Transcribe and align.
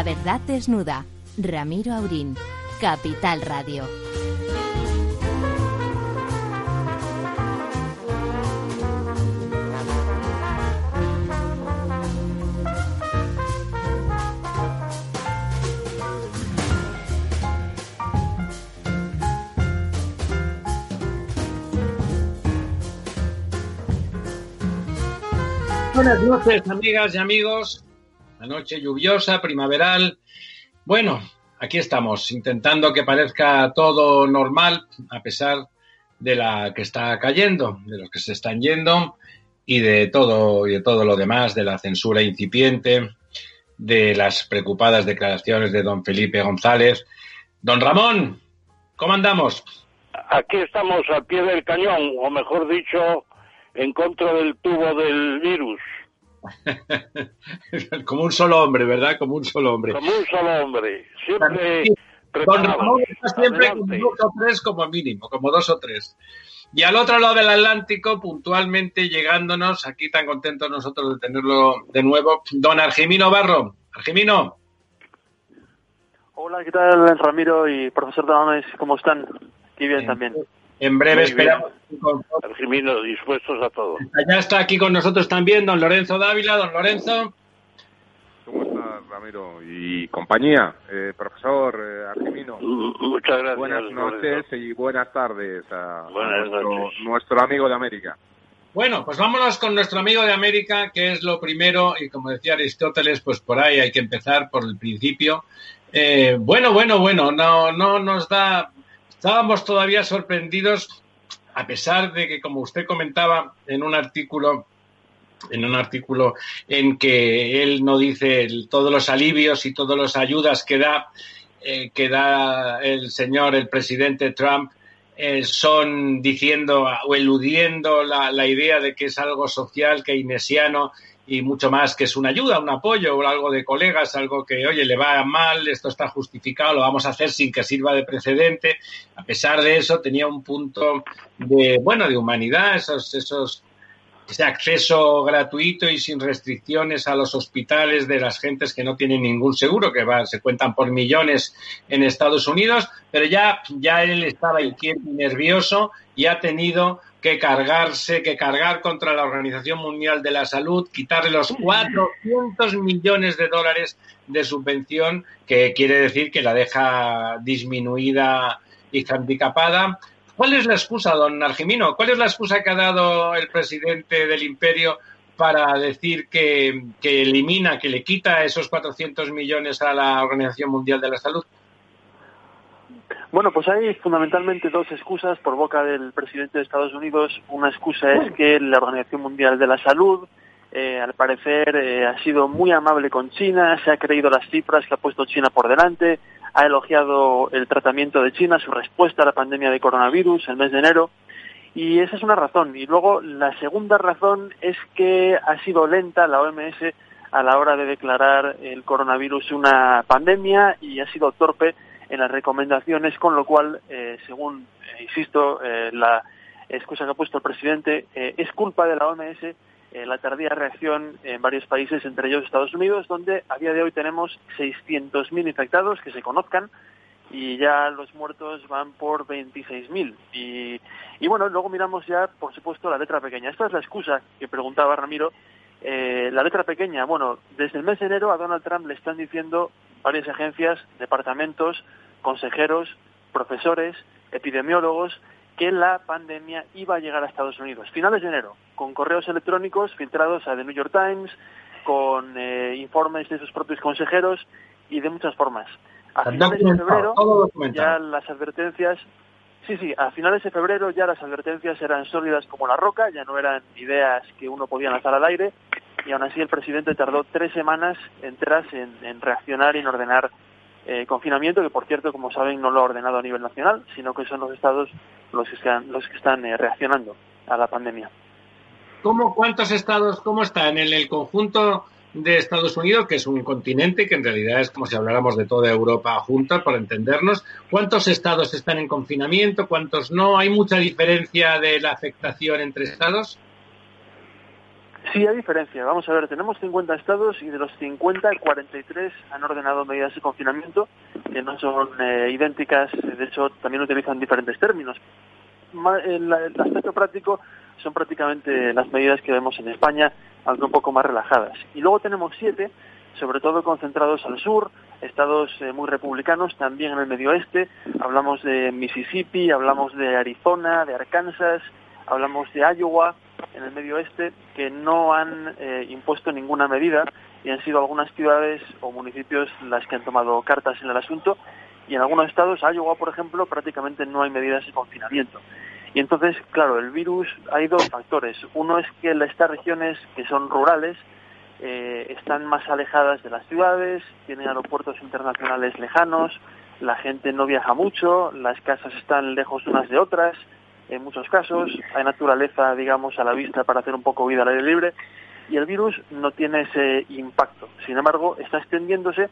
La 0.00 0.04
verdad 0.04 0.40
desnuda. 0.46 1.04
Ramiro 1.36 1.92
Aurín. 1.92 2.34
Capital 2.80 3.42
Radio. 3.42 3.86
Buenas 25.94 26.22
noches, 26.22 26.62
amigas 26.70 27.14
y 27.14 27.18
amigos. 27.18 27.84
La 28.40 28.46
noche 28.46 28.80
lluviosa, 28.80 29.42
primaveral. 29.42 30.18
Bueno, 30.86 31.20
aquí 31.58 31.76
estamos, 31.76 32.32
intentando 32.32 32.90
que 32.94 33.04
parezca 33.04 33.70
todo 33.74 34.26
normal, 34.26 34.86
a 35.10 35.22
pesar 35.22 35.68
de 36.18 36.36
la 36.36 36.72
que 36.72 36.80
está 36.80 37.18
cayendo, 37.18 37.80
de 37.84 37.98
los 37.98 38.08
que 38.08 38.18
se 38.18 38.32
están 38.32 38.62
yendo 38.62 39.16
y 39.66 39.80
de 39.80 40.06
todo 40.06 40.66
y 40.66 40.72
de 40.72 40.80
todo 40.80 41.04
lo 41.04 41.16
demás, 41.16 41.54
de 41.54 41.64
la 41.64 41.76
censura 41.76 42.22
incipiente, 42.22 43.10
de 43.76 44.14
las 44.16 44.44
preocupadas 44.44 45.04
declaraciones 45.04 45.70
de 45.70 45.82
don 45.82 46.02
Felipe 46.02 46.40
González. 46.40 47.04
Don 47.60 47.78
Ramón, 47.78 48.40
¿cómo 48.96 49.12
andamos? 49.12 49.62
Aquí 50.30 50.56
estamos 50.56 51.02
al 51.10 51.26
pie 51.26 51.42
del 51.42 51.62
cañón, 51.62 52.14
o 52.18 52.30
mejor 52.30 52.66
dicho, 52.68 53.26
en 53.74 53.92
contra 53.92 54.32
del 54.32 54.56
tubo 54.62 54.94
del 54.94 55.40
virus. 55.40 55.78
como 58.04 58.22
un 58.22 58.32
solo 58.32 58.62
hombre, 58.62 58.84
¿verdad? 58.84 59.18
Como 59.18 59.36
un 59.36 59.44
solo 59.44 59.74
hombre. 59.74 59.92
Como 59.92 60.10
un 60.10 60.26
solo 60.26 60.64
hombre. 60.64 61.06
Siempre. 61.26 61.84
Don 62.46 62.64
Ramón 62.64 63.02
está 63.08 63.28
siempre 63.28 63.70
con 63.70 63.86
dos 63.86 64.20
o 64.22 64.32
tres 64.38 64.62
como 64.62 64.86
mínimo, 64.88 65.28
como 65.28 65.50
dos 65.50 65.68
o 65.68 65.78
tres. 65.78 66.16
Y 66.72 66.84
al 66.84 66.94
otro 66.94 67.18
lado 67.18 67.34
del 67.34 67.48
Atlántico, 67.48 68.20
puntualmente 68.20 69.08
llegándonos, 69.08 69.86
aquí 69.86 70.10
tan 70.10 70.26
contentos 70.26 70.70
nosotros 70.70 71.14
de 71.14 71.26
tenerlo 71.26 71.86
de 71.88 72.02
nuevo, 72.02 72.42
don 72.52 72.78
Argimino 72.78 73.30
Barro. 73.30 73.74
Argimino. 73.92 74.56
Hola, 76.34 76.64
¿qué 76.64 76.70
tal, 76.70 77.18
Ramiro 77.18 77.68
y 77.68 77.90
profesor 77.90 78.26
Damames? 78.26 78.64
¿Cómo 78.78 78.96
están? 78.96 79.26
Aquí 79.74 79.88
bien, 79.88 80.06
también. 80.06 80.34
En 80.80 80.98
breve 80.98 81.24
esperamos. 81.24 81.72
Argimino, 82.42 83.02
dispuestos 83.02 83.62
a 83.62 83.68
todo. 83.70 83.98
Ya 84.28 84.38
está 84.38 84.58
aquí 84.60 84.78
con 84.78 84.92
nosotros 84.92 85.28
también 85.28 85.66
don 85.66 85.78
Lorenzo 85.78 86.18
Dávila. 86.18 86.56
Don 86.56 86.72
Lorenzo. 86.72 87.34
¿Cómo 88.46 88.62
estás, 88.62 89.06
Ramiro? 89.10 89.62
Y 89.62 90.08
compañía, 90.08 90.74
eh, 90.90 91.12
profesor 91.16 91.78
eh, 91.78 92.06
Argimino. 92.08 92.58
Muchas 92.60 93.38
gracias. 93.38 93.56
Buenas 93.58 93.92
noches 93.92 94.46
y 94.52 94.72
buenas 94.72 95.12
tardes 95.12 95.64
a, 95.70 96.08
Buenas 96.10 96.48
nuestro, 96.48 96.62
noches. 96.62 96.98
nuestro 97.04 97.40
amigo 97.40 97.68
de 97.68 97.74
América. 97.74 98.16
Bueno, 98.72 99.04
pues 99.04 99.18
vámonos 99.18 99.58
con 99.58 99.74
nuestro 99.74 99.98
amigo 99.98 100.22
de 100.22 100.32
América, 100.32 100.90
que 100.94 101.12
es 101.12 101.22
lo 101.24 101.40
primero, 101.40 101.94
y 102.00 102.08
como 102.08 102.30
decía 102.30 102.54
Aristóteles, 102.54 103.20
pues 103.20 103.40
por 103.40 103.58
ahí 103.58 103.80
hay 103.80 103.90
que 103.90 103.98
empezar 103.98 104.48
por 104.48 104.64
el 104.64 104.78
principio. 104.78 105.44
Eh, 105.92 106.36
bueno, 106.38 106.72
bueno, 106.72 106.98
bueno, 107.00 107.32
no, 107.32 107.72
no 107.72 107.98
nos 107.98 108.28
da. 108.28 108.70
Estábamos 109.20 109.66
todavía 109.66 110.02
sorprendidos, 110.02 110.88
a 111.52 111.66
pesar 111.66 112.14
de 112.14 112.26
que, 112.26 112.40
como 112.40 112.60
usted 112.60 112.86
comentaba 112.86 113.52
en 113.66 113.82
un 113.82 113.94
artículo, 113.94 114.64
en 115.50 115.62
un 115.62 115.74
artículo 115.74 116.36
en 116.66 116.96
que 116.96 117.62
él 117.62 117.84
no 117.84 117.98
dice 117.98 118.48
todos 118.70 118.90
los 118.90 119.10
alivios 119.10 119.66
y 119.66 119.74
todas 119.74 119.98
las 119.98 120.16
ayudas 120.16 120.64
que 120.64 120.78
da, 120.78 121.08
eh, 121.60 121.90
que 121.90 122.08
da 122.08 122.80
el 122.82 123.10
señor, 123.10 123.54
el 123.54 123.68
presidente 123.68 124.32
Trump, 124.32 124.72
eh, 125.18 125.44
son 125.44 126.22
diciendo 126.22 126.86
o 127.06 127.14
eludiendo 127.14 128.02
la, 128.02 128.32
la 128.32 128.46
idea 128.46 128.80
de 128.80 128.94
que 128.94 129.04
es 129.04 129.18
algo 129.18 129.48
social, 129.48 130.02
keynesiano 130.02 130.92
y 131.26 131.42
mucho 131.42 131.70
más 131.70 131.94
que 131.94 132.04
es 132.04 132.16
una 132.16 132.30
ayuda, 132.30 132.58
un 132.58 132.70
apoyo 132.70 133.16
o 133.16 133.26
algo 133.26 133.50
de 133.50 133.64
colegas, 133.64 134.16
algo 134.16 134.44
que, 134.44 134.66
oye, 134.66 134.84
le 134.84 134.96
va 134.96 135.22
mal, 135.24 135.66
esto 135.68 135.88
está 135.88 136.08
justificado, 136.08 136.74
lo 136.74 136.80
vamos 136.80 137.06
a 137.06 137.10
hacer 137.10 137.30
sin 137.30 137.52
que 137.52 137.62
sirva 137.62 137.94
de 137.94 138.04
precedente. 138.04 138.78
A 139.16 139.22
pesar 139.22 139.60
de 139.62 139.76
eso, 139.76 140.00
tenía 140.00 140.26
un 140.26 140.42
punto 140.42 141.04
de, 141.38 141.78
bueno, 141.80 142.08
de 142.08 142.16
humanidad, 142.16 142.76
esos, 142.76 143.14
esos, 143.14 143.62
ese 144.28 144.44
acceso 144.44 145.22
gratuito 145.24 145.88
y 145.88 145.98
sin 145.98 146.20
restricciones 146.20 147.06
a 147.06 147.14
los 147.14 147.34
hospitales 147.34 148.08
de 148.08 148.20
las 148.20 148.40
gentes 148.40 148.72
que 148.72 148.84
no 148.84 148.96
tienen 148.96 149.22
ningún 149.22 149.54
seguro, 149.54 149.92
que 149.92 150.04
va, 150.04 150.26
se 150.26 150.40
cuentan 150.40 150.74
por 150.74 150.90
millones 150.90 151.54
en 151.88 152.02
Estados 152.02 152.48
Unidos, 152.48 152.88
pero 153.10 153.26
ya, 153.26 153.60
ya 153.78 154.02
él 154.02 154.24
estaba 154.24 154.62
inquieto 154.62 155.00
y 155.04 155.12
nervioso 155.12 155.92
y 156.14 156.26
ha 156.26 156.40
tenido 156.40 157.00
que 157.20 157.38
cargarse, 157.38 158.22
que 158.22 158.36
cargar 158.36 158.80
contra 158.80 159.14
la 159.14 159.24
Organización 159.24 159.78
Mundial 159.78 160.22
de 160.22 160.30
la 160.30 160.44
Salud, 160.44 160.88
quitarle 160.90 161.30
los 161.30 161.52
400 161.52 162.74
millones 162.76 163.36
de 163.36 163.48
dólares 163.48 163.98
de 164.26 164.44
subvención, 164.44 165.24
que 165.46 165.72
quiere 165.74 166.00
decir 166.00 166.30
que 166.30 166.42
la 166.42 166.54
deja 166.54 167.38
disminuida 167.42 168.60
y 168.92 169.04
handicapada. 169.12 169.98
¿Cuál 170.36 170.54
es 170.54 170.66
la 170.66 170.74
excusa, 170.74 171.14
don 171.14 171.42
Argimino? 171.42 171.94
¿Cuál 171.96 172.10
es 172.10 172.18
la 172.18 172.26
excusa 172.26 172.62
que 172.62 172.70
ha 172.70 172.74
dado 172.74 173.34
el 173.34 173.48
presidente 173.48 174.26
del 174.26 174.42
imperio 174.42 174.98
para 175.36 175.78
decir 175.78 176.28
que, 176.28 176.84
que 177.00 177.22
elimina, 177.22 177.78
que 177.78 177.88
le 177.88 178.02
quita 178.02 178.44
esos 178.44 178.68
400 178.68 179.32
millones 179.32 179.82
a 179.82 179.92
la 179.92 180.22
Organización 180.22 180.70
Mundial 180.70 181.00
de 181.00 181.10
la 181.10 181.18
Salud? 181.18 181.44
Bueno, 183.32 183.52
pues 183.52 183.68
hay 183.68 183.94
fundamentalmente 183.94 184.70
dos 184.70 184.90
excusas 184.90 185.38
por 185.38 185.54
boca 185.54 185.84
del 185.84 186.12
presidente 186.12 186.58
de 186.58 186.64
Estados 186.64 186.92
Unidos. 186.92 187.40
Una 187.48 187.68
excusa 187.68 188.12
es 188.14 188.32
que 188.32 188.58
la 188.58 188.78
Organización 188.78 189.20
Mundial 189.20 189.56
de 189.56 189.68
la 189.68 189.78
Salud, 189.78 190.26
eh, 190.72 190.98
al 191.00 191.14
parecer, 191.14 191.76
eh, 191.76 192.04
ha 192.06 192.20
sido 192.24 192.48
muy 192.48 192.72
amable 192.72 193.08
con 193.08 193.30
China, 193.30 193.78
se 193.84 193.92
ha 193.92 193.98
creído 193.98 194.30
las 194.30 194.50
cifras 194.50 194.84
que 194.84 194.94
ha 194.94 194.96
puesto 194.96 195.26
China 195.26 195.48
por 195.48 195.68
delante, 195.68 196.18
ha 196.54 196.66
elogiado 196.66 197.48
el 197.52 197.68
tratamiento 197.68 198.20
de 198.20 198.32
China, 198.32 198.58
su 198.58 198.72
respuesta 198.72 199.22
a 199.22 199.26
la 199.26 199.32
pandemia 199.32 199.70
de 199.70 199.78
coronavirus 199.78 200.48
el 200.48 200.56
mes 200.56 200.72
de 200.72 200.80
enero. 200.80 201.10
Y 201.72 202.00
esa 202.00 202.16
es 202.16 202.24
una 202.24 202.34
razón. 202.34 202.74
Y 202.76 202.86
luego 202.86 203.20
la 203.20 203.56
segunda 203.60 203.96
razón 203.96 204.52
es 204.60 204.76
que 204.96 205.36
ha 205.36 205.56
sido 205.62 205.86
lenta 205.86 206.26
la 206.26 206.42
OMS 206.42 206.82
a 207.30 207.44
la 207.44 207.58
hora 207.58 207.76
de 207.76 207.84
declarar 207.84 208.56
el 208.60 208.82
coronavirus 208.82 209.52
una 209.52 210.02
pandemia 210.04 210.78
y 210.80 210.98
ha 210.98 211.06
sido 211.12 211.30
torpe 211.30 211.76
en 212.10 212.20
las 212.20 212.30
recomendaciones, 212.30 213.18
con 213.18 213.34
lo 213.34 213.44
cual, 213.44 213.80
eh, 213.88 214.18
según, 214.26 214.66
eh, 214.82 215.04
insisto, 215.04 215.62
eh, 215.62 215.90
la 215.92 216.22
excusa 216.68 217.04
que 217.04 217.12
ha 217.12 217.14
puesto 217.14 217.38
el 217.38 217.42
presidente, 217.42 218.06
eh, 218.14 218.34
es 218.36 218.52
culpa 218.52 218.86
de 218.86 218.96
la 218.96 219.08
OMS 219.08 219.56
eh, 219.92 220.06
la 220.06 220.18
tardía 220.18 220.50
reacción 220.50 221.18
en 221.24 221.42
varios 221.42 221.66
países, 221.66 222.04
entre 222.04 222.28
ellos 222.28 222.44
Estados 222.44 222.72
Unidos, 222.74 223.08
donde 223.08 223.42
a 223.48 223.58
día 223.58 223.72
de 223.72 223.82
hoy 223.82 223.90
tenemos 223.90 224.38
600.000 224.56 225.48
infectados 225.48 226.00
que 226.00 226.12
se 226.12 226.22
conozcan 226.22 226.70
y 227.32 227.56
ya 227.56 227.90
los 227.90 228.14
muertos 228.14 228.66
van 228.68 228.92
por 228.92 229.26
26.000. 229.26 230.14
Y, 230.32 230.80
y 231.18 231.28
bueno, 231.28 231.48
luego 231.48 231.68
miramos 231.68 232.06
ya, 232.06 232.28
por 232.38 232.54
supuesto, 232.54 232.88
la 232.88 232.98
letra 232.98 233.20
pequeña. 233.20 233.50
Esta 233.50 233.66
es 233.66 233.72
la 233.72 233.80
excusa 233.80 234.22
que 234.38 234.46
preguntaba 234.46 234.94
Ramiro. 234.94 235.32
Eh, 235.82 236.30
la 236.32 236.42
letra 236.42 236.64
pequeña, 236.64 237.04
bueno, 237.04 237.38
desde 237.56 237.78
el 237.78 237.84
mes 237.84 237.98
de 237.98 238.06
enero 238.06 238.32
a 238.32 238.36
Donald 238.36 238.62
Trump 238.62 238.86
le 238.86 238.94
están 238.94 239.16
diciendo 239.16 239.70
varias 240.02 240.28
agencias, 240.28 240.78
departamentos, 240.98 241.82
consejeros, 242.22 242.96
profesores, 243.32 243.96
epidemiólogos, 244.32 245.20
que 245.56 245.72
la 245.72 246.00
pandemia 246.00 246.64
iba 246.74 246.96
a 246.96 247.00
llegar 247.00 247.22
a 247.22 247.26
Estados 247.26 247.58
Unidos. 247.60 247.90
Finales 247.90 248.22
de 248.22 248.28
enero, 248.28 248.56
con 248.74 248.94
correos 248.94 249.28
electrónicos 249.28 249.94
filtrados 249.96 250.46
a 250.48 250.56
The 250.56 250.64
New 250.64 250.74
York 250.74 250.90
Times, 250.92 251.30
con 251.84 252.36
eh, 252.36 252.76
informes 252.76 253.28
de 253.28 253.38
sus 253.38 253.52
propios 253.52 253.80
consejeros 253.80 254.46
y 254.88 255.00
de 255.00 255.10
muchas 255.10 255.34
formas. 255.34 255.66
A 256.14 256.30
finales 256.30 256.60
de 256.60 256.76
febrero 256.76 257.14
ya 257.72 257.98
las 257.98 258.28
advertencias, 258.28 258.98
sí, 259.70 259.86
sí, 259.86 259.94
a 259.96 260.10
finales 260.10 260.42
de 260.42 260.50
febrero 260.50 260.90
ya 260.90 261.06
las 261.06 261.22
advertencias 261.22 261.80
eran 261.80 262.04
sólidas 262.06 262.46
como 262.46 262.66
la 262.66 262.76
roca, 262.76 263.10
ya 263.10 263.24
no 263.24 263.38
eran 263.38 263.62
ideas 263.76 264.22
que 264.38 264.48
uno 264.48 264.66
podía 264.66 264.90
lanzar 264.90 265.14
al 265.14 265.24
aire 265.24 265.52
y 266.06 266.12
aún 266.12 266.22
así 266.22 266.40
el 266.40 266.48
presidente 266.48 266.94
tardó 266.94 267.24
tres 267.24 267.52
semanas 267.52 267.96
enteras 268.22 268.66
en, 268.72 268.96
en 269.02 269.20
reaccionar 269.20 269.76
y 269.76 269.80
en 269.80 269.86
ordenar 269.86 270.30
eh, 270.86 271.06
confinamiento, 271.06 271.62
que 271.62 271.70
por 271.70 271.86
cierto, 271.86 272.10
como 272.10 272.32
saben, 272.32 272.60
no 272.60 272.70
lo 272.70 272.80
ha 272.80 272.84
ordenado 272.84 273.18
a 273.18 273.22
nivel 273.22 273.42
nacional, 273.42 273.84
sino 273.94 274.14
que 274.14 274.24
son 274.24 274.40
los 274.40 274.52
estados 274.52 274.88
los 275.32 275.48
que 275.48 275.54
están, 275.54 275.92
los 275.92 276.06
que 276.08 276.16
están 276.16 276.44
eh, 276.44 276.56
reaccionando 276.56 277.14
a 277.46 277.56
la 277.56 277.66
pandemia. 277.66 278.10
¿Cómo, 279.02 279.34
¿Cuántos 279.34 279.70
estados, 279.70 280.20
cómo 280.20 280.42
está 280.42 280.68
en 280.68 280.78
el, 280.78 281.08
conjunto 281.08 281.84
de 282.14 282.36
Estados 282.36 282.76
Unidos, 282.76 283.06
que 283.06 283.16
es 283.16 283.26
un 283.26 283.42
continente 283.42 284.08
que 284.08 284.16
en 284.16 284.24
realidad 284.24 284.60
es 284.60 284.70
como 284.70 284.86
si 284.86 284.96
habláramos 284.96 285.36
de 285.36 285.46
toda 285.46 285.70
Europa 285.70 286.18
junta, 286.20 286.64
para 286.64 286.78
entendernos? 286.78 287.44
¿Cuántos 287.70 288.08
estados 288.08 288.52
están 288.54 288.78
en 288.78 288.88
confinamiento? 288.88 289.66
¿Cuántos 289.68 290.10
no? 290.10 290.38
¿Hay 290.38 290.50
mucha 290.50 290.76
diferencia 290.76 291.60
de 291.60 291.80
la 291.80 291.92
afectación 291.92 292.60
entre 292.60 292.84
estados? 292.84 293.38
Sí, 295.12 295.26
hay 295.26 295.36
diferencia. 295.36 295.84
Vamos 295.84 296.08
a 296.08 296.12
ver, 296.12 296.28
tenemos 296.28 296.58
50 296.60 296.94
estados 296.94 297.36
y 297.42 297.46
de 297.46 297.58
los 297.58 297.70
50, 297.78 298.30
43 298.38 299.12
han 299.32 299.42
ordenado 299.42 299.84
medidas 299.84 300.14
de 300.14 300.20
confinamiento 300.20 300.88
que 301.32 301.42
no 301.42 301.58
son 301.58 301.88
eh, 302.00 302.30
idénticas, 302.32 302.90
de 302.92 303.24
hecho 303.24 303.50
también 303.62 303.82
utilizan 303.82 304.20
diferentes 304.20 304.58
términos. 304.58 304.96
El, 306.04 306.32
aspecto 306.32 306.92
práctico 306.92 307.40
son 307.82 307.92
prácticamente 307.92 308.72
las 308.72 308.88
medidas 308.88 309.20
que 309.22 309.32
vemos 309.32 309.58
en 309.58 309.68
España, 309.68 310.12
aunque 310.44 310.64
un 310.64 310.70
poco 310.70 310.92
más 310.92 311.04
relajadas. 311.04 311.58
Y 311.74 311.80
luego 311.80 312.00
tenemos 312.00 312.32
siete, 312.38 312.70
sobre 313.18 313.40
todo 313.40 313.62
concentrados 313.62 314.24
al 314.24 314.38
sur, 314.38 314.70
estados 315.00 315.50
eh, 315.60 315.72
muy 315.72 315.88
republicanos, 315.88 316.56
también 316.56 316.92
en 316.92 316.98
el 316.98 317.06
medio 317.06 317.30
oeste. 317.30 317.68
Hablamos 318.00 318.42
de 318.42 318.72
Mississippi, 318.72 319.50
hablamos 319.50 319.94
de 319.96 320.16
Arizona, 320.16 320.84
de 320.84 320.94
Arkansas, 320.94 321.62
hablamos 322.06 322.52
de 322.52 322.60
Iowa, 322.60 323.14
en 323.54 323.64
el 323.64 323.72
medio 323.72 323.96
oeste, 323.96 324.32
que 324.54 324.70
no 324.70 325.14
han 325.14 325.54
eh, 325.58 325.86
impuesto 325.88 326.32
ninguna 326.32 326.68
medida 326.68 327.04
y 327.42 327.50
han 327.50 327.62
sido 327.64 327.78
algunas 327.78 328.12
ciudades 328.12 328.62
o 328.80 328.92
municipios 328.92 329.48
las 329.62 329.86
que 329.86 329.96
han 329.96 330.04
tomado 330.04 330.40
cartas 330.42 330.80
en 330.82 330.90
el 330.90 330.96
asunto. 330.96 331.38
Y 331.88 331.94
en 331.94 332.02
algunos 332.02 332.28
estados, 332.28 332.60
Iowa, 332.60 332.94
por 332.94 333.08
ejemplo, 333.08 333.46
prácticamente 333.46 334.06
no 334.06 334.22
hay 334.22 334.30
medidas 334.30 334.64
de 334.66 334.72
confinamiento. 334.72 335.40
Y 335.94 336.00
entonces, 336.00 336.36
claro, 336.50 336.78
el 336.78 336.90
virus, 336.90 337.26
hay 337.52 337.66
dos 337.66 337.88
factores. 337.88 338.36
Uno 338.54 338.78
es 338.78 338.86
que 339.02 339.10
estas 339.10 339.50
regiones 339.50 339.98
que 340.14 340.24
son 340.26 340.48
rurales 340.48 340.96
eh, 341.60 342.14
están 342.16 342.46
más 342.46 342.68
alejadas 342.68 343.22
de 343.22 343.30
las 343.30 343.44
ciudades, 343.46 344.02
tienen 344.26 344.48
aeropuertos 344.48 344.96
internacionales 345.02 345.78
lejanos, 345.78 346.32
la 346.80 346.96
gente 346.96 347.32
no 347.32 347.44
viaja 347.46 347.74
mucho, 347.74 348.32
las 348.32 348.60
casas 348.62 348.94
están 348.94 349.34
lejos 349.34 349.66
unas 349.66 349.88
de 349.88 349.98
otras, 349.98 350.36
en 350.88 351.04
muchos 351.04 351.28
casos, 351.28 351.70
hay 351.94 352.04
naturaleza, 352.04 352.74
digamos, 352.74 353.18
a 353.18 353.24
la 353.24 353.32
vista 353.32 353.64
para 353.64 353.80
hacer 353.80 353.94
un 353.94 354.02
poco 354.02 354.26
vida 354.26 354.42
al 354.42 354.48
aire 354.48 354.62
libre, 354.62 354.94
y 355.50 355.56
el 355.56 355.66
virus 355.66 356.00
no 356.10 356.30
tiene 356.30 356.62
ese 356.62 357.04
impacto. 357.10 357.68
Sin 357.84 357.98
embargo, 357.98 358.36
está 358.38 358.58
extendiéndose 358.58 359.28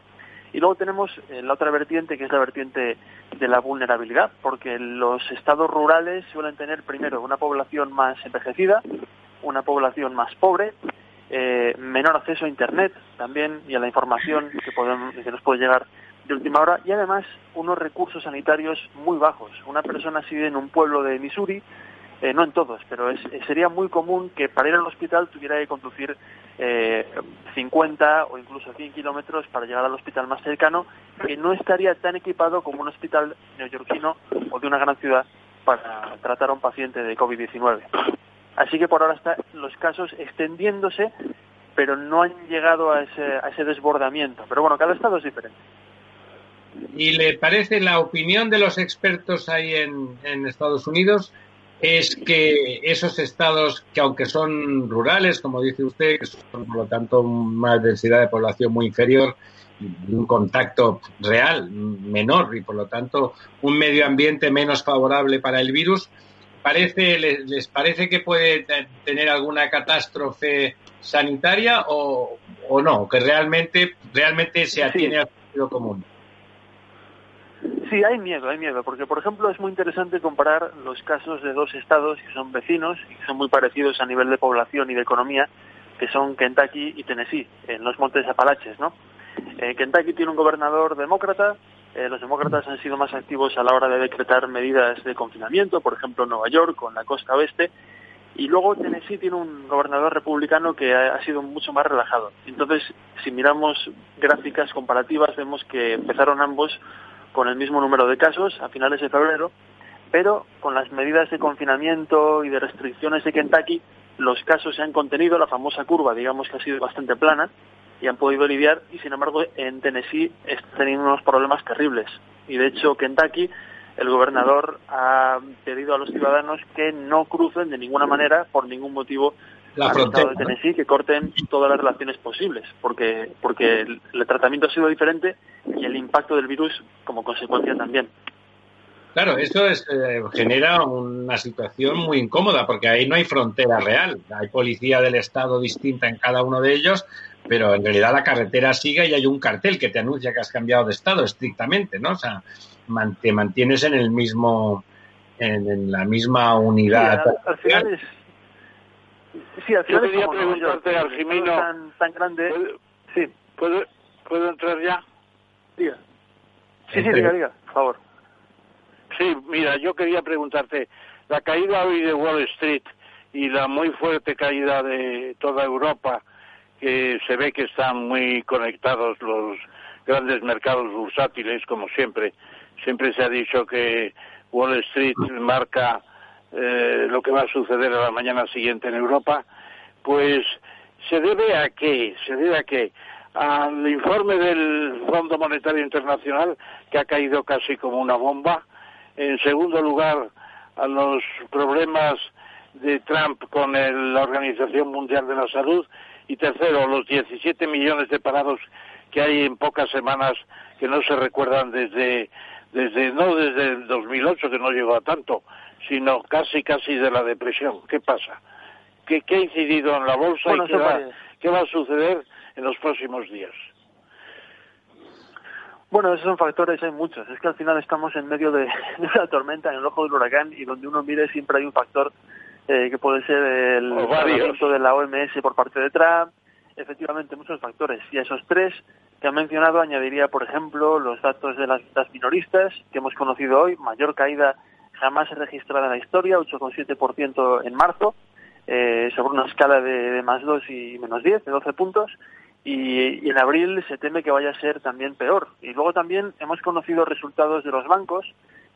y 0.53 0.59
luego 0.59 0.75
tenemos 0.75 1.11
eh, 1.29 1.41
la 1.41 1.53
otra 1.53 1.71
vertiente, 1.71 2.17
que 2.17 2.25
es 2.25 2.31
la 2.31 2.39
vertiente 2.39 2.97
de 3.37 3.47
la 3.47 3.59
vulnerabilidad, 3.59 4.31
porque 4.41 4.79
los 4.79 5.21
estados 5.31 5.69
rurales 5.69 6.25
suelen 6.31 6.55
tener 6.55 6.83
primero 6.83 7.21
una 7.21 7.37
población 7.37 7.93
más 7.93 8.17
envejecida, 8.25 8.81
una 9.43 9.61
población 9.61 10.15
más 10.15 10.33
pobre, 10.35 10.73
eh, 11.29 11.75
menor 11.77 12.17
acceso 12.17 12.45
a 12.45 12.49
Internet 12.49 12.91
también 13.17 13.61
y 13.67 13.75
a 13.75 13.79
la 13.79 13.87
información 13.87 14.49
que, 14.65 14.71
podemos, 14.71 15.13
que 15.13 15.31
nos 15.31 15.41
puede 15.41 15.59
llegar 15.59 15.85
de 16.27 16.33
última 16.33 16.59
hora 16.61 16.79
y 16.85 16.91
además 16.91 17.25
unos 17.53 17.77
recursos 17.77 18.23
sanitarios 18.23 18.79
muy 18.95 19.17
bajos. 19.17 19.51
Una 19.67 19.83
persona 19.83 20.23
si 20.23 20.35
vive 20.35 20.47
en 20.47 20.55
un 20.55 20.69
pueblo 20.69 21.03
de 21.03 21.19
Missouri, 21.19 21.61
eh, 22.21 22.33
no 22.33 22.43
en 22.43 22.51
todos, 22.51 22.81
pero 22.89 23.09
es, 23.09 23.19
sería 23.47 23.69
muy 23.69 23.89
común 23.89 24.31
que 24.35 24.49
para 24.49 24.69
ir 24.69 24.75
al 24.75 24.85
hospital 24.85 25.29
tuviera 25.29 25.57
que 25.57 25.67
conducir 25.67 26.15
eh, 26.57 27.05
50 27.55 28.25
o 28.25 28.37
incluso 28.37 28.73
100 28.73 28.93
kilómetros 28.93 29.47
para 29.47 29.65
llegar 29.65 29.85
al 29.85 29.93
hospital 29.93 30.27
más 30.27 30.41
cercano, 30.43 30.85
que 31.25 31.37
no 31.37 31.53
estaría 31.53 31.95
tan 31.95 32.15
equipado 32.15 32.61
como 32.61 32.81
un 32.81 32.89
hospital 32.89 33.35
neoyorquino 33.57 34.17
o 34.51 34.59
de 34.59 34.67
una 34.67 34.77
gran 34.77 34.97
ciudad 34.97 35.25
para 35.63 36.15
tratar 36.21 36.49
a 36.49 36.53
un 36.53 36.59
paciente 36.59 37.01
de 37.01 37.15
COVID-19. 37.15 37.81
Así 38.55 38.77
que 38.77 38.87
por 38.87 39.01
ahora 39.01 39.15
están 39.15 39.35
los 39.53 39.75
casos 39.77 40.11
extendiéndose, 40.17 41.13
pero 41.75 41.95
no 41.95 42.23
han 42.23 42.33
llegado 42.49 42.91
a 42.91 43.03
ese, 43.03 43.23
a 43.23 43.49
ese 43.49 43.63
desbordamiento. 43.63 44.43
Pero 44.49 44.61
bueno, 44.61 44.77
cada 44.77 44.93
estado 44.93 45.17
es 45.17 45.23
diferente. 45.23 45.57
¿Y 46.95 47.13
le 47.13 47.37
parece 47.37 47.79
la 47.79 47.99
opinión 47.99 48.49
de 48.49 48.59
los 48.59 48.77
expertos 48.77 49.49
ahí 49.49 49.73
en, 49.75 50.45
Estados 50.45 50.87
Unidos? 50.87 51.33
Es 51.81 52.15
que 52.15 52.81
esos 52.83 53.19
estados 53.19 53.85
que 53.93 54.01
aunque 54.01 54.25
son 54.25 54.89
rurales, 54.89 55.39
como 55.39 55.61
dice 55.61 55.83
usted, 55.83 56.19
que 56.19 56.25
son 56.25 56.65
por 56.65 56.75
lo 56.75 56.85
tanto 56.85 57.21
una 57.21 57.77
densidad 57.77 58.19
de 58.19 58.27
población 58.27 58.73
muy 58.73 58.87
inferior, 58.87 59.35
un 60.09 60.25
contacto 60.25 60.99
real 61.21 61.69
menor 61.69 62.55
y 62.55 62.61
por 62.61 62.75
lo 62.75 62.87
tanto 62.87 63.33
un 63.61 63.77
medio 63.77 64.05
ambiente 64.05 64.51
menos 64.51 64.83
favorable 64.83 65.39
para 65.39 65.61
el 65.61 65.71
virus, 65.71 66.09
parece 66.61 67.17
les, 67.17 67.67
parece 67.67 68.09
que 68.09 68.19
puede 68.19 68.65
tener 69.05 69.29
alguna 69.29 69.69
catástrofe 69.69 70.75
sanitaria 70.99 71.85
o, 71.87 72.37
o 72.67 72.81
no, 72.81 73.07
que 73.07 73.21
realmente 73.21 73.93
realmente 74.13 74.65
se 74.65 74.83
atiene 74.83 75.19
al 75.19 75.29
sentido 75.29 75.69
común. 75.69 76.03
Sí, 77.89 78.03
hay 78.03 78.17
miedo, 78.19 78.49
hay 78.49 78.57
miedo, 78.57 78.83
porque 78.83 79.05
por 79.05 79.17
ejemplo 79.17 79.49
es 79.49 79.59
muy 79.59 79.71
interesante 79.71 80.21
comparar 80.21 80.71
los 80.85 81.01
casos 81.03 81.41
de 81.43 81.53
dos 81.53 81.73
estados 81.75 82.17
que 82.19 82.33
son 82.33 82.51
vecinos 82.51 82.97
y 83.09 83.15
que 83.15 83.25
son 83.25 83.37
muy 83.37 83.49
parecidos 83.49 83.99
a 83.99 84.05
nivel 84.05 84.29
de 84.29 84.37
población 84.37 84.89
y 84.91 84.93
de 84.93 85.01
economía, 85.01 85.49
que 85.97 86.07
son 86.07 86.35
Kentucky 86.35 86.93
y 86.95 87.03
Tennessee, 87.03 87.47
en 87.67 87.83
los 87.83 87.99
montes 87.99 88.25
Apalaches, 88.27 88.79
¿no? 88.79 88.93
Eh, 89.57 89.75
Kentucky 89.75 90.13
tiene 90.13 90.31
un 90.31 90.37
gobernador 90.37 90.95
demócrata, 90.95 91.55
eh, 91.95 92.07
los 92.07 92.21
demócratas 92.21 92.67
han 92.67 92.81
sido 92.81 92.95
más 92.95 93.13
activos 93.13 93.57
a 93.57 93.63
la 93.63 93.73
hora 93.73 93.89
de 93.89 93.99
decretar 93.99 94.47
medidas 94.47 95.03
de 95.03 95.15
confinamiento, 95.15 95.81
por 95.81 95.93
ejemplo 95.93 96.25
Nueva 96.25 96.47
York 96.49 96.75
con 96.75 96.93
la 96.93 97.03
costa 97.03 97.35
oeste, 97.35 97.71
y 98.35 98.47
luego 98.47 98.75
Tennessee 98.75 99.17
tiene 99.17 99.35
un 99.35 99.67
gobernador 99.67 100.13
republicano 100.13 100.73
que 100.73 100.93
ha, 100.93 101.21
sido 101.25 101.41
mucho 101.41 101.73
más 101.73 101.85
relajado. 101.85 102.31
Entonces, 102.45 102.83
si 103.23 103.31
miramos 103.31 103.89
gráficas 104.17 104.71
comparativas, 104.71 105.35
vemos 105.35 105.63
que 105.65 105.93
empezaron 105.93 106.39
ambos 106.39 106.79
con 107.31 107.47
el 107.47 107.55
mismo 107.55 107.81
número 107.81 108.07
de 108.07 108.17
casos 108.17 108.59
a 108.61 108.69
finales 108.69 109.01
de 109.01 109.09
febrero, 109.09 109.51
pero 110.11 110.45
con 110.59 110.73
las 110.73 110.91
medidas 110.91 111.29
de 111.29 111.39
confinamiento 111.39 112.43
y 112.43 112.49
de 112.49 112.59
restricciones 112.59 113.23
de 113.23 113.33
Kentucky, 113.33 113.81
los 114.17 114.43
casos 114.43 114.75
se 114.75 114.81
han 114.81 114.91
contenido, 114.91 115.37
la 115.37 115.47
famosa 115.47 115.85
curva, 115.85 116.13
digamos 116.13 116.49
que 116.49 116.57
ha 116.57 116.63
sido 116.63 116.79
bastante 116.79 117.15
plana, 117.15 117.49
y 118.01 118.07
han 118.07 118.17
podido 118.17 118.47
lidiar, 118.47 118.81
y 118.91 118.99
sin 118.99 119.13
embargo 119.13 119.43
en 119.55 119.81
Tennessee 119.81 120.31
está 120.45 120.77
teniendo 120.77 121.05
unos 121.05 121.21
problemas 121.23 121.63
terribles. 121.65 122.07
Y 122.47 122.57
de 122.57 122.67
hecho 122.67 122.95
Kentucky, 122.95 123.49
el 123.97 124.09
gobernador 124.09 124.79
ha 124.87 125.39
pedido 125.65 125.93
a 125.93 125.97
los 125.97 126.09
ciudadanos 126.09 126.61
que 126.75 126.93
no 126.93 127.25
crucen 127.25 127.69
de 127.69 127.77
ninguna 127.77 128.05
manera, 128.05 128.45
por 128.51 128.65
ningún 128.65 128.93
motivo, 128.93 129.33
la 129.75 129.91
frontera. 129.91 130.29
de 130.29 130.35
Tennessee 130.35 130.73
que 130.73 130.85
corten 130.85 131.33
todas 131.49 131.69
las 131.69 131.79
relaciones 131.79 132.17
posibles, 132.17 132.63
porque, 132.81 133.31
porque 133.41 133.81
el, 133.81 134.27
tratamiento 134.27 134.67
ha 134.67 134.73
sido 134.73 134.87
diferente 134.87 135.35
y 135.75 135.85
el 135.85 135.95
impacto 135.95 136.35
del 136.35 136.47
virus 136.47 136.83
como 137.03 137.23
consecuencia 137.23 137.75
también. 137.75 138.07
Claro, 139.13 139.37
esto 139.37 139.65
es, 139.65 139.85
eh, 139.91 140.21
genera 140.33 140.83
una 140.83 141.37
situación 141.37 141.97
muy 141.97 142.19
incómoda 142.19 142.67
porque 142.67 142.87
ahí 142.87 143.07
no 143.07 143.15
hay 143.15 143.25
frontera 143.25 143.79
real. 143.79 144.19
Hay 144.39 144.49
policía 144.49 145.01
del 145.01 145.15
Estado 145.15 145.59
distinta 145.59 146.07
en 146.07 146.17
cada 146.17 146.43
uno 146.43 146.61
de 146.61 146.73
ellos, 146.73 147.05
pero 147.47 147.73
en 147.73 147.83
realidad 147.83 148.13
la 148.13 148.23
carretera 148.23 148.73
sigue 148.73 149.07
y 149.07 149.13
hay 149.13 149.25
un 149.25 149.39
cartel 149.39 149.79
que 149.79 149.89
te 149.89 149.99
anuncia 149.99 150.31
que 150.31 150.39
has 150.39 150.51
cambiado 150.51 150.85
de 150.85 150.91
Estado 150.91 151.23
estrictamente, 151.23 151.99
¿no? 151.99 152.11
O 152.11 152.15
sea, 152.15 152.43
te 153.21 153.31
mantienes 153.31 153.83
en 153.83 153.95
el 153.95 154.11
mismo, 154.11 154.83
en, 155.39 155.91
la 155.91 156.05
misma 156.05 156.57
unidad. 156.59 157.23
al, 157.45 157.57
final 157.57 157.93
es, 157.93 158.01
Sí, 159.65 159.75
al 159.75 159.85
Yo 159.85 160.01
quería 160.01 160.27
preguntarte, 160.27 160.97
Argimino. 160.97 161.55
Tan, 161.55 161.91
tan 161.97 162.11
grande. 162.13 162.49
¿puedo, 162.49 162.79
sí. 163.13 163.33
¿puedo, 163.55 163.83
¿Puedo 164.27 164.49
entrar 164.49 164.81
ya? 164.81 165.03
Diga. 165.77 165.97
Sí, 166.93 167.03
sí, 167.03 167.09
diga, 167.11 167.31
diga, 167.31 167.51
por 167.65 167.73
favor. 167.73 167.97
Sí, 169.17 169.35
mira, 169.47 169.77
yo 169.77 169.93
quería 169.93 170.21
preguntarte, 170.21 170.87
la 171.27 171.41
caída 171.41 171.85
hoy 171.85 172.01
de 172.01 172.13
Wall 172.13 172.41
Street 172.43 172.83
y 173.33 173.49
la 173.49 173.67
muy 173.67 173.89
fuerte 173.91 174.35
caída 174.35 174.81
de 174.81 175.35
toda 175.39 175.63
Europa, 175.63 176.23
que 176.79 177.19
se 177.27 177.35
ve 177.35 177.51
que 177.51 177.63
están 177.63 178.07
muy 178.07 178.41
conectados 178.43 179.21
los 179.21 179.57
grandes 180.05 180.41
mercados 180.41 180.91
bursátiles, 180.91 181.63
como 181.65 181.87
siempre. 181.89 182.33
Siempre 182.83 183.13
se 183.13 183.23
ha 183.23 183.29
dicho 183.29 183.65
que 183.65 184.13
Wall 184.51 184.79
Street 184.79 185.17
marca 185.39 186.01
eh, 186.51 187.07
lo 187.09 187.21
que 187.21 187.31
va 187.31 187.41
a 187.41 187.47
suceder 187.47 187.93
a 187.93 188.01
la 188.01 188.11
mañana 188.11 188.47
siguiente 188.47 188.87
en 188.87 188.95
Europa, 188.95 189.45
pues 190.03 190.45
se 191.09 191.19
debe 191.19 191.55
a 191.55 191.69
qué, 191.69 192.15
se 192.25 192.35
debe 192.35 192.57
a 192.57 192.63
qué, 192.63 192.91
al 193.33 193.87
informe 193.87 194.35
del 194.35 195.03
Fondo 195.07 195.37
Monetario 195.37 195.83
Internacional 195.83 196.57
que 196.91 196.97
ha 196.97 197.05
caído 197.05 197.43
casi 197.43 197.77
como 197.77 197.99
una 197.99 198.15
bomba, 198.15 198.63
en 199.15 199.37
segundo 199.39 199.81
lugar 199.81 200.29
a 200.75 200.87
los 200.87 201.23
problemas 201.49 202.15
de 202.73 202.99
Trump 203.01 203.43
con 203.49 203.73
la 203.73 204.23
Organización 204.23 204.89
Mundial 204.89 205.27
de 205.27 205.35
la 205.35 205.47
Salud 205.47 205.85
y 206.27 206.37
tercero 206.37 206.87
los 206.87 207.05
17 207.07 207.67
millones 207.67 208.09
de 208.09 208.19
parados 208.19 208.59
que 209.11 209.21
hay 209.21 209.43
en 209.43 209.57
pocas 209.57 209.89
semanas 209.89 210.33
que 210.79 210.87
no 210.87 211.01
se 211.01 211.15
recuerdan 211.15 211.71
desde 211.71 212.29
desde 212.71 213.11
no 213.11 213.35
desde 213.35 213.69
el 213.69 213.87
2008 213.87 214.49
que 214.49 214.59
no 214.59 214.69
llegó 214.69 214.95
a 214.95 215.01
tanto 215.01 215.43
sino 215.87 216.21
casi 216.23 216.63
casi 216.63 216.95
de 216.95 217.11
la 217.11 217.23
depresión. 217.23 217.81
¿Qué 217.87 217.99
pasa? 217.99 218.41
¿Qué, 219.05 219.23
ha 219.27 219.39
incidido 219.39 219.95
en 219.95 220.05
la 220.05 220.15
bolsa 220.15 220.53
y 220.53 220.67
qué 221.39 221.49
va, 221.49 221.61
a 221.61 221.65
suceder 221.65 222.23
en 222.55 222.63
los 222.63 222.77
próximos 222.77 223.27
días? 223.29 223.53
Bueno, 225.89 226.13
esos 226.13 226.25
son 226.25 226.37
factores, 226.37 226.81
hay 226.83 226.91
muchos. 226.91 227.27
Es 227.29 227.39
que 227.39 227.47
al 227.47 227.55
final 227.55 227.79
estamos 227.79 228.15
en 228.15 228.27
medio 228.27 228.51
de, 228.51 228.67
una 228.99 229.27
tormenta, 229.27 229.69
en 229.69 229.79
el 229.79 229.85
ojo 229.85 230.03
del 230.03 230.13
huracán, 230.13 230.53
y 230.55 230.65
donde 230.65 230.87
uno 230.87 231.01
mire 231.01 231.27
siempre 231.29 231.57
hay 231.57 231.65
un 231.65 231.73
factor 231.73 232.13
eh, 232.67 232.89
que 232.91 232.99
puede 232.99 233.25
ser 233.25 233.37
el 233.37 233.95
tratamiento 234.07 234.69
de 234.69 234.77
la 234.77 234.93
OMS 234.93 235.41
por 235.41 235.55
parte 235.55 235.79
de 235.79 235.89
Trump, 235.89 236.31
efectivamente 236.75 237.35
muchos 237.35 237.59
factores. 237.59 238.01
Y 238.11 238.19
a 238.19 238.21
esos 238.21 238.41
tres 238.47 238.75
que 239.19 239.27
han 239.27 239.33
mencionado 239.33 239.81
añadiría, 239.81 240.27
por 240.27 240.43
ejemplo, 240.43 240.99
los 240.99 241.19
datos 241.23 241.57
de 241.57 241.65
las 241.65 241.83
ventas 241.83 242.11
minoristas 242.13 242.73
que 242.91 242.99
hemos 242.99 243.15
conocido 243.15 243.59
hoy, 243.59 243.75
mayor 243.77 244.13
caída 244.13 244.55
jamás 244.99 245.29
registrada 245.29 245.85
en 245.85 245.91
la 245.91 245.97
historia, 245.97 246.39
8,7% 246.39 247.65
en 247.65 247.75
marzo, 247.75 248.15
eh, 248.67 249.09
sobre 249.15 249.33
una 249.33 249.47
escala 249.47 249.81
de, 249.81 250.21
más 250.21 250.41
2 250.43 250.69
y 250.69 250.99
menos 250.99 251.23
10, 251.23 251.45
de 251.45 251.51
12 251.51 251.73
puntos, 251.73 252.11
y, 252.63 253.27
en 253.29 253.37
abril 253.39 253.83
se 253.87 253.97
teme 253.97 254.21
que 254.21 254.31
vaya 254.31 254.51
a 254.51 254.59
ser 254.59 254.79
también 254.81 255.15
peor. 255.15 255.47
Y 255.61 255.73
luego 255.73 255.93
también 255.93 256.33
hemos 256.39 256.61
conocido 256.61 257.05
resultados 257.05 257.63
de 257.63 257.71
los 257.71 257.87
bancos, 257.87 258.25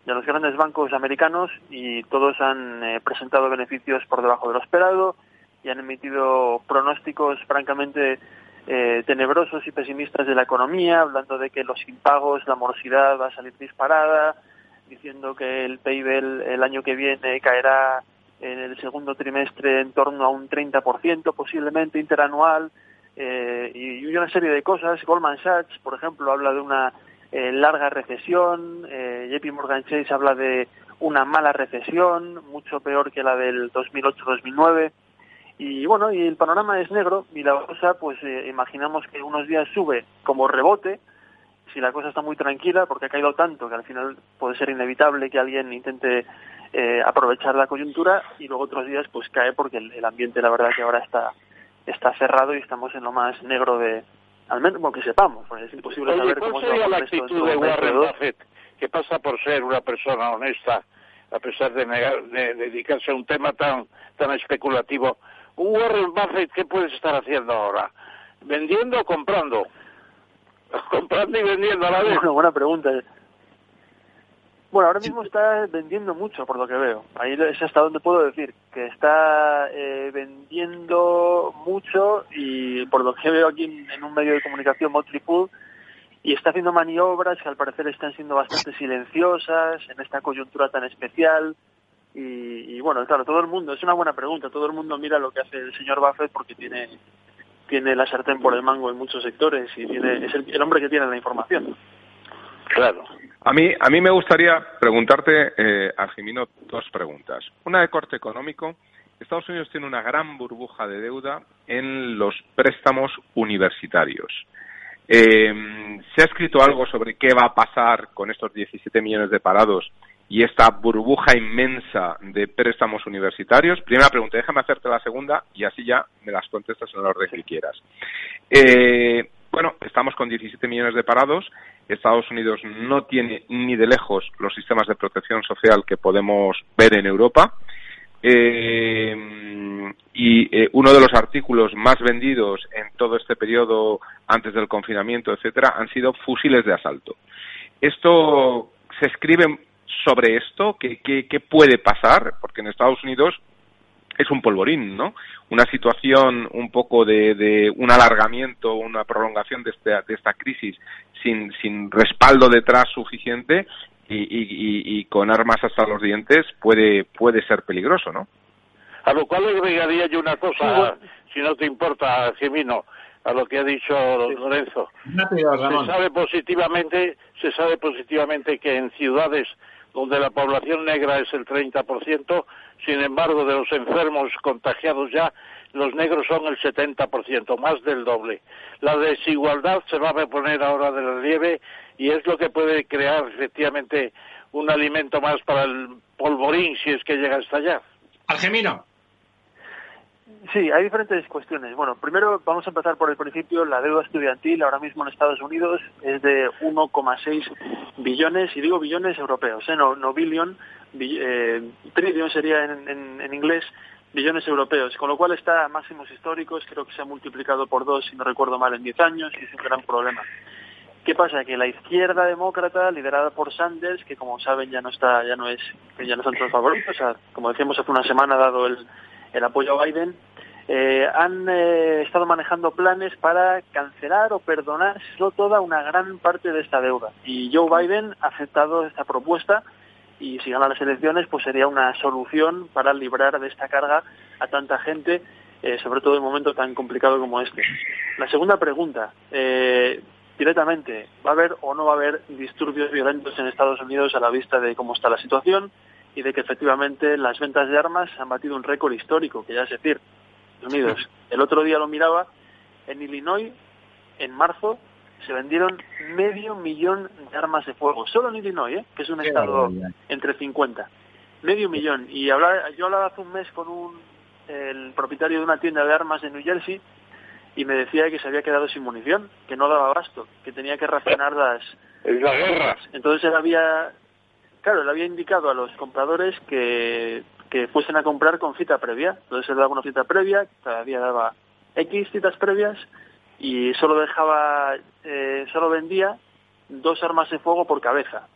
de 0.05 0.13
los 0.13 0.25
grandes 0.25 0.55
bancos 0.55 0.93
americanos, 0.93 1.51
y 1.69 2.03
todos 2.03 2.39
han 2.41 2.83
eh, 2.83 3.01
presentado 3.03 3.49
beneficios 3.49 4.03
por 4.07 4.21
debajo 4.21 4.47
de 4.47 4.55
lo 4.55 4.63
esperado 4.63 5.15
y 5.63 5.69
han 5.69 5.79
emitido 5.79 6.61
pronósticos 6.67 7.39
francamente 7.47 8.19
eh, 8.67 9.03
tenebrosos 9.05 9.65
y 9.67 9.71
pesimistas 9.71 10.25
de 10.25 10.35
la 10.35 10.43
economía, 10.43 11.01
hablando 11.01 11.37
de 11.37 11.49
que 11.49 11.63
los 11.63 11.87
impagos, 11.87 12.47
la 12.47 12.55
morosidad 12.55 13.19
va 13.19 13.27
a 13.27 13.35
salir 13.35 13.53
disparada, 13.57 14.35
diciendo 14.89 15.35
que 15.35 15.65
el 15.65 15.79
PIB 15.79 16.07
el, 16.07 16.63
año 16.63 16.83
que 16.83 16.95
viene 16.95 17.39
caerá 17.41 18.03
en 18.41 18.59
el 18.59 18.77
segundo 18.79 19.15
trimestre 19.15 19.81
en 19.81 19.91
torno 19.93 20.23
a 20.23 20.29
un 20.29 20.49
30% 20.49 21.33
posiblemente 21.33 21.99
interanual 21.99 22.71
eh, 23.15 23.71
y, 23.73 24.05
una 24.15 24.29
serie 24.29 24.49
de 24.49 24.63
cosas. 24.63 25.03
Goldman 25.03 25.41
Sachs, 25.41 25.77
por 25.79 25.95
ejemplo, 25.95 26.31
habla 26.31 26.53
de 26.53 26.59
una 26.59 26.93
eh, 27.31 27.51
larga 27.51 27.89
recesión, 27.89 28.85
eh, 28.89 29.27
JP 29.31 29.53
Morgan 29.53 29.83
Chase 29.85 30.13
habla 30.13 30.35
de 30.35 30.67
una 30.99 31.25
mala 31.25 31.51
recesión, 31.51 32.41
mucho 32.51 32.79
peor 32.79 33.11
que 33.11 33.23
la 33.23 33.35
del 33.35 33.71
2008-2009. 33.71 34.91
Y 35.57 35.85
bueno, 35.85 36.11
y 36.11 36.21
el 36.21 36.35
panorama 36.35 36.79
es 36.79 36.89
negro 36.91 37.25
y 37.33 37.43
la 37.43 37.59
cosa, 37.65 37.95
pues 37.95 38.17
eh, 38.23 38.47
imaginamos 38.49 39.05
que 39.07 39.21
unos 39.21 39.47
días 39.47 39.67
sube 39.73 40.05
como 40.23 40.47
rebote, 40.47 40.99
si 41.73 41.79
la 41.79 41.91
cosa 41.91 42.09
está 42.09 42.21
muy 42.21 42.35
tranquila, 42.35 42.85
porque 42.85 43.05
ha 43.05 43.09
caído 43.09 43.33
tanto 43.33 43.69
que 43.69 43.75
al 43.75 43.83
final 43.83 44.17
puede 44.37 44.57
ser 44.57 44.69
inevitable 44.69 45.29
que 45.29 45.39
alguien 45.39 45.71
intente 45.71 46.25
eh, 46.73 47.01
aprovechar 47.05 47.55
la 47.55 47.67
coyuntura 47.67 48.23
y 48.39 48.47
luego 48.47 48.63
otros 48.63 48.87
días 48.87 49.05
pues 49.11 49.29
cae 49.29 49.53
porque 49.53 49.77
el, 49.77 50.05
ambiente 50.05 50.41
la 50.41 50.49
verdad 50.49 50.71
que 50.75 50.81
ahora 50.81 50.99
está 50.99 51.31
está 51.85 52.13
cerrado 52.17 52.55
y 52.55 52.59
estamos 52.59 52.93
en 52.95 53.03
lo 53.03 53.11
más 53.11 53.41
negro 53.43 53.77
de 53.77 54.03
al 54.49 54.61
menos 54.61 54.81
que 54.91 55.03
sepamos 55.03 55.45
pues 55.47 55.63
es 55.63 55.73
imposible 55.73 56.17
saber 56.17 56.39
cómo 56.39 56.61
sería 56.61 56.87
la 56.87 56.97
actitud 56.97 57.47
de 57.47 57.57
Warren 57.57 57.99
Buffett 57.99 58.37
que 58.79 58.89
pasa 58.89 59.19
por 59.19 59.39
ser 59.43 59.63
una 59.63 59.81
persona 59.81 60.31
honesta 60.31 60.83
a 61.31 61.39
pesar 61.39 61.73
de, 61.73 61.85
de 61.85 62.53
dedicarse 62.55 63.11
a 63.11 63.15
un 63.15 63.25
tema 63.25 63.53
tan 63.53 63.85
tan 64.17 64.31
especulativo 64.31 65.17
un 65.55 65.75
Warren 65.75 66.13
Buffett, 66.13 66.51
¿qué 66.53 66.65
puedes 66.65 66.91
estar 66.93 67.15
haciendo 67.15 67.53
ahora? 67.53 67.91
¿Vendiendo 68.41 68.99
o 68.99 69.05
comprando? 69.05 69.67
comprando 70.91 71.37
y 71.37 71.43
vendiendo 71.43 71.87
a 71.87 71.91
la 71.91 72.03
vez. 72.03 72.17
Una 72.21 72.31
buena 72.31 72.51
pregunta. 72.51 72.91
Bueno, 74.71 74.87
ahora 74.87 74.99
mismo 74.99 75.21
está 75.21 75.67
vendiendo 75.67 76.15
mucho, 76.15 76.47
por 76.47 76.57
lo 76.57 76.67
que 76.67 76.73
veo. 76.73 77.05
Ahí 77.15 77.33
es 77.33 77.61
hasta 77.61 77.81
donde 77.81 77.99
puedo 77.99 78.25
decir 78.25 78.55
que 78.73 78.87
está 78.87 79.69
eh, 79.71 80.09
vendiendo 80.11 81.53
mucho 81.63 82.25
y 82.31 82.83
por 82.87 83.03
lo 83.03 83.13
que 83.13 83.29
veo 83.29 83.49
aquí 83.49 83.65
en, 83.65 84.03
un 84.03 84.15
medio 84.15 84.33
de 84.33 84.41
comunicación, 84.41 84.91
Motley 84.91 85.21
y 86.23 86.33
está 86.33 86.49
haciendo 86.49 86.73
maniobras 86.73 87.37
que 87.39 87.49
al 87.49 87.57
parecer 87.57 87.87
están 87.87 88.13
siendo 88.13 88.33
bastante 88.33 88.73
silenciosas 88.77 89.81
en 89.89 90.01
esta 90.01 90.21
coyuntura 90.21 90.69
tan 90.69 90.85
especial. 90.85 91.55
Y, 92.15 92.79
bueno, 92.81 93.05
claro, 93.05 93.25
todo 93.25 93.39
el 93.39 93.47
mundo, 93.47 93.73
es 93.73 93.83
una 93.83 93.93
buena 93.93 94.13
pregunta, 94.13 94.49
todo 94.49 94.67
el 94.67 94.73
mundo 94.73 94.97
mira 94.97 95.19
lo 95.19 95.31
que 95.31 95.41
hace 95.41 95.57
el 95.57 95.73
señor 95.75 95.99
Buffett 95.99 96.31
porque 96.31 96.53
tiene, 96.55 96.89
tiene 97.73 97.95
la 97.95 98.05
sartén 98.05 98.39
por 98.39 98.53
el 98.53 98.61
mango 98.61 98.91
en 98.91 98.97
muchos 98.97 99.23
sectores 99.23 99.67
y 99.75 99.87
tiene, 99.87 100.23
es 100.23 100.33
el, 100.35 100.61
hombre 100.61 100.79
que 100.79 100.89
tiene 100.89 101.07
la 101.07 101.17
información. 101.17 101.75
Claro. 102.65 103.03
A 103.41 103.51
mí, 103.51 103.73
a 103.79 103.89
mí 103.89 103.99
me 103.99 104.11
gustaría 104.11 104.63
preguntarte, 104.79 105.53
eh, 105.57 105.91
Argimino, 105.97 106.49
dos 106.67 106.85
preguntas. 106.91 107.43
Una 107.65 107.81
de 107.81 107.87
corte 107.87 108.15
económico. 108.15 108.75
Estados 109.19 109.49
Unidos 109.49 109.69
tiene 109.71 109.87
una 109.87 110.03
gran 110.03 110.37
burbuja 110.37 110.87
de 110.87 111.01
deuda 111.01 111.41
en 111.65 112.15
los 112.19 112.35
préstamos 112.53 113.11
universitarios. 113.33 114.31
Eh, 115.07 115.99
¿Se 116.15 116.21
ha 116.21 116.25
escrito 116.25 116.61
algo 116.61 116.85
sobre 116.85 117.15
qué 117.15 117.33
va 117.33 117.47
a 117.47 117.55
pasar 117.55 118.09
con 118.13 118.29
estos 118.29 118.53
17 118.53 119.01
millones 119.01 119.31
de 119.31 119.39
parados 119.39 119.91
y 120.33 120.41
esta 120.41 120.71
burbuja 120.71 121.37
inmensa 121.37 122.17
de 122.19 122.47
préstamos 122.47 123.05
universitarios? 123.05 123.79
Primera 123.81 124.09
pregunta, 124.09 124.35
déjame 124.35 124.61
hacerte 124.61 124.89
la 124.89 124.99
segunda 124.99 125.43
y 125.53 125.63
así 125.63 125.85
ya 125.85 126.03
me 126.25 126.31
las 126.31 126.49
contestas 126.49 126.89
en 126.91 127.01
el 127.01 127.05
orden 127.05 127.29
que 127.29 127.43
quieras. 127.43 127.79
Eh, 128.49 129.29
bueno, 129.51 129.75
estamos 129.85 130.15
con 130.15 130.29
17 130.29 130.67
millones 130.67 130.95
de 130.95 131.03
parados. 131.03 131.47
Estados 131.87 132.31
Unidos 132.31 132.61
no 132.63 133.03
tiene 133.03 133.43
ni 133.49 133.75
de 133.75 133.85
lejos 133.85 134.27
los 134.39 134.55
sistemas 134.55 134.87
de 134.87 134.95
protección 134.95 135.43
social 135.43 135.83
que 135.85 135.97
podemos 135.97 136.57
ver 136.75 136.97
en 136.97 137.05
Europa. 137.05 137.53
Eh, 138.23 139.15
y 140.15 140.57
eh, 140.57 140.67
uno 140.71 140.93
de 140.93 140.99
los 140.99 141.13
artículos 141.13 141.75
más 141.75 141.99
vendidos 141.99 142.67
en 142.75 142.85
todo 142.97 143.17
este 143.17 143.35
periodo 143.35 143.99
antes 144.25 144.55
del 144.55 144.67
confinamiento, 144.67 145.31
etcétera, 145.31 145.75
han 145.77 145.89
sido 145.89 146.11
fusiles 146.25 146.65
de 146.65 146.73
asalto. 146.73 147.17
Esto 147.79 148.71
se 148.99 149.05
escribe 149.05 149.59
sobre 150.03 150.37
esto? 150.37 150.77
¿Qué, 150.79 150.99
qué, 151.01 151.39
puede 151.39 151.77
pasar? 151.77 152.35
Porque 152.41 152.61
en 152.61 152.67
Estados 152.67 153.03
Unidos 153.03 153.35
es 154.17 154.29
un 154.29 154.41
polvorín, 154.41 154.95
¿no? 154.95 155.15
Una 155.49 155.65
situación 155.65 156.47
un 156.51 156.71
poco 156.71 157.05
de, 157.05 157.35
de 157.35 157.71
un 157.75 157.91
alargamiento, 157.91 158.75
una 158.75 159.03
prolongación 159.03 159.63
de, 159.63 159.71
este, 159.71 159.89
de 159.89 160.13
esta 160.13 160.33
crisis 160.33 160.77
sin, 161.21 161.51
sin 161.61 161.89
respaldo 161.89 162.49
detrás 162.49 162.85
suficiente 162.93 163.67
y, 164.07 164.15
y, 164.15 164.99
y, 164.99 165.05
con 165.05 165.31
armas 165.31 165.63
hasta 165.63 165.87
los 165.87 166.01
dientes 166.01 166.45
puede, 166.61 167.05
puede 167.05 167.41
ser 167.47 167.63
peligroso, 167.63 168.11
¿no? 168.11 168.27
A 169.05 169.13
lo 169.13 169.25
cual 169.25 169.47
agregaría 169.47 170.07
yo 170.07 170.19
una 170.19 170.35
cosa, 170.37 170.95
si 171.33 171.39
no 171.39 171.55
te 171.55 171.65
importa, 171.65 172.33
Gemino, 172.37 172.85
a 173.23 173.33
lo 173.33 173.45
que 173.45 173.59
ha 173.59 173.63
dicho 173.63 173.93
Lorenzo. 174.29 174.89
Se 175.05 175.85
sabe 175.85 176.09
positivamente, 176.11 177.17
se 177.41 177.51
sabe 177.53 177.77
positivamente 177.77 178.59
que 178.59 178.75
en 178.75 178.91
ciudades 178.91 179.47
donde 179.93 180.19
la 180.19 180.29
población 180.29 180.85
negra 180.85 181.19
es 181.19 181.31
el 181.33 181.45
30%, 181.45 182.45
sin 182.85 183.01
embargo, 183.01 183.45
de 183.45 183.53
los 183.53 183.71
enfermos 183.71 184.31
contagiados 184.41 185.11
ya, 185.11 185.33
los 185.73 185.93
negros 185.95 186.25
son 186.27 186.45
el 186.47 186.57
70%, 186.59 187.57
más 187.59 187.81
del 187.83 188.03
doble. 188.03 188.41
La 188.81 188.97
desigualdad 188.97 189.83
se 189.89 189.97
va 189.97 190.09
a 190.09 190.27
poner 190.27 190.63
ahora 190.63 190.91
de 190.91 191.01
relieve 191.01 191.61
y 191.97 192.09
es 192.09 192.25
lo 192.25 192.37
que 192.37 192.49
puede 192.49 192.85
crear 192.85 193.27
efectivamente 193.27 194.13
un 194.51 194.69
alimento 194.69 195.19
más 195.19 195.41
para 195.45 195.63
el 195.63 195.89
polvorín 196.17 196.77
si 196.83 196.91
es 196.91 197.03
que 197.03 197.15
llega 197.15 197.37
hasta 197.37 197.57
allá. 197.57 197.81
Algemino. 198.27 198.85
Sí, 200.51 200.69
hay 200.71 200.83
diferentes 200.83 201.25
cuestiones. 201.27 201.75
Bueno, 201.75 201.95
primero 201.95 202.41
vamos 202.45 202.67
a 202.67 202.69
empezar 202.69 202.97
por 202.97 203.09
el 203.09 203.15
principio. 203.15 203.65
La 203.65 203.81
deuda 203.81 204.03
estudiantil 204.03 204.61
ahora 204.61 204.79
mismo 204.79 205.03
en 205.03 205.11
Estados 205.11 205.41
Unidos 205.41 205.81
es 206.01 206.21
de 206.21 206.49
1,6 206.61 207.43
billones, 207.97 208.55
y 208.55 208.61
digo 208.61 208.79
billones 208.79 209.17
europeos, 209.17 209.63
¿eh? 209.69 209.75
no, 209.75 209.95
no 209.95 210.13
billion, 210.13 210.57
eh, 210.99 211.71
trillion 211.93 212.29
sería 212.29 212.65
en, 212.65 213.21
en, 213.21 213.33
inglés, 213.33 213.63
billones 214.13 214.47
europeos, 214.47 214.95
con 214.97 215.09
lo 215.09 215.17
cual 215.17 215.31
está 215.31 215.65
a 215.65 215.69
máximos 215.69 216.09
históricos, 216.11 216.63
creo 216.69 216.85
que 216.85 216.93
se 216.93 217.01
ha 217.01 217.05
multiplicado 217.05 217.65
por 217.67 217.85
dos, 217.85 218.05
si 218.05 218.15
no 218.15 218.23
recuerdo 218.23 218.59
mal, 218.59 218.73
en 218.73 218.83
10 218.83 218.99
años, 218.99 219.31
y 219.39 219.45
es 219.45 219.53
un 219.53 219.63
gran 219.63 219.81
problema. 219.81 220.21
¿Qué 221.05 221.15
pasa? 221.15 221.43
Que 221.43 221.57
la 221.57 221.67
izquierda 221.67 222.25
demócrata, 222.25 222.89
liderada 222.91 223.31
por 223.31 223.53
Sanders, 223.53 224.03
que 224.05 224.15
como 224.15 224.39
saben 224.39 224.69
ya 224.71 224.81
no 224.81 224.89
está, 224.89 225.23
ya 225.25 225.35
no 225.35 225.49
es, 225.49 225.59
ya 226.05 226.15
no 226.15 226.23
son 226.23 226.35
todos 226.35 226.51
favoritos, 226.51 226.95
o 226.95 226.97
sea, 226.97 227.15
como 227.33 227.49
decíamos 227.49 227.77
hace 227.77 227.91
una 227.91 228.03
semana, 228.03 228.37
dado 228.37 228.67
el, 228.67 228.87
el 229.33 229.43
apoyo 229.43 229.79
a 229.79 229.85
Biden, 229.85 230.15
eh, 230.67 231.05
han 231.13 231.47
eh, 231.49 232.03
estado 232.03 232.25
manejando 232.25 232.71
planes 232.71 233.13
para 233.17 233.61
cancelar 233.73 234.31
o 234.31 234.39
perdonar 234.39 235.01
toda 235.35 235.59
una 235.59 235.83
gran 235.83 236.19
parte 236.19 236.51
de 236.51 236.61
esta 236.61 236.79
deuda. 236.79 237.11
Y 237.25 237.51
Joe 237.53 237.69
Biden 237.69 238.15
ha 238.21 238.27
aceptado 238.27 238.85
esta 238.85 239.03
propuesta 239.03 239.63
y 240.19 240.39
si 240.39 240.51
gana 240.51 240.69
las 240.69 240.79
elecciones, 240.79 241.27
pues 241.27 241.43
sería 241.43 241.67
una 241.67 241.93
solución 241.95 242.69
para 242.71 242.93
librar 242.93 243.37
de 243.39 243.47
esta 243.47 243.67
carga 243.67 244.03
a 244.39 244.47
tanta 244.47 244.77
gente, 244.77 245.21
eh, 245.61 245.77
sobre 245.79 245.99
todo 245.99 246.13
en 246.13 246.19
un 246.19 246.29
momento 246.29 246.53
tan 246.53 246.73
complicado 246.73 247.19
como 247.19 247.41
este. 247.41 247.61
La 248.17 248.29
segunda 248.29 248.57
pregunta, 248.57 249.11
directamente, 250.37 251.09
¿va 251.25 251.31
a 251.31 251.33
haber 251.33 251.55
o 251.59 251.73
no 251.73 251.85
va 251.85 251.93
a 251.93 251.95
haber 251.95 252.21
disturbios 252.29 252.89
violentos 252.91 253.37
en 253.37 253.47
Estados 253.47 253.81
Unidos 253.81 254.15
a 254.15 254.21
la 254.21 254.29
vista 254.29 254.61
de 254.61 254.75
cómo 254.75 254.93
está 254.93 255.09
la 255.09 255.17
situación? 255.17 255.71
Y 256.15 256.21
de 256.21 256.33
que 256.33 256.41
efectivamente 256.41 257.17
las 257.17 257.39
ventas 257.39 257.69
de 257.69 257.77
armas 257.77 258.09
han 258.19 258.29
batido 258.29 258.55
un 258.55 258.63
récord 258.63 258.93
histórico, 258.93 259.45
que 259.45 259.53
ya 259.53 259.63
es 259.63 259.69
decir, 259.69 259.99
Unidos. 260.65 261.09
El 261.29 261.41
otro 261.41 261.63
día 261.63 261.77
lo 261.77 261.87
miraba, 261.87 262.27
en 262.87 263.01
Illinois, 263.01 263.51
en 264.19 264.31
marzo, 264.31 264.77
se 265.25 265.33
vendieron 265.33 265.81
medio 266.15 266.55
millón 266.55 267.09
de 267.31 267.37
armas 267.37 267.65
de 267.65 267.73
fuego, 267.73 268.05
solo 268.07 268.29
en 268.29 268.35
Illinois, 268.35 268.77
¿eh? 268.77 268.85
que 268.95 269.03
es 269.03 269.09
un 269.09 269.21
estado 269.21 269.71
entre 270.09 270.33
50. 270.33 270.89
Medio 271.41 271.69
millón. 271.69 272.07
Y 272.09 272.29
hablaba, 272.29 272.69
yo 272.71 272.85
hablaba 272.85 273.07
hace 273.07 273.21
un 273.21 273.31
mes 273.31 273.49
con 273.53 273.67
un, 273.67 273.99
el 274.47 274.91
propietario 274.95 275.39
de 275.39 275.45
una 275.45 275.57
tienda 275.57 275.85
de 275.85 275.93
armas 275.93 276.21
de 276.21 276.29
New 276.29 276.43
Jersey 276.43 276.79
y 277.55 277.65
me 277.65 277.75
decía 277.75 278.09
que 278.09 278.19
se 278.19 278.27
había 278.27 278.41
quedado 278.41 278.67
sin 278.67 278.83
munición, 278.83 279.29
que 279.47 279.55
no 279.55 279.67
daba 279.69 279.89
abasto, 279.89 280.27
que 280.43 280.51
tenía 280.51 280.77
que 280.77 280.87
racionar 280.87 281.33
las... 281.33 281.61
Es 282.03 282.21
la 282.21 282.33
guerra. 282.33 282.77
Entonces 282.91 283.23
él 283.23 283.35
había, 283.35 283.93
claro, 284.63 284.81
él 284.81 284.89
había 284.89 285.05
indicado 285.05 285.51
a 285.51 285.53
los 285.53 285.71
compradores 285.73 286.39
que, 286.47 287.23
que 287.51 287.67
fuesen 287.67 287.95
a 287.95 288.03
comprar 288.03 288.39
con 288.39 288.55
cita 288.55 288.79
previa. 288.79 289.17
Entonces 289.25 289.47
él 289.49 289.57
daba 289.57 289.73
una 289.73 289.83
cita 289.83 290.05
previa, 290.05 290.47
cada 290.63 290.83
día 290.83 290.99
daba 290.99 291.33
X 291.75 292.09
citas 292.11 292.35
previas 292.37 292.79
y 293.37 293.73
solo 293.75 293.99
dejaba, 293.99 294.75
eh, 295.03 295.45
solo 295.51 295.69
vendía 295.69 296.17
dos 296.69 297.03
armas 297.03 297.29
de 297.29 297.37
fuego 297.39 297.65
por 297.65 297.81
cabeza, 297.81 298.27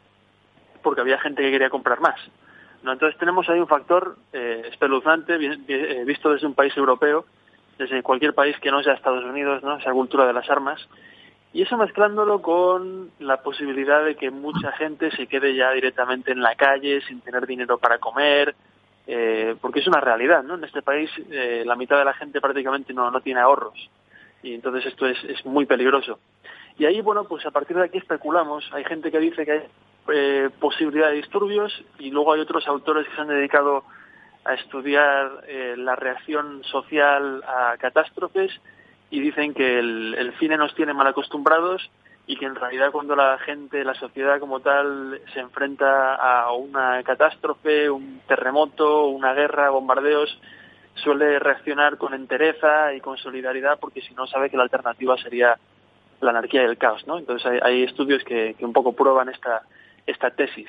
porque 0.84 1.02
había 1.02 1.20
gente 1.20 1.42
que 1.42 1.50
quería 1.50 1.70
comprar 1.70 2.00
más. 2.00 2.20
¿no? 2.84 2.94
Entonces 2.94 3.18
tenemos 3.18 3.50
ahí 3.50 3.60
un 3.60 3.68
factor 3.68 4.18
eh, 4.34 4.68
espeluznante, 4.70 5.36
eh, 5.36 6.04
visto 6.06 6.32
desde 6.32 6.46
un 6.46 6.54
país 6.54 6.76
europeo, 6.78 7.26
desde 7.78 8.04
cualquier 8.04 8.34
país 8.34 8.56
que 8.60 8.70
no 8.70 8.84
sea 8.84 8.94
Estados 8.94 9.24
Unidos, 9.24 9.64
¿no? 9.64 9.78
esa 9.78 9.92
cultura 9.94 10.28
de 10.28 10.34
las 10.34 10.50
armas, 10.50 10.88
y 11.58 11.64
eso 11.64 11.76
mezclándolo 11.76 12.40
con 12.40 13.10
la 13.18 13.42
posibilidad 13.42 14.06
de 14.06 14.14
que 14.14 14.30
mucha 14.30 14.72
gente 14.74 15.10
se 15.10 15.26
quede 15.26 15.56
ya 15.56 15.72
directamente 15.72 16.32
en 16.32 16.44
la 16.44 16.54
calle 16.54 17.02
sin 17.02 17.20
tener 17.22 17.48
dinero 17.48 17.80
para 17.80 17.98
comer, 17.98 18.54
eh, 19.08 19.56
porque 19.60 19.80
es 19.80 19.88
una 19.88 20.00
realidad, 20.00 20.44
¿no? 20.44 20.54
En 20.54 20.64
este 20.64 20.84
país 20.84 21.10
eh, 21.32 21.64
la 21.66 21.76
mitad 21.76 21.98
de 21.98 22.06
la 22.06 22.14
gente 22.14 22.40
prácticamente 22.40 22.94
no, 22.94 23.10
no 23.10 23.22
tiene 23.22 23.40
ahorros 23.40 23.90
y 24.44 24.54
entonces 24.54 24.86
esto 24.86 25.08
es, 25.08 25.18
es 25.24 25.44
muy 25.48 25.66
peligroso. 25.66 26.20
Y 26.78 26.86
ahí, 26.86 27.02
bueno, 27.02 27.24
pues 27.24 27.44
a 27.48 27.50
partir 27.50 27.76
de 27.76 27.86
aquí 27.86 27.98
especulamos. 27.98 28.70
Hay 28.72 28.84
gente 28.84 29.10
que 29.10 29.18
dice 29.18 29.44
que 29.44 29.52
hay 29.52 29.64
eh, 30.14 30.50
posibilidad 30.60 31.10
de 31.10 31.16
disturbios 31.16 31.74
y 31.98 32.12
luego 32.12 32.34
hay 32.34 32.42
otros 32.42 32.68
autores 32.68 33.08
que 33.08 33.16
se 33.16 33.22
han 33.22 33.30
dedicado 33.30 33.84
a 34.46 34.54
estudiar 34.54 35.44
eh, 35.48 35.74
la 35.76 35.96
reacción 35.96 36.64
social 36.66 37.44
a 37.48 37.78
catástrofes 37.80 38.52
y 39.10 39.20
dicen 39.20 39.54
que 39.54 39.80
el, 39.80 40.16
el 40.18 40.38
cine 40.38 40.58
nos 40.58 40.76
tiene 40.76 40.94
mal 40.94 41.08
acostumbrados 41.08 41.90
y 42.28 42.36
que 42.36 42.46
en 42.46 42.56
realidad 42.56 42.92
cuando 42.92 43.16
la 43.16 43.38
gente, 43.40 43.86
la 43.86 43.94
sociedad 43.94 44.40
como 44.40 44.60
tal, 44.60 45.22
se 45.34 45.40
enfrenta 45.40 46.16
a 46.16 46.52
una 46.52 47.02
catástrofe, 47.04 47.90
un 47.90 48.22
terremoto, 48.28 49.06
una 49.08 49.34
guerra, 49.34 49.70
bombardeos, 49.70 50.38
suele 50.96 51.40
reaccionar 51.40 51.98
con 51.98 52.14
entereza 52.14 52.94
y 52.94 53.00
con 53.00 53.18
solidaridad 53.18 53.80
porque 53.80 54.02
si 54.02 54.14
no 54.14 54.28
sabe 54.28 54.50
que 54.50 54.58
la 54.58 54.64
alternativa 54.64 55.18
sería 55.18 55.58
la 56.20 56.32
anarquía 56.32 56.64
y 56.64 56.66
el 56.66 56.78
caos, 56.78 57.06
¿no? 57.08 57.18
Entonces 57.18 57.50
hay, 57.50 57.60
hay 57.62 57.84
estudios 57.84 58.24
que, 58.24 58.56
que, 58.58 58.66
un 58.66 58.74
poco 58.74 58.94
prueban 58.94 59.30
esta, 59.30 59.62
esta 60.06 60.32
tesis. 60.32 60.68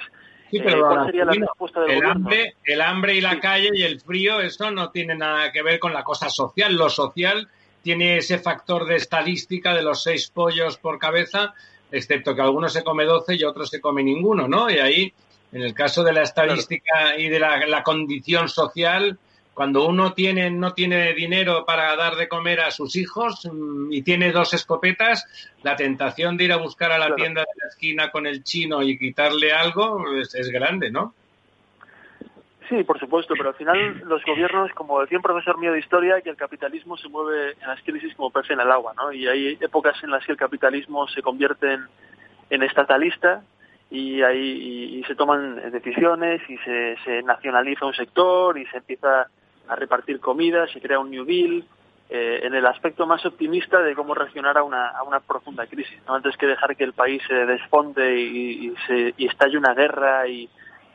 Sí, 0.51 0.61
pero 0.61 0.79
eh, 0.79 0.95
¿Cuál 0.95 1.07
sería 1.07 1.25
la 1.25 1.33
respuesta 1.33 1.81
del 1.81 1.91
el 1.91 1.97
gobierno? 1.97 2.12
Hambre, 2.12 2.55
el 2.65 2.81
hambre 2.81 3.15
y 3.15 3.21
la 3.21 3.33
sí. 3.33 3.41
calle 3.41 3.71
y 3.73 3.83
el 3.83 4.01
frío, 4.01 4.41
eso 4.41 4.71
no 4.71 4.91
tiene 4.91 5.17
nada 5.17 5.51
que 5.51 5.62
ver 5.62 5.79
con 5.79 5.93
la 5.93 6.05
cosa 6.05 6.29
social. 6.29 6.75
Lo 6.77 6.89
social 6.89 7.49
tiene 7.83 8.19
ese 8.19 8.38
factor 8.38 8.87
de 8.87 8.97
estadística 8.97 9.75
de 9.75 9.83
los 9.83 10.03
seis 10.03 10.29
pollos 10.29 10.79
por 10.79 10.99
cabeza, 10.99 11.55
excepto 11.91 12.35
que 12.35 12.43
algunos 12.43 12.73
se 12.73 12.85
come 12.85 13.05
doce 13.05 13.35
y 13.35 13.45
otros 13.45 13.71
se 13.71 13.81
come 13.81 14.03
ninguno, 14.03 14.49
¿no? 14.49 14.71
Y 14.71 14.79
ahí, 14.79 15.12
en 15.53 15.62
el 15.62 15.75
caso 15.75 16.03
de 16.03 16.12
la 16.12 16.23
estadística 16.23 16.93
claro. 16.93 17.21
y 17.21 17.29
de 17.29 17.38
la, 17.38 17.67
la, 17.67 17.83
condición 17.83 18.49
social, 18.49 19.19
cuando 19.55 19.87
uno 19.87 20.12
tiene, 20.12 20.51
no 20.51 20.75
tiene 20.75 21.14
dinero 21.14 21.64
para 21.64 21.97
dar 21.97 22.17
de 22.17 22.29
comer 22.29 22.61
a 22.61 22.71
sus 22.71 22.95
hijos 22.97 23.49
mm, 23.51 23.93
y 23.93 24.03
tiene 24.03 24.33
dos 24.33 24.55
escopetas, 24.55 25.25
la 25.62 25.77
tentación 25.77 26.37
de 26.37 26.45
ir 26.45 26.53
a 26.53 26.59
buscar 26.59 26.93
a 26.93 26.99
la 26.99 27.07
claro. 27.07 27.17
tienda 27.17 27.41
de 27.41 27.62
la 27.62 27.69
esquina 27.69 28.11
con 28.11 28.27
el 28.27 28.45
chino 28.45 28.83
y 28.83 28.99
quitarle 28.99 29.53
algo 29.53 30.14
es, 30.21 30.35
es 30.35 30.49
grande, 30.51 30.91
¿no? 30.91 31.14
Sí, 32.69 32.85
por 32.85 32.99
supuesto, 33.01 33.35
pero 33.37 33.51
al 33.51 33.55
final 33.55 34.03
los 34.05 34.23
gobiernos, 34.25 34.71
como 34.73 35.01
decía 35.01 35.17
un 35.17 35.23
profesor 35.23 35.59
mío 35.59 35.73
de 35.73 35.79
historia, 35.79 36.21
que 36.21 36.29
el 36.29 36.37
capitalismo 36.37 36.99
se 36.99 37.09
mueve 37.09 37.53
en 37.53 37.67
las 37.67 37.83
crisis 37.83 38.15
como 38.15 38.31
pez 38.31 38.51
en 38.51 38.61
el 38.61 38.71
agua, 38.71 38.93
¿no? 38.95 39.11
Y 39.11 39.27
hay 39.27 39.57
épocas 39.61 39.97
en 40.03 40.11
las 40.11 40.25
que 40.27 40.33
el 40.33 40.39
capitalismo 40.39 41.09
se 41.09 41.23
convierte 41.23 41.79
en, 42.51 42.63
estatalista 42.63 43.43
y, 43.91 44.21
ahí, 44.21 44.99
y, 44.99 45.05
se 45.05 45.15
toman 45.15 45.71
decisiones 45.71 46.43
y 46.49 46.59
se, 46.59 46.97
se, 47.05 47.23
nacionaliza 47.23 47.87
un 47.87 47.95
sector 47.95 48.59
y 48.59 48.67
se 48.67 48.79
empieza 48.79 49.29
a 49.67 49.77
repartir 49.77 50.21
comida, 50.21 50.67
se 50.67 50.81
crea 50.81 50.99
un 50.99 51.11
New 51.11 51.25
Deal, 51.25 51.65
eh, 52.11 52.41
en 52.43 52.55
el 52.55 52.67
aspecto 52.67 53.07
más 53.07 53.25
optimista 53.27 53.83
de 53.83 53.95
cómo 53.95 54.15
reaccionar 54.15 54.57
a 54.57 54.63
una, 54.63 55.21
profunda 55.27 55.67
crisis, 55.67 55.99
¿no? 56.07 56.15
antes 56.15 56.37
que 56.37 56.47
dejar 56.47 56.75
que 56.75 56.85
el 56.85 56.95
país 56.95 57.23
se 57.29 57.35
desfonde 57.35 58.19
y, 58.19 58.75
se, 58.87 59.15
y 59.17 59.27
estalle 59.27 59.59
una 59.59 59.75
guerra 59.75 60.27
y 60.27 60.49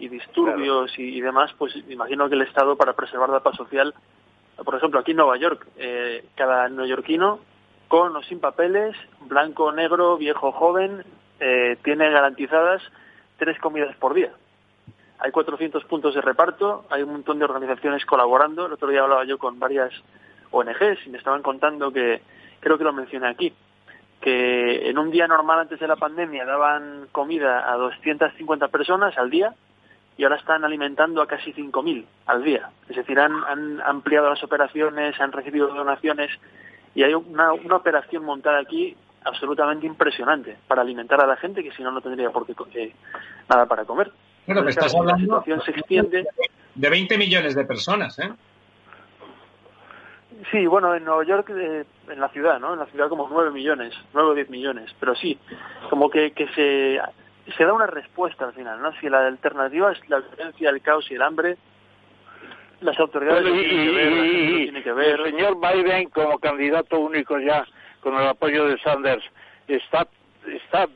y 0.04 0.10
disturbios 0.10 0.92
claro. 0.92 1.10
y, 1.10 1.18
y, 1.18 1.22
demás, 1.22 1.52
pues 1.58 1.76
imagino 1.90 2.28
que 2.28 2.36
el 2.36 2.42
Estado 2.42 2.76
para 2.76 2.94
preservar 2.94 3.30
la 3.30 3.42
paz 3.42 3.56
social, 3.56 3.94
por 4.64 4.76
ejemplo, 4.76 5.00
aquí 5.00 5.12
en 5.12 5.18
Nueva 5.18 5.38
York, 5.38 5.66
eh, 5.78 6.26
cada 6.36 6.70
neoyorquino, 6.70 7.40
con 7.88 8.16
o 8.16 8.22
sin 8.24 8.40
papeles, 8.40 8.96
blanco, 9.22 9.72
negro, 9.72 10.18
viejo, 10.18 10.52
joven, 10.52 11.04
eh, 11.40 11.78
tiene 11.84 12.10
garantizadas 12.10 12.82
tres 13.38 13.60
comidas 13.60 13.96
por 13.98 14.14
día. 14.14 14.32
Hay 15.20 15.32
400 15.32 15.86
puntos 15.86 16.16
de 16.16 16.22
reparto, 16.22 16.86
hay 16.90 17.04
un 17.04 17.14
montón 17.14 17.40
de 17.40 17.46
organizaciones 17.46 18.06
colaborando. 18.06 18.66
El 18.66 18.74
otro 18.74 18.90
día 18.90 19.04
hablaba 19.04 19.24
yo 19.26 19.38
con 19.38 19.60
varias 19.60 19.94
ONGs 20.52 21.06
y 21.06 21.10
me 21.10 21.18
estaban 21.18 21.42
contando 21.42 21.92
que, 21.92 22.22
creo 22.60 22.78
que 22.78 22.84
lo 22.84 22.94
mencioné 22.94 23.30
aquí, 23.30 23.54
que 24.22 24.90
en 24.90 24.98
un 24.98 25.12
día 25.12 25.28
normal 25.28 25.60
antes 25.60 25.80
de 25.80 25.88
la 25.88 25.96
pandemia 25.96 26.46
daban 26.46 27.08
comida 27.12 27.72
a 27.72 27.78
250 27.78 28.68
personas 28.70 29.18
al 29.18 29.30
día, 29.30 29.54
y 30.18 30.24
ahora 30.24 30.38
están 30.38 30.64
alimentando 30.64 31.22
a 31.22 31.28
casi 31.28 31.54
5.000 31.54 32.06
al 32.28 32.44
día. 32.44 32.70
Es 32.90 32.96
decir, 32.96 33.20
han, 33.20 33.44
han, 33.46 33.82
ampliado 33.82 34.30
las 34.30 34.44
operaciones, 34.44 35.20
han 35.20 35.32
recibido 35.32 35.68
donaciones 35.68 36.30
y 36.96 37.04
hay 37.04 37.14
una, 37.14 37.54
una, 37.54 37.76
operación 37.76 38.24
montada 38.24 38.60
aquí 38.60 38.96
absolutamente 39.26 39.88
impresionante 39.88 40.58
para 40.68 40.82
alimentar 40.82 41.22
a 41.22 41.28
la 41.28 41.38
gente 41.38 41.64
que 41.64 41.72
si 41.72 41.82
no, 41.82 41.92
no 41.92 42.02
tendría 42.02 42.30
por 42.30 42.46
qué 42.46 42.54
eh, 42.76 42.94
nada 43.50 43.66
para 43.66 43.86
comer. 43.86 44.12
Bueno, 44.46 44.62
me 44.62 44.72
estás 44.72 44.94
hablando 44.94 45.36
la 45.36 45.40
situación 45.40 45.62
se 45.62 45.72
extiende. 45.72 46.26
de 46.76 46.90
20 46.90 47.18
millones 47.18 47.56
de 47.56 47.66
personas, 47.66 48.20
¿eh? 48.20 48.32
Sí, 50.52 50.66
bueno, 50.66 50.94
en 50.94 51.06
Nueva 51.06 51.24
York, 51.24 51.50
eh, 51.52 51.86
en 52.10 52.20
la 52.20 52.28
ciudad, 52.30 52.60
¿no? 52.60 52.74
En 52.74 52.80
la 52.80 52.86
ciudad 52.88 53.08
como 53.08 53.28
9 53.30 53.52
millones, 53.52 53.94
9 54.14 54.30
o 54.30 54.34
10 54.34 54.50
millones, 54.50 54.94
pero 55.00 55.16
sí, 55.16 55.40
como 55.90 56.10
que, 56.10 56.32
que 56.32 56.48
se 56.50 57.00
se 57.58 57.66
da 57.66 57.74
una 57.74 57.88
respuesta 57.88 58.46
al 58.46 58.54
final, 58.54 58.82
¿no? 58.82 58.94
Si 59.00 59.10
la 59.10 59.28
alternativa 59.28 59.92
es 59.92 60.10
la 60.10 60.20
violencia, 60.20 60.70
el 60.70 60.82
caos 60.82 61.10
y 61.12 61.16
el 61.16 61.22
hambre, 61.22 61.58
las 62.82 63.00
autoridades 63.00 63.44
Pero, 63.44 63.56
y, 63.56 63.60
tienen 63.60 63.74
que 63.84 63.94
ver, 63.94 64.12
la 64.12 64.24
gente 64.24 64.64
tiene 64.64 64.84
que 64.84 64.94
ver. 64.94 65.20
El 65.20 65.32
señor 65.32 65.58
Biden 65.60 66.10
como 66.10 66.40
candidato 66.40 67.00
único 67.00 67.40
ya 67.40 67.66
con 68.02 68.16
el 68.16 68.28
apoyo 68.28 68.66
de 68.66 68.78
Sanders 68.80 69.24
está 69.68 70.08
está 70.46 70.88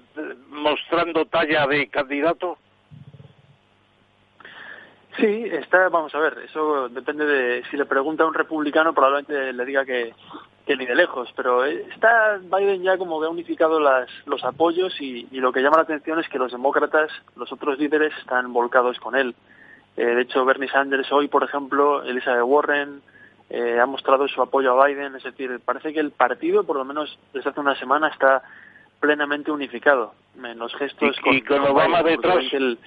mostrando 0.50 1.26
talla 1.26 1.66
de 1.68 1.88
candidato. 1.88 2.58
Sí, 5.18 5.46
está, 5.52 5.90
vamos 5.90 6.14
a 6.14 6.20
ver, 6.20 6.38
eso 6.46 6.90
depende 6.90 7.26
de 7.26 7.64
si 7.72 7.78
le 7.78 7.86
pregunta 7.86 8.24
a 8.24 8.28
un 8.28 8.34
republicano 8.34 8.94
probablemente 8.94 9.52
le 9.54 9.66
diga 9.66 9.84
que 9.84 10.14
que 10.68 10.76
ni 10.76 10.86
de 10.86 10.96
lejos, 10.96 11.34
pero 11.36 11.64
está 11.64 12.40
Biden 12.42 12.84
ya 12.84 12.98
como 12.98 13.20
que 13.20 13.26
ha 13.26 13.30
unificado 13.30 13.80
las, 13.80 14.10
los 14.26 14.44
apoyos 14.44 14.94
y, 15.00 15.26
y, 15.32 15.40
lo 15.40 15.54
que 15.54 15.62
llama 15.62 15.78
la 15.78 15.84
atención 15.84 16.20
es 16.20 16.28
que 16.28 16.38
los 16.38 16.52
demócratas, 16.52 17.10
los 17.38 17.52
otros 17.54 17.80
líderes, 17.80 18.14
están 18.20 18.52
volcados 18.52 19.00
con 19.00 19.16
él. 19.16 19.34
Eh, 19.96 20.06
de 20.06 20.22
hecho, 20.22 20.44
Bernie 20.44 20.70
Sanders 20.70 21.10
hoy, 21.12 21.30
por 21.30 21.44
ejemplo, 21.44 22.04
Elizabeth 22.04 22.44
Warren, 22.44 23.02
eh, 23.50 23.80
ha 23.80 23.86
mostrado 23.86 24.28
su 24.28 24.42
apoyo 24.42 24.80
a 24.80 24.86
Biden, 24.86 25.16
es 25.16 25.24
decir, 25.24 25.60
parece 25.64 25.94
que 25.94 26.02
el 26.02 26.12
partido, 26.12 26.66
por 26.66 26.76
lo 26.76 26.84
menos 26.84 27.18
desde 27.34 27.50
hace 27.50 27.62
una 27.62 27.80
semana, 27.80 28.10
está 28.10 28.44
plenamente 29.00 29.52
unificado 29.52 30.14
en 30.44 30.60
los 30.60 30.76
gestos. 30.76 31.16
Y 31.18 31.22
con, 31.22 31.34
y 31.34 31.42
con 31.42 31.62
Obama 31.62 32.04
Biden, 32.04 32.22
detrás. 32.22 32.46
El, 32.52 32.78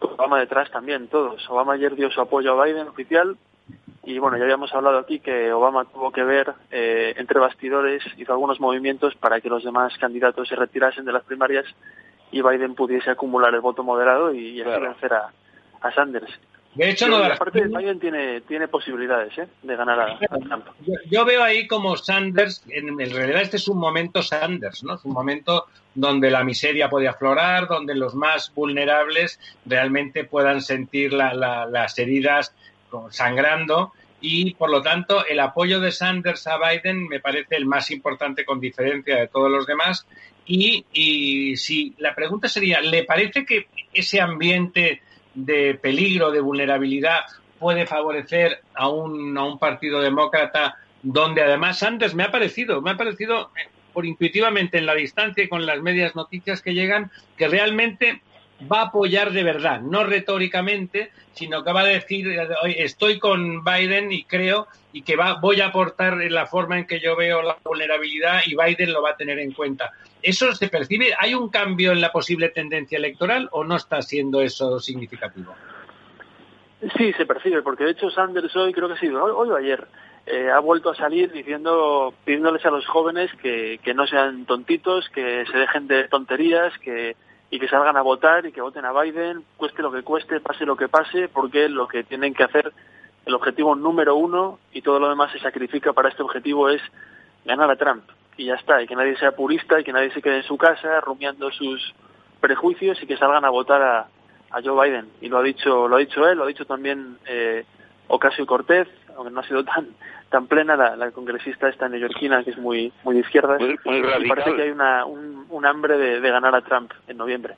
Obama 0.00 0.40
detrás 0.40 0.68
también, 0.72 1.06
todos. 1.06 1.48
Obama 1.48 1.74
ayer 1.74 1.94
dio 1.94 2.10
su 2.10 2.20
apoyo 2.20 2.60
a 2.60 2.64
Biden 2.64 2.88
oficial, 2.88 3.36
y 4.08 4.18
bueno, 4.18 4.38
ya 4.38 4.44
habíamos 4.44 4.72
hablado 4.72 4.96
aquí 4.96 5.20
que 5.20 5.52
Obama 5.52 5.84
tuvo 5.84 6.10
que 6.10 6.22
ver 6.22 6.54
eh, 6.70 7.12
entre 7.18 7.38
bastidores, 7.38 8.02
hizo 8.16 8.32
algunos 8.32 8.58
movimientos 8.58 9.14
para 9.16 9.38
que 9.42 9.50
los 9.50 9.62
demás 9.62 9.92
candidatos 9.98 10.48
se 10.48 10.56
retirasen 10.56 11.04
de 11.04 11.12
las 11.12 11.24
primarias 11.24 11.66
y 12.32 12.40
Biden 12.40 12.74
pudiese 12.74 13.10
acumular 13.10 13.54
el 13.54 13.60
voto 13.60 13.84
moderado 13.84 14.32
y, 14.32 14.60
y 14.60 14.62
claro. 14.62 14.80
vencer 14.80 15.12
a, 15.12 15.30
a, 15.82 15.92
Sanders. 15.92 16.30
De 16.74 16.88
hecho, 16.88 17.06
no, 17.06 17.18
la 17.18 17.36
parte 17.36 17.60
de 17.60 17.68
Biden 17.68 18.00
tiene, 18.00 18.40
tiene 18.42 18.66
posibilidades 18.66 19.36
¿eh? 19.36 19.46
de 19.62 19.76
ganar 19.76 20.00
a, 20.00 20.12
a 20.14 20.38
Trump. 20.38 20.64
Yo, 20.86 20.94
yo, 21.10 21.24
veo 21.26 21.42
ahí 21.42 21.66
como 21.66 21.94
Sanders, 21.94 22.64
en, 22.70 22.98
en, 22.98 23.10
realidad 23.10 23.42
este 23.42 23.58
es 23.58 23.68
un 23.68 23.78
momento 23.78 24.22
Sanders, 24.22 24.84
¿no? 24.84 24.94
Es 24.94 25.04
un 25.04 25.12
momento 25.12 25.66
donde 25.94 26.30
la 26.30 26.44
miseria 26.44 26.88
puede 26.88 27.08
aflorar, 27.08 27.68
donde 27.68 27.94
los 27.94 28.14
más 28.14 28.54
vulnerables 28.54 29.38
realmente 29.66 30.24
puedan 30.24 30.62
sentir 30.62 31.12
la, 31.12 31.34
la, 31.34 31.66
las 31.66 31.98
heridas 31.98 32.54
sangrando 33.10 33.92
y 34.20 34.54
por 34.54 34.70
lo 34.70 34.82
tanto 34.82 35.24
el 35.26 35.40
apoyo 35.40 35.80
de 35.80 35.92
Sanders 35.92 36.46
a 36.46 36.58
Biden 36.58 37.06
me 37.08 37.20
parece 37.20 37.56
el 37.56 37.66
más 37.66 37.90
importante 37.90 38.44
con 38.44 38.60
diferencia 38.60 39.16
de 39.16 39.28
todos 39.28 39.50
los 39.50 39.66
demás. 39.66 40.06
Y, 40.46 40.84
y 40.92 41.56
si 41.56 41.94
la 41.98 42.14
pregunta 42.14 42.48
sería 42.48 42.80
¿le 42.80 43.04
parece 43.04 43.44
que 43.44 43.68
ese 43.92 44.20
ambiente 44.20 45.02
de 45.34 45.74
peligro, 45.74 46.30
de 46.30 46.40
vulnerabilidad, 46.40 47.20
puede 47.58 47.86
favorecer 47.86 48.62
a 48.74 48.88
un, 48.88 49.36
a 49.36 49.44
un 49.44 49.58
partido 49.58 50.00
demócrata 50.00 50.76
donde 51.02 51.42
además 51.42 51.78
Sanders 51.78 52.14
me 52.14 52.24
ha 52.24 52.30
parecido, 52.30 52.80
me 52.80 52.90
ha 52.90 52.96
parecido 52.96 53.50
eh, 53.56 53.68
por 53.92 54.06
intuitivamente 54.06 54.78
en 54.78 54.86
la 54.86 54.94
distancia 54.94 55.44
y 55.44 55.48
con 55.48 55.64
las 55.66 55.80
medias 55.80 56.14
noticias 56.16 56.62
que 56.62 56.74
llegan, 56.74 57.10
que 57.36 57.48
realmente 57.48 58.22
va 58.60 58.80
a 58.80 58.86
apoyar 58.86 59.32
de 59.32 59.44
verdad, 59.44 59.80
no 59.80 60.04
retóricamente, 60.04 61.12
sino 61.32 61.62
que 61.62 61.72
va 61.72 61.82
a 61.82 61.86
decir, 61.86 62.26
estoy 62.76 63.18
con 63.18 63.64
Biden 63.64 64.10
y 64.10 64.24
creo 64.24 64.66
y 64.92 65.02
que 65.02 65.16
va, 65.16 65.34
voy 65.34 65.60
a 65.60 65.66
aportar 65.66 66.20
en 66.20 66.34
la 66.34 66.46
forma 66.46 66.78
en 66.78 66.86
que 66.86 66.98
yo 66.98 67.14
veo 67.14 67.42
la 67.42 67.56
vulnerabilidad 67.64 68.40
y 68.46 68.56
Biden 68.56 68.92
lo 68.92 69.02
va 69.02 69.10
a 69.10 69.16
tener 69.16 69.38
en 69.38 69.52
cuenta. 69.52 69.92
¿Eso 70.22 70.52
se 70.54 70.68
percibe? 70.68 71.14
¿Hay 71.18 71.34
un 71.34 71.48
cambio 71.48 71.92
en 71.92 72.00
la 72.00 72.10
posible 72.10 72.48
tendencia 72.48 72.98
electoral 72.98 73.48
o 73.52 73.62
no 73.62 73.76
está 73.76 74.02
siendo 74.02 74.40
eso 74.40 74.80
significativo? 74.80 75.54
Sí, 76.96 77.12
se 77.12 77.26
percibe, 77.26 77.62
porque 77.62 77.84
de 77.84 77.90
hecho 77.92 78.10
Sanders 78.10 78.54
hoy, 78.56 78.72
creo 78.72 78.88
que 78.88 78.94
ha 78.94 79.00
sido 79.00 79.22
hoy, 79.22 79.50
o 79.50 79.56
ayer, 79.56 79.86
eh, 80.26 80.50
ha 80.50 80.58
vuelto 80.58 80.90
a 80.90 80.94
salir 80.96 81.30
diciendo, 81.32 82.14
pidiéndoles 82.24 82.64
a 82.66 82.70
los 82.70 82.86
jóvenes 82.86 83.30
que, 83.40 83.78
que 83.82 83.94
no 83.94 84.06
sean 84.06 84.44
tontitos, 84.46 85.08
que 85.08 85.44
se 85.50 85.58
dejen 85.58 85.86
de 85.86 86.08
tonterías, 86.08 86.76
que, 86.78 87.16
y 87.50 87.58
que 87.58 87.68
salgan 87.68 87.96
a 87.96 88.02
votar 88.02 88.46
y 88.46 88.52
que 88.52 88.60
voten 88.60 88.84
a 88.84 88.92
Biden, 88.92 89.44
cueste 89.56 89.82
lo 89.82 89.90
que 89.90 90.02
cueste, 90.02 90.40
pase 90.40 90.66
lo 90.66 90.76
que 90.76 90.88
pase, 90.88 91.28
porque 91.28 91.68
lo 91.68 91.88
que 91.88 92.04
tienen 92.04 92.34
que 92.34 92.44
hacer, 92.44 92.72
el 93.24 93.34
objetivo 93.34 93.74
número 93.74 94.16
uno 94.16 94.58
y 94.72 94.82
todo 94.82 94.98
lo 95.00 95.08
demás 95.08 95.32
se 95.32 95.38
sacrifica 95.38 95.92
para 95.92 96.08
este 96.08 96.22
objetivo 96.22 96.68
es 96.68 96.82
ganar 97.44 97.70
a 97.70 97.76
Trump. 97.76 98.04
Y 98.36 98.46
ya 98.46 98.54
está, 98.54 98.82
y 98.82 98.86
que 98.86 98.94
nadie 98.94 99.16
sea 99.16 99.32
purista 99.32 99.80
y 99.80 99.84
que 99.84 99.92
nadie 99.92 100.12
se 100.12 100.22
quede 100.22 100.38
en 100.38 100.42
su 100.44 100.56
casa 100.56 101.00
rumiando 101.00 101.50
sus 101.50 101.94
prejuicios 102.40 103.02
y 103.02 103.06
que 103.06 103.16
salgan 103.16 103.44
a 103.44 103.50
votar 103.50 103.82
a, 103.82 104.08
a 104.50 104.62
Joe 104.62 104.88
Biden. 104.88 105.08
Y 105.20 105.28
lo 105.28 105.38
ha 105.38 105.42
dicho, 105.42 105.88
lo 105.88 105.96
ha 105.96 106.00
dicho 106.00 106.28
él, 106.28 106.38
lo 106.38 106.44
ha 106.44 106.48
dicho 106.48 106.64
también 106.64 107.18
eh, 107.26 107.64
Ocasio 108.08 108.46
Cortez, 108.46 108.88
aunque 109.16 109.32
no 109.32 109.40
ha 109.40 109.44
sido 109.44 109.64
tan 109.64 109.88
tan 110.30 110.46
plena 110.46 110.76
la, 110.76 111.10
congresista 111.10 111.68
esta 111.68 111.88
neoyorquina 111.88 112.44
que 112.44 112.50
es 112.50 112.58
muy 112.58 112.92
muy 113.02 113.14
de 113.14 113.20
izquierdas 113.20 113.60
muy, 113.60 113.78
y 113.98 114.28
parece 114.28 114.54
que 114.54 114.62
hay 114.62 114.70
una, 114.70 115.06
un, 115.06 115.37
hambre 115.64 115.96
de, 115.98 116.30
ganar 116.30 116.54
a 116.54 116.62
Trump 116.62 116.92
en 117.06 117.16
noviembre. 117.16 117.56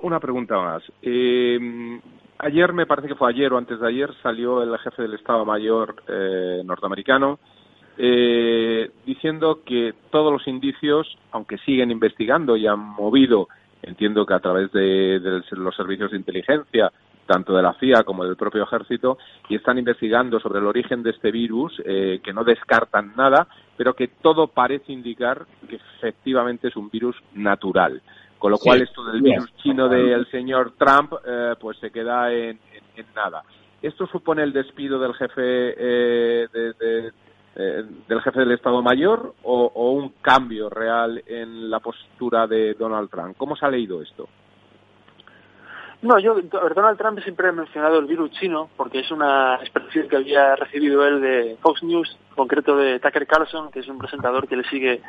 Una 0.00 0.20
pregunta 0.20 0.58
más. 0.58 0.82
Eh, 1.02 2.00
ayer, 2.38 2.72
me 2.72 2.86
parece 2.86 3.08
que 3.08 3.14
fue 3.14 3.30
ayer 3.30 3.52
o 3.52 3.58
antes 3.58 3.80
de 3.80 3.88
ayer, 3.88 4.10
salió 4.22 4.62
el 4.62 4.78
jefe 4.78 5.02
del 5.02 5.14
Estado 5.14 5.44
Mayor 5.44 6.02
eh, 6.08 6.62
norteamericano 6.64 7.38
eh, 7.98 8.90
diciendo 9.04 9.60
que 9.64 9.94
todos 10.10 10.32
los 10.32 10.46
indicios, 10.48 11.18
aunque 11.30 11.58
siguen 11.58 11.90
investigando 11.90 12.56
y 12.56 12.66
han 12.66 12.80
movido, 12.80 13.48
entiendo 13.82 14.24
que 14.24 14.34
a 14.34 14.40
través 14.40 14.72
de 14.72 15.20
los 15.50 15.76
servicios 15.76 16.10
de 16.10 16.16
inteligencia 16.16 16.90
tanto 17.26 17.54
de 17.54 17.62
la 17.62 17.74
CIA 17.74 18.02
como 18.04 18.24
del 18.24 18.36
propio 18.36 18.64
ejército, 18.64 19.18
y 19.48 19.56
están 19.56 19.78
investigando 19.78 20.40
sobre 20.40 20.60
el 20.60 20.66
origen 20.66 21.02
de 21.02 21.10
este 21.10 21.30
virus, 21.30 21.80
eh, 21.84 22.20
que 22.22 22.32
no 22.32 22.44
descartan 22.44 23.12
nada, 23.16 23.46
pero 23.76 23.94
que 23.94 24.08
todo 24.08 24.48
parece 24.48 24.92
indicar 24.92 25.46
que 25.68 25.76
efectivamente 25.98 26.68
es 26.68 26.76
un 26.76 26.90
virus 26.90 27.16
natural. 27.34 28.02
Con 28.38 28.50
lo 28.50 28.58
cual 28.58 28.82
esto 28.82 29.04
del 29.04 29.22
virus 29.22 29.54
chino 29.58 29.88
del 29.88 30.28
señor 30.30 30.72
Trump 30.76 31.12
eh, 31.24 31.54
pues 31.60 31.78
se 31.78 31.92
queda 31.92 32.32
en, 32.32 32.58
nada. 33.14 33.42
¿Esto 33.80 34.06
supone 34.06 34.42
el 34.42 34.52
despido 34.52 34.98
del 34.98 35.14
jefe 35.14 35.74
eh, 35.78 36.48
del 37.54 38.20
jefe 38.20 38.40
del 38.40 38.52
Estado 38.52 38.82
Mayor 38.82 39.34
o, 39.42 39.70
o, 39.74 39.92
un 39.92 40.14
cambio 40.20 40.68
real 40.70 41.22
en 41.26 41.70
la 41.70 41.78
postura 41.78 42.48
de 42.48 42.74
Donald 42.74 43.10
Trump? 43.10 43.36
¿Cómo 43.36 43.54
se 43.54 43.64
ha 43.64 43.70
leído 43.70 44.02
esto? 44.02 44.28
No, 46.02 46.18
yo, 46.18 46.34
Donald 46.42 46.98
Trump 46.98 47.20
siempre 47.20 47.48
ha 47.48 47.52
mencionado 47.52 48.00
el 48.00 48.06
virus 48.06 48.32
chino 48.32 48.68
porque 48.76 48.98
es 48.98 49.10
una 49.12 49.54
expresión 49.60 50.08
que 50.08 50.16
había 50.16 50.56
recibido 50.56 51.06
él 51.06 51.20
de 51.20 51.56
Fox 51.62 51.84
News, 51.84 52.18
en 52.30 52.34
concreto 52.34 52.76
de 52.76 52.98
Tucker 52.98 53.24
Carlson, 53.24 53.70
que 53.70 53.80
es 53.80 53.86
un 53.86 53.98
presentador 53.98 54.48
que 54.48 54.56
le 54.56 54.64
sigue 54.64 55.00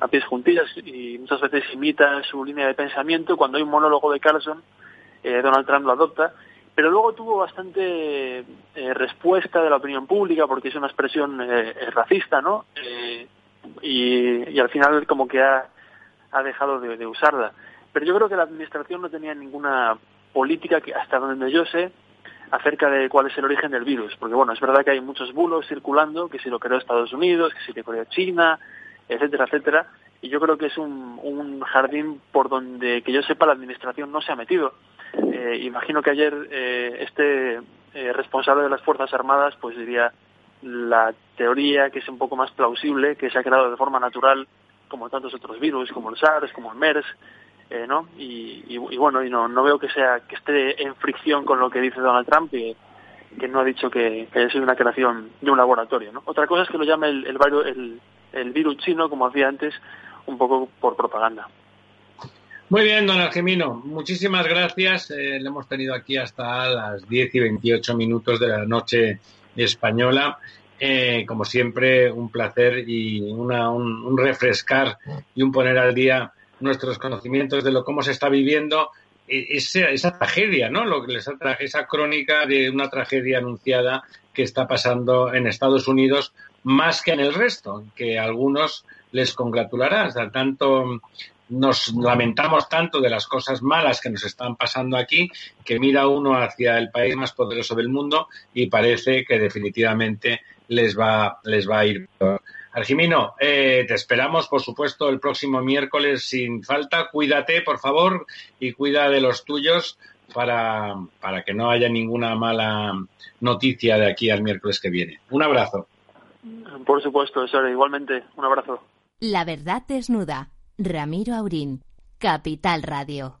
a 0.00 0.08
pies 0.08 0.24
juntillas 0.24 0.66
y 0.76 1.18
muchas 1.18 1.42
veces 1.42 1.64
imita 1.74 2.22
su 2.22 2.42
línea 2.46 2.66
de 2.66 2.72
pensamiento. 2.72 3.36
Cuando 3.36 3.58
hay 3.58 3.62
un 3.62 3.68
monólogo 3.68 4.10
de 4.10 4.20
Carlson, 4.20 4.62
eh, 5.22 5.42
Donald 5.42 5.66
Trump 5.66 5.84
lo 5.84 5.92
adopta, 5.92 6.32
pero 6.74 6.90
luego 6.90 7.12
tuvo 7.12 7.36
bastante 7.36 8.38
eh, 8.38 8.94
respuesta 8.94 9.60
de 9.60 9.68
la 9.68 9.76
opinión 9.76 10.06
pública 10.06 10.46
porque 10.46 10.68
es 10.68 10.74
una 10.76 10.86
expresión 10.86 11.42
eh, 11.42 11.74
racista, 11.90 12.40
¿no? 12.40 12.64
Y, 13.82 14.48
y, 14.50 14.58
al 14.58 14.70
final 14.70 15.06
como 15.06 15.28
que 15.28 15.42
ha, 15.42 15.68
dejado 16.42 16.80
de, 16.80 16.96
de 16.96 17.06
usarla. 17.06 17.52
Pero 17.92 18.06
yo 18.06 18.14
creo 18.14 18.28
que 18.30 18.36
la 18.36 18.44
administración 18.44 19.02
no 19.02 19.10
tenía 19.10 19.34
ninguna 19.34 19.98
política 20.32 20.80
que 20.80 20.94
hasta 20.94 21.18
donde 21.18 21.50
yo 21.50 21.64
sé 21.66 21.90
acerca 22.50 22.88
de 22.88 23.08
cuál 23.08 23.26
es 23.26 23.36
el 23.36 23.44
origen 23.44 23.70
del 23.70 23.84
virus, 23.84 24.16
porque 24.16 24.34
bueno, 24.34 24.52
es 24.52 24.60
verdad 24.60 24.84
que 24.84 24.92
hay 24.92 25.00
muchos 25.00 25.32
bulos 25.32 25.66
circulando, 25.68 26.28
que 26.28 26.38
si 26.38 26.48
lo 26.48 26.58
creó 26.58 26.78
Estados 26.78 27.12
Unidos, 27.12 27.52
que 27.52 27.60
si 27.60 27.78
lo 27.78 27.84
creó 27.84 28.04
China, 28.06 28.58
etcétera, 29.08 29.44
etcétera, 29.44 29.86
y 30.20 30.28
yo 30.28 30.40
creo 30.40 30.56
que 30.56 30.66
es 30.66 30.78
un, 30.78 31.20
un 31.22 31.60
jardín 31.60 32.20
por 32.32 32.48
donde, 32.48 33.02
que 33.02 33.12
yo 33.12 33.22
sepa, 33.22 33.46
la 33.46 33.52
administración 33.52 34.10
no 34.10 34.20
se 34.20 34.32
ha 34.32 34.36
metido. 34.36 34.72
Eh, 35.14 35.60
imagino 35.62 36.02
que 36.02 36.10
ayer 36.10 36.34
eh, 36.50 36.98
este 37.00 37.60
eh, 37.94 38.12
responsable 38.12 38.64
de 38.64 38.70
las 38.70 38.82
Fuerzas 38.82 39.12
Armadas 39.14 39.54
pues 39.60 39.76
diría 39.76 40.12
la 40.62 41.14
teoría 41.36 41.90
que 41.90 42.00
es 42.00 42.08
un 42.08 42.18
poco 42.18 42.36
más 42.36 42.50
plausible, 42.50 43.16
que 43.16 43.30
se 43.30 43.38
ha 43.38 43.44
creado 43.44 43.70
de 43.70 43.76
forma 43.76 44.00
natural 44.00 44.46
como 44.88 45.08
tantos 45.08 45.34
otros 45.34 45.60
virus, 45.60 45.92
como 45.92 46.10
el 46.10 46.16
SARS, 46.16 46.52
como 46.52 46.72
el 46.72 46.78
MERS, 46.78 47.06
eh, 47.70 47.86
¿no? 47.86 48.08
Y, 48.16 48.78
bueno, 48.96 49.22
y 49.22 49.30
no, 49.30 49.46
no 49.48 49.62
veo 49.62 49.78
que 49.78 49.90
sea 49.90 50.20
que 50.20 50.36
esté 50.36 50.82
en 50.82 50.94
fricción 50.96 51.44
con 51.44 51.60
lo 51.60 51.68
que 51.68 51.80
dice 51.80 52.00
Donald 52.00 52.26
Trump, 52.26 52.50
que, 52.50 52.74
que 53.38 53.48
no 53.48 53.60
ha 53.60 53.64
dicho 53.64 53.90
que, 53.90 54.28
que 54.32 54.38
haya 54.38 54.50
sido 54.50 54.64
una 54.64 54.76
creación 54.76 55.30
de 55.40 55.50
un 55.50 55.58
laboratorio, 55.58 56.12
¿no? 56.12 56.22
Otra 56.24 56.46
cosa 56.46 56.62
es 56.62 56.68
que 56.68 56.78
lo 56.78 56.84
llame 56.84 57.08
el, 57.08 57.26
el, 57.26 58.00
el, 58.32 58.50
virus 58.52 58.78
chino, 58.78 59.10
como 59.10 59.26
hacía 59.26 59.48
antes, 59.48 59.74
un 60.26 60.38
poco 60.38 60.68
por 60.80 60.96
propaganda. 60.96 61.48
Muy 62.70 62.82
bien, 62.84 63.06
don 63.06 63.18
Argemino, 63.18 63.74
muchísimas 63.84 64.46
gracias. 64.46 65.10
Eh, 65.10 65.38
le 65.38 65.48
hemos 65.48 65.68
tenido 65.68 65.94
aquí 65.94 66.16
hasta 66.16 66.68
las 66.68 67.08
10 67.08 67.34
y 67.34 67.40
28 67.40 67.96
minutos 67.96 68.40
de 68.40 68.48
la 68.48 68.64
noche 68.64 69.20
española. 69.56 70.38
Eh, 70.80 71.24
como 71.26 71.44
siempre, 71.44 72.10
un 72.10 72.30
placer 72.30 72.88
y 72.88 73.20
una, 73.32 73.70
un, 73.70 74.04
un, 74.06 74.16
refrescar 74.16 74.98
y 75.34 75.42
un 75.42 75.50
poner 75.50 75.76
al 75.76 75.94
día 75.94 76.32
nuestros 76.60 76.98
conocimientos 76.98 77.64
de 77.64 77.72
lo 77.72 77.84
cómo 77.84 78.02
se 78.02 78.12
está 78.12 78.28
viviendo 78.28 78.90
e, 79.26 79.46
esa, 79.56 80.18
tragedia, 80.18 80.70
¿no? 80.70 80.84
Lo, 80.84 81.06
esa, 81.08 81.32
esa 81.60 81.86
crónica 81.86 82.46
de 82.46 82.70
una 82.70 82.88
tragedia 82.88 83.38
anunciada 83.38 84.04
que 84.32 84.42
está 84.42 84.66
pasando 84.66 85.34
en 85.34 85.46
Estados 85.46 85.88
Unidos 85.88 86.32
más 86.62 87.02
que 87.02 87.12
en 87.12 87.20
el 87.20 87.34
resto, 87.34 87.84
que 87.94 88.18
algunos 88.18 88.84
les 89.12 89.34
congratulará. 89.34 90.08
O 90.08 90.30
tanto 90.30 91.00
nos 91.50 91.94
lamentamos 91.94 92.68
tanto 92.68 93.00
de 93.00 93.08
las 93.08 93.26
cosas 93.26 93.62
malas 93.62 94.00
que 94.00 94.10
nos 94.10 94.24
están 94.24 94.56
pasando 94.56 94.96
aquí, 94.96 95.30
que 95.64 95.78
mira 95.78 96.06
uno 96.06 96.34
hacia 96.34 96.78
el 96.78 96.90
país 96.90 97.16
más 97.16 97.32
poderoso 97.32 97.74
del 97.74 97.88
mundo 97.88 98.28
y 98.52 98.66
parece 98.66 99.24
que 99.24 99.38
definitivamente 99.38 100.42
les 100.68 100.98
va, 100.98 101.40
les 101.44 101.68
va 101.68 101.80
a 101.80 101.86
ir 101.86 102.08
Argimino, 102.78 103.34
eh, 103.38 103.84
te 103.86 103.94
esperamos, 103.94 104.48
por 104.48 104.62
supuesto, 104.62 105.08
el 105.08 105.20
próximo 105.20 105.60
miércoles 105.60 106.28
sin 106.28 106.62
falta. 106.62 107.08
Cuídate, 107.10 107.62
por 107.62 107.78
favor, 107.78 108.26
y 108.58 108.72
cuida 108.72 109.08
de 109.10 109.20
los 109.20 109.44
tuyos 109.44 109.98
para, 110.32 110.94
para 111.20 111.42
que 111.42 111.54
no 111.54 111.70
haya 111.70 111.88
ninguna 111.88 112.34
mala 112.34 112.92
noticia 113.40 113.98
de 113.98 114.10
aquí 114.10 114.30
al 114.30 114.42
miércoles 114.42 114.80
que 114.80 114.90
viene. 114.90 115.20
Un 115.30 115.42
abrazo. 115.42 115.86
Por 116.86 117.02
supuesto, 117.02 117.44
eso 117.44 117.66
igualmente. 117.68 118.24
Un 118.36 118.44
abrazo. 118.44 118.82
La 119.20 119.44
verdad 119.44 119.82
desnuda. 119.86 120.50
Ramiro 120.78 121.34
Aurín, 121.34 121.82
Capital 122.18 122.82
Radio. 122.82 123.40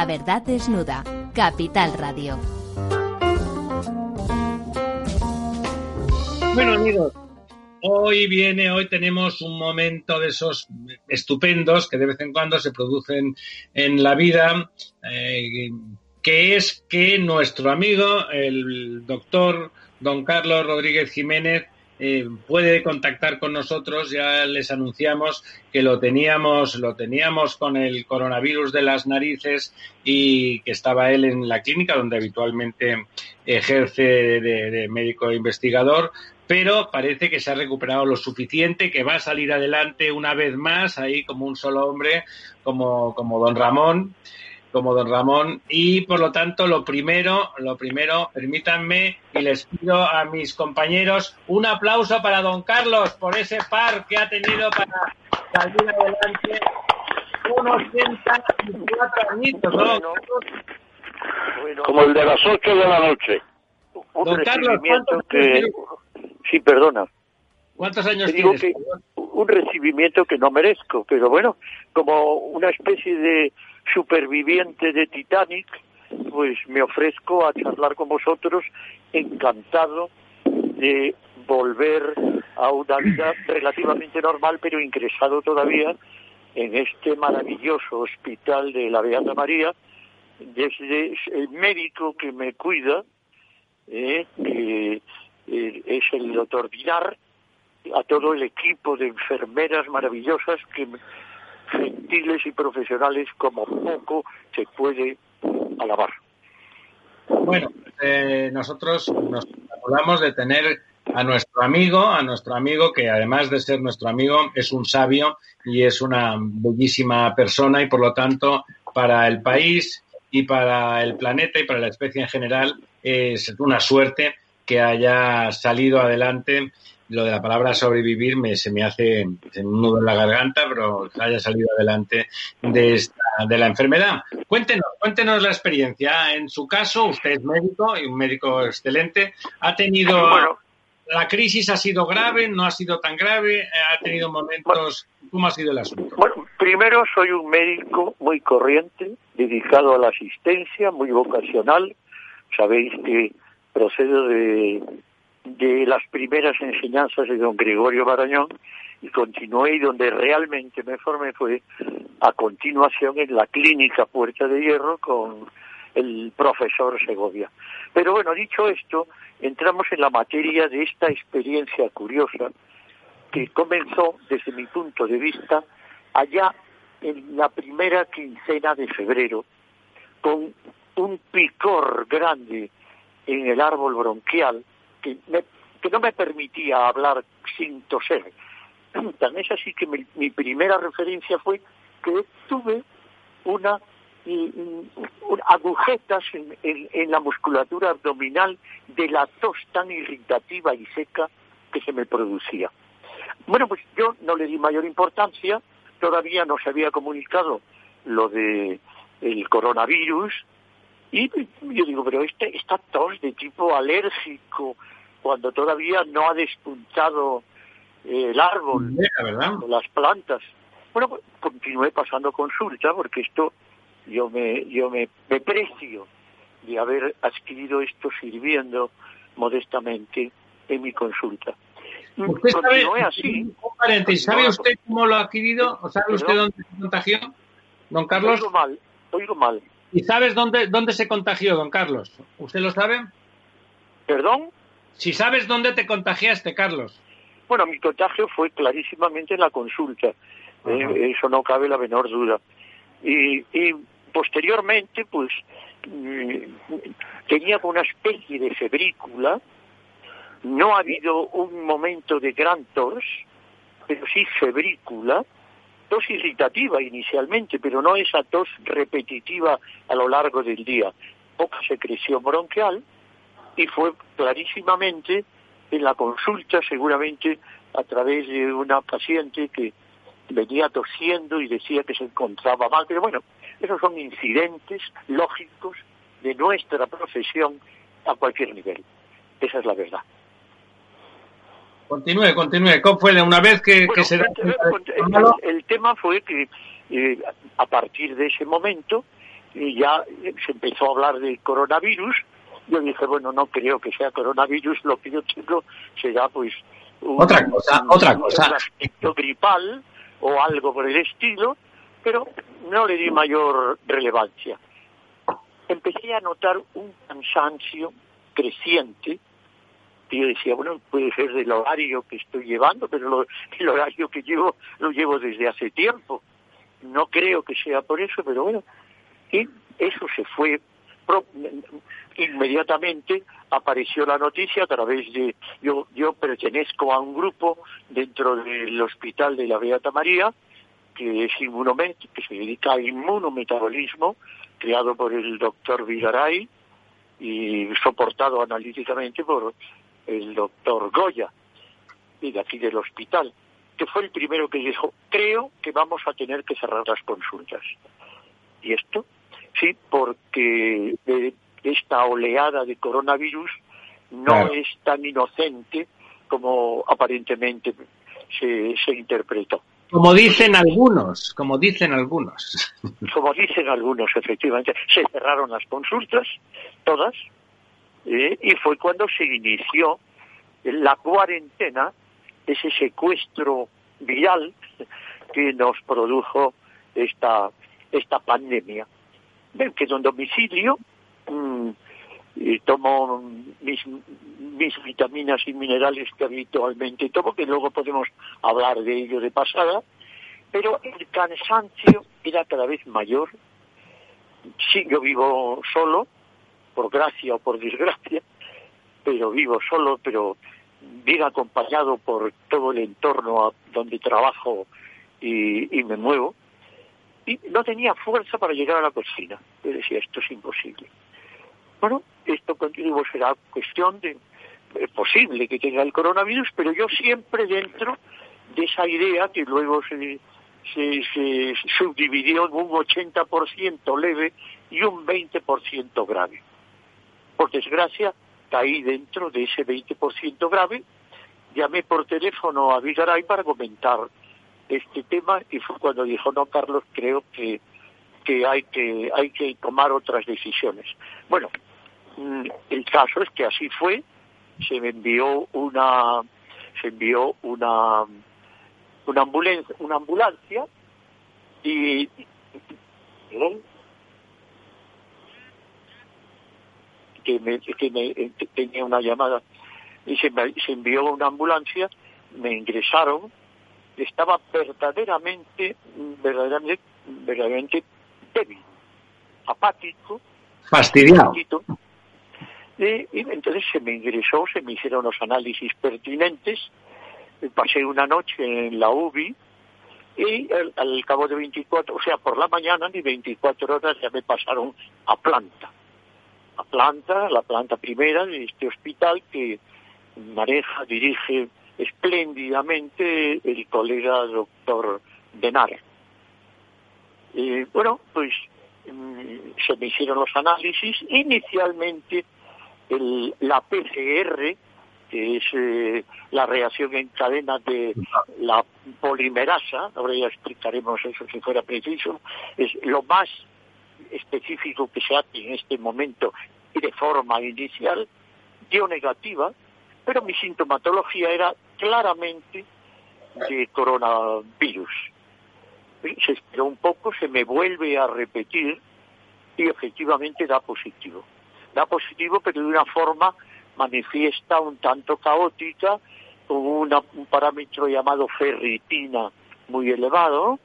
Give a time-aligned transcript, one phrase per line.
[0.00, 1.04] La verdad desnuda.
[1.34, 2.38] Capital Radio.
[6.54, 7.12] Bueno amigos,
[7.82, 10.68] hoy viene, hoy tenemos un momento de esos
[11.06, 13.36] estupendos que de vez en cuando se producen
[13.74, 14.70] en la vida,
[15.02, 15.68] eh,
[16.22, 21.66] que es que nuestro amigo, el doctor don Carlos Rodríguez Jiménez,
[22.02, 24.10] eh, puede contactar con nosotros.
[24.10, 30.60] Ya les anunciamos que lo teníamos, lo teníamos con el coronavirus de las narices y
[30.60, 33.06] que estaba él en la clínica donde habitualmente
[33.44, 36.12] ejerce de, de médico investigador,
[36.46, 40.56] pero parece que se ha recuperado lo suficiente, que va a salir adelante una vez
[40.56, 42.24] más, ahí como un solo hombre,
[42.62, 44.14] como, como don Ramón
[44.72, 49.96] como don Ramón y por lo tanto lo primero, lo primero, permítanme y les pido
[49.96, 55.14] a mis compañeros un aplauso para don Carlos por ese par que ha tenido para
[55.52, 56.60] salir adelante
[57.58, 60.00] unos 84 añitos, ¿no?
[61.84, 63.42] Como el de las 8 de la noche.
[64.14, 64.80] Un don Carlos,
[65.28, 65.64] que...
[66.50, 67.04] Sí, perdona.
[67.76, 68.74] ¿Cuántos años digo tienes?
[68.74, 71.56] Que un recibimiento que no merezco, pero bueno,
[71.92, 73.52] como una especie de
[73.92, 75.66] superviviente de Titanic,
[76.30, 78.64] pues me ofrezco a charlar con vosotros,
[79.12, 80.10] encantado
[80.44, 81.14] de
[81.46, 82.14] volver
[82.56, 85.94] a una vida relativamente normal, pero ingresado todavía
[86.54, 89.72] en este maravilloso hospital de la Beata María,
[90.38, 93.04] desde el médico que me cuida,
[93.86, 95.02] eh, que
[95.46, 97.16] eh, es el doctor Dinar,
[97.94, 100.86] a todo el equipo de enfermeras maravillosas que
[101.70, 105.16] gentiles y profesionales como poco se puede
[105.78, 106.10] alabar.
[107.28, 107.68] Bueno,
[108.02, 110.82] eh, nosotros nos acordamos de tener
[111.14, 115.38] a nuestro amigo, a nuestro amigo que además de ser nuestro amigo es un sabio
[115.64, 121.16] y es una bellísima persona y por lo tanto para el país y para el
[121.16, 126.72] planeta y para la especie en general es una suerte que haya salido adelante
[127.10, 131.10] lo de la palabra sobrevivir me, se me hace un nudo en la garganta, pero
[131.18, 132.28] haya salido adelante
[132.62, 134.22] de, esta, de la enfermedad.
[134.46, 136.34] Cuéntenos, cuéntenos la experiencia.
[136.34, 139.34] En su caso, usted es médico y un médico excelente.
[139.60, 140.30] ¿Ha tenido...
[140.30, 140.58] Bueno,
[141.08, 145.06] la crisis ha sido grave, no ha sido tan grave, ha tenido momentos...
[145.30, 146.16] ¿Cómo ha sido el asunto?
[146.16, 151.94] Bueno, primero soy un médico muy corriente, dedicado a la asistencia, muy vocacional.
[152.56, 153.32] Sabéis que
[153.72, 154.82] procedo de
[155.56, 158.48] de las primeras enseñanzas de don Gregorio Barañón
[159.02, 161.62] y continué y donde realmente me formé fue
[162.20, 165.46] a continuación en la clínica Puerta de Hierro con
[165.94, 167.50] el profesor Segovia.
[167.92, 169.08] Pero bueno, dicho esto,
[169.40, 172.50] entramos en la materia de esta experiencia curiosa
[173.32, 175.64] que comenzó desde mi punto de vista
[176.12, 176.54] allá
[177.00, 179.44] en la primera quincena de febrero
[180.20, 180.52] con
[180.96, 182.70] un picor grande
[183.26, 184.64] en el árbol bronquial
[185.00, 185.18] que,
[185.80, 187.24] que no me permitía hablar
[187.56, 188.32] sin toser.
[189.18, 191.60] Tan es así que mi, primera referencia fue
[192.02, 192.82] que tuve
[193.44, 193.78] una,
[195.46, 198.58] agujetas en, en, la musculatura abdominal
[198.88, 201.28] de la tos tan irritativa y seca
[201.72, 202.70] que se me producía.
[203.46, 205.60] Bueno, pues yo no le di mayor importancia,
[206.00, 207.60] todavía no se había comunicado
[208.04, 208.80] lo de
[209.20, 210.32] el coronavirus,
[211.12, 214.76] y yo digo, pero este, esta tos de tipo alérgico,
[215.22, 217.42] cuando todavía no ha despuntado
[218.04, 218.96] eh, el árbol,
[219.62, 220.40] o las plantas.
[220.92, 223.52] Bueno, pues, continué pasando consulta porque esto
[224.06, 226.06] yo me yo me, me precio
[226.62, 228.90] de haber adquirido esto sirviendo
[229.36, 230.32] modestamente
[230.68, 231.54] en mi consulta.
[232.16, 233.54] ¿Usted sabe, así.
[234.18, 235.78] ¿sabe usted cómo lo ha adquirido?
[235.80, 237.18] ¿O sabe usted dónde se contagió,
[237.88, 238.40] don Carlos?
[238.40, 238.78] Oigo mal,
[239.12, 239.62] oigo mal.
[239.92, 242.12] ¿Y sabes dónde, dónde se contagió, don Carlos?
[242.38, 243.06] ¿Usted lo sabe?
[244.06, 244.50] ¿Perdón?
[244.94, 247.00] Si sabes dónde te contagiaste, Carlos.
[247.48, 250.08] Bueno, mi contagio fue clarísimamente en la consulta.
[250.66, 252.38] Eh, eso no cabe la menor duda.
[253.02, 253.42] Y,
[254.12, 255.30] posteriormente, pues,
[255.88, 256.74] mm,
[257.28, 259.40] tenía una especie de febrícula.
[260.42, 263.02] No ha habido un momento de gran tos,
[263.86, 265.24] pero sí febrícula
[265.90, 270.92] tos irritativa inicialmente, pero no esa tos repetitiva a lo largo del día.
[271.36, 272.82] Poca secreción bronquial
[273.56, 275.24] y fue clarísimamente
[275.70, 277.38] en la consulta seguramente
[277.74, 279.72] a través de una paciente que
[280.30, 283.20] venía tosiendo y decía que se encontraba mal, pero bueno,
[283.60, 285.76] esos son incidentes lógicos
[286.22, 287.60] de nuestra profesión
[288.06, 288.84] a cualquier nivel.
[289.40, 290.00] Esa es la verdad.
[291.90, 292.80] Continúe, continúe.
[292.80, 293.20] ¿Cómo fue?
[293.20, 294.14] Una vez que, se...
[295.42, 296.48] El, tema fue que
[296.88, 297.18] eh,
[297.56, 299.04] a partir de ese momento
[299.56, 300.04] eh, ya
[300.46, 302.14] se empezó a hablar de coronavirus.
[302.68, 305.64] Yo dije, bueno, no creo que sea coronavirus, lo que yo tengo
[306.00, 306.52] será pues
[307.02, 308.46] otra cosa, otra cosa.
[308.46, 309.82] Un aspecto gripal
[310.20, 311.56] o algo por el estilo,
[312.04, 312.28] pero
[312.70, 314.56] no le di mayor relevancia.
[315.66, 317.92] Empecé a notar un cansancio
[318.32, 319.18] creciente
[320.10, 323.26] y yo decía, bueno, puede ser del horario que estoy llevando, pero
[323.58, 326.22] el horario que llevo lo llevo desde hace tiempo.
[326.82, 328.64] No creo que sea por eso, pero bueno,
[329.30, 330.60] y eso se fue
[332.16, 338.80] inmediatamente apareció la noticia a través de yo yo pertenezco a un grupo dentro del
[338.80, 340.32] hospital de la Beata María
[340.94, 344.16] que es Inmunomet, que se dedica al inmunometabolismo
[344.58, 346.48] creado por el doctor Vigaray
[347.18, 349.54] y soportado analíticamente por
[350.06, 351.30] el doctor Goya
[352.20, 353.32] y de aquí del hospital
[353.76, 357.62] que fue el primero que dijo creo que vamos a tener que cerrar las consultas
[358.62, 359.06] y esto
[359.58, 360.96] sí porque
[361.62, 363.50] esta oleada de coronavirus
[364.10, 365.86] no es tan inocente
[366.28, 367.74] como aparentemente
[368.38, 369.62] se, se interpretó.
[369.90, 372.72] Como dicen algunos, como dicen algunos.
[373.12, 374.72] Como dicen algunos, efectivamente.
[374.94, 376.26] Se cerraron las consultas,
[376.84, 377.12] todas,
[378.06, 379.98] eh, y fue cuando se inició
[380.64, 381.92] la cuarentena,
[382.46, 383.68] ese secuestro
[384.00, 384.52] viral
[385.32, 386.54] que nos produjo
[386.94, 387.50] esta,
[387.92, 388.86] esta pandemia.
[389.54, 390.78] Ven que en domicilio
[391.30, 391.70] Mm,
[392.36, 393.22] y tomo
[393.60, 393.80] mis,
[394.38, 398.08] mis vitaminas y minerales que habitualmente tomo, que luego podemos
[398.42, 399.82] hablar de ello de pasada,
[400.50, 403.30] pero el cansancio era cada vez mayor.
[404.72, 406.06] Sí, yo vivo solo,
[406.74, 408.22] por gracia o por desgracia,
[409.04, 410.36] pero vivo solo, pero
[410.80, 414.66] bien acompañado por todo el entorno donde trabajo
[415.20, 416.34] y, y me muevo.
[417.26, 419.38] Y no tenía fuerza para llegar a la cocina.
[419.62, 420.88] Yo decía, esto es imposible.
[421.80, 424.16] Bueno, esto continuo será cuestión de
[424.74, 427.98] es posible que tenga el coronavirus, pero yo siempre dentro
[428.54, 430.20] de esa idea que luego se,
[430.74, 434.32] se subdividió en un 80% leve
[434.70, 436.42] y un 20% grave.
[437.40, 438.12] Por desgracia,
[438.50, 440.82] caí dentro de ese 20% grave,
[441.54, 444.00] llamé por teléfono a Vigaray para comentar
[444.68, 447.62] este tema y fue cuando dijo, no, Carlos, creo que,
[448.24, 450.84] que, hay, que hay que tomar otras decisiones.
[451.30, 451.48] Bueno,
[452.20, 454.02] Mm, el caso es que así fue,
[454.68, 456.20] se me envió una,
[456.80, 458.04] se envió una,
[459.06, 460.66] una ambulancia, una ambulancia
[461.62, 462.08] y,
[467.38, 469.42] que me, que me tenía una llamada
[470.06, 471.88] y se, me, se envió una ambulancia,
[472.36, 473.30] me ingresaron,
[473.96, 475.76] estaba verdaderamente,
[476.22, 477.84] verdaderamente, verdaderamente
[478.34, 478.58] débil,
[479.46, 480.20] apático,
[480.68, 481.32] fastidiado.
[482.78, 486.58] Y, entonces se me ingresó, se me hicieron los análisis pertinentes,
[487.54, 489.34] pasé una noche en la UBI
[490.16, 494.22] y al, cabo de 24, o sea, por la mañana ni 24 horas ya me
[494.22, 494.74] pasaron
[495.06, 495.70] a planta.
[496.60, 499.58] A planta, la planta primera de este hospital que
[500.34, 501.48] maneja, dirige
[501.78, 505.00] espléndidamente el colega doctor
[505.32, 505.78] Denar.
[507.32, 508.30] Y bueno, pues
[508.92, 510.96] mm, se me hicieron los análisis.
[511.08, 512.26] Inicialmente
[513.40, 514.56] la PCR,
[515.10, 517.94] que es eh, la reacción en cadena de
[518.38, 518.62] la
[519.00, 522.20] polimerasa, ahora ya explicaremos eso si fuera preciso,
[522.58, 523.30] es lo más
[524.10, 526.32] específico que se hace en este momento
[526.74, 528.08] y de forma inicial,
[528.70, 529.52] dio negativa,
[530.04, 532.64] pero mi sintomatología era claramente
[533.48, 534.90] de coronavirus.
[536.24, 538.80] Se esperó un poco, se me vuelve a repetir
[539.56, 541.24] y efectivamente da positivo
[541.74, 543.34] da positivo, pero de una forma
[543.76, 545.98] manifiesta un tanto caótica,
[546.46, 549.30] con un parámetro llamado ferritina
[549.68, 550.58] muy elevado,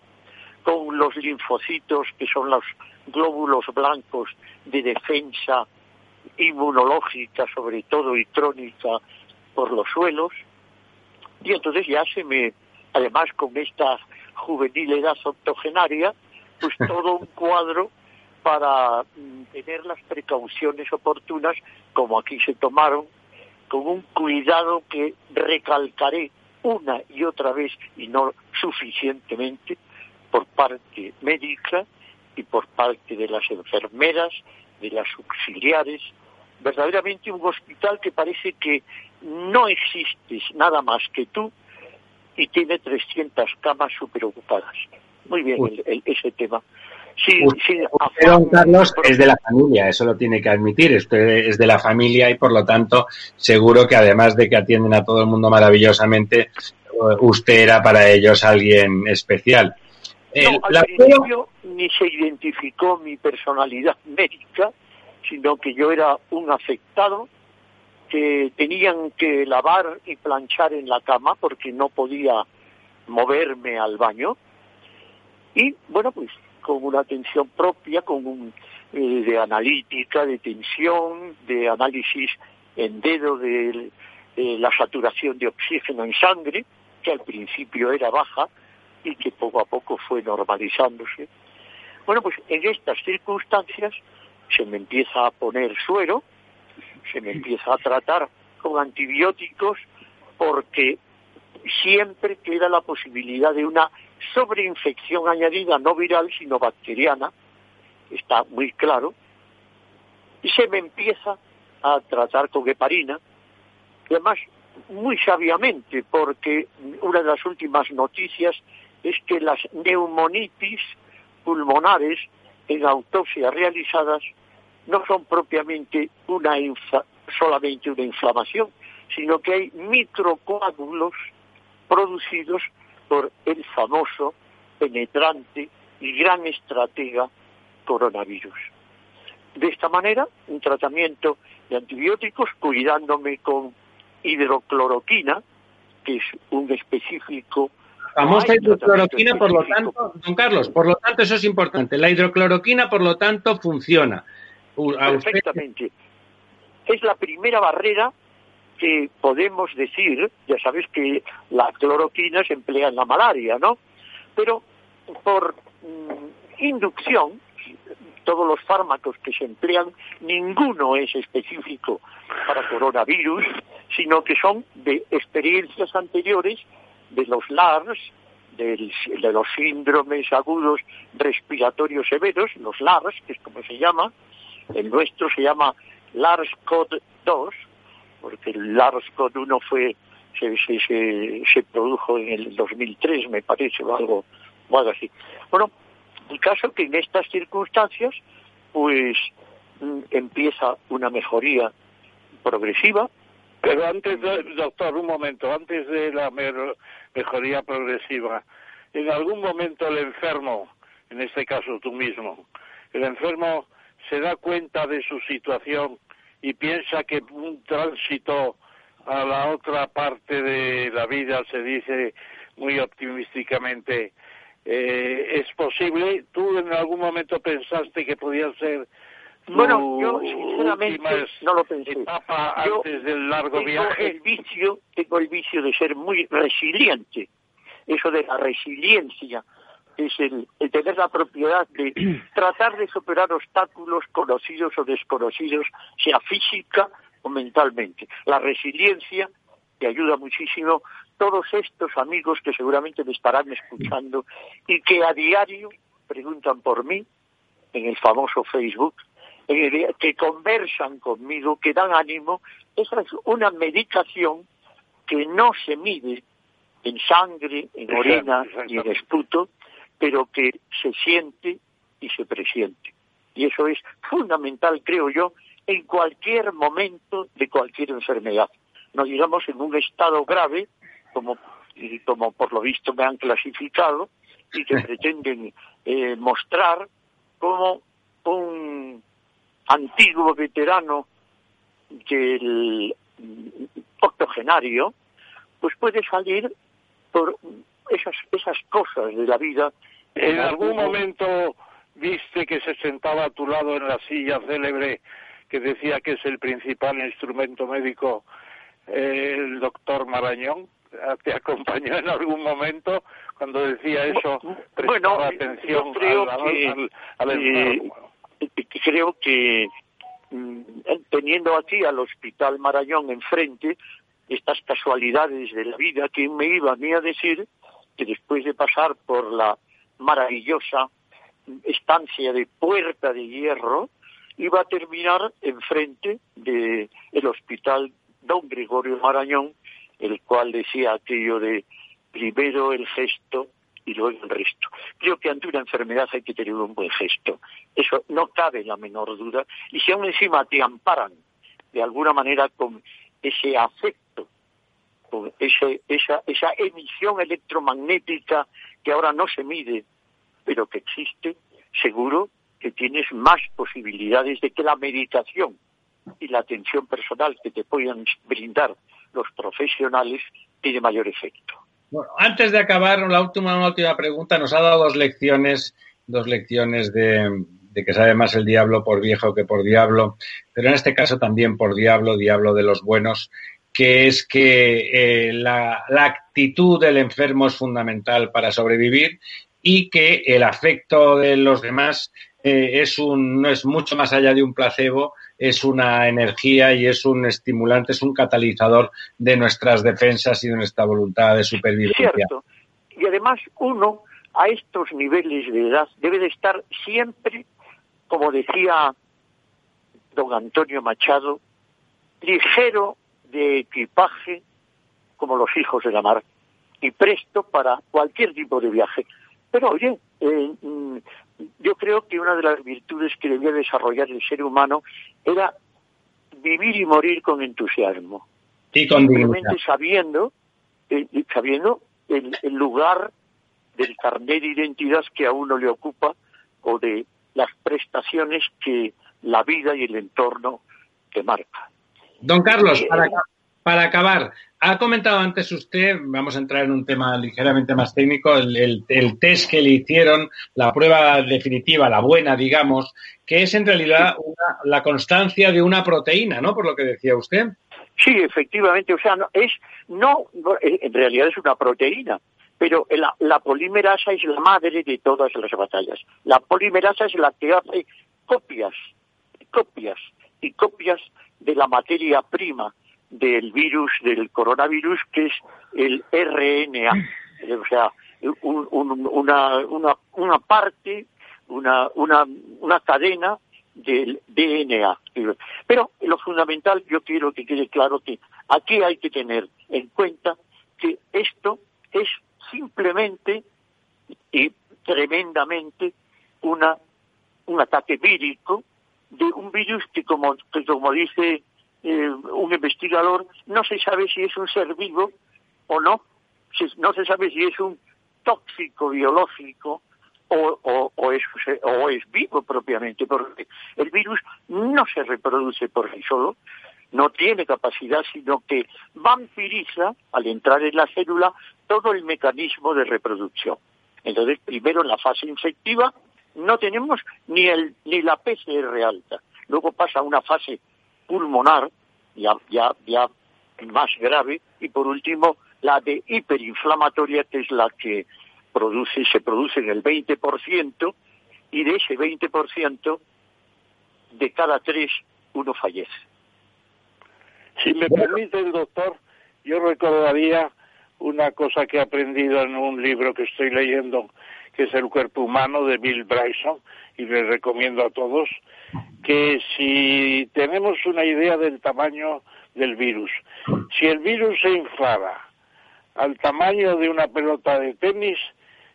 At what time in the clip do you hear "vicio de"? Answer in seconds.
235.27-235.73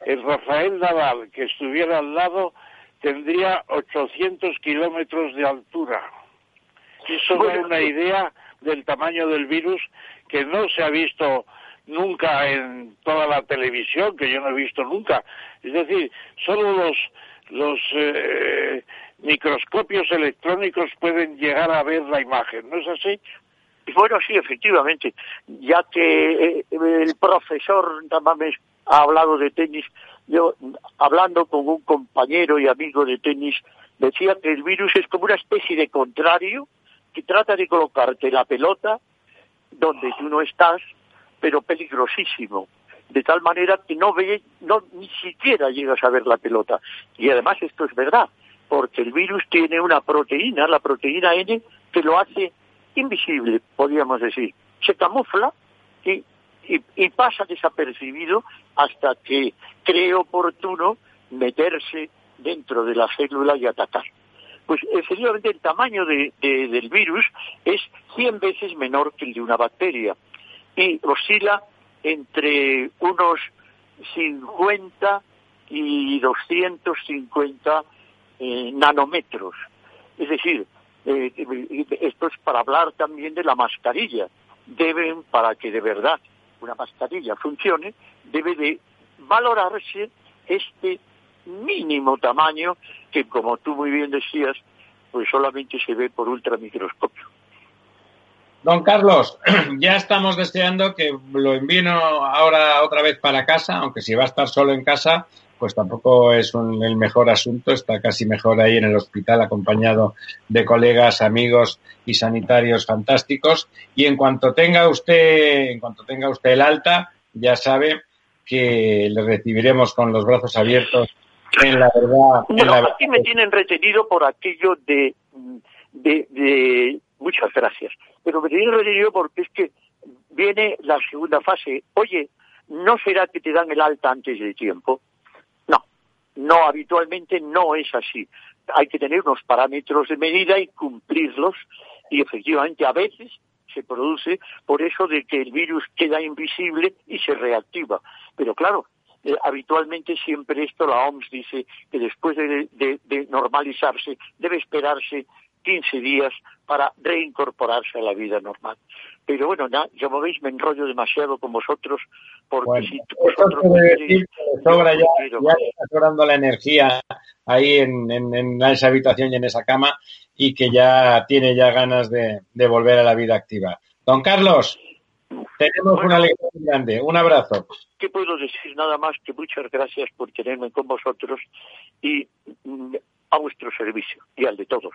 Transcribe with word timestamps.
el 0.06 0.22
Rafael 0.22 0.78
Nadal 0.78 1.30
que 1.30 1.44
estuviera 1.44 1.98
al 1.98 2.14
lado 2.14 2.54
tendría 3.00 3.64
800 3.68 4.56
kilómetros 4.60 5.34
de 5.34 5.46
altura. 5.46 6.00
Eso 7.08 7.50
es 7.50 7.64
una 7.64 7.80
idea 7.80 8.32
del 8.60 8.84
tamaño 8.84 9.26
del 9.26 9.46
virus 9.46 9.82
que 10.28 10.44
no 10.44 10.68
se 10.68 10.82
ha 10.82 10.90
visto 10.90 11.44
nunca 11.86 12.48
en 12.48 12.94
toda 13.02 13.26
la 13.26 13.42
televisión, 13.42 14.16
que 14.16 14.30
yo 14.30 14.40
no 14.40 14.50
he 14.50 14.54
visto 14.54 14.84
nunca. 14.84 15.24
Es 15.62 15.72
decir, 15.72 16.10
solo 16.44 16.72
los, 16.72 16.96
los 17.50 17.80
eh, 17.94 18.84
microscopios 19.22 20.10
electrónicos 20.10 20.90
pueden 20.98 21.36
llegar 21.36 21.70
a 21.70 21.82
ver 21.82 22.02
la 22.04 22.20
imagen, 22.20 22.68
¿no 22.70 22.76
es 22.76 22.88
así? 22.88 23.20
Bueno, 23.94 24.18
sí, 24.26 24.34
efectivamente, 24.34 25.14
ya 25.46 25.84
que 25.90 26.60
eh, 26.60 26.64
el 26.70 27.14
profesor 27.16 28.02
Damames 28.08 28.54
ha 28.86 29.02
hablado 29.02 29.38
de 29.38 29.50
tenis, 29.50 29.84
yo 30.26 30.54
hablando 30.98 31.46
con 31.46 31.66
un 31.66 31.80
compañero 31.80 32.58
y 32.58 32.68
amigo 32.68 33.04
de 33.04 33.18
tenis, 33.18 33.56
decía 33.98 34.36
que 34.42 34.52
el 34.52 34.62
virus 34.62 34.92
es 34.94 35.06
como 35.08 35.24
una 35.24 35.34
especie 35.34 35.76
de 35.76 35.88
contrario 35.88 36.68
que 37.12 37.22
trata 37.22 37.56
de 37.56 37.66
colocarte 37.66 38.30
la 38.30 38.44
pelota 38.44 38.98
donde 39.72 40.12
tú 40.18 40.28
no 40.28 40.40
estás, 40.40 40.80
pero 41.40 41.62
peligrosísimo, 41.62 42.68
de 43.08 43.22
tal 43.22 43.40
manera 43.42 43.80
que 43.86 43.96
no 43.96 44.12
ve, 44.12 44.42
no 44.60 44.82
ni 44.92 45.08
siquiera 45.22 45.70
llegas 45.70 46.02
a 46.02 46.10
ver 46.10 46.26
la 46.26 46.36
pelota. 46.36 46.80
Y 47.16 47.30
además 47.30 47.56
esto 47.60 47.84
es 47.84 47.94
verdad, 47.94 48.28
porque 48.70 49.02
el 49.02 49.12
virus 49.12 49.42
tiene 49.50 49.80
una 49.80 50.00
proteína, 50.00 50.68
la 50.68 50.78
proteína 50.78 51.34
N, 51.34 51.60
que 51.90 52.02
lo 52.02 52.16
hace 52.16 52.52
invisible, 52.94 53.60
podríamos 53.74 54.20
decir. 54.20 54.54
Se 54.86 54.94
camufla 54.94 55.52
y, 56.04 56.22
pasa 57.16 57.44
desapercibido 57.46 58.44
hasta 58.76 59.16
que 59.16 59.54
cree 59.82 60.14
oportuno 60.14 60.98
meterse 61.30 62.10
dentro 62.38 62.84
de 62.84 62.94
la 62.94 63.08
célula 63.16 63.56
y 63.56 63.66
atacar. 63.66 64.04
Pues 64.66 64.80
efectivamente 64.92 65.50
el 65.50 65.58
tamaño 65.58 66.06
de, 66.06 66.32
del 66.40 66.88
virus 66.90 67.26
es 67.64 67.80
100 68.14 68.38
veces 68.38 68.76
menor 68.76 69.14
que 69.14 69.24
el 69.24 69.32
de 69.32 69.40
una 69.40 69.56
bacteria 69.56 70.16
y 70.76 71.00
oscila 71.02 71.60
entre 72.04 72.90
unos 73.00 73.40
50 74.14 75.22
y 75.70 76.20
250 76.20 77.84
eh, 78.40 78.72
nanómetros. 78.72 79.54
Es 80.18 80.28
decir, 80.28 80.66
eh, 81.04 81.86
esto 82.00 82.26
es 82.26 82.32
para 82.42 82.60
hablar 82.60 82.92
también 82.92 83.34
de 83.34 83.44
la 83.44 83.54
mascarilla. 83.54 84.28
Deben, 84.66 85.22
para 85.24 85.54
que 85.54 85.70
de 85.70 85.80
verdad 85.80 86.18
una 86.60 86.74
mascarilla 86.74 87.36
funcione, 87.36 87.94
debe 88.24 88.54
de 88.54 88.78
valorarse 89.18 90.10
este 90.46 91.00
mínimo 91.46 92.18
tamaño 92.18 92.76
que, 93.10 93.28
como 93.28 93.56
tú 93.58 93.74
muy 93.74 93.90
bien 93.90 94.10
decías, 94.10 94.56
pues 95.10 95.28
solamente 95.30 95.78
se 95.84 95.94
ve 95.94 96.10
por 96.10 96.28
ultramicroscopio. 96.28 97.24
Don 98.62 98.82
Carlos, 98.82 99.38
ya 99.78 99.96
estamos 99.96 100.36
deseando 100.36 100.94
que 100.94 101.16
lo 101.32 101.54
envíen 101.54 101.88
ahora 101.88 102.82
otra 102.82 103.02
vez 103.02 103.18
para 103.18 103.46
casa, 103.46 103.78
aunque 103.78 104.02
si 104.02 104.14
va 104.14 104.24
a 104.24 104.26
estar 104.26 104.48
solo 104.48 104.72
en 104.72 104.84
casa, 104.84 105.26
pues 105.60 105.74
tampoco 105.74 106.32
es 106.32 106.52
el 106.54 106.96
mejor 106.96 107.28
asunto, 107.28 107.70
está 107.72 108.00
casi 108.00 108.24
mejor 108.24 108.60
ahí 108.60 108.78
en 108.78 108.84
el 108.84 108.96
hospital 108.96 109.42
acompañado 109.42 110.14
de 110.48 110.64
colegas, 110.64 111.20
amigos 111.20 111.78
y 112.06 112.14
sanitarios 112.14 112.86
fantásticos. 112.86 113.68
Y 113.94 114.06
en 114.06 114.16
cuanto 114.16 114.54
tenga 114.54 114.88
usted, 114.88 115.72
en 115.72 115.78
cuanto 115.78 116.02
tenga 116.04 116.30
usted 116.30 116.52
el 116.52 116.62
alta, 116.62 117.12
ya 117.34 117.56
sabe 117.56 118.00
que 118.46 119.08
le 119.10 119.22
recibiremos 119.22 119.94
con 119.94 120.12
los 120.12 120.24
brazos 120.24 120.56
abiertos 120.56 121.14
en 121.62 121.78
la 121.78 121.90
verdad. 121.94 122.44
Bueno, 122.48 122.74
aquí 122.74 123.06
me 123.06 123.20
tienen 123.20 123.52
retenido 123.52 124.08
por 124.08 124.24
aquello 124.24 124.76
de, 124.86 125.14
de, 125.92 126.26
de 126.30 127.00
muchas 127.18 127.52
gracias, 127.54 127.92
pero 128.24 128.40
me 128.40 128.48
tienen 128.48 128.72
retenido 128.72 129.12
porque 129.12 129.42
es 129.42 129.48
que 129.50 129.70
viene 130.30 130.76
la 130.80 130.98
segunda 131.10 131.40
fase. 131.42 131.84
Oye, 131.94 132.30
¿no 132.68 132.96
será 133.04 133.26
que 133.26 133.40
te 133.40 133.52
dan 133.52 133.70
el 133.70 133.80
alta 133.80 134.10
antes 134.10 134.40
de 134.40 134.54
tiempo? 134.54 135.02
No, 136.40 136.64
habitualmente 136.64 137.38
no 137.38 137.74
es 137.74 137.94
así. 137.94 138.26
Hay 138.74 138.86
que 138.86 138.98
tener 138.98 139.20
unos 139.20 139.42
parámetros 139.42 140.08
de 140.08 140.16
medida 140.16 140.58
y 140.58 140.68
cumplirlos 140.68 141.54
y 142.10 142.22
efectivamente 142.22 142.86
a 142.86 142.92
veces 142.92 143.30
se 143.74 143.82
produce 143.82 144.40
por 144.64 144.80
eso 144.80 145.06
de 145.06 145.24
que 145.24 145.42
el 145.42 145.52
virus 145.52 145.84
queda 145.94 146.20
invisible 146.20 146.94
y 147.06 147.18
se 147.18 147.34
reactiva. 147.34 148.00
Pero 148.36 148.54
claro, 148.54 148.86
eh, 149.22 149.36
habitualmente 149.44 150.16
siempre 150.16 150.64
esto 150.64 150.86
la 150.86 151.08
OMS 151.08 151.28
dice 151.30 151.66
que 151.90 151.98
después 151.98 152.36
de, 152.36 152.68
normalizarse 153.28 154.16
debe 154.38 154.56
esperarse 154.56 155.26
15 155.62 156.00
días 156.00 156.32
para 156.64 156.90
reincorporarse 157.02 157.98
a 157.98 158.02
la 158.02 158.14
vida 158.14 158.40
normal. 158.40 158.78
Pero 159.30 159.46
bueno, 159.46 159.68
ya, 159.68 159.86
ya 159.94 160.08
me 160.08 160.20
veis, 160.20 160.42
me 160.42 160.48
enrollo 160.48 160.86
demasiado 160.86 161.38
con 161.38 161.52
vosotros, 161.52 162.00
porque 162.48 162.82
si 162.82 162.98
vosotros... 163.16 163.62
decir 163.74 164.26
que 164.26 164.62
sobra 164.64 164.92
ya, 164.94 165.04
ya 165.30 165.52
está 165.68 165.84
sobrando 165.88 166.26
la 166.26 166.34
energía 166.34 167.00
ahí 167.46 167.78
en, 167.78 168.10
en, 168.10 168.60
esa 168.60 168.88
habitación 168.88 169.32
y 169.32 169.36
en 169.36 169.44
esa 169.44 169.62
cama 169.62 169.96
y 170.34 170.52
que 170.52 170.72
ya 170.72 171.26
tiene 171.28 171.54
ya 171.54 171.70
ganas 171.70 172.10
de, 172.10 172.40
de 172.52 172.66
volver 172.66 172.98
a 172.98 173.04
la 173.04 173.14
vida 173.14 173.36
activa. 173.36 173.78
Don 174.04 174.20
Carlos, 174.20 174.80
tenemos 175.28 176.04
una 176.04 176.16
alegría 176.16 176.48
grande. 176.52 177.00
Un 177.00 177.16
abrazo. 177.16 177.68
¿Qué 178.00 178.08
puedo 178.08 178.36
decir? 178.36 178.74
Nada 178.74 178.98
más 178.98 179.12
que 179.24 179.32
muchas 179.32 179.70
gracias 179.70 180.08
por 180.16 180.32
tenerme 180.32 180.72
con 180.72 180.88
vosotros 180.88 181.38
y 182.02 182.26
mm, 182.64 182.96
a 183.30 183.38
vuestro 183.38 183.70
servicio 183.78 184.24
y 184.34 184.46
al 184.46 184.56
de 184.56 184.66
todos. 184.66 184.94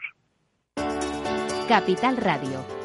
Capital 1.69 2.17
Radio. 2.17 2.84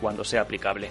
cuando 0.00 0.24
sea 0.24 0.42
aplicable. 0.42 0.90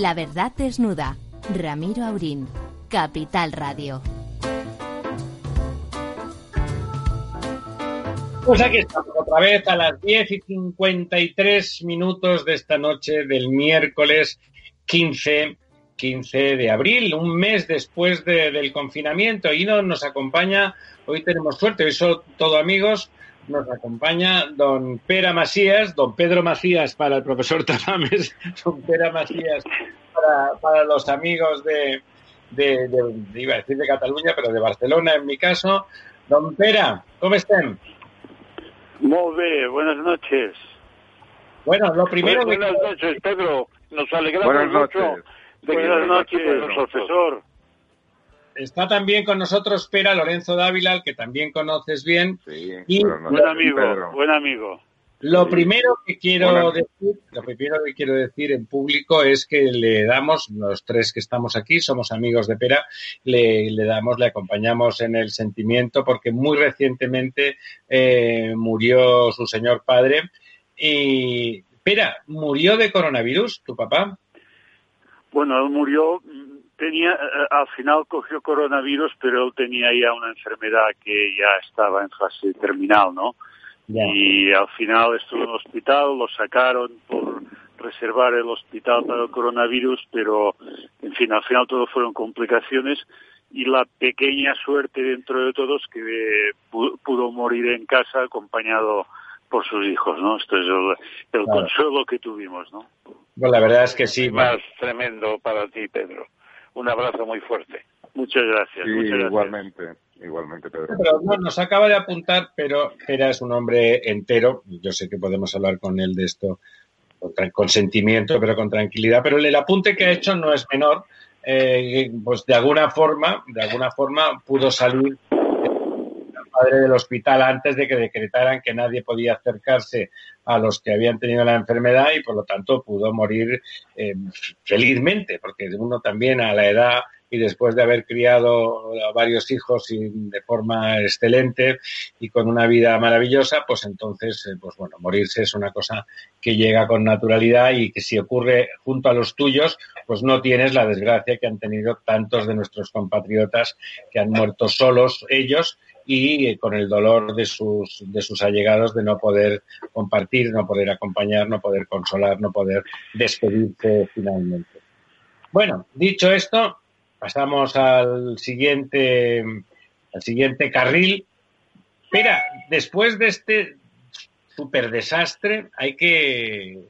La 0.00 0.12
verdad 0.12 0.50
desnuda. 0.56 1.16
Ramiro 1.54 2.02
Aurín. 2.02 2.48
Capital 2.88 3.52
Radio. 3.52 4.02
Pues 8.44 8.60
aquí 8.60 8.78
estamos 8.78 9.14
otra 9.16 9.38
vez 9.38 9.68
a 9.68 9.76
las 9.76 10.00
10 10.00 10.30
y 10.32 10.40
53 10.40 11.84
minutos 11.84 12.44
de 12.44 12.54
esta 12.54 12.76
noche 12.76 13.24
del 13.24 13.48
miércoles 13.50 14.40
15, 14.86 15.58
15 15.94 16.38
de 16.56 16.70
abril, 16.70 17.14
un 17.14 17.36
mes 17.36 17.68
después 17.68 18.24
del 18.24 18.72
confinamiento. 18.72 19.52
Y 19.52 19.64
no 19.64 19.80
nos 19.80 20.02
acompaña, 20.02 20.74
hoy 21.06 21.22
tenemos 21.22 21.56
suerte, 21.56 21.84
hoy 21.84 21.92
son 21.92 22.20
todos 22.36 22.60
amigos, 22.60 23.12
nos 23.48 23.70
acompaña 23.70 24.46
don 24.54 24.98
Pera 24.98 25.32
Macías, 25.32 25.94
don 25.94 26.14
Pedro 26.14 26.42
Macías 26.42 26.94
para 26.94 27.16
el 27.16 27.22
profesor 27.22 27.64
Tamames, 27.66 28.34
don 28.64 28.80
Pera 28.82 29.12
Macías 29.12 29.64
para, 30.12 30.52
para 30.60 30.84
los 30.84 31.08
amigos 31.08 31.62
de, 31.64 32.02
de, 32.50 32.88
de, 32.88 33.40
iba 33.40 33.54
a 33.54 33.56
decir 33.58 33.76
de 33.76 33.86
Cataluña, 33.86 34.32
pero 34.34 34.52
de 34.52 34.60
Barcelona 34.60 35.14
en 35.14 35.26
mi 35.26 35.36
caso. 35.36 35.86
Don 36.28 36.54
Pera, 36.54 37.04
¿cómo 37.20 37.34
estén? 37.34 37.78
Muy 39.00 39.36
bien, 39.36 39.72
buenas 39.72 39.96
noches. 39.98 40.56
Bueno, 41.66 41.94
lo 41.94 42.04
primero... 42.06 42.44
Buenas, 42.44 42.72
buenas 42.72 42.90
noches, 42.90 43.20
Pedro. 43.22 43.68
Nos 43.90 44.12
alegramos 44.12 44.46
buenas 44.54 44.72
mucho 44.72 44.98
noches. 44.98 45.24
de 45.62 45.76
que 45.76 45.88
buenas 45.88 46.06
noches, 46.06 46.40
profesor. 46.74 47.42
Está 48.54 48.86
también 48.88 49.24
con 49.24 49.38
nosotros 49.38 49.88
Pera 49.88 50.14
Lorenzo 50.14 50.56
Dávila, 50.56 50.92
al 50.92 51.02
que 51.02 51.14
también 51.14 51.52
conoces 51.52 52.04
bien. 52.04 52.38
Sí, 52.44 52.72
y 52.86 53.02
buen 53.02 53.46
amigo, 53.46 53.76
Pedro. 53.76 54.12
buen 54.12 54.30
amigo. 54.30 54.80
Lo 55.20 55.48
primero 55.48 56.00
que 56.04 56.18
quiero 56.18 56.70
decir, 56.70 57.18
lo 57.32 57.42
primero 57.42 57.76
que 57.82 57.94
quiero 57.94 58.14
decir 58.14 58.52
en 58.52 58.66
público 58.66 59.22
es 59.22 59.46
que 59.46 59.62
le 59.72 60.04
damos, 60.04 60.50
los 60.50 60.84
tres 60.84 61.14
que 61.14 61.20
estamos 61.20 61.56
aquí, 61.56 61.80
somos 61.80 62.12
amigos 62.12 62.46
de 62.46 62.58
Pera, 62.58 62.84
le, 63.22 63.70
le 63.70 63.84
damos, 63.84 64.18
le 64.18 64.26
acompañamos 64.26 65.00
en 65.00 65.16
el 65.16 65.30
sentimiento 65.30 66.04
porque 66.04 66.30
muy 66.30 66.58
recientemente 66.58 67.56
eh, 67.88 68.52
murió 68.54 69.32
su 69.32 69.46
señor 69.46 69.82
padre. 69.86 70.30
Y 70.76 71.62
Pera, 71.82 72.18
¿murió 72.26 72.76
de 72.76 72.92
coronavirus 72.92 73.62
tu 73.64 73.74
papá? 73.74 74.18
Bueno, 75.32 75.56
él 75.64 75.70
murió 75.70 76.20
tenía, 76.84 77.18
al 77.50 77.66
final 77.68 78.06
cogió 78.06 78.40
coronavirus, 78.40 79.12
pero 79.20 79.46
él 79.46 79.52
tenía 79.56 79.88
ya 79.92 80.12
una 80.12 80.28
enfermedad 80.28 80.88
que 81.02 81.34
ya 81.36 81.48
estaba 81.66 82.02
en 82.02 82.10
fase 82.10 82.52
terminal, 82.54 83.14
¿no? 83.14 83.34
Ya. 83.86 84.04
Y 84.06 84.52
al 84.52 84.68
final 84.76 85.16
estuvo 85.16 85.44
en 85.44 85.48
el 85.50 85.56
hospital, 85.56 86.18
lo 86.18 86.28
sacaron 86.28 86.92
por 87.06 87.42
reservar 87.78 88.34
el 88.34 88.48
hospital 88.48 89.04
para 89.04 89.22
el 89.22 89.30
coronavirus, 89.30 90.00
pero 90.10 90.54
en 91.02 91.12
fin, 91.14 91.32
al 91.32 91.44
final 91.44 91.66
todo 91.66 91.86
fueron 91.86 92.12
complicaciones 92.12 92.98
y 93.50 93.64
la 93.64 93.86
pequeña 93.98 94.54
suerte 94.64 95.02
dentro 95.02 95.44
de 95.44 95.52
todos 95.52 95.82
que 95.92 96.50
pudo 96.70 97.30
morir 97.30 97.66
en 97.68 97.86
casa 97.86 98.22
acompañado 98.22 99.06
por 99.48 99.64
sus 99.66 99.86
hijos, 99.86 100.18
¿no? 100.18 100.36
Esto 100.36 100.56
es 100.56 100.66
el, 101.32 101.44
consuelo 101.44 102.04
que 102.04 102.18
tuvimos, 102.18 102.72
¿no? 102.72 102.86
Pues 103.04 103.52
la 103.52 103.60
verdad 103.60 103.84
es 103.84 103.94
que 103.94 104.06
sí. 104.06 104.30
Más 104.30 104.58
tremendo 104.80 105.38
para 105.38 105.68
ti, 105.68 105.86
Pedro. 105.88 106.26
Un 106.74 106.88
abrazo 106.88 107.24
muy 107.24 107.40
fuerte. 107.40 107.84
Muchas 108.14 108.44
gracias. 108.44 108.86
igualmente, 108.86 109.94
igualmente, 110.20 110.70
Pedro. 110.70 110.94
Pero 110.96 111.20
no, 111.22 111.36
nos 111.36 111.58
acaba 111.58 111.88
de 111.88 111.94
apuntar, 111.94 112.50
pero 112.54 112.92
Pera 113.06 113.30
es 113.30 113.42
un 113.42 113.52
hombre 113.52 114.08
entero. 114.08 114.62
Yo 114.66 114.92
sé 114.92 115.08
que 115.08 115.18
podemos 115.18 115.54
hablar 115.54 115.78
con 115.78 115.98
él 115.98 116.14
de 116.14 116.24
esto 116.24 116.60
con 117.52 117.68
sentimiento, 117.68 118.38
pero 118.38 118.54
con 118.54 118.68
tranquilidad. 118.68 119.22
Pero 119.22 119.38
el 119.38 119.54
apunte 119.56 119.96
que 119.96 120.04
ha 120.04 120.12
hecho 120.12 120.36
no 120.36 120.52
es 120.52 120.66
menor. 120.70 121.04
Eh, 121.46 122.10
pues 122.24 122.44
de 122.46 122.54
alguna 122.54 122.90
forma, 122.90 123.44
de 123.46 123.62
alguna 123.62 123.90
forma 123.90 124.42
pudo 124.46 124.70
salir 124.70 125.18
padre 126.58 126.80
del 126.80 126.92
hospital 126.92 127.42
antes 127.42 127.76
de 127.76 127.88
que 127.88 127.96
decretaran 127.96 128.62
que 128.62 128.74
nadie 128.74 129.02
podía 129.02 129.34
acercarse 129.34 130.10
a 130.44 130.58
los 130.58 130.80
que 130.80 130.92
habían 130.92 131.18
tenido 131.18 131.44
la 131.44 131.54
enfermedad 131.54 132.08
y 132.14 132.22
por 132.22 132.36
lo 132.36 132.44
tanto 132.44 132.82
pudo 132.82 133.12
morir 133.12 133.62
eh, 133.96 134.14
felizmente, 134.62 135.38
porque 135.38 135.68
uno 135.78 136.00
también 136.00 136.40
a 136.40 136.54
la 136.54 136.68
edad 136.68 137.00
y 137.34 137.38
después 137.38 137.74
de 137.74 137.82
haber 137.82 138.04
criado 138.04 138.92
varios 139.12 139.50
hijos 139.50 139.86
de 139.88 140.40
forma 140.42 141.00
excelente 141.00 141.78
y 142.20 142.28
con 142.28 142.48
una 142.48 142.68
vida 142.68 142.96
maravillosa, 143.00 143.64
pues 143.66 143.84
entonces, 143.84 144.46
eh, 144.46 144.56
pues 144.60 144.76
bueno, 144.76 144.96
morirse 145.00 145.42
es 145.42 145.54
una 145.54 145.72
cosa 145.72 146.06
que 146.40 146.54
llega 146.54 146.86
con 146.86 147.02
naturalidad 147.02 147.72
y 147.72 147.90
que 147.90 148.00
si 148.00 148.18
ocurre 148.18 148.68
junto 148.84 149.08
a 149.08 149.14
los 149.14 149.34
tuyos, 149.34 149.78
pues 150.06 150.22
no 150.22 150.40
tienes 150.42 150.74
la 150.74 150.86
desgracia 150.86 151.38
que 151.38 151.46
han 151.48 151.58
tenido 151.58 151.98
tantos 152.04 152.46
de 152.46 152.54
nuestros 152.54 152.90
compatriotas 152.90 153.76
que 154.12 154.20
han 154.20 154.30
muerto 154.30 154.68
solos 154.68 155.26
ellos 155.28 155.78
y 156.06 156.46
eh, 156.46 156.58
con 156.58 156.74
el 156.74 156.88
dolor 156.88 157.34
de 157.34 157.44
sus, 157.46 158.02
de 158.06 158.22
sus 158.22 158.42
allegados 158.42 158.94
de 158.94 159.02
no 159.02 159.18
poder 159.18 159.62
compartir, 159.92 160.50
no 160.50 160.66
poder 160.66 160.90
acompañar, 160.90 161.48
no 161.48 161.60
poder 161.60 161.86
consolar, 161.86 162.40
no 162.40 162.52
poder 162.52 162.82
despedirse 163.14 164.08
finalmente. 164.14 164.80
Bueno, 165.52 165.86
dicho 165.94 166.32
esto, 166.32 166.78
pasamos 167.18 167.76
al 167.76 168.38
siguiente, 168.38 169.40
al 170.12 170.22
siguiente 170.22 170.70
carril. 170.70 171.26
Espera, 172.04 172.42
después 172.68 173.18
de 173.18 173.26
este 173.28 173.76
super 174.56 174.90
desastre, 174.90 175.68
hay 175.76 175.96
que 175.96 176.80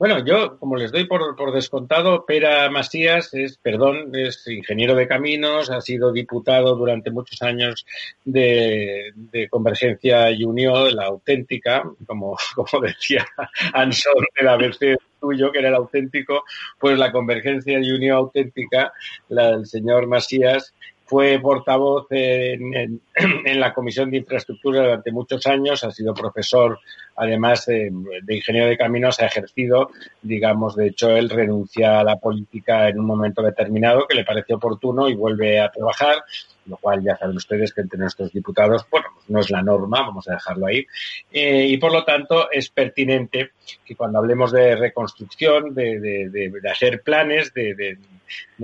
bueno, 0.00 0.24
yo, 0.24 0.58
como 0.58 0.76
les 0.76 0.92
doy 0.92 1.04
por, 1.04 1.36
por, 1.36 1.52
descontado, 1.52 2.24
Pera 2.24 2.70
Masías 2.70 3.34
es, 3.34 3.58
perdón, 3.58 4.14
es 4.14 4.48
ingeniero 4.48 4.94
de 4.94 5.06
caminos, 5.06 5.68
ha 5.68 5.82
sido 5.82 6.10
diputado 6.10 6.74
durante 6.74 7.10
muchos 7.10 7.42
años 7.42 7.84
de, 8.24 9.12
de 9.14 9.50
Convergencia 9.50 10.30
y 10.30 10.44
Unión, 10.44 10.96
la 10.96 11.04
auténtica, 11.04 11.84
como, 12.06 12.34
como 12.54 12.82
decía 12.82 13.26
Ansor 13.74 14.26
de 14.38 14.42
la 14.42 14.56
versión 14.56 14.96
tuyo, 15.20 15.52
que 15.52 15.58
era 15.58 15.68
el 15.68 15.74
auténtico, 15.74 16.44
pues 16.78 16.98
la 16.98 17.12
Convergencia 17.12 17.78
y 17.78 17.90
Unión 17.90 18.16
auténtica, 18.16 18.94
la 19.28 19.50
del 19.50 19.66
señor 19.66 20.06
Masías, 20.06 20.72
fue 21.10 21.40
portavoz 21.40 22.06
en, 22.10 23.02
la 23.58 23.74
Comisión 23.74 24.12
de 24.12 24.18
Infraestructura 24.18 24.82
durante 24.82 25.10
muchos 25.10 25.44
años, 25.48 25.82
ha 25.82 25.90
sido 25.90 26.14
profesor, 26.14 26.78
además 27.20 27.66
de, 27.66 27.92
ingeniero 28.28 28.68
de 28.68 28.78
caminos, 28.78 29.20
ha 29.20 29.26
ejercido, 29.26 29.90
digamos, 30.22 30.74
de 30.74 30.88
hecho, 30.88 31.10
él 31.10 31.28
renuncia 31.28 32.00
a 32.00 32.04
la 32.04 32.16
política 32.16 32.88
en 32.88 32.98
un 32.98 33.04
momento 33.04 33.42
determinado 33.42 34.06
que 34.08 34.16
le 34.16 34.24
parece 34.24 34.54
oportuno 34.54 35.08
y 35.08 35.14
vuelve 35.14 35.60
a 35.60 35.70
trabajar 35.70 36.24
lo 36.66 36.76
cual 36.76 37.02
ya 37.02 37.16
saben 37.16 37.36
ustedes 37.36 37.74
que 37.74 37.80
entre 37.80 37.98
nuestros 37.98 38.32
diputados, 38.32 38.86
bueno, 38.90 39.08
pues 39.14 39.28
no 39.28 39.40
es 39.40 39.50
la 39.50 39.62
norma, 39.62 40.02
vamos 40.02 40.28
a 40.28 40.34
dejarlo 40.34 40.66
ahí, 40.66 40.86
eh, 41.32 41.66
y 41.66 41.76
por 41.78 41.92
lo 41.92 42.04
tanto 42.04 42.50
es 42.50 42.70
pertinente 42.70 43.50
que 43.84 43.96
cuando 43.96 44.18
hablemos 44.18 44.52
de 44.52 44.76
reconstrucción, 44.76 45.74
de, 45.74 46.52
hacer 46.70 47.02
planes, 47.02 47.52
de, 47.52 47.98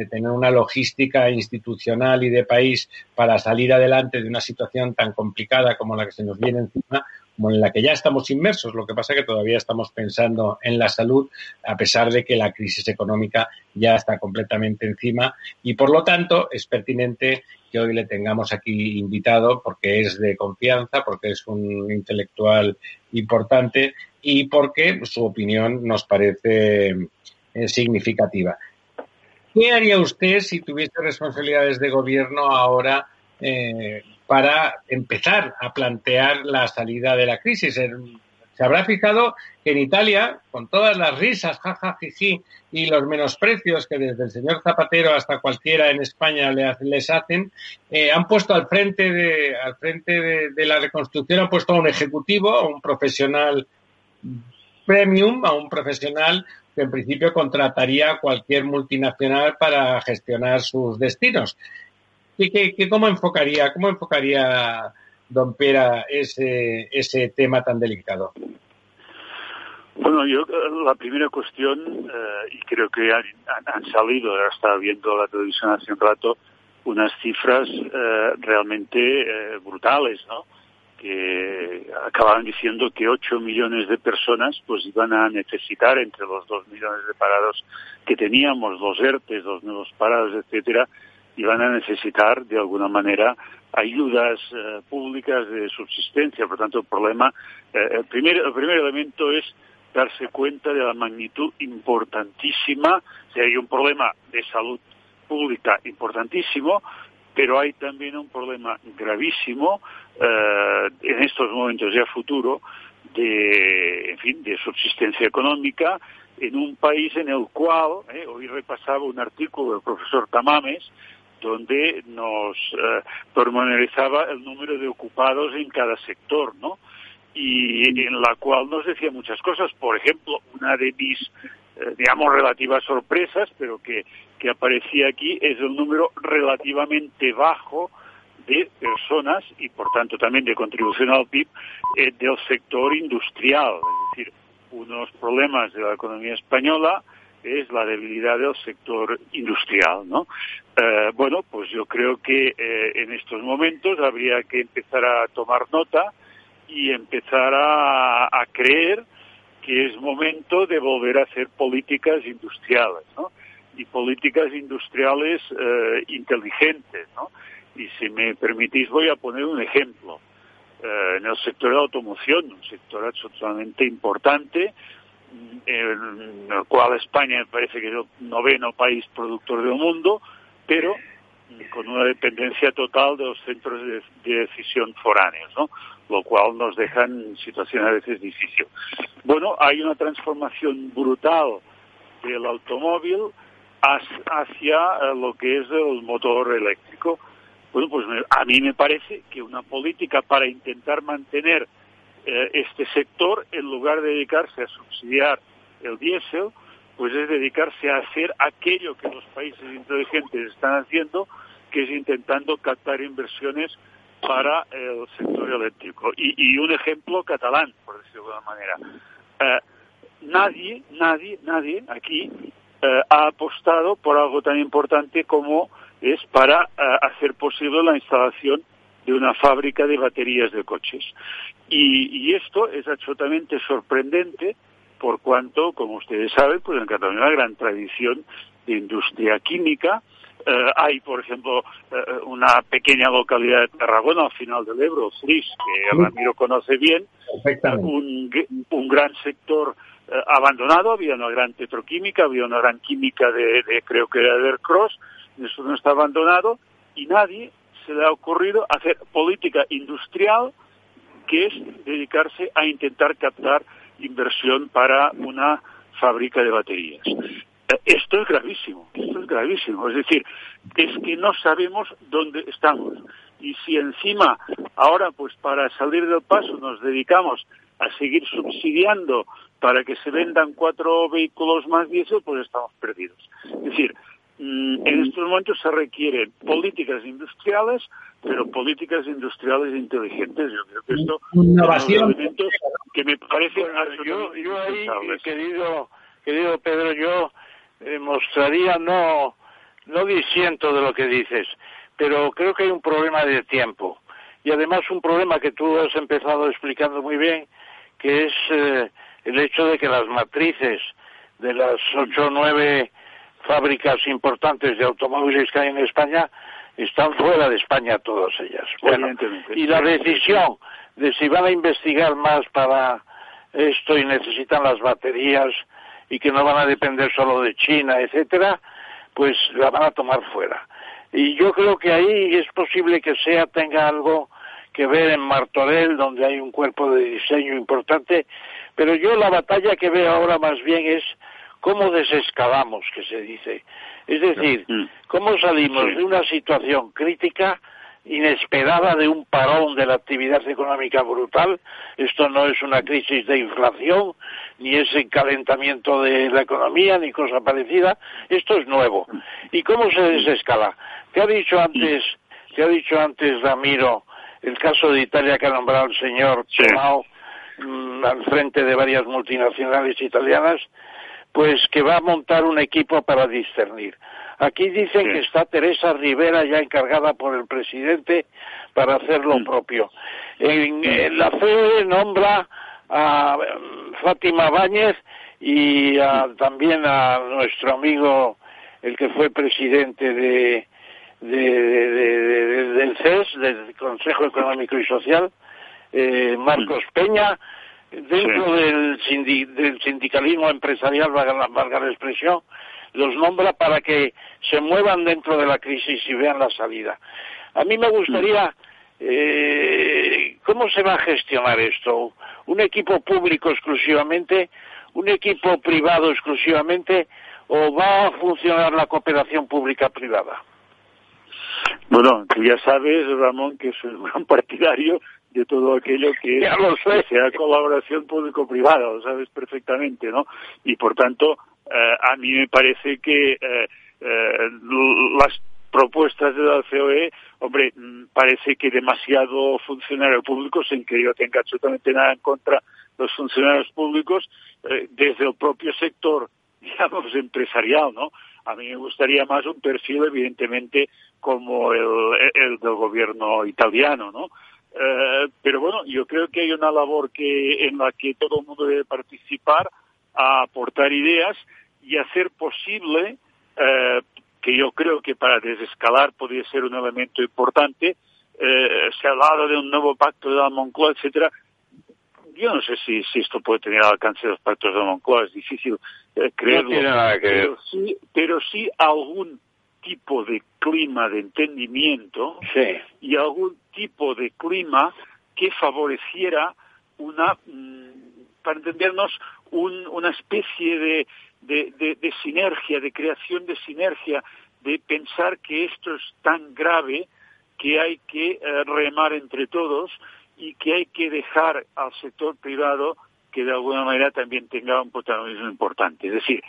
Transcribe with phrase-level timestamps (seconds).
[0.08, 5.76] tener una logística institucional y de país para salir adelante de una situación tan complicada
[5.76, 7.04] como la que se nos viene encima,
[7.36, 8.74] como en la que ya estamos inmersos.
[8.74, 11.28] Lo que pasa es que todavía estamos pensando en la salud,
[11.64, 15.34] a pesar de que la crisis económica ya está completamente encima.
[15.62, 20.36] Y por lo tanto, es pertinente que hoy le tengamos aquí invitado porque es de
[20.36, 22.76] confianza, porque es un intelectual
[23.12, 26.96] importante y porque su opinión nos parece
[27.54, 28.56] eh, significativa.
[29.54, 33.06] ¿Qué haría usted si tuviese responsabilidades de gobierno ahora
[33.40, 37.74] eh, para empezar a plantear la salida de la crisis.
[37.74, 43.98] Se habrá fijado que en Italia, con todas las risas, jajajiji, y los menosprecios que
[43.98, 47.50] desde el señor Zapatero hasta cualquiera en España les hacen,
[47.90, 51.86] eh, han puesto al frente, de, al frente de, la reconstrucción, han puesto a un
[51.86, 53.66] ejecutivo, a un profesional
[54.84, 61.56] premium, a un profesional que en principio contrataría a cualquier multinacional para gestionar sus destinos.
[62.38, 64.92] ¿Y cómo enfocaría, cómo enfocaría
[65.28, 68.32] don Pera ese, ese tema tan delicado?
[69.96, 70.44] Bueno, yo
[70.84, 76.00] la primera cuestión, eh, y creo que han, salido, estaba viendo la televisión hace un
[76.00, 76.36] rato,
[76.84, 80.44] unas cifras eh, realmente eh, brutales, ¿no?
[80.98, 86.68] Que acababan diciendo que 8 millones de personas pues iban a necesitar entre los 2
[86.68, 87.64] millones de parados
[88.06, 90.88] que teníamos, los ERTES, los nuevos parados, etcétera,
[91.36, 93.36] y van a necesitar de alguna manera
[93.72, 96.46] ayudas eh, públicas de subsistencia.
[96.46, 97.32] Por tanto, el problema,
[97.72, 99.44] eh, el, primer, el primer elemento es
[99.94, 103.02] darse cuenta de la magnitud importantísima.
[103.36, 104.80] O hay un problema de salud
[105.28, 106.82] pública importantísimo,
[107.34, 109.80] pero hay también un problema gravísimo
[110.18, 112.62] eh, en estos momentos ya futuro
[113.14, 115.98] de, en fin, de subsistencia económica
[116.38, 120.84] en un país en el cual, hoy repasaba un artículo del profesor Tamames,
[121.40, 123.02] donde nos eh,
[123.34, 126.78] pormenorizaba el número de ocupados en cada sector, ¿no?
[127.34, 129.70] Y en la cual nos decía muchas cosas.
[129.78, 131.20] Por ejemplo, una de mis,
[131.76, 134.04] eh, digamos, relativas sorpresas, pero que,
[134.38, 137.90] que aparecía aquí, es el número relativamente bajo
[138.46, 141.48] de personas y, por tanto, también de contribución al PIB
[141.96, 143.74] eh, del sector industrial.
[143.74, 144.32] Es decir,
[144.70, 147.02] unos problemas de la economía española
[147.46, 150.26] es la debilidad del sector industrial, ¿no?
[150.76, 155.62] Eh, bueno, pues yo creo que eh, en estos momentos habría que empezar a tomar
[155.72, 156.12] nota
[156.68, 159.04] y empezar a, creer
[159.62, 163.30] que es momento de volver a hacer políticas industriales, ¿no?
[163.76, 167.30] y políticas industriales eh, inteligentes, ¿no?
[167.76, 170.18] Y si me permitís voy a poner un ejemplo.
[170.82, 174.74] Eh, en el sector de automoción, un sector absolutamente importante,
[175.66, 180.22] en el cual España parece que es el noveno país productor del mundo,
[180.66, 180.94] pero
[181.70, 185.68] con una dependencia total de los centros de, decisión foráneos, ¿no?
[186.08, 188.68] lo cual nos deja en situaciones a veces difíciles.
[189.24, 191.58] Bueno, hay una transformación brutal
[192.22, 193.32] del automóvil
[193.80, 197.18] hacia eh, lo que es el motor eléctrico.
[197.72, 201.68] Bueno, pues a mí me parece que una política para intentar mantener
[202.26, 205.40] eh, este sector, en lugar de dedicarse a subsidiar
[205.82, 206.50] el diésel,
[206.96, 211.28] pues es dedicarse a hacer aquello que los países inteligentes están haciendo,
[211.70, 213.72] que es intentando captar inversiones
[214.20, 216.10] para el sector eléctrico.
[216.16, 218.76] Y, un ejemplo catalán, por decirlo de alguna manera.
[219.40, 219.60] Eh,
[220.22, 222.30] nadie, nadie, nadie aquí
[222.82, 225.70] eh, ha apostado por algo tan importante como
[226.00, 228.62] es para eh, hacer posible la instalación
[229.06, 231.04] de una fábrica de baterías de coches.
[231.68, 234.56] Y, esto es absolutamente sorprendente
[234.98, 238.24] por cuanto, como ustedes saben, pues en Cataluña hay una gran tradición
[238.66, 240.02] de industria química.
[240.44, 241.64] Eh, hay, por ejemplo,
[242.26, 247.06] una pequeña localidad de Tarragona, al final del Ebro, Flis, que Ramiro conoce bien,
[247.80, 248.30] un,
[248.70, 249.74] un gran sector
[250.08, 254.56] eh, abandonado, había una gran petroquímica, había una gran química de, creo que era de
[254.58, 254.98] Cross,
[255.42, 256.60] eso no está abandonado
[256.94, 257.50] y nadie
[257.86, 260.52] se le ha ocurrido hacer política industrial
[261.26, 263.64] que es dedicarse a intentar captar
[263.98, 265.62] inversión para una
[266.00, 267.04] fábrica de baterías.
[267.84, 269.88] Esto es gravísimo, esto es gravísimo.
[269.88, 270.24] Es decir,
[270.76, 272.94] es que no sabemos dónde estamos.
[273.40, 274.38] Y si encima
[274.76, 277.46] ahora, pues para salir del paso, nos dedicamos
[277.78, 279.26] a seguir subsidiando
[279.60, 283.18] para que se vendan cuatro vehículos más diésel, pues estamos perdidos.
[283.44, 283.94] Es decir,
[284.38, 287.82] en estos momentos se requieren políticas industriales,
[288.22, 290.52] pero políticas industriales inteligentes.
[290.52, 292.10] Yo creo que esto Innovación.
[292.12, 292.52] elementos
[292.92, 293.66] que me parecen
[294.04, 294.86] yo, yo ahí,
[295.22, 295.88] querido,
[296.24, 297.30] querido Pedro, yo
[297.80, 299.36] eh, mostraría, no,
[299.86, 301.46] no disiento de lo que dices,
[301.96, 303.98] pero creo que hay un problema de tiempo.
[304.44, 307.46] Y además un problema que tú has empezado explicando muy bien,
[307.98, 308.90] que es eh,
[309.24, 310.80] el hecho de que las matrices
[311.38, 312.92] de las ocho o nueve
[313.46, 316.28] fábricas importantes de automóviles que hay en España
[316.76, 318.66] están fuera de España todas ellas.
[318.82, 319.08] Bueno,
[319.54, 320.56] y la decisión
[320.96, 323.02] de si van a investigar más para
[323.52, 325.52] esto y necesitan las baterías
[326.08, 328.60] y que no van a depender solo de China, etcétera,
[329.14, 330.66] pues la van a tomar fuera.
[331.12, 334.28] Y yo creo que ahí es posible que sea tenga algo
[334.72, 338.26] que ver en Martorell, donde hay un cuerpo de diseño importante,
[338.74, 341.02] pero yo la batalla que veo ahora más bien es
[341.60, 343.64] cómo desescalamos, que se dice.
[344.06, 344.88] Es decir, mm.
[345.08, 347.60] cómo salimos de una situación crítica,
[348.06, 351.60] inesperada, de un parón de la actividad económica brutal.
[351.96, 354.12] Esto no es una crisis de inflación,
[354.58, 357.98] ni es encalentamiento de la economía, ni cosa parecida.
[358.28, 359.06] Esto es nuevo.
[359.50, 360.76] ¿Y cómo se desescala?
[361.12, 362.04] Te ha dicho antes,
[362.54, 364.04] te ha dicho antes Ramiro,
[364.42, 367.04] el caso de Italia que ha nombrado el señor Tomao
[367.58, 370.60] mm, al frente de varias multinacionales italianas,
[371.36, 373.94] pues que va a montar un equipo para discernir.
[374.38, 378.24] Aquí dicen que está Teresa Rivera ya encargada por el presidente
[378.72, 379.44] para hacer lo mm.
[379.44, 379.90] propio.
[380.38, 382.48] En, la CE nombra
[382.88, 384.96] a mm, Fátima Báñez
[385.38, 385.98] y
[386.38, 388.38] también a nuestro amigo,
[388.80, 390.66] el que fue presidente de,
[391.20, 395.30] de, del CES, del Consejo Económico y Social,
[395.92, 397.38] eh, Marcos Peña,
[398.02, 399.00] dentro del,
[399.82, 402.40] sindicalismo empresarial, valga la, valga la expresión,
[402.92, 404.12] los nombra para que
[404.50, 406.98] se muevan dentro de la crisis y vean la salida.
[407.54, 408.54] A mí me gustaría,
[409.00, 412.12] eh, ¿cómo se va a gestionar esto?
[412.46, 414.50] ¿Un equipo público exclusivamente?
[414.94, 417.08] ¿Un equipo privado exclusivamente?
[417.48, 420.42] ¿O va a funcionar la cooperación pública-privada?
[421.88, 425.00] Bueno, tú ya sabes, Ramón, que soy un gran partidario
[425.30, 426.40] de todo aquello que,
[427.08, 430.26] sea colaboración público-privada, lo sabes perfectamente, ¿no?
[430.64, 433.68] Y por tanto, eh, a mí me parece que eh,
[434.00, 434.50] eh,
[435.20, 437.10] las propuestas de la COE,
[437.40, 442.62] hombre, mm, parece que demasiado funcionario público, sin que yo tenga absolutamente nada en contra
[442.96, 444.28] de los funcionarios públicos,
[444.90, 446.28] desde el propio sector,
[446.60, 448.10] digamos, empresarial, ¿no?
[448.46, 450.88] A mí me gustaría más un perfil, evidentemente,
[451.20, 454.28] como el, del gobierno italiano, ¿no?
[454.78, 458.46] Eh, pero bueno, yo creo que hay una labor que en la que todo el
[458.46, 459.70] mundo debe participar,
[460.14, 461.36] a aportar ideas
[461.82, 463.16] y hacer posible
[463.56, 464.00] eh,
[464.42, 467.96] que yo creo que para desescalar podría ser un elemento importante.
[468.38, 471.30] Eh, se ha hablado de un nuevo pacto de la Moncloa, etcétera.
[472.34, 475.24] Yo no sé si, si esto puede tener alcance de los pactos de la Moncloa,
[475.24, 475.78] es difícil
[476.16, 476.64] eh, creerlo.
[476.64, 477.40] No tiene nada que ver.
[477.40, 479.40] Pero sí, pero sí algún
[479.86, 482.66] tipo de clima de entendimiento Sí.
[483.00, 484.92] y algún tipo de clima
[485.36, 486.54] que favoreciera
[486.98, 489.12] una, mm, para entendernos,
[489.50, 491.06] un- una especie de,
[491.42, 494.24] de, de- de sinergia, de creación de sinergia,
[494.62, 497.06] de pensar que esto es tan grave
[497.58, 499.90] que hay que eh, remar entre todos
[500.36, 502.96] y que hay que dejar al sector privado
[503.32, 506.08] que de alguna manera también tenga un protagonismo importante.
[506.08, 506.42] Es decir,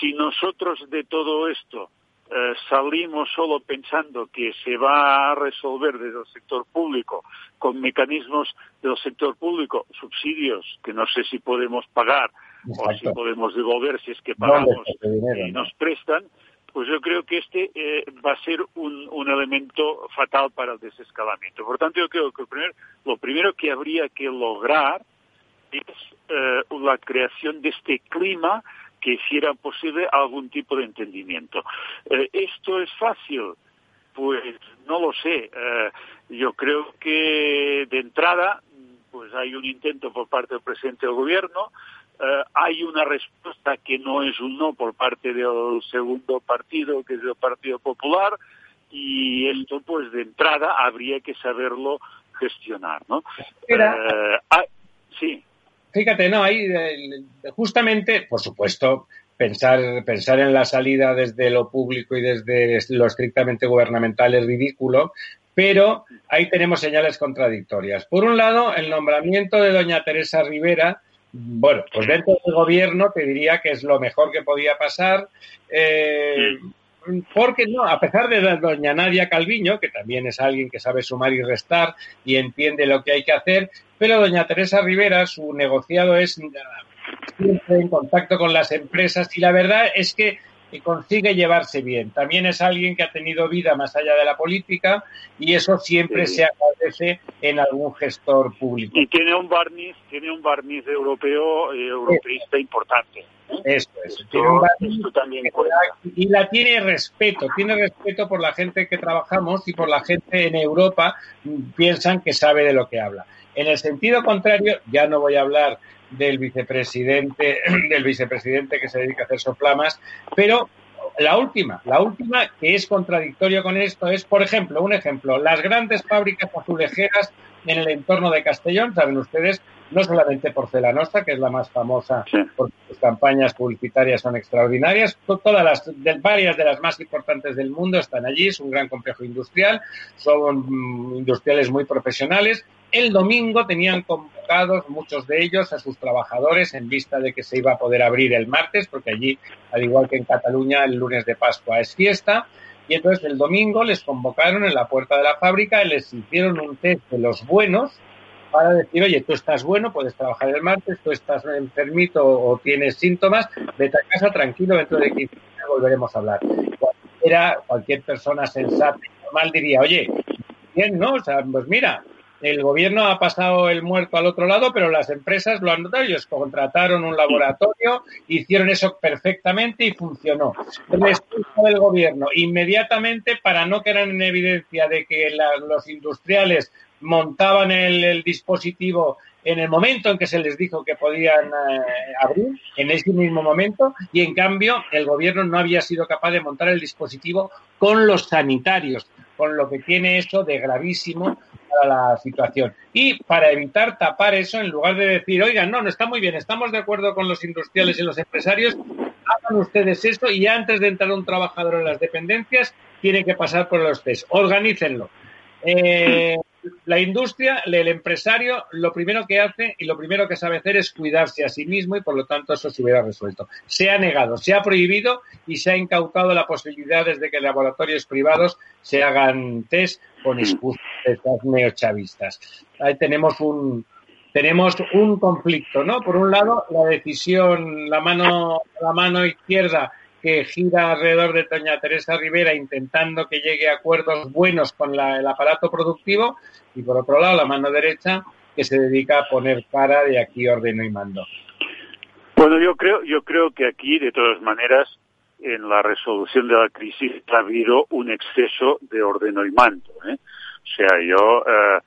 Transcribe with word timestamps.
si 0.00 0.12
nosotros 0.14 0.88
de 0.88 1.04
todo 1.04 1.48
esto 1.48 1.90
eh, 2.30 2.54
salimos 2.68 3.28
solo 3.34 3.60
pensando 3.60 4.26
que 4.26 4.52
se 4.64 4.76
va 4.76 5.32
a 5.32 5.34
resolver 5.34 5.98
desde 5.98 6.20
el 6.20 6.26
sector 6.26 6.66
público 6.72 7.24
con 7.58 7.80
mecanismos 7.80 8.54
del 8.82 8.96
sector 8.98 9.36
público, 9.36 9.86
subsidios 9.98 10.64
que 10.84 10.92
no 10.92 11.06
sé 11.06 11.24
si 11.24 11.38
podemos 11.38 11.86
pagar 11.94 12.30
o 12.68 12.92
si 12.94 13.06
podemos 13.14 13.54
devolver 13.54 14.00
si 14.02 14.10
es 14.10 14.20
que 14.22 14.34
¿Dónde 14.36 14.52
pagamos 14.52 14.86
dinero, 15.00 15.46
y 15.46 15.52
no? 15.52 15.62
nos 15.62 15.72
prestan, 15.74 16.24
pues 16.72 16.86
yo 16.88 17.00
creo 17.00 17.22
que 17.22 17.38
este 17.38 17.70
eh, 17.74 18.04
va 18.24 18.32
a 18.32 18.42
ser 18.44 18.60
un, 18.74 19.08
un 19.10 19.30
elemento 19.30 20.06
fatal 20.14 20.50
para 20.50 20.74
el 20.74 20.78
desescalamiento. 20.78 21.64
Por 21.64 21.78
tanto, 21.78 21.98
yo 21.98 22.08
creo 22.08 22.30
que 22.30 22.42
el 22.42 22.48
primer- 22.48 22.74
lo 23.06 23.16
primero 23.16 23.54
que 23.54 23.70
habría 23.72 24.08
que 24.10 24.24
lograr 24.24 25.00
es 25.72 25.82
eh, 26.28 26.60
la 26.80 26.98
creación 26.98 27.62
de 27.62 27.70
este 27.70 28.00
clima 28.10 28.62
que 29.00 29.14
hiciera 29.14 29.54
posible 29.54 30.08
algún 30.10 30.48
tipo 30.50 30.76
de 30.76 30.84
entendimiento. 30.84 31.64
Eh, 32.10 32.28
¿Esto 32.32 32.80
es 32.80 32.90
fácil? 32.98 33.52
Pues 34.14 34.42
no 34.86 35.00
lo 35.00 35.12
sé. 35.12 35.50
Eh, 35.54 35.90
yo 36.30 36.52
creo 36.52 36.94
que 36.98 37.86
de 37.90 37.98
entrada 37.98 38.62
pues 39.10 39.32
hay 39.34 39.54
un 39.54 39.64
intento 39.64 40.12
por 40.12 40.28
parte 40.28 40.54
del 40.54 40.62
presidente 40.62 41.06
del 41.06 41.14
gobierno, 41.14 41.72
eh, 42.20 42.42
hay 42.54 42.82
una 42.82 43.04
respuesta 43.04 43.76
que 43.78 43.98
no 43.98 44.22
es 44.22 44.38
un 44.38 44.58
no 44.58 44.74
por 44.74 44.92
parte 44.94 45.32
del 45.32 45.80
segundo 45.90 46.40
partido, 46.40 47.02
que 47.04 47.14
es 47.14 47.22
el 47.22 47.34
Partido 47.34 47.78
Popular, 47.78 48.34
y 48.90 49.48
esto 49.48 49.80
pues 49.80 50.12
de 50.12 50.22
entrada 50.22 50.74
habría 50.78 51.20
que 51.20 51.34
saberlo 51.34 51.98
gestionar, 52.38 53.02
¿no? 53.08 53.24
Era- 53.66 54.42
ah, 54.50 54.64
sí. 55.18 55.42
Fíjate, 55.98 56.28
no, 56.28 56.44
ahí 56.44 56.66
eh, 56.70 57.22
justamente, 57.50 58.22
por 58.22 58.40
supuesto, 58.40 59.08
pensar, 59.36 60.04
pensar 60.04 60.38
en 60.38 60.54
la 60.54 60.64
salida 60.64 61.12
desde 61.12 61.50
lo 61.50 61.68
público 61.68 62.16
y 62.16 62.22
desde 62.22 62.78
lo 62.90 63.04
estrictamente 63.04 63.66
gubernamental 63.66 64.32
es 64.36 64.46
ridículo, 64.46 65.12
pero 65.54 66.04
ahí 66.28 66.48
tenemos 66.48 66.78
señales 66.78 67.18
contradictorias. 67.18 68.04
Por 68.04 68.24
un 68.24 68.36
lado, 68.36 68.76
el 68.76 68.88
nombramiento 68.88 69.60
de 69.60 69.72
doña 69.72 70.04
Teresa 70.04 70.44
Rivera, 70.44 71.02
bueno, 71.32 71.84
pues 71.92 72.06
dentro 72.06 72.36
del 72.46 72.54
gobierno 72.54 73.10
te 73.12 73.26
diría 73.26 73.60
que 73.60 73.70
es 73.72 73.82
lo 73.82 73.98
mejor 73.98 74.30
que 74.30 74.44
podía 74.44 74.78
pasar. 74.78 75.28
eh, 75.68 76.58
porque 77.34 77.64
no, 77.66 77.84
a 77.84 77.98
pesar 77.98 78.28
de 78.28 78.40
la 78.40 78.56
doña 78.56 78.94
Nadia 78.94 79.28
Calviño, 79.28 79.80
que 79.80 79.88
también 79.88 80.26
es 80.26 80.40
alguien 80.40 80.68
que 80.68 80.78
sabe 80.78 81.02
sumar 81.02 81.32
y 81.32 81.42
restar 81.42 81.94
y 82.24 82.36
entiende 82.36 82.86
lo 82.86 83.02
que 83.02 83.12
hay 83.12 83.24
que 83.24 83.32
hacer, 83.32 83.70
pero 83.98 84.20
doña 84.20 84.46
Teresa 84.46 84.80
Rivera, 84.82 85.26
su 85.26 85.52
negociado 85.52 86.16
es 86.16 86.34
siempre 87.36 87.80
en 87.80 87.88
contacto 87.88 88.38
con 88.38 88.52
las 88.52 88.72
empresas 88.72 89.36
y 89.36 89.40
la 89.40 89.52
verdad 89.52 89.86
es 89.94 90.14
que 90.14 90.38
consigue 90.82 91.34
llevarse 91.34 91.80
bien. 91.80 92.10
También 92.10 92.44
es 92.46 92.60
alguien 92.60 92.94
que 92.94 93.02
ha 93.02 93.10
tenido 93.10 93.48
vida 93.48 93.74
más 93.74 93.96
allá 93.96 94.14
de 94.14 94.24
la 94.24 94.36
política 94.36 95.02
y 95.38 95.54
eso 95.54 95.78
siempre 95.78 96.26
Sí. 96.26 96.36
se 96.36 96.44
agradece 96.44 97.20
en 97.40 97.58
algún 97.58 97.94
gestor 97.94 98.56
público. 98.58 98.98
Y 98.98 99.06
tiene 99.06 99.34
un 99.34 99.48
barniz, 99.48 99.96
tiene 100.10 100.30
un 100.30 100.42
barniz 100.42 100.86
europeo, 100.86 101.72
eh, 101.72 101.88
europeísta 101.88 102.58
importante. 102.58 103.24
Eso 103.64 103.88
es. 104.04 104.26
Tiene 104.30 104.46
un 104.46 104.60
barniz 104.60 104.96
esto 104.96 105.10
también 105.10 105.44
y 106.14 106.28
la 106.28 106.50
tiene 106.50 106.80
respeto, 106.80 107.46
tiene 107.56 107.74
respeto 107.76 108.28
por 108.28 108.40
la 108.40 108.52
gente 108.52 108.86
que 108.88 108.98
trabajamos 108.98 109.66
y 109.66 109.72
por 109.72 109.88
la 109.88 110.00
gente 110.04 110.46
en 110.46 110.54
Europa 110.54 111.16
mm, 111.44 111.70
piensan 111.74 112.20
que 112.20 112.34
sabe 112.34 112.62
de 112.64 112.74
lo 112.74 112.88
que 112.88 113.00
habla. 113.00 113.24
En 113.58 113.66
el 113.66 113.76
sentido 113.78 114.22
contrario, 114.22 114.78
ya 114.90 115.06
no 115.06 115.20
voy 115.20 115.34
a 115.36 115.40
hablar 115.40 115.78
del 116.10 116.38
vicepresidente, 116.38 117.58
del 117.90 118.04
vicepresidente 118.04 118.80
que 118.80 118.88
se 118.88 119.00
dedica 119.00 119.22
a 119.22 119.26
hacer 119.26 119.40
soflamas, 119.40 120.00
pero 120.36 120.68
la 121.18 121.36
última, 121.36 121.82
la 121.84 122.00
última 122.00 122.48
que 122.60 122.74
es 122.76 122.86
contradictorio 122.86 123.62
con 123.64 123.76
esto 123.76 124.06
es, 124.08 124.24
por 124.24 124.42
ejemplo, 124.42 124.80
un 124.82 124.92
ejemplo, 124.92 125.38
las 125.38 125.60
grandes 125.62 126.02
fábricas 126.04 126.50
azulejeras 126.56 127.32
en 127.66 127.78
el 127.80 127.88
entorno 127.88 128.30
de 128.30 128.44
Castellón, 128.44 128.94
saben 128.94 129.16
ustedes, 129.18 129.60
no 129.90 130.04
solamente 130.04 130.52
Porcelanosa, 130.52 131.24
que 131.24 131.32
es 131.32 131.38
la 131.40 131.50
más 131.50 131.68
famosa 131.70 132.24
Sí. 132.30 132.38
porque 132.56 132.74
sus 132.88 132.98
campañas 132.98 133.54
publicitarias 133.54 134.20
son 134.20 134.36
extraordinarias, 134.36 135.18
to- 135.26 135.38
todas 135.38 135.64
las, 135.64 135.90
varias 136.20 136.56
de 136.56 136.64
las 136.64 136.80
más 136.80 137.00
importantes 137.00 137.56
del 137.56 137.70
mundo 137.70 137.98
están 137.98 138.24
allí, 138.24 138.48
es 138.48 138.60
un 138.60 138.70
gran 138.70 138.88
complejo 138.88 139.24
industrial, 139.24 139.80
son 140.16 140.64
mm, 140.68 141.16
industriales 141.16 141.70
muy 141.70 141.84
profesionales. 141.84 142.64
El 142.90 143.12
domingo 143.12 143.66
tenían 143.66 144.02
convocados 144.02 144.88
muchos 144.88 145.26
de 145.26 145.44
ellos 145.44 145.72
a 145.74 145.78
sus 145.78 145.98
trabajadores 145.98 146.72
en 146.72 146.88
vista 146.88 147.18
de 147.18 147.34
que 147.34 147.42
se 147.42 147.58
iba 147.58 147.72
a 147.72 147.78
poder 147.78 148.02
abrir 148.02 148.32
el 148.32 148.46
martes, 148.46 148.86
porque 148.86 149.10
allí, 149.10 149.38
al 149.72 149.84
igual 149.84 150.08
que 150.08 150.16
en 150.16 150.24
Cataluña, 150.24 150.84
el 150.84 150.94
lunes 150.94 151.26
de 151.26 151.36
Pascua 151.36 151.80
es 151.80 151.94
fiesta. 151.94 152.46
Y 152.88 152.94
entonces 152.94 153.22
el 153.24 153.36
domingo 153.36 153.84
les 153.84 154.02
convocaron 154.02 154.64
en 154.64 154.74
la 154.74 154.88
puerta 154.88 155.18
de 155.18 155.22
la 155.22 155.36
fábrica 155.36 155.84
y 155.84 155.88
les 155.88 156.12
hicieron 156.14 156.58
un 156.58 156.76
test 156.76 157.02
de 157.10 157.18
los 157.18 157.46
buenos 157.46 157.92
para 158.50 158.72
decir, 158.72 159.02
oye, 159.02 159.20
tú 159.20 159.34
estás 159.34 159.62
bueno, 159.62 159.92
puedes 159.92 160.14
trabajar 160.14 160.48
el 160.48 160.62
martes, 160.62 160.98
tú 161.04 161.12
estás 161.12 161.44
enfermito 161.44 162.26
o 162.26 162.58
tienes 162.58 162.96
síntomas, 162.96 163.46
vete 163.76 163.98
a 163.98 164.08
casa 164.08 164.30
tranquilo, 164.30 164.74
dentro 164.76 164.98
de 164.98 165.10
15 165.10 165.20
días 165.20 165.68
volveremos 165.68 166.16
a 166.16 166.18
hablar. 166.20 166.40
Cualquiera, 166.78 167.58
cualquier 167.66 168.00
persona 168.00 168.46
sensata 168.46 168.98
y 169.04 169.24
normal 169.24 169.50
diría, 169.52 169.80
oye, 169.80 170.10
bien, 170.74 170.98
¿no? 170.98 171.12
O 171.12 171.20
sea, 171.20 171.44
pues 171.44 171.68
mira, 171.68 172.02
el 172.40 172.62
gobierno 172.62 173.06
ha 173.06 173.18
pasado 173.18 173.68
el 173.70 173.82
muerto 173.82 174.16
al 174.16 174.26
otro 174.26 174.46
lado, 174.46 174.72
pero 174.72 174.90
las 174.90 175.10
empresas 175.10 175.60
lo 175.60 175.70
han 175.72 175.82
notado. 175.82 176.04
Ellos 176.04 176.26
contrataron 176.26 177.04
un 177.04 177.16
laboratorio, 177.16 178.04
hicieron 178.28 178.68
eso 178.68 178.98
perfectamente 179.00 179.84
y 179.84 179.92
funcionó. 179.92 180.52
Respuesta 180.88 181.62
del 181.64 181.78
gobierno, 181.78 182.28
inmediatamente, 182.34 183.38
para 183.42 183.66
no 183.66 183.82
quedar 183.82 184.08
en 184.08 184.22
evidencia 184.22 184.88
de 184.88 185.04
que 185.04 185.30
los 185.68 185.88
industriales 185.88 186.72
montaban 187.00 187.70
el, 187.70 188.02
el 188.04 188.22
dispositivo 188.22 189.18
en 189.44 189.58
el 189.58 189.68
momento 189.68 190.10
en 190.10 190.18
que 190.18 190.26
se 190.26 190.38
les 190.38 190.58
dijo 190.58 190.84
que 190.84 190.96
podían 190.96 191.46
eh, 191.46 192.12
abrir, 192.20 192.60
en 192.76 192.90
ese 192.90 193.10
mismo 193.10 193.42
momento, 193.42 193.94
y 194.12 194.20
en 194.20 194.34
cambio 194.34 194.84
el 194.92 195.06
gobierno 195.06 195.44
no 195.44 195.58
había 195.58 195.80
sido 195.80 196.06
capaz 196.06 196.32
de 196.32 196.40
montar 196.40 196.68
el 196.68 196.80
dispositivo 196.80 197.50
con 197.78 198.06
los 198.06 198.28
sanitarios, 198.28 199.06
con 199.38 199.56
lo 199.56 199.70
que 199.70 199.78
tiene 199.78 200.18
eso 200.18 200.42
de 200.42 200.58
gravísimo 200.58 201.40
para 201.70 202.10
la 202.10 202.16
situación. 202.18 202.74
Y 202.92 203.22
para 203.22 203.50
evitar 203.52 203.96
tapar 203.96 204.34
eso, 204.34 204.60
en 204.60 204.68
lugar 204.68 204.96
de 204.96 205.06
decir, 205.06 205.42
oigan, 205.42 205.70
no, 205.70 205.80
no 205.80 205.88
está 205.88 206.06
muy 206.06 206.20
bien, 206.20 206.34
estamos 206.34 206.72
de 206.72 206.78
acuerdo 206.78 207.14
con 207.14 207.28
los 207.28 207.42
industriales 207.44 207.98
y 208.00 208.02
los 208.02 208.18
empresarios, 208.18 208.74
hagan 208.74 209.60
ustedes 209.60 210.04
esto 210.04 210.28
y 210.28 210.46
antes 210.46 210.80
de 210.80 210.88
entrar 210.88 211.12
un 211.12 211.24
trabajador 211.24 211.76
en 211.76 211.84
las 211.84 212.00
dependencias, 212.00 212.74
tiene 213.00 213.24
que 213.24 213.34
pasar 213.34 213.68
por 213.68 213.80
los 213.80 214.02
test. 214.02 214.26
Organícenlo. 214.28 215.08
Eh, 215.62 216.36
la 216.84 216.98
industria, 216.98 217.62
el 217.66 217.88
empresario, 217.88 218.64
lo 218.72 218.92
primero 218.92 219.26
que 219.26 219.40
hace 219.40 219.74
y 219.78 219.84
lo 219.84 219.96
primero 219.96 220.28
que 220.28 220.36
sabe 220.36 220.58
hacer 220.58 220.76
es 220.76 220.92
cuidarse 220.92 221.44
a 221.44 221.48
sí 221.48 221.66
mismo 221.66 221.96
y 221.96 222.00
por 222.00 222.16
lo 222.16 222.26
tanto 222.26 222.54
eso 222.54 222.70
se 222.70 222.82
hubiera 222.82 223.02
resuelto. 223.02 223.48
Se 223.66 223.90
ha 223.90 223.98
negado, 223.98 224.36
se 224.36 224.54
ha 224.54 224.62
prohibido 224.62 225.22
y 225.46 225.56
se 225.56 225.70
ha 225.70 225.76
incautado 225.76 226.34
la 226.34 226.46
posibilidad 226.46 227.04
de 227.04 227.30
que 227.30 227.40
laboratorios 227.40 228.06
privados 228.06 228.58
se 228.82 229.02
hagan 229.02 229.64
test 229.64 230.02
con 230.22 230.38
excusas 230.38 230.80
neochavistas. 231.42 232.40
Ahí 232.80 232.96
tenemos 232.96 233.40
un 233.40 233.84
tenemos 234.32 234.76
un 234.92 235.18
conflicto, 235.18 235.82
¿no? 235.82 236.00
Por 236.00 236.16
un 236.16 236.30
lado, 236.30 236.64
la 236.70 236.84
decisión, 236.84 237.88
la 237.88 238.00
mano, 238.00 238.60
la 238.80 238.92
mano 238.92 239.24
izquierda 239.24 239.90
que 240.22 240.44
gira 240.44 240.92
alrededor 240.92 241.32
de 241.32 241.44
doña 241.50 241.78
Teresa 241.80 242.16
Rivera 242.16 242.52
intentando 242.54 243.28
que 243.28 243.38
llegue 243.40 243.68
a 243.68 243.74
acuerdos 243.74 244.32
buenos 244.32 244.72
con 244.72 244.96
la- 244.96 245.18
el 245.18 245.26
aparato 245.26 245.70
productivo 245.70 246.36
y 246.74 246.82
por 246.82 246.96
otro 246.96 247.20
lado 247.20 247.36
la 247.36 247.44
mano 247.46 247.70
derecha 247.70 248.24
que 248.56 248.64
se 248.64 248.78
dedica 248.78 249.20
a 249.20 249.28
poner 249.28 249.64
cara 249.70 250.04
de 250.04 250.20
aquí 250.20 250.48
ordeno 250.48 250.82
y 250.82 250.90
mando. 250.90 251.24
Bueno, 252.34 252.58
yo 252.60 252.74
creo, 252.76 253.02
yo 253.04 253.22
creo 253.22 253.50
que 253.50 253.66
aquí, 253.66 253.98
de 253.98 254.12
todas 254.12 254.40
maneras, 254.42 254.88
en 255.40 255.68
la 255.68 255.82
resolución 255.82 256.48
de 256.48 256.54
la 256.54 256.68
crisis 256.68 257.12
ha 257.32 257.38
habido 257.38 257.86
un 257.90 258.10
exceso 258.10 258.78
de 258.80 259.02
ordeno 259.02 259.44
y 259.46 259.50
mando. 259.52 259.92
¿eh? 260.08 260.16
O 260.16 260.66
sea, 260.76 260.88
yo, 261.00 261.44
eh, 261.46 261.80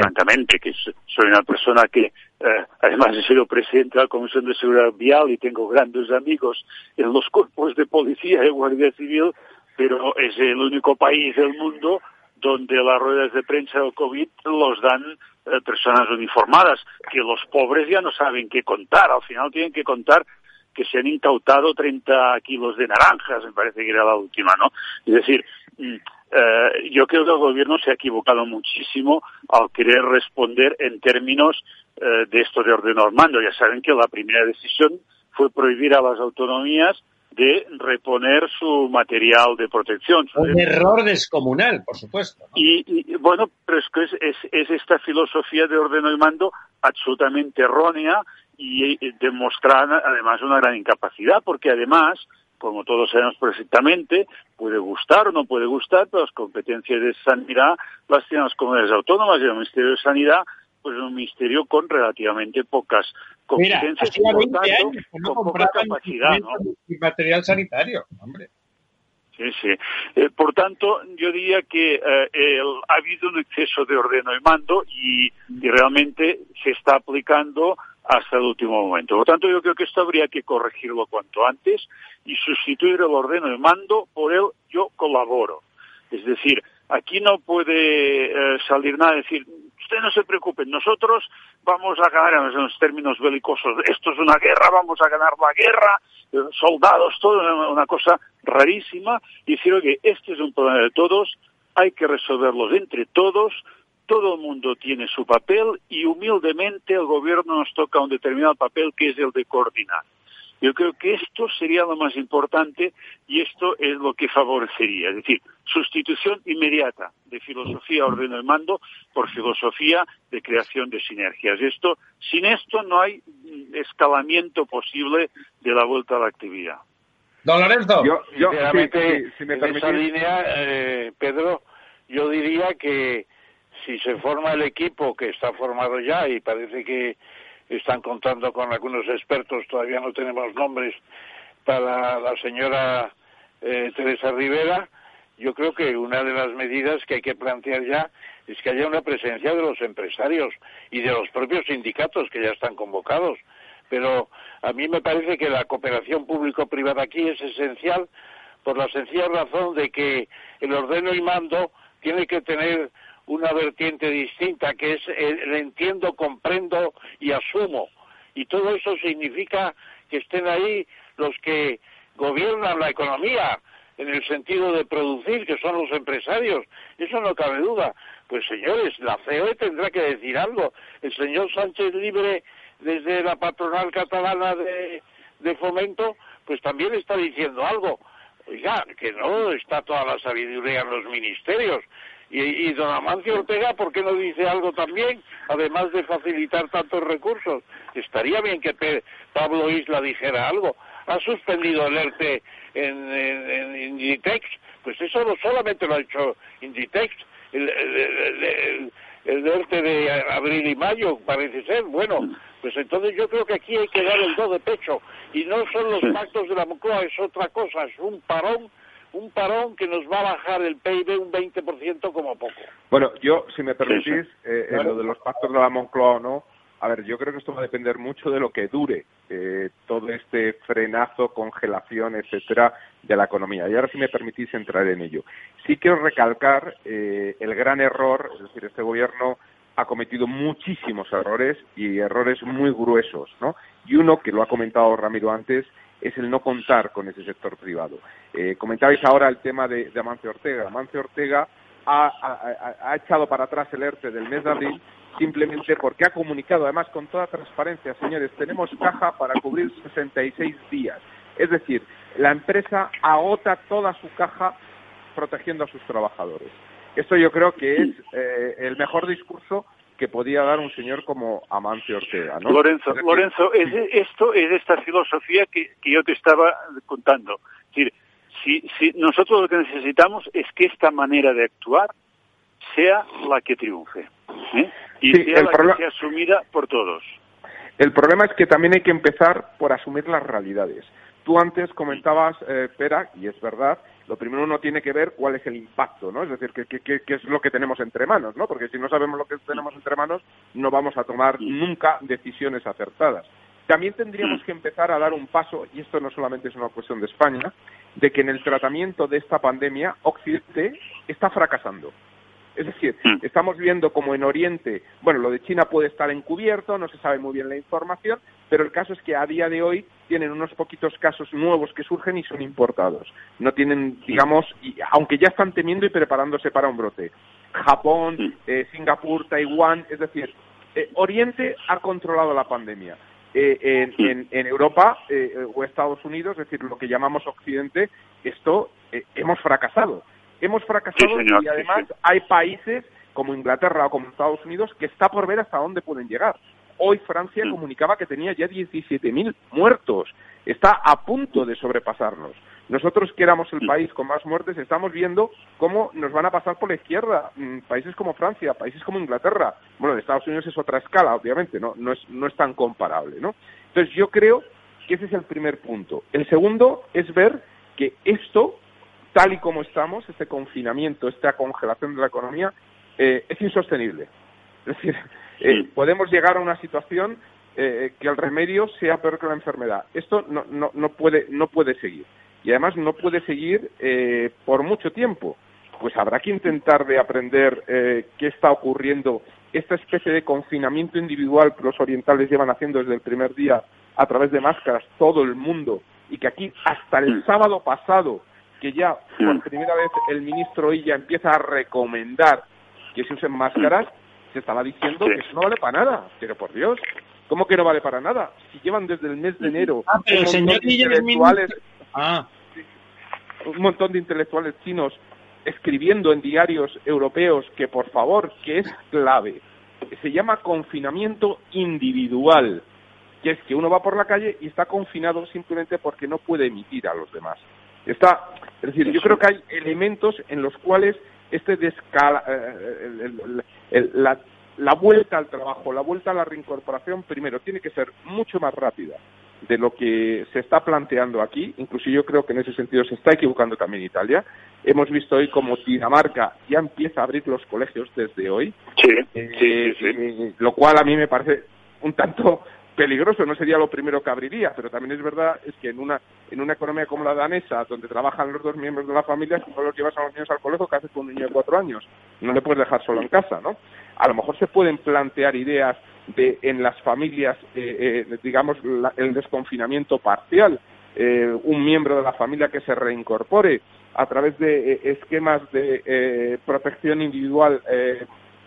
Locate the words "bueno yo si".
222.90-223.62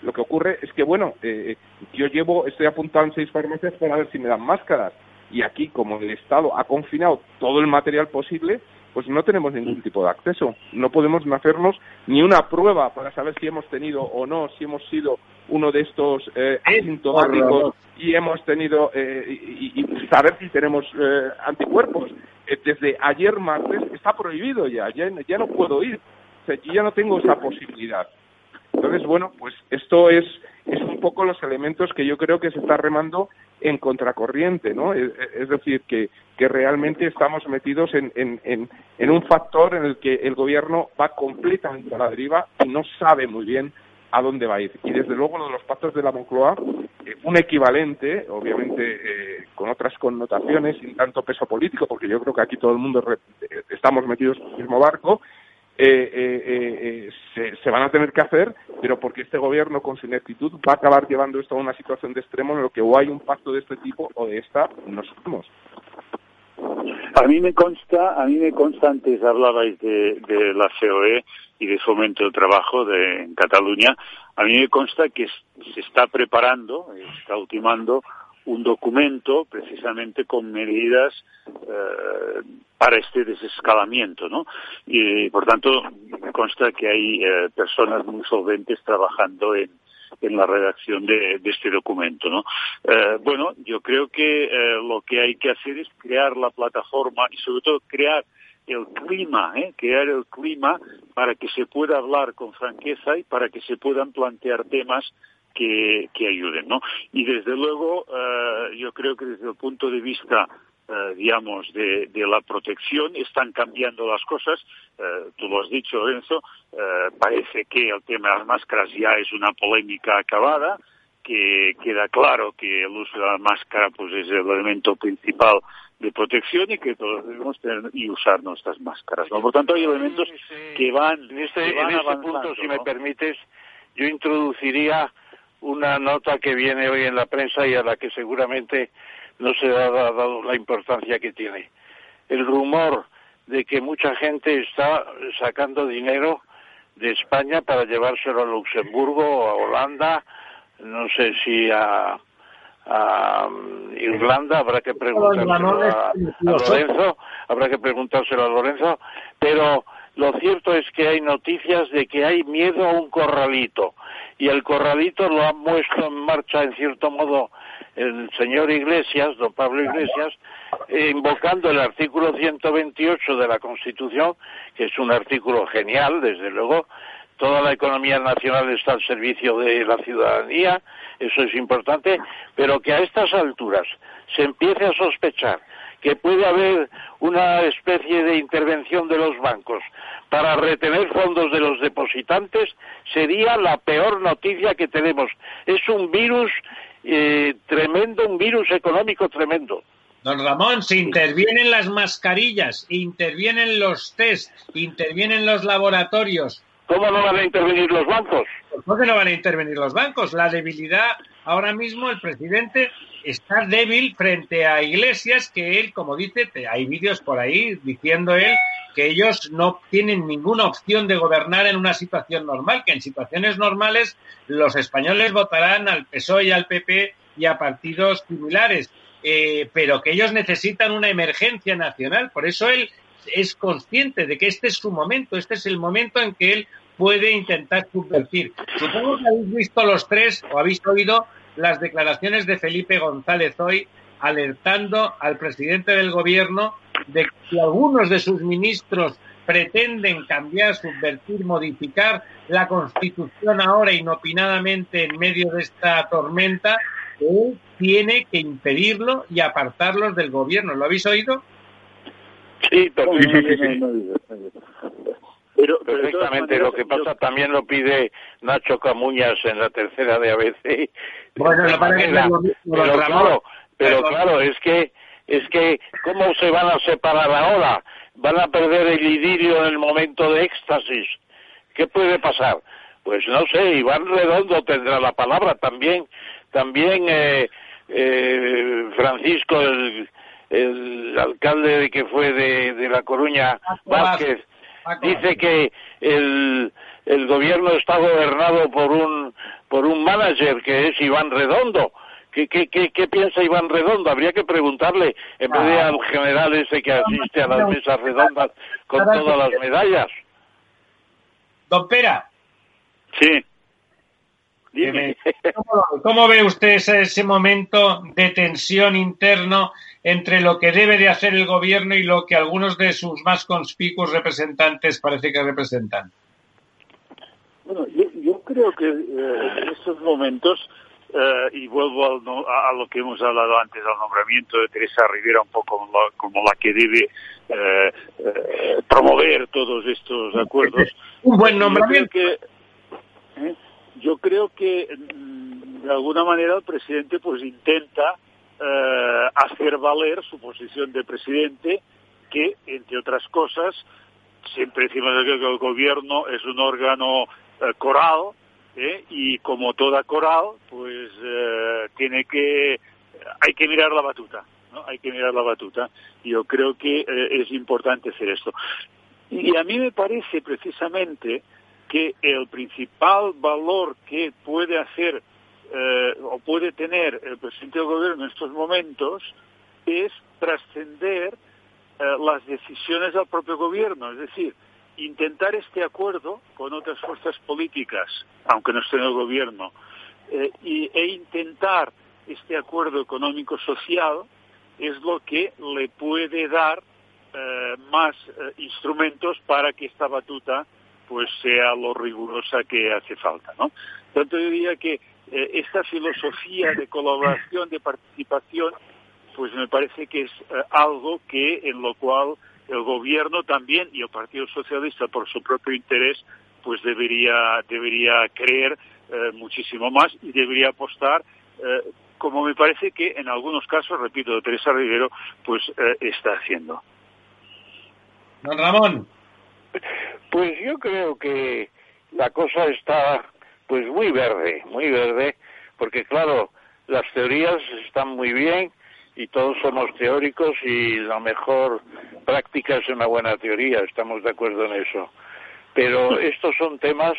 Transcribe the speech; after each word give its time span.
Eh, 0.03 0.05
lo 0.05 0.13
que 0.13 0.21
ocurre 0.21 0.59
es 0.61 0.71
que, 0.73 0.83
bueno, 0.83 1.13
eh, 1.21 1.55
yo 1.93 2.07
llevo, 2.07 2.45
estoy 2.47 2.65
apuntado 2.65 3.05
en 3.05 3.13
seis 3.13 3.29
farmacias 3.31 3.73
para 3.73 3.95
ver 3.97 4.09
si 4.11 4.19
me 4.19 4.27
dan 4.29 4.41
máscaras. 4.41 4.93
Y 5.31 5.41
aquí, 5.41 5.69
como 5.69 5.97
el 5.97 6.11
Estado 6.11 6.57
ha 6.57 6.63
confinado 6.65 7.21
todo 7.39 7.59
el 7.59 7.67
material 7.67 8.07
posible, 8.09 8.59
pues 8.93 9.07
no 9.07 9.23
tenemos 9.23 9.51
ningún 9.53 9.81
tipo 9.81 10.03
de 10.03 10.11
acceso. 10.11 10.55
No 10.73 10.91
podemos 10.91 11.23
hacernos 11.25 11.75
ni 12.05 12.21
una 12.21 12.47
prueba 12.49 12.93
para 12.93 13.11
saber 13.11 13.33
si 13.39 13.47
hemos 13.47 13.65
tenido 13.69 14.03
o 14.03 14.27
no, 14.27 14.49
si 14.57 14.65
hemos 14.65 14.83
sido 14.89 15.17
uno 15.49 15.71
de 15.71 15.81
estos 15.81 16.29
eh, 16.35 16.59
asintomáticos 16.63 17.73
y 17.97 18.13
hemos 18.13 18.43
tenido 18.45 18.91
eh, 18.93 19.25
y, 19.27 19.71
y- 19.81 20.03
y 20.03 20.07
saber 20.07 20.37
si 20.39 20.49
tenemos 20.49 20.85
eh, 20.99 21.29
anticuerpos. 21.47 22.11
Eh, 22.45 22.59
desde 22.63 22.97
ayer 23.01 23.39
martes 23.39 23.81
está 23.93 24.13
prohibido 24.13 24.67
ya, 24.67 24.89
ya, 24.93 25.09
ya 25.27 25.37
no 25.39 25.47
puedo 25.47 25.81
ir. 25.81 25.95
O 25.95 26.45
sea, 26.45 26.55
yo 26.61 26.73
ya 26.73 26.83
no 26.83 26.91
tengo 26.91 27.17
esa 27.17 27.39
posibilidad. 27.39 28.07
Entonces, 28.83 29.07
bueno, 29.07 29.31
pues 29.39 29.55
esto 29.69 30.09
es, 30.09 30.25
es 30.65 30.81
un 30.81 30.99
poco 30.99 31.23
los 31.23 31.41
elementos 31.41 31.89
que 31.93 32.05
yo 32.05 32.17
creo 32.17 32.41
que 32.41 32.51
se 32.51 32.59
está 32.59 32.75
remando 32.75 33.29
en 33.61 33.77
contracorriente, 33.77 34.73
¿no? 34.73 34.93
Es, 34.93 35.09
es 35.39 35.47
decir, 35.47 35.83
que, 35.87 36.09
que 36.37 36.49
realmente 36.49 37.07
estamos 37.07 37.47
metidos 37.47 37.93
en, 37.93 38.11
en, 38.15 38.41
en, 38.43 38.69
en 38.97 39.09
un 39.09 39.23
factor 39.23 39.73
en 39.75 39.85
el 39.85 39.97
que 39.99 40.15
el 40.15 40.35
gobierno 40.35 40.89
va 40.99 41.15
completamente 41.15 41.95
a 41.95 41.97
la 41.97 42.09
deriva 42.09 42.45
y 42.61 42.67
no 42.67 42.83
sabe 42.99 43.25
muy 43.25 43.45
bien 43.45 43.71
a 44.11 44.21
dónde 44.21 44.47
va 44.47 44.55
a 44.55 44.61
ir. 44.61 44.73
Y 44.83 44.91
desde 44.91 45.15
luego 45.15 45.37
lo 45.37 45.45
de 45.45 45.51
los 45.53 45.63
pactos 45.63 45.93
de 45.93 46.03
la 46.03 46.11
Moncloa, 46.11 46.55
eh, 47.05 47.15
un 47.23 47.37
equivalente, 47.37 48.25
obviamente 48.29 48.83
eh, 48.83 49.45
con 49.55 49.69
otras 49.69 49.97
connotaciones, 49.97 50.77
sin 50.79 50.93
tanto 50.97 51.21
peso 51.23 51.45
político, 51.45 51.87
porque 51.87 52.09
yo 52.09 52.19
creo 52.19 52.33
que 52.33 52.41
aquí 52.41 52.57
todo 52.57 52.73
el 52.73 52.79
mundo 52.79 52.99
re- 52.99 53.17
eh, 53.49 53.61
estamos 53.69 54.05
metidos 54.05 54.37
en 54.39 54.47
el 54.49 54.57
mismo 54.57 54.77
barco, 54.77 55.21
eh, 55.77 56.11
eh, 56.13 56.43
eh, 56.45 57.09
se, 57.33 57.55
se 57.63 57.69
van 57.71 57.81
a 57.83 57.89
tener 57.89 58.11
que 58.11 58.21
hacer, 58.21 58.53
pero 58.81 58.99
porque 58.99 59.21
este 59.21 59.37
gobierno 59.37 59.81
con 59.81 59.97
su 59.97 60.05
ineptitud 60.05 60.53
va 60.67 60.73
a 60.73 60.75
acabar 60.75 61.07
llevando 61.07 61.39
esto 61.39 61.55
a 61.55 61.59
una 61.59 61.73
situación 61.73 62.13
de 62.13 62.21
extremo 62.21 62.53
en 62.53 62.61
lo 62.61 62.69
que 62.69 62.81
o 62.81 62.97
hay 62.97 63.07
un 63.07 63.19
pacto 63.19 63.51
de 63.51 63.59
este 63.59 63.77
tipo 63.77 64.09
o 64.13 64.27
de 64.27 64.37
esta 64.37 64.69
no 64.85 65.03
sabemos. 65.03 65.47
A 67.15 67.27
mí 67.27 67.39
me 67.39 67.53
consta, 67.53 68.21
a 68.21 68.25
mí 68.25 68.37
me 68.37 68.51
consta 68.51 68.89
antes 68.89 69.23
hablabais 69.23 69.79
de, 69.79 70.19
de 70.27 70.53
la 70.53 70.69
COE 70.79 71.23
y 71.59 71.67
de 71.67 71.79
fomento 71.79 72.23
del 72.23 72.33
trabajo 72.33 72.85
de, 72.85 73.23
en 73.23 73.35
Cataluña. 73.35 73.95
A 74.35 74.43
mí 74.43 74.59
me 74.59 74.67
consta 74.67 75.09
que 75.09 75.27
se 75.73 75.79
está 75.79 76.07
preparando, 76.07 76.93
eh, 76.95 77.05
está 77.19 77.37
ultimando 77.37 78.03
un 78.45 78.63
documento 78.63 79.45
precisamente 79.45 80.25
con 80.25 80.51
medidas 80.51 81.13
eh, 81.47 82.41
para 82.77 82.97
este 82.97 83.23
desescalamiento, 83.23 84.27
¿no? 84.27 84.45
Y 84.85 85.29
por 85.29 85.45
tanto 85.45 85.83
consta 86.33 86.71
que 86.71 86.87
hay 86.87 87.23
eh, 87.23 87.49
personas 87.55 88.05
muy 88.05 88.23
solventes 88.25 88.79
trabajando 88.83 89.55
en, 89.55 89.69
en 90.21 90.35
la 90.35 90.45
redacción 90.45 91.05
de, 91.05 91.39
de 91.39 91.49
este 91.49 91.69
documento, 91.69 92.29
¿no? 92.29 92.43
Eh, 92.83 93.17
bueno, 93.23 93.53
yo 93.65 93.81
creo 93.81 94.07
que 94.07 94.45
eh, 94.45 94.73
lo 94.83 95.01
que 95.01 95.21
hay 95.21 95.35
que 95.35 95.51
hacer 95.51 95.77
es 95.79 95.87
crear 95.97 96.35
la 96.35 96.49
plataforma 96.49 97.27
y 97.31 97.37
sobre 97.37 97.61
todo 97.61 97.79
crear 97.87 98.25
el 98.67 98.85
clima, 98.87 99.53
¿eh? 99.55 99.73
crear 99.75 100.07
el 100.07 100.25
clima 100.25 100.79
para 101.13 101.35
que 101.35 101.47
se 101.49 101.65
pueda 101.65 101.97
hablar 101.97 102.33
con 102.33 102.53
franqueza 102.53 103.17
y 103.17 103.23
para 103.23 103.49
que 103.49 103.61
se 103.61 103.77
puedan 103.77 104.11
plantear 104.13 104.63
temas 104.65 105.13
que, 105.53 106.09
que 106.13 106.27
ayuden, 106.27 106.67
¿no? 106.67 106.81
Y 107.11 107.25
desde 107.25 107.55
luego, 107.55 108.05
eh, 108.07 108.77
yo 108.77 108.91
creo 108.91 109.15
que 109.15 109.25
desde 109.25 109.49
el 109.49 109.55
punto 109.55 109.89
de 109.89 110.01
vista 110.01 110.47
eh, 110.85 111.15
digamos, 111.15 111.71
de, 111.71 112.09
la 112.13 112.41
protección, 112.41 113.15
están 113.15 113.53
cambiando 113.53 114.05
las 114.05 114.21
cosas. 114.25 114.59
Eh, 114.97 115.29
tú 115.37 115.47
lo 115.47 115.61
has 115.61 115.69
dicho, 115.69 115.97
Lorenzo, 115.97 116.43
eh, 116.73 117.09
parece 117.17 117.63
que 117.65 117.89
el 117.89 118.03
tema 118.03 118.31
de 118.31 118.39
las 118.39 118.47
máscaras 118.47 118.89
ya 118.91 119.13
es 119.13 119.31
una 119.31 119.53
polémica 119.53 120.17
acabada, 120.17 120.77
que 121.23 121.77
queda 121.81 122.09
claro 122.09 122.51
que 122.51 122.83
el 122.83 122.89
uso 122.89 123.17
de 123.17 123.25
la 123.25 123.37
máscara 123.37 123.91
pues 123.91 124.11
es 124.13 124.27
el 124.27 124.45
elemento 124.45 124.97
principal 124.97 125.61
de 125.99 126.11
protección 126.11 126.69
y 126.69 126.77
que 126.77 126.95
todos 126.95 127.25
debemos 127.25 127.57
tener 127.61 127.89
y 127.93 128.09
usar 128.09 128.43
nuestras 128.43 128.77
máscaras. 128.81 129.31
¿no? 129.31 129.39
Por 129.39 129.53
tanto, 129.53 129.75
hay 129.75 129.85
elementos 129.85 130.27
que 130.75 130.91
van. 130.91 131.29
En 131.29 131.39
este, 131.39 131.79
en 131.79 131.91
este 131.91 132.17
punto, 132.17 132.53
si 132.55 132.67
me 132.67 132.79
permites, 132.79 133.37
yo 133.95 134.05
introduciría 134.05 135.13
una 135.63 135.97
nota 135.97 136.37
que 136.39 136.55
viene 136.55 136.89
hoy 136.89 137.03
en 137.05 137.15
la 137.15 137.25
prensa 137.25 137.65
y 137.65 137.73
a 137.73 137.83
la 137.83 137.95
que 137.95 138.09
seguramente 138.11 138.91
no 139.39 139.53
se 139.53 139.67
ha 139.67 139.89
dado 139.89 140.43
la 140.43 140.55
importancia 140.55 141.19
que 141.19 141.31
tiene. 141.31 141.69
El 142.27 142.45
rumor 142.45 143.05
de 143.47 143.63
que 143.63 143.81
mucha 143.81 144.15
gente 144.15 144.61
está 144.61 145.05
sacando 145.39 145.87
dinero 145.87 146.41
de 146.95 147.11
España 147.11 147.61
para 147.61 147.85
llevárselo 147.85 148.41
a 148.41 148.45
Luxemburgo 148.45 149.47
a 149.47 149.53
Holanda, 149.55 150.23
no 150.79 151.07
sé 151.15 151.33
si 151.43 151.69
a, 151.71 152.17
mm, 153.49 153.97
Irlanda, 153.97 154.59
habrá 154.59 154.81
que 154.81 154.93
preguntárselo 154.93 155.53
a, 155.53 156.13
Lorenzo, 156.41 157.17
habrá 157.47 157.69
que 157.69 157.79
preguntárselo 157.79 158.43
a 158.43 158.49
Lorenzo, 158.49 158.99
pero 159.39 159.85
lo 160.15 160.31
cierto 160.39 160.73
es 160.73 160.85
que 160.91 161.07
hay 161.07 161.21
noticias 161.21 161.89
de 161.89 162.05
que 162.05 162.23
hay 162.23 162.43
miedo 162.43 162.87
a 162.87 162.93
un 162.93 163.09
corralito 163.09 163.95
y 164.37 164.47
el 164.47 164.61
corralito 164.63 165.27
lo 165.27 165.43
ha 165.43 165.53
puesto 165.53 166.05
en 166.05 166.13
marcha 166.13 166.63
en 166.63 166.75
cierto 166.75 167.09
modo 167.09 167.49
el 167.95 168.29
señor 168.37 168.71
Iglesias, 168.71 169.37
don 169.37 169.53
Pablo 169.53 169.83
Iglesias, 169.83 170.33
eh, 170.87 171.09
invocando 171.09 171.69
el 171.69 171.79
artículo 171.79 172.35
128 172.35 173.37
de 173.37 173.47
la 173.47 173.59
Constitución, 173.59 174.35
que 174.75 174.85
es 174.85 174.97
un 174.97 175.11
artículo 175.11 175.65
genial, 175.67 176.21
desde 176.21 176.49
luego, 176.49 176.87
toda 177.37 177.61
la 177.61 177.71
economía 177.71 178.19
nacional 178.19 178.69
está 178.71 178.93
al 178.93 179.03
servicio 179.03 179.59
de 179.59 179.85
la 179.85 179.97
ciudadanía, 179.97 180.81
eso 181.19 181.43
es 181.43 181.53
importante, 181.53 182.19
pero 182.55 182.79
que 182.79 182.93
a 182.93 182.99
estas 182.99 183.31
alturas 183.33 183.87
se 184.35 184.43
empiece 184.43 184.85
a 184.85 184.93
sospechar 184.93 185.59
que 186.03 186.15
puede 186.17 186.45
haber 186.45 186.89
una 187.21 187.61
especie 187.61 188.23
de 188.23 188.37
intervención 188.37 189.07
de 189.07 189.17
los 189.17 189.39
bancos 189.39 189.81
para 190.29 190.57
retener 190.57 191.07
fondos 191.09 191.51
de 191.51 191.59
los 191.59 191.79
depositantes 191.79 192.69
sería 193.13 193.55
la 193.57 193.77
peor 193.77 194.21
noticia 194.21 194.75
que 194.75 194.89
tenemos. 194.89 195.31
Es 195.65 195.87
un 195.87 196.11
virus 196.11 196.51
eh, 197.05 197.55
tremendo, 197.67 198.27
un 198.27 198.37
virus 198.37 198.69
económico 198.69 199.29
tremendo. 199.29 199.81
Don 200.23 200.43
Ramón, 200.43 200.83
si 200.83 200.99
intervienen 200.99 201.71
las 201.71 201.87
mascarillas, 201.87 202.85
intervienen 202.89 203.79
los 203.79 204.15
test, 204.15 204.51
intervienen 204.73 205.45
los 205.45 205.63
laboratorios. 205.63 206.63
¿Cómo 206.85 207.09
no 207.11 207.23
van 207.23 207.37
a 207.37 207.43
intervenir 207.43 207.91
los 207.91 208.05
bancos? 208.05 208.47
¿Por 208.85 208.99
qué 208.99 209.05
no 209.05 209.15
van 209.15 209.27
a 209.27 209.31
intervenir 209.31 209.77
los 209.77 209.93
bancos? 209.93 210.33
La 210.33 210.49
debilidad, 210.49 211.17
ahora 211.45 211.73
mismo 211.73 212.09
el 212.09 212.19
presidente 212.19 212.91
está 213.23 213.65
débil 213.65 214.15
frente 214.15 214.65
a 214.65 214.81
Iglesias, 214.81 215.49
que 215.53 215.79
él, 215.79 215.93
como 215.93 216.15
dice, 216.15 216.49
hay 216.69 216.85
vídeos 216.85 217.21
por 217.21 217.39
ahí 217.39 217.79
diciendo 217.83 218.35
él 218.35 218.55
que 218.93 219.07
ellos 219.07 219.49
no 219.51 219.81
tienen 219.89 220.27
ninguna 220.27 220.65
opción 220.65 221.07
de 221.07 221.15
gobernar 221.15 221.65
en 221.67 221.77
una 221.77 221.93
situación 221.93 222.45
normal, 222.45 222.83
que 222.85 222.93
en 222.93 223.01
situaciones 223.01 223.57
normales 223.57 224.17
los 224.47 224.75
españoles 224.75 225.31
votarán 225.31 225.87
al 225.89 226.05
PSOE 226.05 226.45
y 226.45 226.51
al 226.51 226.67
PP 226.67 227.15
y 227.37 227.45
a 227.45 227.57
partidos 227.57 228.23
similares, 228.27 228.91
eh, 229.23 229.69
pero 229.73 230.01
que 230.01 230.11
ellos 230.11 230.31
necesitan 230.31 230.91
una 230.91 231.09
emergencia 231.09 231.75
nacional. 231.75 232.29
Por 232.31 232.45
eso 232.45 232.69
él 232.69 232.89
es 233.33 233.55
consciente 233.55 234.27
de 234.27 234.37
que 234.37 234.47
este 234.47 234.67
es 234.67 234.75
su 234.75 234.91
momento, 234.91 235.37
este 235.37 235.55
es 235.55 235.65
el 235.65 235.77
momento 235.77 236.21
en 236.21 236.35
que 236.35 236.53
él 236.53 236.67
puede 236.97 237.31
intentar 237.31 237.87
subvertir. 237.91 238.53
Supongo 238.77 239.17
que 239.17 239.27
habéis 239.27 239.53
visto 239.53 239.85
los 239.85 240.07
tres 240.07 240.43
o 240.51 240.59
habéis 240.59 240.85
oído 240.85 241.25
las 241.55 241.79
declaraciones 241.79 242.45
de 242.45 242.57
Felipe 242.57 242.97
González 242.99 243.59
hoy 243.59 243.87
alertando 244.19 245.13
al 245.19 245.37
presidente 245.37 245.91
del 245.91 246.11
gobierno 246.11 246.75
de 247.07 247.25
que 247.25 247.31
si 247.49 247.59
algunos 247.59 248.09
de 248.09 248.19
sus 248.19 248.41
ministros 248.41 249.19
pretenden 249.45 250.25
cambiar, 250.25 250.75
subvertir, 250.75 251.43
modificar 251.43 252.23
la 252.47 252.67
Constitución 252.67 253.59
ahora 253.61 253.91
inopinadamente 253.91 255.03
en 255.03 255.17
medio 255.17 255.51
de 255.51 255.61
esta 255.61 256.07
tormenta, 256.09 256.77
él 257.19 257.59
tiene 257.77 258.25
que 258.31 258.39
impedirlo 258.39 259.25
y 259.29 259.41
apartarlos 259.41 260.15
del 260.15 260.31
gobierno. 260.31 260.73
¿Lo 260.73 260.85
habéis 260.85 261.05
oído? 261.05 261.43
Sí, 262.71 262.89
perfectamente. 262.89 264.13
Pero, 265.55 265.79
perfectamente. 265.79 266.57
Lo 266.57 266.71
que 266.71 266.85
pasa 266.85 267.15
también 267.15 267.51
lo 267.51 267.65
pide 267.65 268.11
Nacho 268.41 268.79
Camuñas 268.79 269.37
en 269.43 269.59
la 269.59 269.69
tercera 269.69 270.19
de 270.19 270.31
ABC. 270.31 270.89
Bueno, 271.35 271.63
pero, 272.71 272.93
claro, 272.93 273.43
pero 273.77 274.03
claro, 274.03 274.41
es 274.41 274.59
que 274.59 274.91
es 275.27 275.47
que 275.49 275.79
cómo 276.03 276.33
se 276.35 276.49
van 276.51 276.67
a 276.67 276.79
separar 276.79 277.31
ahora, 277.31 277.83
van 278.15 278.39
a 278.39 278.47
perder 278.47 278.87
el 278.87 279.05
idilio 279.05 279.59
en 279.59 279.65
el 279.65 279.79
momento 279.79 280.31
de 280.33 280.43
éxtasis. 280.43 281.07
¿Qué 281.73 281.87
puede 281.87 282.19
pasar? 282.19 282.57
Pues 283.03 283.27
no 283.27 283.43
sé, 283.51 283.75
Iván 283.75 284.05
Redondo 284.05 284.63
tendrá 284.63 284.99
la 284.99 285.11
palabra 285.11 285.55
también, 285.55 286.07
también 286.51 287.05
eh, 287.09 287.49
eh, 287.89 288.89
Francisco, 288.95 289.59
el, 289.59 290.09
el 290.49 291.19
alcalde 291.19 291.89
que 291.89 292.05
fue 292.05 292.31
de, 292.31 292.73
de 292.73 292.89
La 292.89 293.01
Coruña, 293.01 293.59
Vázquez, 293.85 294.39
dice 295.01 295.37
que 295.37 295.71
el, 296.01 296.71
el 297.05 297.27
gobierno 297.27 297.71
está 297.71 297.97
gobernado 297.97 298.69
por 298.71 298.91
un 298.91 299.33
por 299.69 299.85
un 299.85 300.03
manager 300.03 300.61
que 300.61 300.89
es 300.89 301.01
Iván 301.01 301.31
Redondo 301.31 301.91
¿Qué, 302.33 302.47
qué, 302.47 302.67
qué, 302.67 303.07
piensa 303.07 303.43
Iván 303.43 303.69
Redondo? 303.69 304.09
Habría 304.09 304.33
que 304.33 304.43
preguntarle, 304.43 305.15
en 305.37 305.51
vez 305.51 305.61
de 305.61 305.81
al 305.81 305.99
general 306.11 306.53
ese 306.55 306.81
que 306.81 306.91
asiste 306.91 307.43
a 307.43 307.47
las 307.47 307.69
mesas 307.69 307.99
redondas 308.01 308.49
con 308.87 309.05
todas 309.05 309.37
las 309.37 309.51
medallas. 309.61 310.07
Don 311.69 311.87
Pera. 311.87 312.27
Sí. 313.19 313.45
¿Cómo, 316.01 316.27
ve 316.27 316.43
usted 316.43 316.69
ese, 316.69 317.23
momento 317.23 318.01
de 318.15 318.29
tensión 318.29 318.95
interno 318.95 319.71
entre 320.03 320.41
lo 320.41 320.59
que 320.59 320.71
debe 320.71 320.97
de 320.97 321.09
hacer 321.09 321.33
el 321.33 321.45
gobierno 321.45 321.95
y 321.95 322.03
lo 322.03 322.25
que 322.25 322.35
algunos 322.35 322.77
de 322.77 322.93
sus 322.93 323.21
más 323.23 323.45
conspicuos 323.45 324.11
representantes 324.11 324.99
parece 324.99 325.31
que 325.31 325.43
representan? 325.43 326.11
Bueno, 327.65 327.87
yo, 328.21 328.41
creo 328.41 328.71
que 328.73 328.89
eh, 328.89 329.61
en 329.61 329.69
estos 329.69 330.01
momentos 330.01 330.69
eh, 331.15 331.49
y 331.51 331.67
vuelvo 331.67 332.03
a, 332.49 332.73
lo 332.73 332.87
que 332.87 332.97
hemos 332.97 333.21
hablado 333.21 333.59
antes, 333.59 333.83
al 333.85 333.99
nombramiento 333.99 334.57
de 334.59 334.67
Teresa 334.69 335.07
Rivera, 335.07 335.41
un 335.41 335.47
poco 335.49 335.87
como 336.17 336.43
la, 336.43 336.55
que 336.59 336.73
debe 336.73 337.07
eh, 337.49 337.93
eh, 338.17 338.77
promover 338.87 339.47
todos 339.49 339.85
estos 339.85 340.35
acuerdos. 340.35 340.89
Un 341.21 341.37
buen 341.37 341.59
nombramiento. 341.59 342.17
Yo 344.01 344.17
creo 344.17 344.49
que, 344.49 344.87
mm, 345.13 345.83
de 345.83 345.91
alguna 345.91 346.23
manera 346.23 346.55
el 346.55 346.63
presidente 346.63 347.19
pues 347.19 347.43
intenta 347.43 348.15
hacer 349.35 349.77
valer 349.77 350.23
su 350.23 350.39
posición 350.39 350.91
de 350.91 351.03
presidente, 351.03 351.81
que, 352.29 352.55
entre 352.65 352.97
otras 352.97 353.27
cosas, 353.29 353.75
siempre 354.55 354.87
decimos 354.87 355.11
que 355.23 355.33
el 355.33 355.57
gobierno 355.57 356.27
es 356.27 356.43
un 356.45 356.59
órgano 356.59 357.25
coral, 357.77 358.33
¿eh? 358.75 359.05
y 359.09 359.37
como 359.39 359.73
toda 359.73 360.03
coral, 360.03 360.45
pues 360.69 361.09
eh, 361.21 361.87
tiene 361.97 362.25
que, 362.25 362.79
hay 363.39 363.53
que 363.53 363.67
mirar 363.67 363.91
la 363.91 364.01
batuta. 364.01 364.43
Hay 364.87 364.97
que 364.97 365.11
mirar 365.11 365.33
la 365.33 365.43
batuta. 365.43 365.89
Yo 366.23 366.43
creo 366.45 366.75
que 366.75 367.01
eh, 367.01 367.41
es 367.41 367.51
importante 367.51 368.09
hacer 368.09 368.29
esto. 368.29 368.51
Y 369.29 369.55
a 369.55 369.63
mí 369.63 369.79
me 369.79 369.91
parece 369.91 370.41
precisamente 370.41 371.43
que 371.87 372.15
el 372.21 372.47
principal 372.47 373.33
valor 373.35 373.95
que 374.07 374.33
puede 374.43 374.79
hacer 374.79 375.21
o 376.23 376.39
puede 376.39 376.71
tener 376.71 377.19
el 377.23 377.37
presidente 377.39 377.79
del 377.79 377.87
gobierno 377.87 378.25
en 378.25 378.29
estos 378.29 378.51
momentos 378.51 379.23
es 379.85 380.11
trascender 380.39 381.35
las 381.97 382.45
decisiones 382.45 383.13
del 383.13 383.25
propio 383.25 383.57
gobierno, 383.57 384.11
es 384.11 384.19
decir, 384.19 384.53
intentar 384.97 385.55
este 385.55 385.83
acuerdo 385.83 386.41
con 386.55 386.73
otras 386.73 386.99
fuerzas 386.99 387.37
políticas, 387.45 388.07
aunque 388.45 388.73
no 388.73 388.79
esté 388.79 388.97
en 388.97 389.03
el 389.03 389.13
gobierno, 389.13 389.71
eh, 390.31 390.51
y, 390.63 390.89
e 390.93 391.07
intentar 391.07 391.91
este 392.27 392.55
acuerdo 392.57 393.01
económico-social 393.01 394.23
es 394.79 394.99
lo 395.01 395.19
que 395.19 395.53
le 395.59 395.89
puede 395.89 396.47
dar 396.47 396.81
eh, 397.33 397.75
más 397.91 398.15
eh, 398.27 398.53
instrumentos 398.57 399.37
para 399.45 399.73
que 399.73 399.85
esta 399.85 400.07
batuta 400.07 400.65
pues 401.07 401.29
sea 401.41 401.75
lo 401.75 401.93
rigurosa 401.93 402.63
que 402.63 402.93
hace 402.93 403.15
falta, 403.17 403.53
¿no? 403.59 403.71
Tanto 404.13 404.39
yo 404.39 404.49
diría 404.49 404.75
que 404.77 405.01
esta 405.33 405.83
filosofía 405.83 406.73
de 406.73 406.87
colaboración, 406.87 407.69
de 407.69 407.79
participación, 407.79 408.73
pues 409.35 409.53
me 409.53 409.67
parece 409.67 410.07
que 410.07 410.21
es 410.21 410.31
eh, 410.31 410.63
algo 410.69 411.19
que 411.27 411.61
en 411.63 411.81
lo 411.81 411.93
cual 411.95 412.35
el 412.67 412.81
gobierno 412.83 413.43
también 413.43 413.89
y 413.91 414.01
el 414.01 414.09
Partido 414.09 414.47
Socialista 414.47 415.07
por 415.07 415.27
su 415.27 415.41
propio 415.41 415.73
interés 415.73 416.23
pues 416.63 416.81
debería 416.83 417.61
debería 417.67 418.29
creer 418.33 418.77
eh, 419.09 419.31
muchísimo 419.33 419.91
más 419.91 420.15
y 420.21 420.31
debería 420.31 420.69
apostar 420.69 421.23
eh, 421.59 421.91
como 422.17 422.45
me 422.45 422.55
parece 422.55 422.91
que 422.91 423.15
en 423.17 423.27
algunos 423.27 423.65
casos 423.67 423.99
repito 423.99 424.33
de 424.35 424.41
Teresa 424.41 424.71
Rivero 424.71 425.09
pues 425.43 425.61
está 425.99 426.35
haciendo. 426.35 426.81
Don 428.43 428.57
Ramón. 428.57 429.07
Pues 430.31 430.57
yo 430.63 430.75
creo 430.75 431.17
que 431.17 431.69
la 432.13 432.29
cosa 432.29 432.65
está 432.65 433.25
pues 433.67 433.87
muy 433.87 434.11
verde 434.11 434.63
muy 434.65 434.89
verde 434.89 435.35
porque 435.77 436.05
claro 436.05 436.49
las 436.87 437.03
teorías 437.13 437.61
están 437.85 438.09
muy 438.09 438.33
bien 438.33 438.71
y 439.15 439.27
todos 439.27 439.57
somos 439.61 439.93
teóricos 439.95 440.51
y 440.63 440.97
la 440.97 441.19
mejor 441.19 441.81
práctica 442.25 442.77
es 442.77 442.89
una 442.89 443.05
buena 443.05 443.37
teoría, 443.37 443.79
estamos 443.79 444.23
de 444.23 444.31
acuerdo 444.31 444.65
en 444.65 444.81
eso. 444.81 445.09
Pero 445.73 446.19
estos 446.19 446.55
son 446.57 446.79
temas 446.79 447.13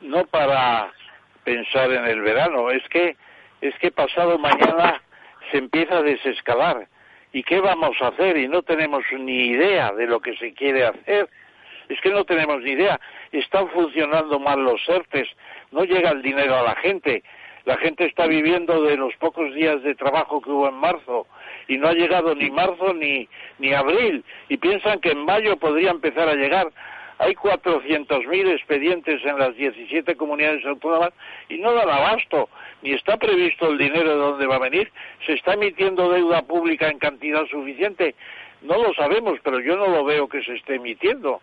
no 0.00 0.24
para 0.26 0.92
pensar 1.44 1.92
en 1.92 2.06
el 2.06 2.20
verano, 2.20 2.70
es 2.70 2.86
que 2.88 3.16
es 3.60 3.74
que 3.78 3.92
pasado 3.92 4.38
mañana 4.38 5.00
se 5.50 5.58
empieza 5.58 5.98
a 5.98 6.02
desescalar. 6.02 6.88
¿Y 7.32 7.44
qué 7.44 7.60
vamos 7.60 7.96
a 8.02 8.08
hacer? 8.08 8.36
Y 8.36 8.46
no 8.46 8.62
tenemos 8.62 9.04
ni 9.12 9.46
idea 9.46 9.92
de 9.92 10.06
lo 10.06 10.20
que 10.20 10.36
se 10.36 10.52
quiere 10.52 10.84
hacer. 10.84 11.30
Es 11.92 12.00
que 12.00 12.08
no 12.08 12.24
tenemos 12.24 12.62
ni 12.62 12.70
idea. 12.70 12.98
Están 13.32 13.68
funcionando 13.68 14.38
mal 14.38 14.64
los 14.64 14.80
ERTES, 14.88 15.28
no 15.72 15.84
llega 15.84 16.10
el 16.10 16.22
dinero 16.22 16.56
a 16.56 16.62
la 16.62 16.74
gente. 16.76 17.22
La 17.66 17.76
gente 17.76 18.06
está 18.06 18.26
viviendo 18.26 18.82
de 18.82 18.96
los 18.96 19.14
pocos 19.16 19.54
días 19.54 19.82
de 19.82 19.94
trabajo 19.94 20.40
que 20.40 20.50
hubo 20.50 20.68
en 20.68 20.74
marzo 20.74 21.26
y 21.68 21.76
no 21.76 21.88
ha 21.88 21.92
llegado 21.92 22.34
ni 22.34 22.50
marzo 22.50 22.94
ni, 22.94 23.28
ni 23.58 23.74
abril 23.74 24.24
y 24.48 24.56
piensan 24.56 25.00
que 25.00 25.10
en 25.10 25.24
mayo 25.24 25.58
podría 25.58 25.90
empezar 25.90 26.28
a 26.28 26.34
llegar. 26.34 26.72
Hay 27.18 27.34
400.000 27.34 28.52
expedientes 28.52 29.22
en 29.24 29.38
las 29.38 29.54
17 29.54 30.16
comunidades 30.16 30.64
autónomas 30.64 31.12
y 31.50 31.58
no 31.58 31.74
dan 31.74 31.90
abasto, 31.90 32.48
ni 32.80 32.94
está 32.94 33.18
previsto 33.18 33.68
el 33.68 33.76
dinero 33.76 34.10
de 34.10 34.16
dónde 34.16 34.46
va 34.46 34.56
a 34.56 34.60
venir. 34.70 34.90
¿Se 35.26 35.34
está 35.34 35.52
emitiendo 35.52 36.10
deuda 36.10 36.40
pública 36.42 36.88
en 36.88 36.98
cantidad 36.98 37.44
suficiente? 37.46 38.14
No 38.62 38.82
lo 38.82 38.94
sabemos, 38.94 39.38
pero 39.44 39.60
yo 39.60 39.76
no 39.76 39.88
lo 39.88 40.04
veo 40.04 40.26
que 40.26 40.42
se 40.42 40.54
esté 40.54 40.76
emitiendo. 40.76 41.42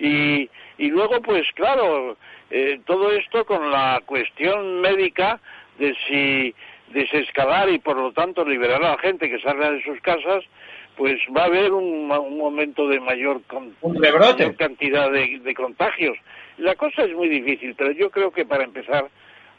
Y, 0.00 0.48
y 0.78 0.88
luego, 0.88 1.20
pues 1.20 1.46
claro, 1.54 2.16
eh, 2.50 2.80
todo 2.84 3.12
esto 3.12 3.44
con 3.44 3.70
la 3.70 4.02
cuestión 4.06 4.80
médica 4.80 5.38
de 5.78 5.94
si 6.06 6.54
desescalar 6.92 7.70
y 7.70 7.78
por 7.78 7.96
lo 7.96 8.10
tanto 8.12 8.44
liberar 8.44 8.82
a 8.82 8.90
la 8.92 8.98
gente 8.98 9.30
que 9.30 9.38
salga 9.38 9.70
de 9.70 9.82
sus 9.84 10.00
casas, 10.00 10.42
pues 10.96 11.20
va 11.34 11.42
a 11.42 11.46
haber 11.46 11.72
un, 11.72 12.08
momento 12.08 12.88
de 12.88 12.98
mayor, 12.98 13.42
cantidad 14.56 15.10
de, 15.12 15.54
contagios. 15.54 16.18
La 16.58 16.74
cosa 16.74 17.04
es 17.04 17.14
muy 17.14 17.28
difícil, 17.28 17.74
pero 17.76 17.92
yo 17.92 18.10
creo 18.10 18.32
que 18.32 18.44
para 18.44 18.64
empezar 18.64 19.08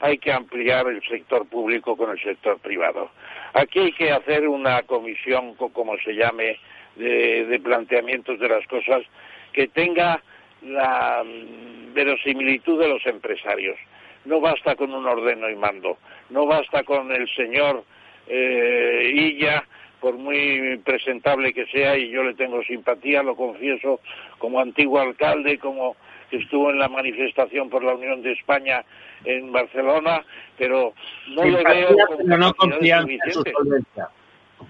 hay 0.02 0.18
que 0.18 0.34
ampliar 0.34 0.88
el 0.88 1.02
sector 1.04 1.48
público 1.48 1.96
con 1.96 2.10
el 2.10 2.22
sector 2.22 2.60
privado. 2.60 3.12
Aquí 3.54 3.80
hay 3.80 3.92
que 3.94 4.12
hacer 4.12 4.48
una 4.48 4.82
comisión, 4.84 5.56
como 5.56 5.98
se 6.00 6.14
llame, 6.14 6.60
de 6.96 7.60
planteamientos 7.64 8.38
de 8.40 8.50
las 8.50 8.68
cosas 8.68 9.04
que 9.54 9.68
tenga 9.68 10.22
la 10.62 11.24
mm, 11.24 11.94
verosimilitud 11.94 12.80
de 12.80 12.88
los 12.88 13.06
empresarios. 13.06 13.78
No 14.26 14.40
basta 14.40 14.76
con 14.76 14.94
un 14.94 15.06
ordeno 15.06 15.50
y 15.50 15.56
mando, 15.56 15.98
no 16.30 16.46
basta 16.46 16.84
con 16.84 17.12
el 17.12 17.28
señor 17.36 17.84
eh, 18.28 19.12
Illa, 19.14 19.64
por 20.00 20.16
muy 20.16 20.80
presentable 20.84 21.54
que 21.54 21.66
sea, 21.68 21.98
y 21.98 22.10
yo 22.10 22.24
le 22.24 22.34
tengo 22.36 22.62
simpatía, 22.64 23.24
lo 23.24 23.36
confieso, 23.36 24.00
como 24.38 24.60
antiguo 24.60 25.00
alcalde, 25.00 25.58
como 25.60 25.96
que 26.30 26.38
estuvo 26.38 26.72
en 26.72 26.80
la 26.80 26.88
manifestación 26.88 27.70
por 27.70 27.84
la 27.84 27.94
Unión 27.94 28.22
de 28.22 28.32
España 28.32 28.84
en 29.26 29.52
Barcelona, 29.52 30.24
pero 30.58 30.94
no 31.30 31.44
le 31.44 31.64
veo 31.64 31.96
como 32.08 32.24
no 32.24 32.54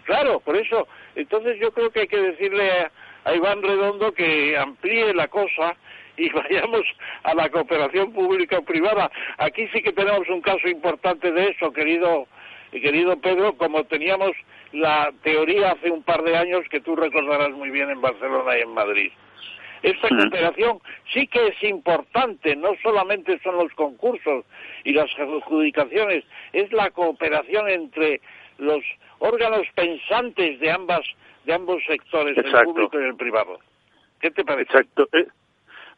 Claro, 0.03 0.39
por 0.39 0.55
eso, 0.55 0.87
entonces 1.15 1.59
yo 1.59 1.71
creo 1.71 1.91
que 1.91 2.01
hay 2.01 2.07
que 2.07 2.21
decirle 2.21 2.71
a 2.71 2.91
Iván 3.25 3.61
Redondo 3.61 4.13
que 4.13 4.57
amplíe 4.57 5.13
la 5.13 5.27
cosa 5.27 5.75
y 6.17 6.29
vayamos 6.33 6.83
a 7.23 7.33
la 7.33 7.49
cooperación 7.49 8.11
pública-privada. 8.13 9.11
Aquí 9.37 9.67
sí 9.73 9.81
que 9.81 9.93
tenemos 9.93 10.27
un 10.29 10.41
caso 10.41 10.67
importante 10.67 11.31
de 11.31 11.49
eso, 11.49 11.71
querido, 11.71 12.27
querido 12.71 13.17
Pedro, 13.19 13.53
como 13.57 13.83
teníamos 13.85 14.31
la 14.71 15.11
teoría 15.23 15.71
hace 15.71 15.91
un 15.91 16.03
par 16.03 16.23
de 16.23 16.37
años 16.37 16.61
que 16.69 16.79
tú 16.79 16.95
recordarás 16.95 17.51
muy 17.51 17.69
bien 17.69 17.89
en 17.89 18.01
Barcelona 18.01 18.57
y 18.57 18.61
en 18.61 18.73
Madrid. 18.73 19.11
Esta 19.83 20.09
cooperación 20.09 20.79
sí 21.11 21.25
que 21.25 21.47
es 21.47 21.63
importante, 21.63 22.55
no 22.55 22.69
solamente 22.83 23.39
son 23.39 23.57
los 23.57 23.73
concursos 23.73 24.45
y 24.83 24.93
las 24.93 25.09
adjudicaciones, 25.17 26.23
es 26.53 26.71
la 26.71 26.91
cooperación 26.91 27.67
entre 27.67 28.21
los 28.59 28.83
órganos 29.17 29.65
pensantes 29.73 30.59
de 30.59 30.71
ambas 30.71 31.01
de 31.45 31.53
ambos 31.53 31.83
sectores, 31.85 32.37
el 32.37 32.65
público 32.65 32.99
y 32.99 33.03
el 33.03 33.15
privado. 33.15 33.59
¿Qué 34.19 34.31
te 34.31 34.43
parece? 34.43 34.71
Exacto. 34.71 35.07
Eh, 35.13 35.27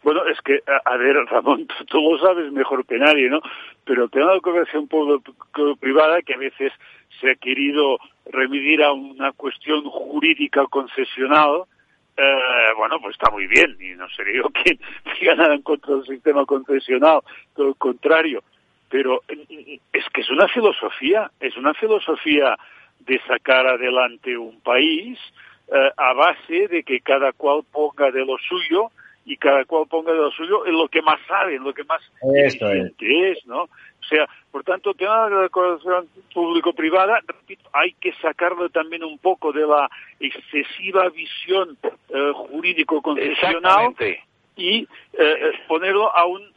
bueno, 0.04 0.26
es 0.28 0.40
que, 0.42 0.62
a, 0.86 0.98
ver, 0.98 1.16
Ramón, 1.26 1.68
tú, 1.88 2.02
lo 2.02 2.20
sabes 2.20 2.52
mejor 2.52 2.86
que 2.86 2.98
nadie, 2.98 3.30
¿no? 3.30 3.42
Pero 3.86 4.06
el 4.06 4.12
tema 4.12 4.28
de 4.28 4.36
la 4.36 4.42
cooperación 4.42 4.88
público-privada, 4.88 6.22
que 6.22 6.34
a 6.34 6.38
veces 6.38 6.72
se 7.20 7.32
ha 7.32 7.36
querido 7.36 7.98
remitir 8.26 8.84
a 8.84 8.92
una 8.92 9.32
cuestión 9.32 9.84
jurídica 9.84 10.66
concesional, 10.68 11.64
eh, 12.18 12.74
bueno, 12.78 13.00
pues 13.00 13.16
está 13.16 13.32
muy 13.32 13.48
bien, 13.48 13.78
y 13.80 13.96
no 13.96 14.08
sería 14.10 14.34
yo 14.44 14.50
quien 14.50 14.80
diga 15.20 15.36
nada 15.36 15.56
en 15.56 15.62
contra 15.62 15.96
del 15.96 16.06
sistema 16.06 16.46
concesional, 16.46 17.22
todo 17.56 17.68
lo 17.68 17.76
contrario. 17.76 18.44
Pero 18.90 19.22
eh, 19.28 19.80
es 19.92 20.06
que 20.14 20.22
es 20.22 20.30
una 20.30 20.48
filosofía, 20.48 21.32
es 21.40 21.56
una 21.58 21.74
filosofía 21.74 22.58
de 23.06 23.20
sacar 23.28 23.68
adelante 23.68 24.38
un 24.38 24.60
país 24.62 25.20
eh, 25.68 25.92
a 25.98 26.14
base 26.14 26.68
de 26.68 26.84
que 26.84 27.00
cada 27.00 27.32
cual 27.32 27.64
ponga 27.72 28.12
de 28.12 28.26
lo 28.26 28.38
suyo 28.38 28.92
y 29.26 29.38
cada 29.38 29.64
cual 29.66 29.86
ponga 29.90 30.12
de 30.12 30.18
lo 30.18 30.32
suyo 30.32 30.66
en 30.66 30.74
lo 30.74 30.88
que 30.90 31.02
más 31.02 31.20
sabe, 31.28 31.56
en 31.56 31.64
lo 31.64 31.74
que 31.74 31.84
más 31.86 32.02
Esto 32.36 32.70
es. 32.70 33.46
¿no? 33.46 33.64
O 33.64 34.06
sea, 34.10 34.28
por 34.52 34.64
tanto, 34.64 34.92
el 34.92 34.98
tema 34.98 35.30
de 35.30 35.44
la 35.44 35.50
colaboración 35.50 36.10
público-privada, 36.34 37.22
repito, 37.26 37.70
hay 37.72 37.94
que 37.94 38.14
sacarlo 38.22 38.70
también 38.70 39.04
un 39.04 39.18
poco 39.18 39.52
de 39.52 39.66
la 39.66 39.90
excesiva 40.20 41.10
visión 41.10 41.78
eh, 42.10 42.32
jurídico-concesional 42.34 43.96
y 44.56 44.82
eh, 44.82 44.88
eh, 45.14 45.52
ponerlo 45.68 46.16
a 46.16 46.26
un 46.26 46.54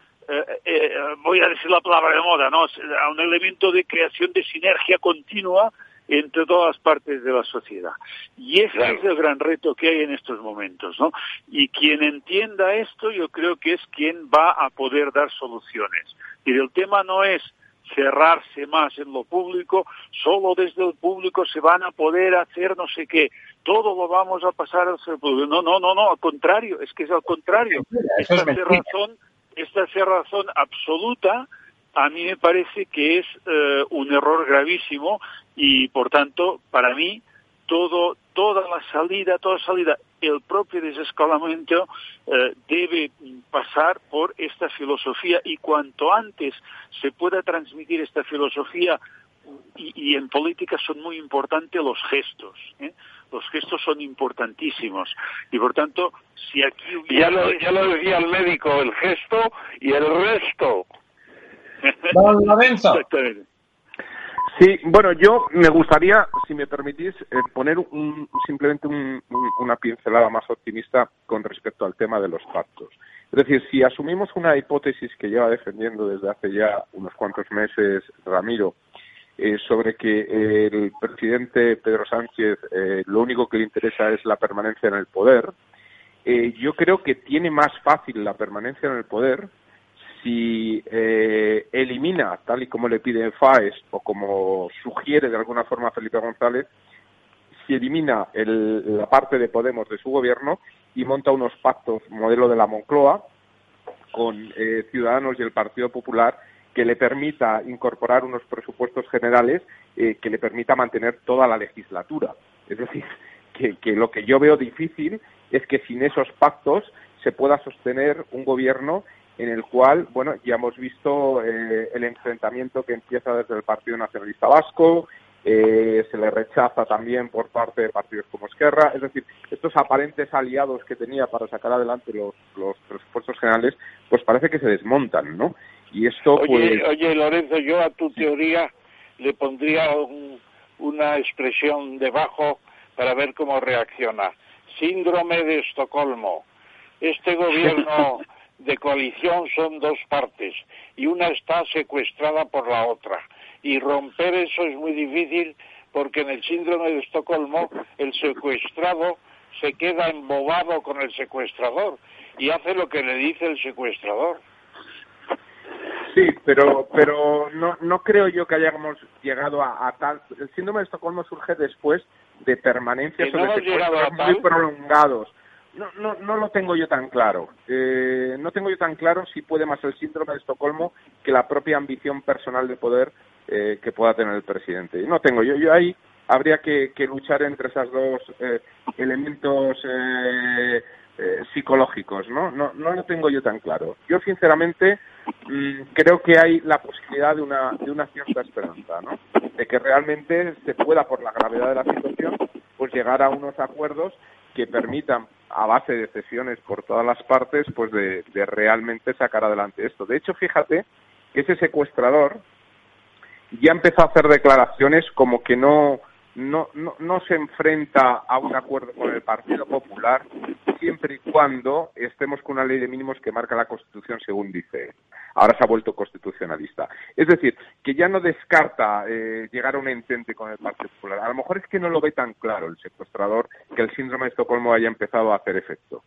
voy 1.22 1.40
a 1.40 1.48
decir 1.48 1.70
la 1.70 1.80
palabra 1.80 2.16
de 2.16 2.20
moda, 2.20 2.50
¿no? 2.50 2.64
A 2.64 3.10
un 3.10 3.20
elemento 3.20 3.70
de 3.70 3.84
creación 3.84 4.32
de 4.32 4.42
sinergia 4.42 4.98
continua 4.98 5.72
entre 6.08 6.46
todas 6.46 6.76
las 6.76 6.78
partes 6.82 7.22
de 7.24 7.32
la 7.32 7.44
sociedad. 7.44 7.92
Y 8.36 8.60
ese 8.60 8.78
es 8.78 9.04
el 9.04 9.16
gran 9.16 9.38
reto 9.38 9.74
que 9.74 9.88
hay 9.88 10.02
en 10.02 10.14
estos 10.14 10.40
momentos, 10.40 10.98
¿no? 11.00 11.12
Y 11.48 11.68
quien 11.68 12.02
entienda 12.02 12.74
esto, 12.74 13.10
yo 13.10 13.28
creo 13.28 13.56
que 13.56 13.74
es 13.74 13.80
quien 13.90 14.28
va 14.28 14.50
a 14.52 14.70
poder 14.70 15.12
dar 15.12 15.30
soluciones. 15.32 16.16
Y 16.44 16.52
el 16.52 16.70
tema 16.70 17.02
no 17.02 17.24
es 17.24 17.42
cerrarse 17.94 18.66
más 18.66 18.98
en 18.98 19.12
lo 19.12 19.24
público, 19.24 19.86
solo 20.10 20.54
desde 20.56 20.84
el 20.84 20.94
público 20.94 21.44
se 21.46 21.60
van 21.60 21.84
a 21.84 21.92
poder 21.92 22.34
hacer 22.34 22.76
no 22.76 22.88
sé 22.88 23.06
qué, 23.06 23.30
todo 23.62 23.94
lo 23.94 24.08
vamos 24.08 24.42
a 24.44 24.52
pasar 24.52 24.88
al 24.88 25.18
público. 25.18 25.46
No, 25.46 25.62
no, 25.62 25.78
no, 25.78 25.94
no, 25.94 26.10
al 26.10 26.18
contrario, 26.18 26.80
es 26.80 26.92
que 26.92 27.04
es 27.04 27.10
al 27.10 27.22
contrario. 27.22 27.82
Esta 28.18 28.44
cerrazón, 28.44 29.16
esta 29.54 29.86
cerrazón 29.88 30.46
absoluta 30.54 31.48
a 31.96 32.10
mí 32.10 32.24
me 32.24 32.36
parece 32.36 32.86
que 32.86 33.18
es 33.18 33.26
eh, 33.46 33.84
un 33.90 34.12
error 34.12 34.46
gravísimo 34.46 35.18
y 35.56 35.88
por 35.88 36.10
tanto 36.10 36.60
para 36.70 36.94
mí 36.94 37.22
todo 37.66 38.16
toda 38.34 38.62
la 38.68 38.82
salida 38.92 39.38
toda 39.38 39.58
salida 39.60 39.96
el 40.20 40.40
propio 40.42 40.80
desescalamiento 40.80 41.88
eh, 42.26 42.54
debe 42.68 43.10
pasar 43.50 44.00
por 44.10 44.34
esta 44.38 44.68
filosofía 44.70 45.40
y 45.44 45.56
cuanto 45.56 46.12
antes 46.12 46.54
se 47.00 47.10
pueda 47.12 47.42
transmitir 47.42 48.00
esta 48.00 48.22
filosofía 48.24 49.00
y, 49.76 50.16
en 50.16 50.28
política 50.28 50.76
son 50.84 51.00
muy 51.00 51.16
importantes 51.18 51.80
los 51.82 51.98
gestos 52.10 52.58
¿eh? 52.80 52.92
los 53.32 53.48
gestos 53.50 53.82
son 53.82 54.00
importantísimos. 54.00 55.12
Y 55.50 55.58
por 55.58 55.74
tanto 55.74 56.12
si 56.34 56.62
aquí 56.62 56.84
ya 57.10 57.30
lo, 57.30 57.52
ya 57.58 57.72
lo 57.72 57.88
decía 57.88 58.18
el 58.18 58.28
médico 58.28 58.70
el 58.80 58.94
gesto 58.94 59.52
y 59.80 59.92
el 59.92 60.06
resto 60.06 60.86
Sí, 64.58 64.80
bueno, 64.84 65.12
yo 65.12 65.46
me 65.52 65.68
gustaría, 65.68 66.26
si 66.46 66.54
me 66.54 66.66
permitís, 66.66 67.14
eh, 67.30 67.36
poner 67.52 67.78
un, 67.78 68.26
simplemente 68.46 68.88
una 68.88 69.76
pincelada 69.76 70.30
más 70.30 70.48
optimista 70.48 71.10
con 71.26 71.44
respecto 71.44 71.84
al 71.84 71.94
tema 71.94 72.18
de 72.20 72.28
los 72.28 72.42
pactos. 72.54 72.88
Es 73.32 73.36
decir, 73.36 73.62
si 73.70 73.82
asumimos 73.82 74.30
una 74.34 74.56
hipótesis 74.56 75.10
que 75.18 75.28
lleva 75.28 75.50
defendiendo 75.50 76.08
desde 76.08 76.30
hace 76.30 76.52
ya 76.52 76.84
unos 76.94 77.12
cuantos 77.14 77.50
meses 77.50 78.02
Ramiro, 78.24 78.74
eh, 79.36 79.58
sobre 79.68 79.96
que 79.96 80.20
el 80.20 80.92
presidente 80.98 81.76
Pedro 81.76 82.06
Sánchez 82.06 82.58
eh, 82.70 83.02
lo 83.04 83.20
único 83.20 83.46
que 83.48 83.58
le 83.58 83.64
interesa 83.64 84.08
es 84.08 84.24
la 84.24 84.36
permanencia 84.36 84.88
en 84.88 84.94
el 84.94 85.04
poder, 85.04 85.52
eh, 86.24 86.54
yo 86.58 86.72
creo 86.72 87.02
que 87.02 87.16
tiene 87.16 87.50
más 87.50 87.70
fácil 87.84 88.24
la 88.24 88.32
permanencia 88.32 88.88
en 88.88 88.96
el 88.96 89.04
poder 89.04 89.48
si 90.22 90.82
elimina, 90.90 92.38
tal 92.44 92.62
y 92.62 92.66
como 92.66 92.88
le 92.88 93.00
pide 93.00 93.30
FAES 93.32 93.74
o 93.90 94.00
como 94.00 94.68
sugiere 94.82 95.28
de 95.28 95.36
alguna 95.36 95.64
forma 95.64 95.90
Felipe 95.90 96.18
González, 96.18 96.66
si 97.66 97.74
elimina 97.74 98.28
la 98.34 99.06
parte 99.06 99.38
de 99.38 99.48
Podemos 99.48 99.88
de 99.88 99.98
su 99.98 100.10
gobierno 100.10 100.60
y 100.94 101.04
monta 101.04 101.30
unos 101.30 101.52
pactos 101.62 102.02
modelo 102.10 102.48
de 102.48 102.56
la 102.56 102.66
Moncloa 102.66 103.24
con 104.12 104.52
Ciudadanos 104.90 105.38
y 105.38 105.42
el 105.42 105.52
Partido 105.52 105.88
Popular 105.88 106.38
que 106.76 106.84
le 106.84 106.94
permita 106.94 107.62
incorporar 107.66 108.22
unos 108.22 108.42
presupuestos 108.42 109.08
generales 109.08 109.62
eh, 109.96 110.18
que 110.20 110.28
le 110.28 110.38
permita 110.38 110.76
mantener 110.76 111.20
toda 111.24 111.48
la 111.48 111.56
legislatura. 111.56 112.34
Es 112.68 112.76
decir, 112.76 113.02
que, 113.54 113.92
lo 113.92 114.10
que 114.10 114.26
yo 114.26 114.38
veo 114.38 114.58
difícil 114.58 115.18
es 115.50 115.66
que 115.68 115.78
sin 115.88 116.02
esos 116.02 116.30
pactos 116.38 116.84
se 117.24 117.32
pueda 117.32 117.56
sostener 117.64 118.26
un 118.30 118.44
gobierno 118.44 119.04
en 119.38 119.48
el 119.50 119.62
cual, 119.64 120.06
bueno, 120.12 120.34
ya 120.44 120.54
hemos 120.54 120.76
visto 120.76 121.42
eh, 121.44 121.90
el 121.94 122.04
enfrentamiento 122.04 122.82
que 122.82 122.94
empieza 122.94 123.34
desde 123.34 123.56
el 123.56 123.62
Partido 123.62 123.96
Nacionalista 123.96 124.46
Vasco, 124.46 125.08
eh, 125.44 126.04
se 126.10 126.18
le 126.18 126.28
rechaza 126.30 126.84
también 126.86 127.28
por 127.28 127.48
parte 127.50 127.82
de 127.82 127.88
partidos 127.90 128.26
como 128.32 128.46
Esquerra, 128.46 128.92
es 128.94 129.00
decir, 129.00 129.24
estos 129.50 129.76
aparentes 129.76 130.32
aliados 130.34 130.84
que 130.84 130.96
tenía 130.96 131.28
para 131.28 131.46
sacar 131.46 131.72
adelante 131.72 132.12
los, 132.12 132.34
los 132.56 132.76
presupuestos 132.88 133.38
generales, 133.38 133.76
pues 134.08 134.24
parece 134.24 134.50
que 134.50 134.58
se 134.58 134.66
desmontan, 134.66 135.36
¿no? 135.36 135.54
Y 135.92 136.08
esto, 136.08 136.34
oye, 136.34 136.48
pues... 136.78 136.88
oye, 136.88 137.14
Lorenzo, 137.14 137.58
yo 137.58 137.80
a 137.80 137.90
tu 137.90 138.10
teoría 138.10 138.68
le 139.18 139.34
pondría 139.34 139.90
una 140.78 141.16
expresión 141.16 141.98
debajo 141.98 142.58
para 142.96 143.14
ver 143.14 143.32
cómo 143.34 143.60
reacciona. 143.60 144.32
Síndrome 144.80 145.44
de 145.44 145.60
Estocolmo. 145.60 146.44
Este 147.00 147.34
gobierno 147.36 148.18
de 148.58 148.76
coalición 148.78 149.48
son 149.54 149.78
dos 149.80 149.98
partes 150.08 150.54
y 150.96 151.06
una 151.06 151.28
está 151.28 151.64
secuestrada 151.72 152.44
por 152.46 152.68
la 152.68 152.86
otra. 152.86 153.18
Y 153.62 153.78
romper 153.78 154.34
eso 154.34 154.62
es 154.62 154.76
muy 154.76 154.92
difícil 154.92 155.56
porque 155.92 156.20
en 156.20 156.30
el 156.30 156.42
síndrome 156.44 156.90
de 156.90 156.98
Estocolmo 156.98 157.70
el 157.98 158.12
secuestrado 158.14 159.18
se 159.60 159.72
queda 159.72 160.08
embobado 160.08 160.82
con 160.82 161.00
el 161.00 161.12
secuestrador 161.14 161.98
y 162.38 162.50
hace 162.50 162.74
lo 162.74 162.88
que 162.88 163.02
le 163.02 163.14
dice 163.14 163.46
el 163.46 163.62
secuestrador. 163.62 164.40
Sí, 166.14 166.26
pero, 166.44 166.88
pero 166.94 167.50
no, 167.52 167.76
no 167.80 168.02
creo 168.02 168.28
yo 168.28 168.46
que 168.46 168.54
hayamos 168.54 168.96
llegado 169.22 169.62
a, 169.62 169.94
tal. 169.98 170.22
El 170.38 170.48
síndrome 170.54 170.80
de 170.80 170.84
Estocolmo 170.84 171.24
surge 171.24 171.54
después 171.56 172.02
de 172.40 172.56
permanencias 172.56 173.32
no 173.32 173.46
muy 173.46 174.34
prolongados. 174.40 175.28
No, 175.76 175.90
no, 175.98 176.14
no 176.14 176.36
lo 176.36 176.50
tengo 176.50 176.74
yo 176.74 176.88
tan 176.88 177.08
claro. 177.08 177.48
Eh, 177.68 178.36
no 178.38 178.50
tengo 178.50 178.70
yo 178.70 178.78
tan 178.78 178.94
claro 178.94 179.24
si 179.26 179.42
puede 179.42 179.66
más 179.66 179.82
el 179.84 179.94
síndrome 179.98 180.32
de 180.32 180.38
Estocolmo 180.38 180.92
que 181.22 181.32
la 181.32 181.46
propia 181.46 181.76
ambición 181.76 182.22
personal 182.22 182.66
de 182.66 182.76
poder 182.76 183.12
eh, 183.48 183.78
que 183.82 183.92
pueda 183.92 184.14
tener 184.14 184.34
el 184.34 184.42
presidente. 184.42 185.02
No 185.06 185.20
tengo 185.20 185.42
yo. 185.42 185.54
Yo 185.56 185.72
ahí 185.72 185.94
habría 186.28 186.58
que, 186.58 186.92
que 186.94 187.06
luchar 187.06 187.42
entre 187.42 187.68
esos 187.68 187.92
dos 187.92 188.20
eh, 188.40 188.60
elementos 188.96 189.78
eh, 189.84 190.82
eh, 191.18 191.42
psicológicos, 191.54 192.28
¿no? 192.28 192.50
¿no? 192.50 192.72
No 192.74 192.92
lo 192.92 193.04
tengo 193.04 193.30
yo 193.30 193.42
tan 193.42 193.58
claro. 193.60 193.96
Yo, 194.06 194.18
sinceramente, 194.20 194.98
mm, 195.48 195.94
creo 195.94 196.20
que 196.20 196.38
hay 196.38 196.60
la 196.60 196.76
posibilidad 196.78 197.34
de 197.34 197.42
una, 197.42 197.72
de 197.72 197.90
una 197.90 198.06
cierta 198.08 198.42
esperanza, 198.42 199.00
¿no? 199.00 199.18
De 199.56 199.66
que 199.66 199.78
realmente 199.78 200.54
se 200.64 200.74
pueda, 200.74 201.04
por 201.04 201.22
la 201.22 201.32
gravedad 201.32 201.68
de 201.68 201.74
la 201.74 201.84
situación, 201.84 202.36
pues 202.76 202.92
llegar 202.92 203.22
a 203.22 203.30
unos 203.30 203.58
acuerdos 203.58 204.12
que 204.54 204.66
permitan, 204.66 205.26
a 205.50 205.66
base 205.66 205.92
de 205.92 206.08
cesiones 206.08 206.58
por 206.60 206.82
todas 206.82 207.04
las 207.04 207.22
partes, 207.24 207.66
pues 207.74 207.90
de, 207.92 208.24
de 208.34 208.46
realmente 208.46 209.14
sacar 209.14 209.44
adelante 209.44 209.86
esto. 209.86 210.06
De 210.06 210.16
hecho, 210.16 210.34
fíjate 210.34 210.84
que 211.32 211.40
ese 211.40 211.56
secuestrador 211.56 212.40
ya 213.60 213.72
empezó 213.72 214.02
a 214.02 214.06
hacer 214.06 214.26
declaraciones 214.28 215.04
como 215.14 215.42
que 215.42 215.56
no 215.56 216.00
no, 216.36 216.68
no, 216.74 216.94
no 216.98 217.20
se 217.20 217.34
enfrenta 217.34 218.24
a 218.28 218.38
un 218.38 218.54
acuerdo 218.54 218.92
con 218.92 219.12
el 219.12 219.22
Partido 219.22 219.64
Popular 219.66 220.22
siempre 220.78 221.14
y 221.14 221.30
cuando 221.30 221.92
estemos 221.96 222.42
con 222.42 222.58
una 222.58 222.66
ley 222.66 222.78
de 222.78 222.88
mínimos 222.88 223.18
que 223.20 223.32
marca 223.32 223.56
la 223.56 223.64
Constitución 223.64 224.20
según 224.24 224.52
dice. 224.52 224.92
Ahora 225.34 225.56
se 225.56 225.64
ha 225.64 225.66
vuelto 225.66 225.94
constitucionalista. 225.94 226.88
Es 227.14 227.26
decir, 227.26 227.56
que 227.82 227.94
ya 227.94 228.08
no 228.08 228.20
descarta 228.20 229.04
eh, 229.08 229.48
llegar 229.50 229.76
a 229.76 229.78
un 229.78 229.88
entente 229.88 230.34
con 230.34 230.50
el 230.50 230.58
Partido 230.58 230.90
Popular. 231.00 231.20
A 231.20 231.28
lo 231.28 231.34
mejor 231.34 231.58
es 231.58 231.66
que 231.68 231.78
no 231.78 231.88
lo 231.88 232.00
ve 232.00 232.12
tan 232.12 232.34
claro 232.34 232.66
el 232.66 232.76
secuestrador 232.78 233.48
que 233.74 233.82
el 233.82 233.94
síndrome 233.94 234.24
de 234.24 234.30
Estocolmo 234.30 234.72
haya 234.72 234.88
empezado 234.88 235.32
a 235.32 235.36
hacer 235.36 235.56
efecto. 235.56 236.02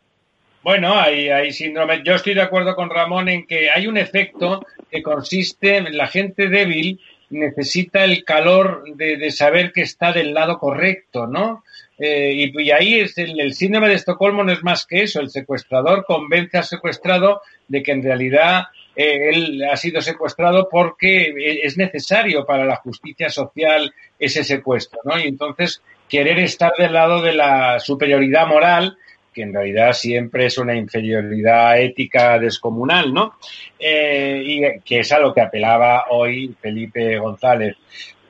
Bueno, 0.61 0.93
hay, 0.93 1.29
hay 1.29 1.51
síndrome. 1.51 2.03
Yo 2.03 2.15
estoy 2.15 2.33
de 2.35 2.41
acuerdo 2.41 2.75
con 2.75 2.89
Ramón 2.89 3.29
en 3.29 3.47
que 3.47 3.69
hay 3.71 3.87
un 3.87 3.97
efecto 3.97 4.65
que 4.91 5.01
consiste 5.01 5.77
en 5.77 5.97
la 5.97 6.07
gente 6.07 6.49
débil 6.49 6.99
necesita 7.29 8.03
el 8.03 8.23
calor 8.23 8.83
de, 8.95 9.31
saber 9.31 9.71
que 9.71 9.81
está 9.81 10.11
del 10.11 10.33
lado 10.33 10.57
correcto, 10.57 11.27
¿no? 11.27 11.63
Eh, 11.97 12.51
y, 12.53 12.71
ahí 12.71 12.99
es 13.01 13.17
el, 13.17 13.53
síndrome 13.53 13.89
de 13.89 13.95
Estocolmo 13.95 14.43
no 14.43 14.51
es 14.51 14.63
más 14.63 14.85
que 14.85 15.03
eso. 15.03 15.19
El 15.19 15.29
secuestrador 15.29 16.05
convence 16.05 16.57
al 16.57 16.63
secuestrado 16.63 17.41
de 17.67 17.83
que 17.83 17.91
en 17.91 18.03
realidad 18.03 18.63
eh, 18.95 19.29
él 19.33 19.63
ha 19.69 19.75
sido 19.75 20.01
secuestrado 20.01 20.69
porque 20.69 21.33
es 21.63 21.77
necesario 21.77 22.45
para 22.45 22.65
la 22.65 22.77
justicia 22.77 23.29
social 23.29 23.93
ese 24.17 24.43
secuestro, 24.43 24.99
¿no? 25.03 25.19
Y 25.19 25.27
entonces 25.27 25.81
querer 26.07 26.39
estar 26.39 26.71
del 26.77 26.93
lado 26.93 27.21
de 27.21 27.33
la 27.33 27.79
superioridad 27.79 28.47
moral 28.47 28.97
que 29.33 29.43
en 29.43 29.53
realidad 29.53 29.93
siempre 29.93 30.45
es 30.45 30.57
una 30.57 30.75
inferioridad 30.75 31.79
ética 31.79 32.39
descomunal, 32.39 33.13
¿no? 33.13 33.35
Eh, 33.77 34.41
y 34.45 34.79
que 34.81 34.99
es 34.99 35.11
a 35.11 35.19
lo 35.19 35.33
que 35.33 35.41
apelaba 35.41 36.05
hoy 36.09 36.55
Felipe 36.59 37.17
González. 37.17 37.77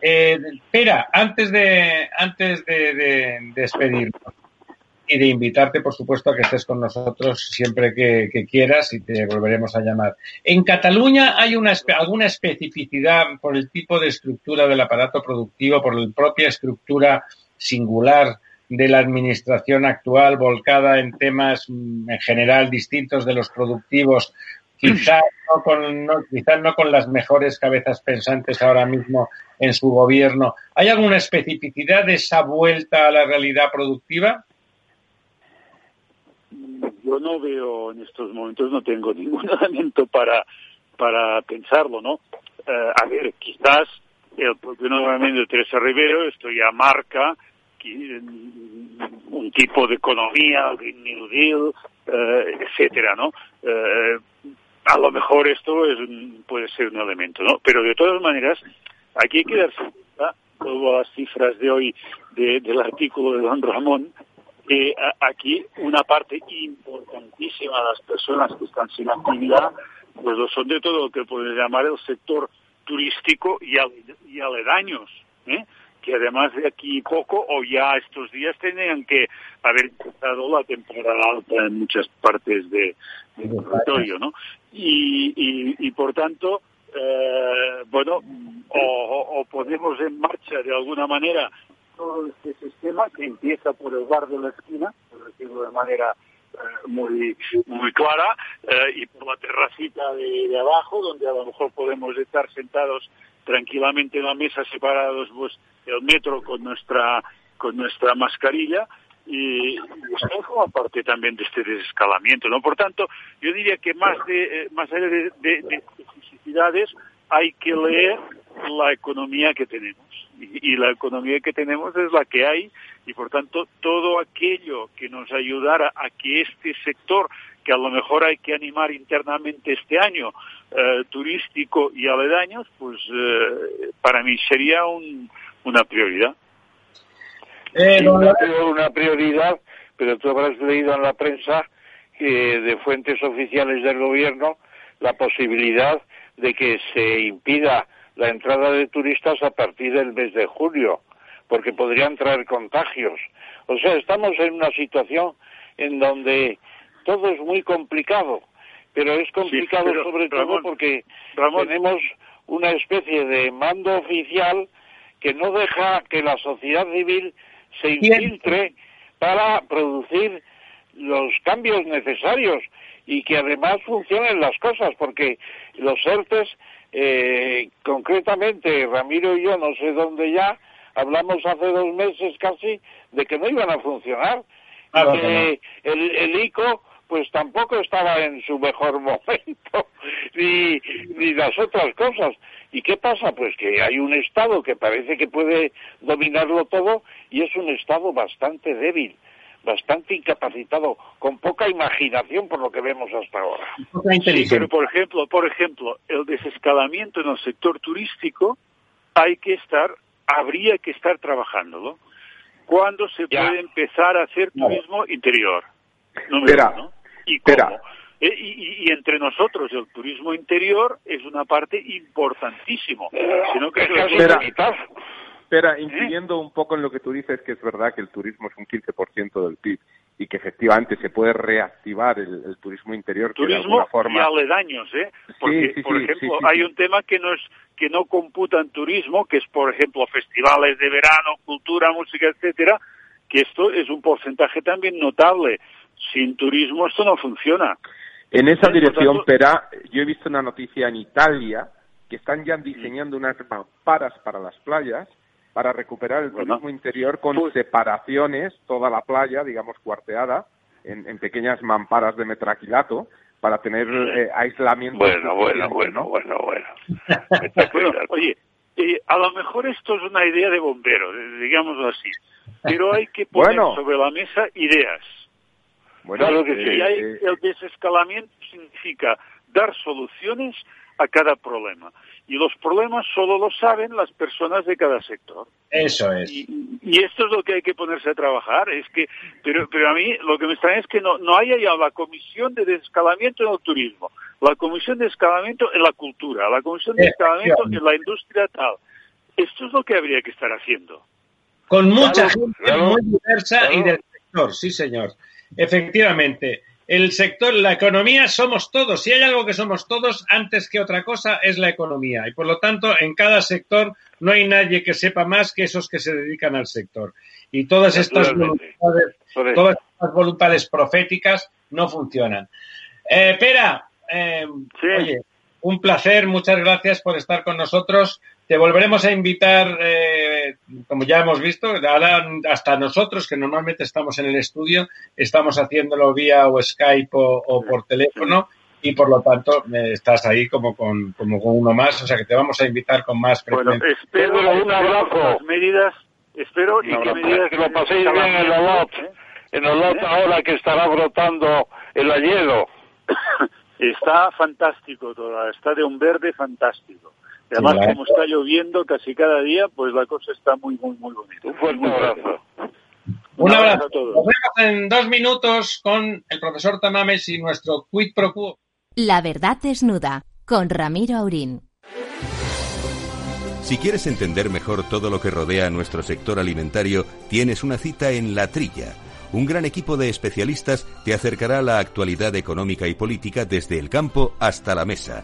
Eh, 0.02 0.38
espera, 0.54 1.10
antes 1.12 1.52
de, 1.52 2.10
antes 2.18 2.66
de, 2.66 3.52
despedirnos 3.54 4.34
y 5.08 5.18
de 5.18 5.26
invitarte, 5.26 5.82
por 5.82 5.94
supuesto, 5.94 6.30
a 6.30 6.36
que 6.36 6.44
estés 6.44 6.66
con 6.66 6.80
nosotros 6.80 7.50
siempre 7.52 7.94
que, 7.94 8.46
quieras 8.50 8.94
y 8.94 9.02
te 9.02 9.26
volveremos 9.26 9.76
a 9.76 9.82
llamar. 9.82 10.16
En 10.44 10.64
Cataluña 10.64 11.36
hay 11.38 11.56
una, 11.56 11.74
alguna 11.98 12.28
especificidad 12.28 13.26
por 13.42 13.58
el 13.58 13.70
tipo 13.72 14.00
de 14.00 14.08
estructura 14.08 14.68
del 14.68 14.80
aparato 14.80 15.22
productivo, 15.24 15.82
por 15.82 15.96
la 15.96 16.14
propia 16.14 16.50
estructura 16.50 17.26
singular 17.58 18.40
de 18.70 18.88
la 18.88 19.00
administración 19.00 19.84
actual 19.86 20.38
volcada 20.38 21.00
en 21.00 21.12
temas 21.18 21.66
mm, 21.68 22.10
en 22.10 22.20
general 22.20 22.70
distintos 22.70 23.26
de 23.26 23.34
los 23.34 23.50
productivos, 23.50 24.34
quizás 24.78 25.24
no 25.48 25.64
con, 25.64 26.06
no, 26.06 26.24
quizás 26.30 26.62
no 26.62 26.74
con 26.76 26.92
las 26.92 27.08
mejores 27.08 27.60
cabezas 27.60 28.02
pensantes 28.02 28.62
ahora 28.62 28.86
mismo 28.86 29.30
en 29.58 29.74
su 29.74 29.90
gobierno. 29.90 30.54
¿Hay 30.76 30.88
alguna 30.88 31.18
especificidad 31.18 32.06
de 32.06 32.14
esa 32.14 32.44
vuelta 32.44 33.08
a 33.08 33.12
la 33.12 33.26
realidad 33.26 33.66
productiva? 33.74 34.46
Yo 37.04 37.20
no 37.20 37.40
veo 37.40 37.92
en 37.92 38.04
estos 38.04 38.32
momentos, 38.32 38.72
no 38.72 38.84
tengo 38.84 39.14
ningún 39.14 39.50
elemento 39.62 40.06
para, 40.06 40.46
para 40.96 41.42
pensarlo, 41.42 42.02
¿no? 42.02 42.20
Eh, 42.68 42.92
a 42.96 43.06
ver, 43.08 43.34
quizás 43.40 43.90
el 44.38 44.56
propio 44.58 44.88
nombramiento 44.88 45.42
de 45.42 45.48
Teresa 45.48 45.80
Rivero 45.80 46.28
esto 46.30 46.50
ya 46.52 46.72
marca 46.72 47.36
un 47.86 49.52
tipo 49.56 49.88
de 49.88 49.96
economía, 49.96 50.74
Green 50.78 51.04
New 51.04 51.28
Deal, 51.28 51.74
eh, 52.08 52.58
etcétera, 52.60 53.16
¿no? 53.16 53.32
Eh, 53.64 54.18
a 54.86 54.98
lo 54.98 55.12
mejor 55.12 55.48
esto 55.48 55.86
es 55.86 55.98
puede 56.48 56.68
ser 56.70 56.88
un 56.90 56.98
elemento, 56.98 57.44
¿no? 57.44 57.60
Pero 57.64 57.84
de 57.84 57.96
todas 57.96 58.22
maneras, 58.22 58.60
aquí 59.16 59.40
hay 59.40 59.44
que 59.44 59.58
darse 59.58 59.78
cuenta, 59.78 60.36
todas 60.58 61.08
las 61.08 61.16
cifras 61.16 61.60
de 61.60 61.72
hoy 61.72 61.96
del 62.36 62.80
artículo 62.80 63.38
de 63.38 63.44
don 63.44 63.62
Ramón, 63.62 64.14
que 64.68 64.94
aquí 65.20 65.66
una 65.78 66.04
parte 66.04 66.40
importantísima 66.48 67.78
de 67.78 67.84
las 67.86 68.02
personas 68.02 68.56
que 68.56 68.66
están 68.66 68.90
sin 68.90 69.10
actividad, 69.10 69.72
pues 70.14 70.38
lo 70.38 70.48
son 70.48 70.68
de 70.68 70.80
todo 70.80 71.06
lo 71.06 71.10
que 71.10 71.26
puede 71.26 71.56
llamar 71.56 71.86
el 71.86 71.98
sector 72.00 72.50
turístico 72.86 73.60
y, 73.62 73.78
y 74.28 74.40
aledaños, 74.40 75.10
¿eh? 75.46 75.66
Que 76.02 76.16
además 76.16 76.54
de 76.56 76.68
aquí 76.68 77.02
poco 77.02 77.46
o 77.48 77.64
ya 77.64 77.98
estos 77.98 78.32
días 78.32 78.58
tenían 78.60 79.06
que 79.06 79.28
haber 79.64 79.86
empezado 79.86 80.50
la 80.58 80.64
temporada 80.64 81.22
alta 81.34 81.56
en 81.56 81.80
muchas 81.80 82.08
partes 82.22 82.70
de, 82.70 82.96
del 83.38 83.50
territorio, 83.50 84.20
¿no? 84.20 84.34
Y, 84.72 85.34
y, 85.78 85.92
por 85.92 86.14
tanto, 86.14 86.62
eh, 86.96 87.84
bueno, 87.88 88.20
o, 88.70 89.46
ponemos 89.50 90.00
en 90.00 90.20
marcha 90.20 90.62
de 90.64 90.76
alguna 90.76 91.08
manera 91.08 91.50
todo 91.98 92.28
este 92.28 92.54
sistema 92.56 93.10
que 93.16 93.26
empieza 93.26 93.74
por 93.74 93.94
el 93.94 94.06
bar 94.06 94.28
de 94.28 94.40
la 94.40 94.50
esquina, 94.50 94.94
por 95.10 95.26
decirlo 95.26 95.64
de 95.64 95.72
manera 95.72 96.16
muy 96.88 97.36
muy 97.68 97.92
clara 97.94 98.36
eh, 98.64 98.94
y 98.96 99.06
por 99.08 99.28
la 99.28 99.38
terracita 99.38 100.14
de, 100.14 100.60
abajo 100.60 101.02
donde 101.02 101.28
a 101.28 101.32
lo 101.32 101.46
mejor 101.46 101.72
podemos 101.72 102.18
estar 102.18 102.50
sentados 102.52 103.10
tranquilamente 103.46 104.20
en 104.20 104.26
la 104.26 104.34
mesa 104.34 104.64
separados 104.66 105.30
pues 105.36 105.58
el 105.86 106.02
metro 106.02 106.42
con 106.42 106.64
nuestra 106.64 107.24
con 107.58 107.76
nuestra 107.76 108.16
mascarilla 108.16 108.88
y 109.26 109.76
esto 109.78 110.42
forma 110.44 110.68
parte 110.72 111.04
también 111.04 111.36
de 111.36 111.44
este 111.44 111.64
desescalamiento, 111.64 112.50
¿no? 112.50 112.62
Por 112.62 112.76
tanto, 112.76 113.08
yo 113.42 113.54
diría 113.54 113.78
que 113.78 113.94
más 113.94 114.18
de 114.26 114.64
eh, 114.64 114.68
más 114.72 114.92
allá 114.92 115.08
de, 115.08 115.32
de, 115.40 115.84
hay 117.30 117.54
que 117.54 117.76
leer 117.76 118.18
la 118.70 118.92
economía 118.92 119.54
que 119.54 119.68
tenemos 119.68 120.09
y, 120.40 120.76
la 120.76 120.92
economía 120.92 121.40
que 121.40 121.54
tenemos 121.54 121.96
es 121.96 122.12
la 122.12 122.26
que 122.26 122.46
hay 122.46 122.72
y 123.06 123.14
por 123.14 123.30
tanto 123.30 123.68
todo 123.82 124.20
aquello 124.20 124.90
que 124.96 125.10
nos 125.10 125.32
ayudara 125.32 125.92
a 125.96 126.10
que 126.10 126.42
este 126.42 126.74
sector 126.84 127.30
que 127.64 127.74
a 127.74 127.78
lo 127.78 127.90
mejor 127.90 128.24
hay 128.24 128.38
que 128.38 128.54
animar 128.54 128.92
internamente 128.92 129.74
este 129.74 130.00
año 130.00 130.32
eh, 130.72 131.04
turístico 131.10 131.92
y 131.94 132.08
aledaños 132.08 132.68
pues 132.78 132.98
eh, 133.12 133.92
para 134.02 134.24
mí 134.24 134.38
sería 134.48 134.86
un, 134.86 135.30
una 135.64 135.84
prioridad. 135.84 136.36
Eh, 137.76 138.08
una 138.10 138.90
prioridad, 138.90 139.60
pero 139.96 140.18
tú 140.18 140.30
habrás 140.30 140.58
leído 140.60 140.96
en 140.96 141.04
la 141.04 141.14
prensa 141.14 141.66
de 142.20 142.78
fuentes 142.84 143.22
oficiales 143.24 143.82
del 143.82 143.98
gobierno 143.98 144.58
la 145.00 145.14
posibilidad 145.14 146.02
de 146.36 146.54
que 146.54 146.80
se 146.94 147.20
impida 147.22 147.88
la 148.20 148.30
entrada 148.30 148.72
de 148.72 148.88
turistas 148.88 149.42
a 149.42 149.50
partir 149.50 149.94
del 149.94 150.12
mes 150.12 150.34
de 150.34 150.46
julio, 150.46 151.00
porque 151.48 151.72
podrían 151.72 152.18
traer 152.18 152.46
contagios. 152.46 153.18
O 153.68 153.78
sea, 153.78 153.96
estamos 153.96 154.34
en 154.40 154.56
una 154.56 154.70
situación 154.72 155.34
en 155.78 156.00
donde 156.00 156.60
todo 157.06 157.30
es 157.30 157.40
muy 157.40 157.64
complicado, 157.64 158.42
pero 158.94 159.14
es 159.14 159.32
complicado 159.32 159.94
sobre 160.04 160.28
todo 160.28 160.62
porque 160.62 161.06
tenemos 161.58 162.02
una 162.48 162.72
especie 162.72 163.24
de 163.26 163.52
mando 163.52 164.00
oficial 164.00 164.68
que 165.22 165.34
no 165.34 165.52
deja 165.54 166.04
que 166.10 166.22
la 166.22 166.38
sociedad 166.38 166.86
civil 166.92 167.34
se 167.82 167.92
infiltre 167.92 168.74
para 169.18 169.62
producir 169.62 170.44
los 170.94 171.32
cambios 171.44 171.86
necesarios 171.86 172.62
y 173.06 173.24
que 173.24 173.38
además 173.38 173.78
funcionen 173.86 174.42
las 174.42 174.58
cosas, 174.60 174.92
porque 174.98 175.40
los 175.76 176.00
ERTES, 176.06 176.50
eh, 176.92 177.70
concretamente 177.84 178.88
Ramiro 178.88 179.38
y 179.38 179.44
yo, 179.44 179.58
no 179.58 179.74
sé 179.76 179.94
dónde 179.94 180.32
ya, 180.32 180.58
hablamos 180.96 181.46
hace 181.46 181.66
dos 181.68 181.94
meses 181.94 182.38
casi 182.40 182.80
de 183.12 183.26
que 183.26 183.38
no 183.38 183.50
iban 183.50 183.70
a 183.70 183.80
funcionar, 183.80 184.44
y 184.94 185.20
que 185.20 185.62
el, 185.84 186.16
el 186.16 186.44
ICO 186.44 186.82
pues 187.10 187.30
tampoco 187.32 187.80
estaba 187.80 188.20
en 188.20 188.42
su 188.44 188.60
mejor 188.60 189.00
momento, 189.00 189.88
ni, 190.36 190.80
ni 191.18 191.34
las 191.34 191.58
otras 191.58 191.94
cosas. 191.96 192.36
¿Y 192.72 192.84
qué 192.84 192.98
pasa? 192.98 193.32
Pues 193.32 193.56
que 193.58 193.82
hay 193.82 193.98
un 193.98 194.14
Estado 194.14 194.62
que 194.62 194.76
parece 194.76 195.18
que 195.18 195.28
puede 195.28 195.72
dominarlo 196.02 196.66
todo 196.66 197.02
y 197.32 197.42
es 197.42 197.56
un 197.56 197.70
Estado 197.70 198.14
bastante 198.14 198.76
débil, 198.76 199.16
bastante 199.64 200.16
incapacitado, 200.16 200.98
con 201.20 201.38
poca 201.38 201.68
imaginación 201.68 202.48
por 202.48 202.60
lo 202.60 202.72
que 202.72 202.82
vemos 202.82 203.10
hasta 203.14 203.40
ahora. 203.40 203.68
Sí, 204.24 204.46
pero 204.50 204.68
por 204.68 204.86
ejemplo, 204.86 205.28
por 205.28 205.46
ejemplo, 205.46 206.00
el 206.08 206.26
desescalamiento 206.26 207.22
en 207.22 207.30
el 207.30 207.40
sector 207.40 207.80
turístico 207.80 208.58
hay 209.14 209.38
que 209.38 209.54
estar, 209.56 209.92
habría 210.28 210.78
que 210.78 210.92
estar 210.92 211.18
trabajándolo. 211.20 211.98
¿Cuándo 212.66 213.10
se 213.10 213.28
puede 213.28 213.60
empezar 213.60 214.16
a 214.16 214.24
hacer 214.24 214.52
turismo 214.52 215.06
interior? 215.08 215.64
Número 216.30 216.92
¿Y 217.26 217.40
cómo? 217.40 217.80
Eh, 218.22 218.36
y, 218.38 218.92
entre 218.92 219.18
nosotros 219.18 219.72
el 219.72 219.88
turismo 219.94 220.34
interior 220.34 221.00
es 221.06 221.24
una 221.24 221.46
parte 221.46 221.82
importantísimo. 221.82 223.10
Sino 223.54 223.72
que 223.72 223.88
espera, 225.50 225.78
¿Eh? 225.78 225.82
incidiendo 225.82 226.38
un 226.38 226.52
poco 226.52 226.76
en 226.76 226.84
lo 226.84 226.92
que 226.92 227.00
tú 227.00 227.12
dices, 227.12 227.42
que 227.42 227.54
es 227.54 227.62
verdad 227.62 227.94
que 227.94 228.02
el 228.02 228.10
turismo 228.10 228.48
es 228.50 228.58
un 228.58 228.68
15% 228.68 229.48
del 229.48 229.58
PIB 229.58 229.80
y 230.20 230.28
que 230.28 230.38
efectivamente 230.38 230.96
se 230.98 231.10
puede 231.10 231.34
reactivar 231.34 232.20
el, 232.20 232.58
turismo 232.58 232.94
interior. 232.94 233.34
Turismo 233.34 233.84
que 233.84 233.90
forma... 233.90 234.16
y 234.16 234.20
aledaños, 234.20 234.94
¿eh? 234.94 235.12
Porque, 235.40 235.82
por 235.82 236.00
ejemplo, 236.00 236.40
hay 236.44 236.62
un 236.62 236.76
tema 236.76 237.02
que 237.04 237.20
no 237.20 237.34
es 237.34 237.42
que 237.76 237.90
no 237.90 238.04
computan 238.06 238.70
turismo, 238.70 239.26
que 239.26 239.38
es, 239.38 239.48
por 239.48 239.74
ejemplo, 239.74 240.06
festivales 240.08 240.78
de 240.78 240.90
verano, 240.90 241.38
cultura, 241.46 241.94
música, 241.94 242.28
etcétera, 242.28 242.78
que 243.30 243.40
esto 243.40 243.72
es 243.72 243.90
un 243.90 244.02
porcentaje 244.02 244.62
también 244.62 245.00
notable. 245.00 245.60
Sin 246.12 246.36
turismo 246.36 246.88
esto 246.88 247.06
no 247.06 247.16
funciona. 247.16 247.78
En 248.32 248.50
esa 248.50 248.70
dirección, 248.70 249.24
Pera, 249.26 249.70
yo 249.92 250.02
he 250.02 250.06
visto 250.06 250.28
una 250.28 250.42
noticia 250.42 250.90
en 250.90 250.98
Italia 250.98 251.70
que 252.10 252.18
están 252.18 252.44
ya 252.44 252.58
diseñando 252.58 253.16
unas 253.16 253.38
mamparas 253.50 254.14
para 254.24 254.40
las 254.40 254.56
playas 254.60 255.08
para 255.60 255.74
recuperar 255.74 256.24
el 256.24 256.32
turismo 256.32 256.70
interior 256.70 257.20
con 257.20 257.36
pues 257.36 257.52
separaciones, 257.52 258.58
toda 258.66 258.90
la 258.90 259.02
playa, 259.02 259.44
digamos, 259.44 259.78
cuarteada, 259.80 260.46
en, 260.86 261.18
pequeñas 261.20 261.62
mamparas 261.62 262.16
de 262.16 262.24
metraquilato, 262.24 263.10
para 263.42 263.58
tener 263.58 263.86
eh, 263.90 264.30
aislamiento. 264.34 265.00
Bueno, 265.00 265.36
bueno, 265.36 265.68
bueno, 265.68 266.04
bueno, 266.06 266.38
bueno, 266.42 266.68
oye, 268.08 268.38
eh, 268.78 269.02
a 269.06 269.18
lo 269.18 269.34
mejor 269.34 269.68
esto 269.68 269.96
es 269.96 270.04
una 270.04 270.26
idea 270.26 270.50
de 270.50 270.60
bombero, 270.60 271.12
digámoslo 271.42 271.90
así, 271.90 272.10
pero 272.64 272.94
hay 272.94 273.08
que 273.08 273.26
poner 273.26 273.58
sobre 273.58 273.98
la 273.98 274.12
mesa 274.12 274.48
ideas. 274.56 275.02
Bueno, 276.06 276.42
que 276.46 276.54
eh, 276.54 276.80
eh, 276.80 277.20
el 277.22 277.36
desescalamiento 277.42 278.32
significa 278.50 279.20
dar 279.50 279.76
soluciones 279.84 280.56
a 281.00 281.08
cada 281.10 281.36
problema. 281.36 281.92
Y 282.30 282.36
los 282.36 282.54
problemas 282.62 283.08
solo 283.16 283.40
lo 283.40 283.50
saben 283.50 283.96
las 283.96 284.12
personas 284.12 284.64
de 284.64 284.78
cada 284.78 285.02
sector. 285.02 285.48
Eso 285.72 286.14
es. 286.14 286.32
Y, 286.32 286.46
esto 287.04 287.26
es 287.26 287.32
lo 287.32 287.42
que 287.42 287.56
hay 287.56 287.62
que 287.64 287.74
ponerse 287.74 288.12
a 288.12 288.14
trabajar. 288.14 288.70
Es 288.70 288.88
que, 288.90 289.08
pero, 289.44 289.68
pero 289.68 289.90
a 289.90 289.94
mí 289.94 290.16
lo 290.20 290.38
que 290.38 290.46
me 290.46 290.54
extraña 290.54 290.78
es 290.78 290.86
que 290.86 291.02
no, 291.02 291.18
no 291.18 291.36
haya 291.36 291.58
ya 291.58 291.76
la 291.76 291.90
comisión 291.90 292.54
de 292.54 292.66
desescalamiento 292.66 293.44
en 293.44 293.54
el 293.54 293.60
turismo, 293.62 294.12
la 294.42 294.56
comisión 294.56 295.00
de 295.00 295.08
escalamiento 295.08 295.74
en 295.74 295.82
la 295.82 295.92
cultura, 295.92 296.50
la 296.52 296.62
comisión 296.62 296.96
de 296.98 297.08
escalamiento 297.08 297.64
en 297.66 297.84
la 297.84 297.96
industria 297.96 298.48
tal. 298.50 298.76
Esto 299.36 299.66
es 299.66 299.74
lo 299.74 299.84
que 299.84 299.96
habría 299.96 300.22
que 300.22 300.30
estar 300.30 300.52
haciendo. 300.52 301.02
Con 301.68 301.90
mucha 301.90 302.30
gente 302.30 302.78
muy 302.78 303.02
diversa 303.02 303.74
y 303.74 303.82
del 303.82 304.00
sector, 304.12 304.54
sí 304.54 304.70
señor. 304.70 305.14
Efectivamente, 305.58 306.62
el 306.90 307.12
sector, 307.12 307.54
la 307.54 307.74
economía 307.74 308.28
somos 308.28 308.72
todos. 308.72 309.04
Si 309.04 309.12
hay 309.12 309.22
algo 309.22 309.46
que 309.46 309.54
somos 309.54 309.88
todos, 309.88 310.26
antes 310.28 310.68
que 310.68 310.80
otra 310.80 311.04
cosa, 311.04 311.36
es 311.36 311.60
la 311.60 311.70
economía. 311.70 312.28
Y 312.28 312.34
por 312.34 312.48
lo 312.48 312.58
tanto, 312.58 312.96
en 313.00 313.14
cada 313.14 313.44
sector 313.44 313.94
no 314.20 314.32
hay 314.32 314.48
nadie 314.48 314.82
que 314.82 314.96
sepa 314.96 315.24
más 315.24 315.54
que 315.54 315.66
esos 315.66 315.88
que 315.88 316.00
se 316.00 316.16
dedican 316.16 316.56
al 316.56 316.66
sector. 316.66 317.14
Y 317.52 317.66
todas 317.66 317.96
estas 317.96 318.34
voluntades, 318.34 319.16
todas 319.54 319.78
estas 319.78 320.14
voluntades 320.16 320.68
proféticas 320.68 321.52
no 321.70 321.88
funcionan. 321.88 322.50
Eh, 323.08 323.38
Pera, 323.40 323.88
eh, 324.12 324.48
oye, 324.98 325.22
un 325.62 325.80
placer, 325.80 326.26
muchas 326.26 326.58
gracias 326.58 327.04
por 327.04 327.16
estar 327.18 327.44
con 327.44 327.56
nosotros. 327.56 328.20
Te 328.50 328.58
volveremos 328.58 329.06
a 329.06 329.12
invitar, 329.12 329.78
eh, 329.80 330.56
como 330.88 331.04
ya 331.04 331.20
hemos 331.20 331.40
visto, 331.40 331.68
ahora 331.68 332.26
hasta 332.50 332.80
nosotros, 332.80 333.28
que 333.28 333.38
normalmente 333.38 333.84
estamos 333.84 334.18
en 334.18 334.26
el 334.26 334.38
estudio, 334.38 334.88
estamos 335.16 335.60
haciéndolo 335.60 336.16
vía 336.16 336.48
o 336.48 336.60
Skype 336.60 337.10
o, 337.12 337.64
por 337.64 337.84
teléfono 337.84 338.50
y 338.82 338.96
por 338.96 339.08
lo 339.08 339.22
tanto 339.22 339.64
eh, 339.72 339.92
estás 339.92 340.26
ahí 340.26 340.48
como 340.50 340.76
con, 340.76 341.12
como 341.12 341.40
con 341.40 341.60
uno 341.60 341.74
más, 341.76 342.02
o 342.02 342.08
sea 342.08 342.18
que 342.18 342.26
te 342.26 342.34
vamos 342.34 342.60
a 342.60 342.66
invitar 342.66 343.06
con 343.06 343.22
más 343.22 343.44
frecuencia. 343.44 343.78
Bueno, 343.78 343.96
espero 344.04 344.64
un 344.64 344.72
abrazo. 344.72 345.46
medidas, 345.46 345.94
espero 346.34 346.82
y 346.82 346.88
que 346.88 347.14
medidas 347.14 347.52
que 347.52 347.58
lo 347.58 347.72
paséis 347.72 348.12
bien 348.12 348.26
en 348.26 348.52
el 348.52 348.66
lot, 348.66 348.92
¿eh? 348.96 349.12
en 349.52 349.64
el 349.64 349.80
lot 349.80 350.00
ahora 350.00 350.42
que 350.42 350.56
estará 350.56 350.88
brotando 350.88 351.68
el 351.94 352.12
hielo. 352.20 352.66
Está 353.78 354.32
fantástico 354.32 355.14
toda, 355.14 355.52
está 355.52 355.74
de 355.74 355.86
un 355.86 356.00
verde 356.00 356.34
fantástico. 356.34 357.14
Y 357.52 357.56
además, 357.56 357.88
como 357.88 358.06
está 358.06 358.26
lloviendo 358.26 358.86
casi 358.86 359.16
cada 359.16 359.42
día, 359.42 359.68
pues 359.74 359.94
la 359.94 360.06
cosa 360.06 360.32
está 360.32 360.56
muy, 360.58 360.78
muy, 360.78 360.96
muy 360.98 361.14
bonita. 361.14 361.48
Un 361.48 361.56
fuerte 361.56 361.86
abrazo. 361.88 362.42
Un 363.38 363.52
abrazo 363.52 363.86
a 363.86 363.90
todos. 363.90 364.16
Nos 364.16 364.26
vemos 364.26 364.58
en 364.58 364.90
dos 364.90 365.08
minutos 365.08 365.80
con 365.84 366.24
el 366.28 366.40
profesor 366.40 366.80
Tamames 366.80 367.28
y 367.30 367.42
nuestro 367.42 367.88
quid 367.92 368.14
pro 368.14 368.34
quo. 368.34 368.60
La 368.96 369.22
verdad 369.22 369.58
desnuda, 369.62 370.24
con 370.46 370.70
Ramiro 370.70 371.16
Aurín. 371.16 371.62
Si 373.62 373.78
quieres 373.78 374.08
entender 374.08 374.50
mejor 374.50 374.88
todo 374.90 375.10
lo 375.10 375.22
que 375.22 375.30
rodea 375.30 375.68
a 375.68 375.70
nuestro 375.70 376.02
sector 376.02 376.40
alimentario, 376.40 377.06
tienes 377.30 377.64
una 377.64 377.78
cita 377.78 378.12
en 378.12 378.34
La 378.34 378.48
Trilla 378.48 378.94
un 379.32 379.46
gran 379.46 379.66
equipo 379.66 379.96
de 379.96 380.10
especialistas 380.10 380.88
te 381.06 381.14
acercará 381.14 381.60
a 381.60 381.64
la 381.64 381.80
actualidad 381.80 382.36
económica 382.36 382.88
y 382.88 382.96
política 382.96 383.46
desde 383.46 383.78
el 383.78 383.90
campo 383.90 384.34
hasta 384.40 384.74
la 384.74 384.86
mesa. 384.86 385.24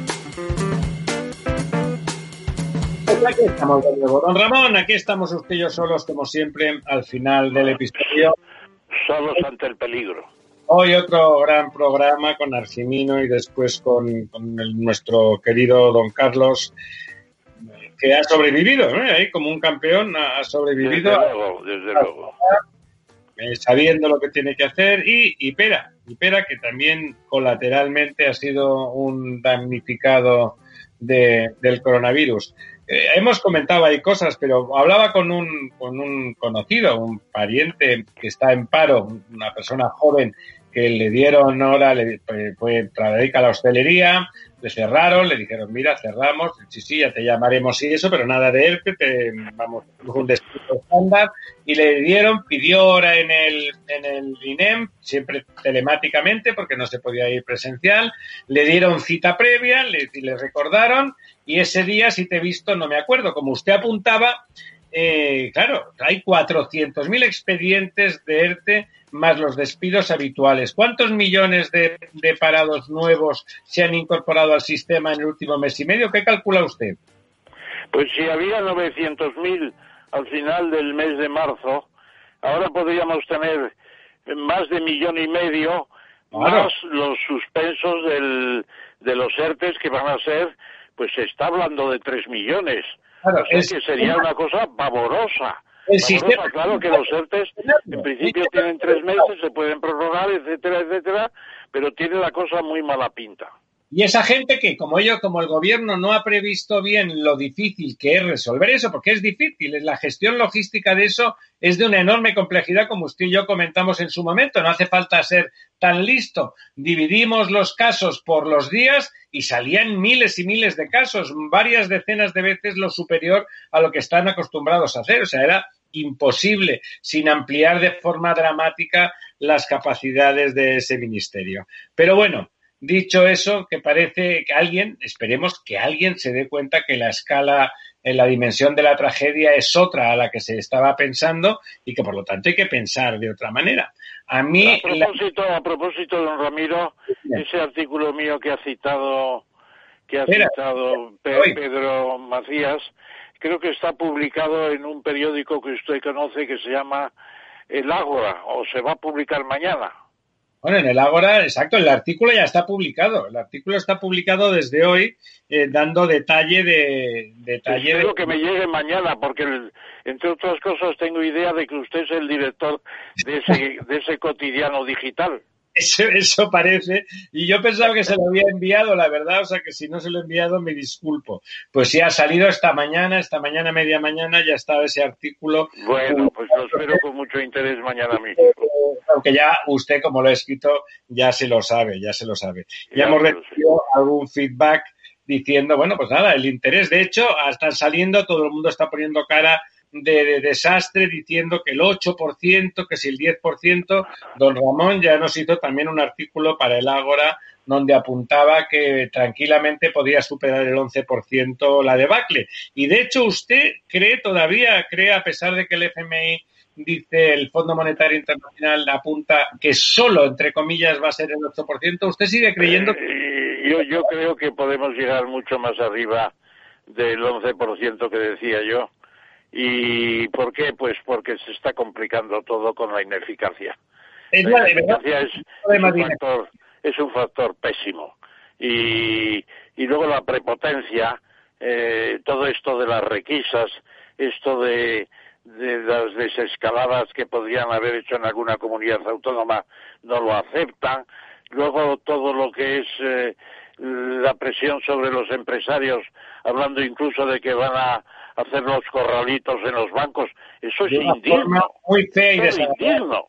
Aquí 3.27 3.41
estamos 3.45 3.83
de 3.83 3.97
nuevo. 3.97 4.21
Don 4.21 4.35
Ramón, 4.35 4.75
aquí 4.77 4.93
estamos 4.93 5.31
usted 5.31 5.55
y 5.55 5.59
yo 5.59 5.69
solos, 5.69 6.05
como 6.05 6.25
siempre, 6.25 6.79
al 6.85 7.03
final 7.03 7.53
del 7.53 7.69
episodio. 7.69 8.33
Solos 9.07 9.35
ante 9.45 9.67
el 9.67 9.75
peligro. 9.77 10.25
Hoy 10.67 10.93
otro 10.93 11.39
gran 11.39 11.71
programa 11.71 12.35
con 12.37 12.53
Argimino 12.53 13.21
y 13.21 13.27
después 13.27 13.81
con, 13.81 14.27
con 14.27 14.59
el- 14.59 14.79
nuestro 14.79 15.41
querido 15.43 15.91
don 15.91 16.09
Carlos, 16.11 16.73
que 17.99 18.13
ha 18.13 18.23
sobrevivido, 18.23 18.89
¿eh? 18.95 19.11
Ahí 19.11 19.31
como 19.31 19.49
un 19.49 19.59
campeón 19.59 20.15
ha 20.15 20.39
ha 20.39 20.43
sobrevivido. 20.43 21.11
Desde 21.11 21.33
luego, 21.33 21.63
desde 21.63 21.93
luego. 21.93 22.33
eh, 23.37 23.55
sabiendo 23.55 24.07
lo 24.07 24.19
que 24.19 24.29
tiene 24.29 24.55
que 24.55 24.63
hacer 24.65 25.07
y, 25.07 25.35
y 25.39 25.51
Pera, 25.53 25.91
y 26.07 26.15
Pera 26.15 26.45
que 26.47 26.57
también 26.57 27.15
colateralmente 27.27 28.27
ha 28.27 28.33
sido 28.33 28.91
un 28.91 29.41
damnificado 29.41 30.57
de- 30.99 31.51
del 31.61 31.81
coronavirus. 31.81 32.55
Eh, 32.93 33.05
hemos 33.15 33.39
comentado 33.39 33.85
ahí 33.85 34.01
cosas, 34.01 34.35
pero 34.35 34.77
hablaba 34.77 35.13
con 35.13 35.31
un, 35.31 35.69
con 35.77 35.97
un 35.97 36.33
conocido, 36.33 36.99
un 36.99 37.19
pariente 37.31 38.03
que 38.19 38.27
está 38.27 38.51
en 38.51 38.67
paro, 38.67 39.07
una 39.33 39.53
persona 39.53 39.87
joven 39.87 40.35
que 40.73 40.89
le 40.89 41.09
dieron 41.09 41.61
ahora, 41.61 41.95
le, 41.95 42.19
fue, 42.19 42.53
fue 42.57 42.89
dedica 42.93 43.39
a 43.39 43.43
la 43.43 43.49
hostelería, 43.51 44.29
le 44.61 44.69
cerraron, 44.69 45.27
le 45.27 45.37
dijeron, 45.37 45.71
mira, 45.71 45.97
cerramos, 45.97 46.51
sí, 46.69 46.81
sí, 46.81 46.99
ya 46.99 47.11
te 47.11 47.23
llamaremos 47.23 47.81
y 47.83 47.93
eso, 47.93 48.09
pero 48.09 48.25
nada 48.25 48.51
de 48.51 48.65
ERTE, 48.65 48.95
te, 48.95 49.31
vamos, 49.53 49.85
un 50.03 50.27
despido 50.27 50.81
estándar, 50.81 51.31
y 51.65 51.75
le 51.75 52.01
dieron, 52.01 52.43
pidió 52.45 52.85
hora 52.85 53.17
en 53.17 53.31
el, 53.31 53.71
en 53.87 54.05
el 54.05 54.37
INEM, 54.43 54.89
siempre 54.99 55.45
telemáticamente, 55.63 56.53
porque 56.53 56.77
no 56.77 56.85
se 56.85 56.99
podía 56.99 57.29
ir 57.29 57.43
presencial, 57.43 58.11
le 58.47 58.65
dieron 58.65 58.99
cita 58.99 59.37
previa, 59.37 59.83
le, 59.83 60.09
le 60.13 60.37
recordaron, 60.37 61.15
y 61.45 61.59
ese 61.59 61.83
día, 61.83 62.11
si 62.11 62.27
te 62.27 62.37
he 62.37 62.41
visto, 62.41 62.75
no 62.75 62.87
me 62.87 62.97
acuerdo, 62.97 63.33
como 63.33 63.51
usted 63.51 63.73
apuntaba, 63.73 64.45
eh, 64.91 65.51
claro, 65.53 65.93
hay 65.99 66.21
400.000 66.21 67.23
expedientes 67.23 68.23
de 68.25 68.39
ERTE 68.41 68.87
más 69.11 69.39
los 69.39 69.55
despidos 69.55 70.11
habituales. 70.11 70.73
¿Cuántos 70.73 71.11
millones 71.11 71.71
de, 71.71 71.97
de 72.13 72.35
parados 72.35 72.89
nuevos 72.89 73.45
se 73.63 73.83
han 73.83 73.93
incorporado 73.93 74.53
al 74.53 74.61
sistema 74.61 75.13
en 75.13 75.19
el 75.21 75.25
último 75.27 75.57
mes 75.57 75.79
y 75.79 75.85
medio? 75.85 76.11
¿Qué 76.11 76.23
calcula 76.23 76.63
usted? 76.63 76.95
Pues 77.91 78.07
si 78.15 78.23
había 78.29 78.61
900.000 78.61 79.73
al 80.11 80.27
final 80.27 80.71
del 80.71 80.93
mes 80.93 81.17
de 81.17 81.29
marzo, 81.29 81.87
ahora 82.41 82.69
podríamos 82.69 83.19
tener 83.27 83.73
más 84.35 84.69
de 84.69 84.81
millón 84.81 85.17
y 85.17 85.27
medio, 85.27 85.87
Claro. 86.29 86.63
más 86.63 86.73
los 86.83 87.17
suspensos 87.27 87.95
del, 88.07 88.65
de 89.01 89.15
los 89.15 89.33
ERTES 89.37 89.77
que 89.81 89.89
van 89.89 90.07
a 90.07 90.17
ser, 90.19 90.55
pues 90.95 91.11
se 91.13 91.23
está 91.23 91.47
hablando 91.47 91.91
de 91.91 91.99
3 91.99 92.25
millones. 92.29 92.85
Claro, 93.21 93.43
o 93.43 93.45
sea 93.47 93.59
es- 93.59 93.73
que 93.73 93.81
sería 93.81 94.15
una 94.15 94.33
cosa 94.33 94.65
pavorosa. 94.77 95.61
El 95.87 95.99
sistema- 95.99 96.49
claro 96.51 96.79
que 96.79 96.89
los 96.89 97.07
ERTES 97.11 97.49
en 97.91 98.01
principio 98.01 98.45
tienen 98.51 98.77
tres 98.77 99.03
meses, 99.03 99.39
se 99.41 99.49
pueden 99.51 99.81
prorrogar, 99.81 100.29
etcétera, 100.31 100.79
etcétera, 100.79 101.31
pero 101.71 101.91
tiene 101.91 102.15
la 102.15 102.31
cosa 102.31 102.61
muy 102.61 102.83
mala 102.83 103.09
pinta. 103.09 103.49
Y 103.93 104.03
esa 104.03 104.23
gente 104.23 104.57
que, 104.57 104.77
como 104.77 104.99
ello, 104.99 105.19
como 105.19 105.41
el 105.41 105.47
gobierno 105.47 105.97
no 105.97 106.13
ha 106.13 106.23
previsto 106.23 106.81
bien 106.81 107.25
lo 107.25 107.35
difícil 107.35 107.97
que 107.97 108.15
es 108.15 108.23
resolver 108.23 108.69
eso, 108.69 108.89
porque 108.89 109.11
es 109.11 109.21
difícil, 109.21 109.83
la 109.83 109.97
gestión 109.97 110.37
logística 110.37 110.95
de 110.95 111.03
eso 111.03 111.35
es 111.59 111.77
de 111.77 111.87
una 111.87 111.99
enorme 111.99 112.33
complejidad, 112.33 112.87
como 112.87 113.03
usted 113.03 113.25
y 113.25 113.33
yo 113.33 113.45
comentamos 113.45 113.99
en 113.99 114.09
su 114.09 114.23
momento, 114.23 114.61
no 114.61 114.69
hace 114.69 114.85
falta 114.85 115.21
ser 115.23 115.51
tan 115.77 116.05
listo. 116.05 116.55
Dividimos 116.73 117.51
los 117.51 117.75
casos 117.75 118.21
por 118.25 118.47
los 118.47 118.69
días 118.69 119.11
y 119.29 119.41
salían 119.41 119.99
miles 119.99 120.39
y 120.39 120.45
miles 120.45 120.77
de 120.77 120.87
casos, 120.87 121.33
varias 121.51 121.89
decenas 121.89 122.33
de 122.33 122.43
veces 122.43 122.77
lo 122.77 122.89
superior 122.89 123.45
a 123.71 123.81
lo 123.81 123.91
que 123.91 123.99
están 123.99 124.29
acostumbrados 124.29 124.95
a 124.95 125.01
hacer. 125.01 125.23
O 125.23 125.25
sea, 125.25 125.43
era 125.43 125.65
imposible 125.91 126.81
sin 127.01 127.27
ampliar 127.27 127.81
de 127.81 127.91
forma 127.91 128.33
dramática 128.33 129.13
las 129.37 129.67
capacidades 129.67 130.55
de 130.55 130.77
ese 130.77 130.97
ministerio. 130.97 131.67
Pero 131.93 132.15
bueno, 132.15 132.49
Dicho 132.83 133.27
eso, 133.27 133.67
que 133.69 133.79
parece 133.79 134.43
que 134.43 134.53
alguien, 134.53 134.97
esperemos 135.01 135.63
que 135.63 135.77
alguien 135.77 136.17
se 136.17 136.31
dé 136.33 136.49
cuenta 136.49 136.81
que 136.85 136.97
la 136.97 137.09
escala, 137.09 137.71
en 138.03 138.17
la 138.17 138.25
dimensión 138.25 138.73
de 138.75 138.81
la 138.81 138.95
tragedia 138.95 139.53
es 139.53 139.75
otra 139.75 140.11
a 140.11 140.15
la 140.15 140.31
que 140.31 140.39
se 140.39 140.57
estaba 140.57 140.95
pensando 140.95 141.59
y 141.85 141.93
que 141.93 142.01
por 142.03 142.15
lo 142.15 142.23
tanto 142.23 142.49
hay 142.49 142.55
que 142.55 142.65
pensar 142.65 143.19
de 143.19 143.29
otra 143.29 143.51
manera. 143.51 143.93
A 144.25 144.41
mí, 144.41 144.81
A 144.83 144.87
la- 144.95 145.05
propósito, 145.05 145.43
a 145.43 145.61
propósito, 145.61 146.23
don 146.23 146.39
Ramiro, 146.39 146.95
ese 147.35 147.61
artículo 147.61 148.11
mío 148.13 148.39
que 148.39 148.51
ha 148.51 148.57
citado, 148.63 149.45
que 150.07 150.17
ha 150.17 150.23
Espera. 150.23 150.47
citado 150.55 151.13
Pe-. 151.21 151.53
Pedro 151.53 152.17
Macías, 152.17 152.81
creo 153.37 153.59
que 153.59 153.69
está 153.69 153.93
publicado 153.93 154.71
en 154.71 154.85
un 154.85 155.03
periódico 155.03 155.61
que 155.61 155.73
usted 155.73 156.01
conoce 156.01 156.47
que 156.47 156.57
se 156.57 156.71
llama 156.71 157.13
El 157.69 157.91
Ágora, 157.91 158.41
o 158.47 158.65
se 158.65 158.81
va 158.81 158.93
a 158.93 158.95
publicar 158.95 159.43
mañana. 159.43 159.91
Bueno, 160.61 160.77
en 160.77 160.87
el 160.87 160.99
Ágora, 160.99 161.41
exacto, 161.43 161.77
el 161.77 161.87
artículo 161.89 162.31
ya 162.33 162.43
está 162.43 162.65
publicado. 162.65 163.27
El 163.27 163.35
artículo 163.35 163.77
está 163.77 163.99
publicado 163.99 164.51
desde 164.51 164.85
hoy, 164.85 165.15
eh, 165.49 165.67
dando 165.69 166.05
detalle 166.07 166.63
de, 166.63 167.33
detalle 167.37 167.83
de, 167.85 167.91
Espero 167.91 168.13
que 168.15 168.25
me 168.25 168.37
llegue 168.37 168.67
mañana, 168.67 169.15
porque 169.19 169.43
el- 169.43 169.73
entre 170.05 170.29
otras 170.29 170.59
cosas 170.61 170.95
tengo 170.97 171.23
idea 171.23 171.51
de 171.53 171.67
que 171.67 171.75
usted 171.75 172.01
es 172.01 172.11
el 172.11 172.27
director 172.27 172.81
de 173.25 173.37
ese, 173.37 173.53
de 173.87 173.97
ese 173.97 174.17
cotidiano 174.17 174.85
digital. 174.85 175.41
Eso, 175.73 176.03
eso 176.03 176.49
parece. 176.49 177.05
Y 177.31 177.47
yo 177.47 177.61
pensaba 177.61 177.93
que 177.93 178.03
se 178.03 178.15
lo 178.15 178.27
había 178.27 178.43
enviado, 178.51 178.95
la 178.95 179.07
verdad. 179.07 179.41
O 179.41 179.45
sea 179.45 179.61
que 179.61 179.71
si 179.71 179.87
no 179.87 179.99
se 179.99 180.09
lo 180.09 180.19
he 180.19 180.21
enviado, 180.23 180.61
me 180.61 180.73
disculpo. 180.73 181.41
Pues 181.71 181.89
sí, 181.89 182.01
ha 182.01 182.09
salido 182.09 182.47
esta 182.47 182.73
mañana, 182.73 183.19
esta 183.19 183.39
mañana, 183.39 183.71
media 183.71 183.99
mañana, 183.99 184.45
ya 184.45 184.55
estaba 184.55 184.85
ese 184.85 185.03
artículo. 185.03 185.69
Bueno, 185.85 186.29
pues 186.31 186.49
lo 186.55 186.65
espero 186.65 186.95
con 187.01 187.15
mucho 187.15 187.39
interés 187.39 187.77
mañana 187.79 188.19
mismo. 188.19 188.43
Aunque 189.13 189.33
ya 189.33 189.57
usted, 189.67 190.01
como 190.01 190.21
lo 190.21 190.29
ha 190.29 190.33
escrito, 190.33 190.83
ya 191.07 191.31
se 191.31 191.47
lo 191.47 191.61
sabe, 191.61 192.01
ya 192.01 192.13
se 192.13 192.25
lo 192.25 192.35
sabe. 192.35 192.65
Ya 192.91 192.97
Ya 192.97 193.07
hemos 193.07 193.21
recibido 193.21 193.81
algún 193.95 194.27
feedback 194.27 194.83
diciendo, 195.25 195.77
bueno, 195.77 195.95
pues 195.95 196.09
nada, 196.09 196.33
el 196.33 196.45
interés. 196.45 196.89
De 196.89 197.01
hecho, 197.01 197.27
están 197.49 197.71
saliendo, 197.71 198.25
todo 198.25 198.43
el 198.45 198.51
mundo 198.51 198.69
está 198.69 198.89
poniendo 198.89 199.25
cara 199.25 199.61
de, 199.91 200.25
de 200.25 200.41
desastre 200.41 201.07
diciendo 201.07 201.61
que 201.65 201.73
el 201.73 201.79
8%, 201.79 202.87
que 202.87 202.97
si 202.97 203.09
el 203.09 203.17
10%, 203.17 204.07
don 204.37 204.55
Ramón 204.55 205.01
ya 205.01 205.17
nos 205.17 205.35
hizo 205.37 205.57
también 205.57 205.87
un 205.87 205.99
artículo 205.99 206.57
para 206.57 206.77
el 206.77 206.87
Ágora 206.87 207.37
donde 207.65 207.93
apuntaba 207.93 208.67
que 208.69 209.09
tranquilamente 209.11 209.91
podía 209.91 210.21
superar 210.21 210.65
el 210.67 210.75
11% 210.75 211.83
la 211.83 211.95
debacle. 211.95 212.47
Y 212.73 212.87
de 212.87 213.01
hecho 213.01 213.25
usted 213.25 213.73
cree 213.87 214.17
todavía, 214.17 214.85
cree 214.89 215.13
a 215.13 215.23
pesar 215.23 215.53
de 215.55 215.67
que 215.67 215.75
el 215.75 215.83
FMI 215.83 216.43
dice 216.75 217.33
el 217.33 217.49
Fondo 217.51 217.75
Monetario 217.75 218.17
Internacional 218.17 218.87
apunta 218.89 219.47
que 219.59 219.73
solo, 219.73 220.25
entre 220.25 220.53
comillas, 220.53 221.01
va 221.01 221.09
a 221.09 221.13
ser 221.13 221.31
el 221.31 221.37
8%, 221.37 222.07
¿usted 222.07 222.25
sigue 222.25 222.53
creyendo 222.53 222.93
Eh, 222.93 223.69
yo, 223.69 223.81
yo 223.83 224.03
creo 224.03 224.35
que 224.35 224.51
podemos 224.51 224.93
llegar 224.95 225.27
mucho 225.27 225.59
más 225.59 225.79
arriba 225.79 226.33
del 226.87 227.19
11% 227.19 228.09
que 228.09 228.17
decía 228.17 228.59
yo. 228.63 228.89
¿Y 229.51 230.27
por 230.29 230.53
qué? 230.53 230.73
Pues 230.73 230.95
porque 231.05 231.37
se 231.39 231.51
está 231.51 231.73
complicando 231.73 232.41
todo 232.43 232.73
con 232.73 232.93
la 232.93 233.01
ineficacia. 233.01 233.77
es 234.31 234.45
La 234.45 234.69
ineficacia 234.69 235.19
es, 235.21 235.31
un 235.65 236.01
factor, 236.01 236.49
es 236.83 236.99
un 236.99 237.11
factor 237.11 237.55
pésimo. 237.55 238.15
Y, 238.57 239.43
y 239.75 239.87
luego 239.87 240.05
la 240.05 240.21
prepotencia, 240.21 241.21
eh, 241.59 242.19
todo 242.23 242.47
esto 242.47 242.79
de 242.79 242.87
las 242.87 243.03
requisas, 243.03 243.71
esto 244.17 244.61
de, 244.61 245.09
de 245.43 245.79
las 245.79 246.13
desescaladas 246.15 247.11
que 247.13 247.25
podrían 247.25 247.71
haber 247.71 247.95
hecho 247.95 248.15
en 248.15 248.25
alguna 248.25 248.57
comunidad 248.57 249.05
autónoma, 249.07 249.65
no 250.03 250.21
lo 250.21 250.33
aceptan. 250.33 251.05
Luego 251.49 251.97
todo 251.97 252.33
lo 252.33 252.51
que 252.51 252.79
es 252.79 252.87
eh, 252.99 253.35
la 253.77 254.33
presión 254.35 254.79
sobre 254.81 255.11
los 255.11 255.29
empresarios, 255.31 256.05
hablando 256.43 256.81
incluso 256.81 257.25
de 257.25 257.41
que 257.41 257.53
van 257.53 257.73
a 257.75 258.03
hacer 258.35 258.63
los 258.63 258.81
corralitos 258.91 259.55
en 259.65 259.73
los 259.75 259.91
bancos, 259.91 260.29
eso 260.61 260.85
es 260.85 260.91
de 260.91 260.99
una 260.99 261.15
indigno. 261.15 261.37
forma 261.41 261.65
muy 261.87 262.07
fea 262.07 262.33
y 262.33 262.39
es 262.39 262.57
indigno. 262.57 263.27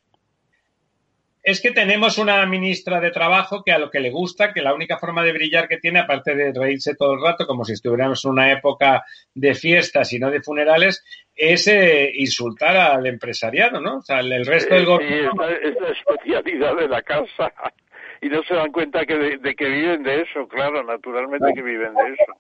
Es 1.45 1.61
que 1.61 1.73
tenemos 1.73 2.19
una 2.19 2.47
ministra 2.47 3.01
de 3.01 3.11
Trabajo 3.11 3.65
que 3.65 3.73
a 3.73 3.79
lo 3.81 3.91
que 3.91 3.99
le 3.99 4.11
gusta, 4.11 4.53
que 4.53 4.63
la 4.63 4.75
única 4.75 4.99
forma 4.99 5.25
de 5.25 5.33
brillar 5.33 5.67
que 5.67 5.79
tiene, 5.79 5.99
aparte 5.99 6.37
de 6.37 6.53
reírse 6.53 6.95
todo 6.95 7.15
el 7.15 7.21
rato, 7.21 7.49
como 7.49 7.65
si 7.65 7.73
estuviéramos 7.73 8.25
en 8.25 8.31
una 8.31 8.53
época 8.53 9.03
de 9.35 9.53
fiestas 9.57 10.13
y 10.13 10.21
no 10.21 10.31
de 10.31 10.41
funerales, 10.41 11.05
es 11.35 11.67
eh, 11.67 12.13
insultar 12.15 12.77
al 12.77 13.07
empresariado, 13.07 13.81
¿no? 13.81 13.97
O 13.97 14.03
sea, 14.03 14.21
el, 14.21 14.47
resto 14.47 14.73
del 14.73 14.85
Eh, 14.85 14.87
sí, 14.87 14.91
gobierno... 14.93 15.49
es 15.49 15.81
la 15.81 15.89
especialidad 15.89 16.77
de 16.77 16.89
la 16.89 17.03
casa. 17.03 17.53
Y 18.23 18.29
no 18.29 18.41
se 18.45 18.55
dan 18.55 18.71
cuenta 18.71 19.05
que 19.05 19.17
de, 19.17 19.55
que 19.57 19.69
viven 19.69 20.05
de 20.05 20.23
eso, 20.23 20.47
claro, 20.47 20.85
naturalmente 20.85 21.53
que 21.55 21.61
viven 21.61 21.93
de 21.93 22.13
eso. 22.13 22.33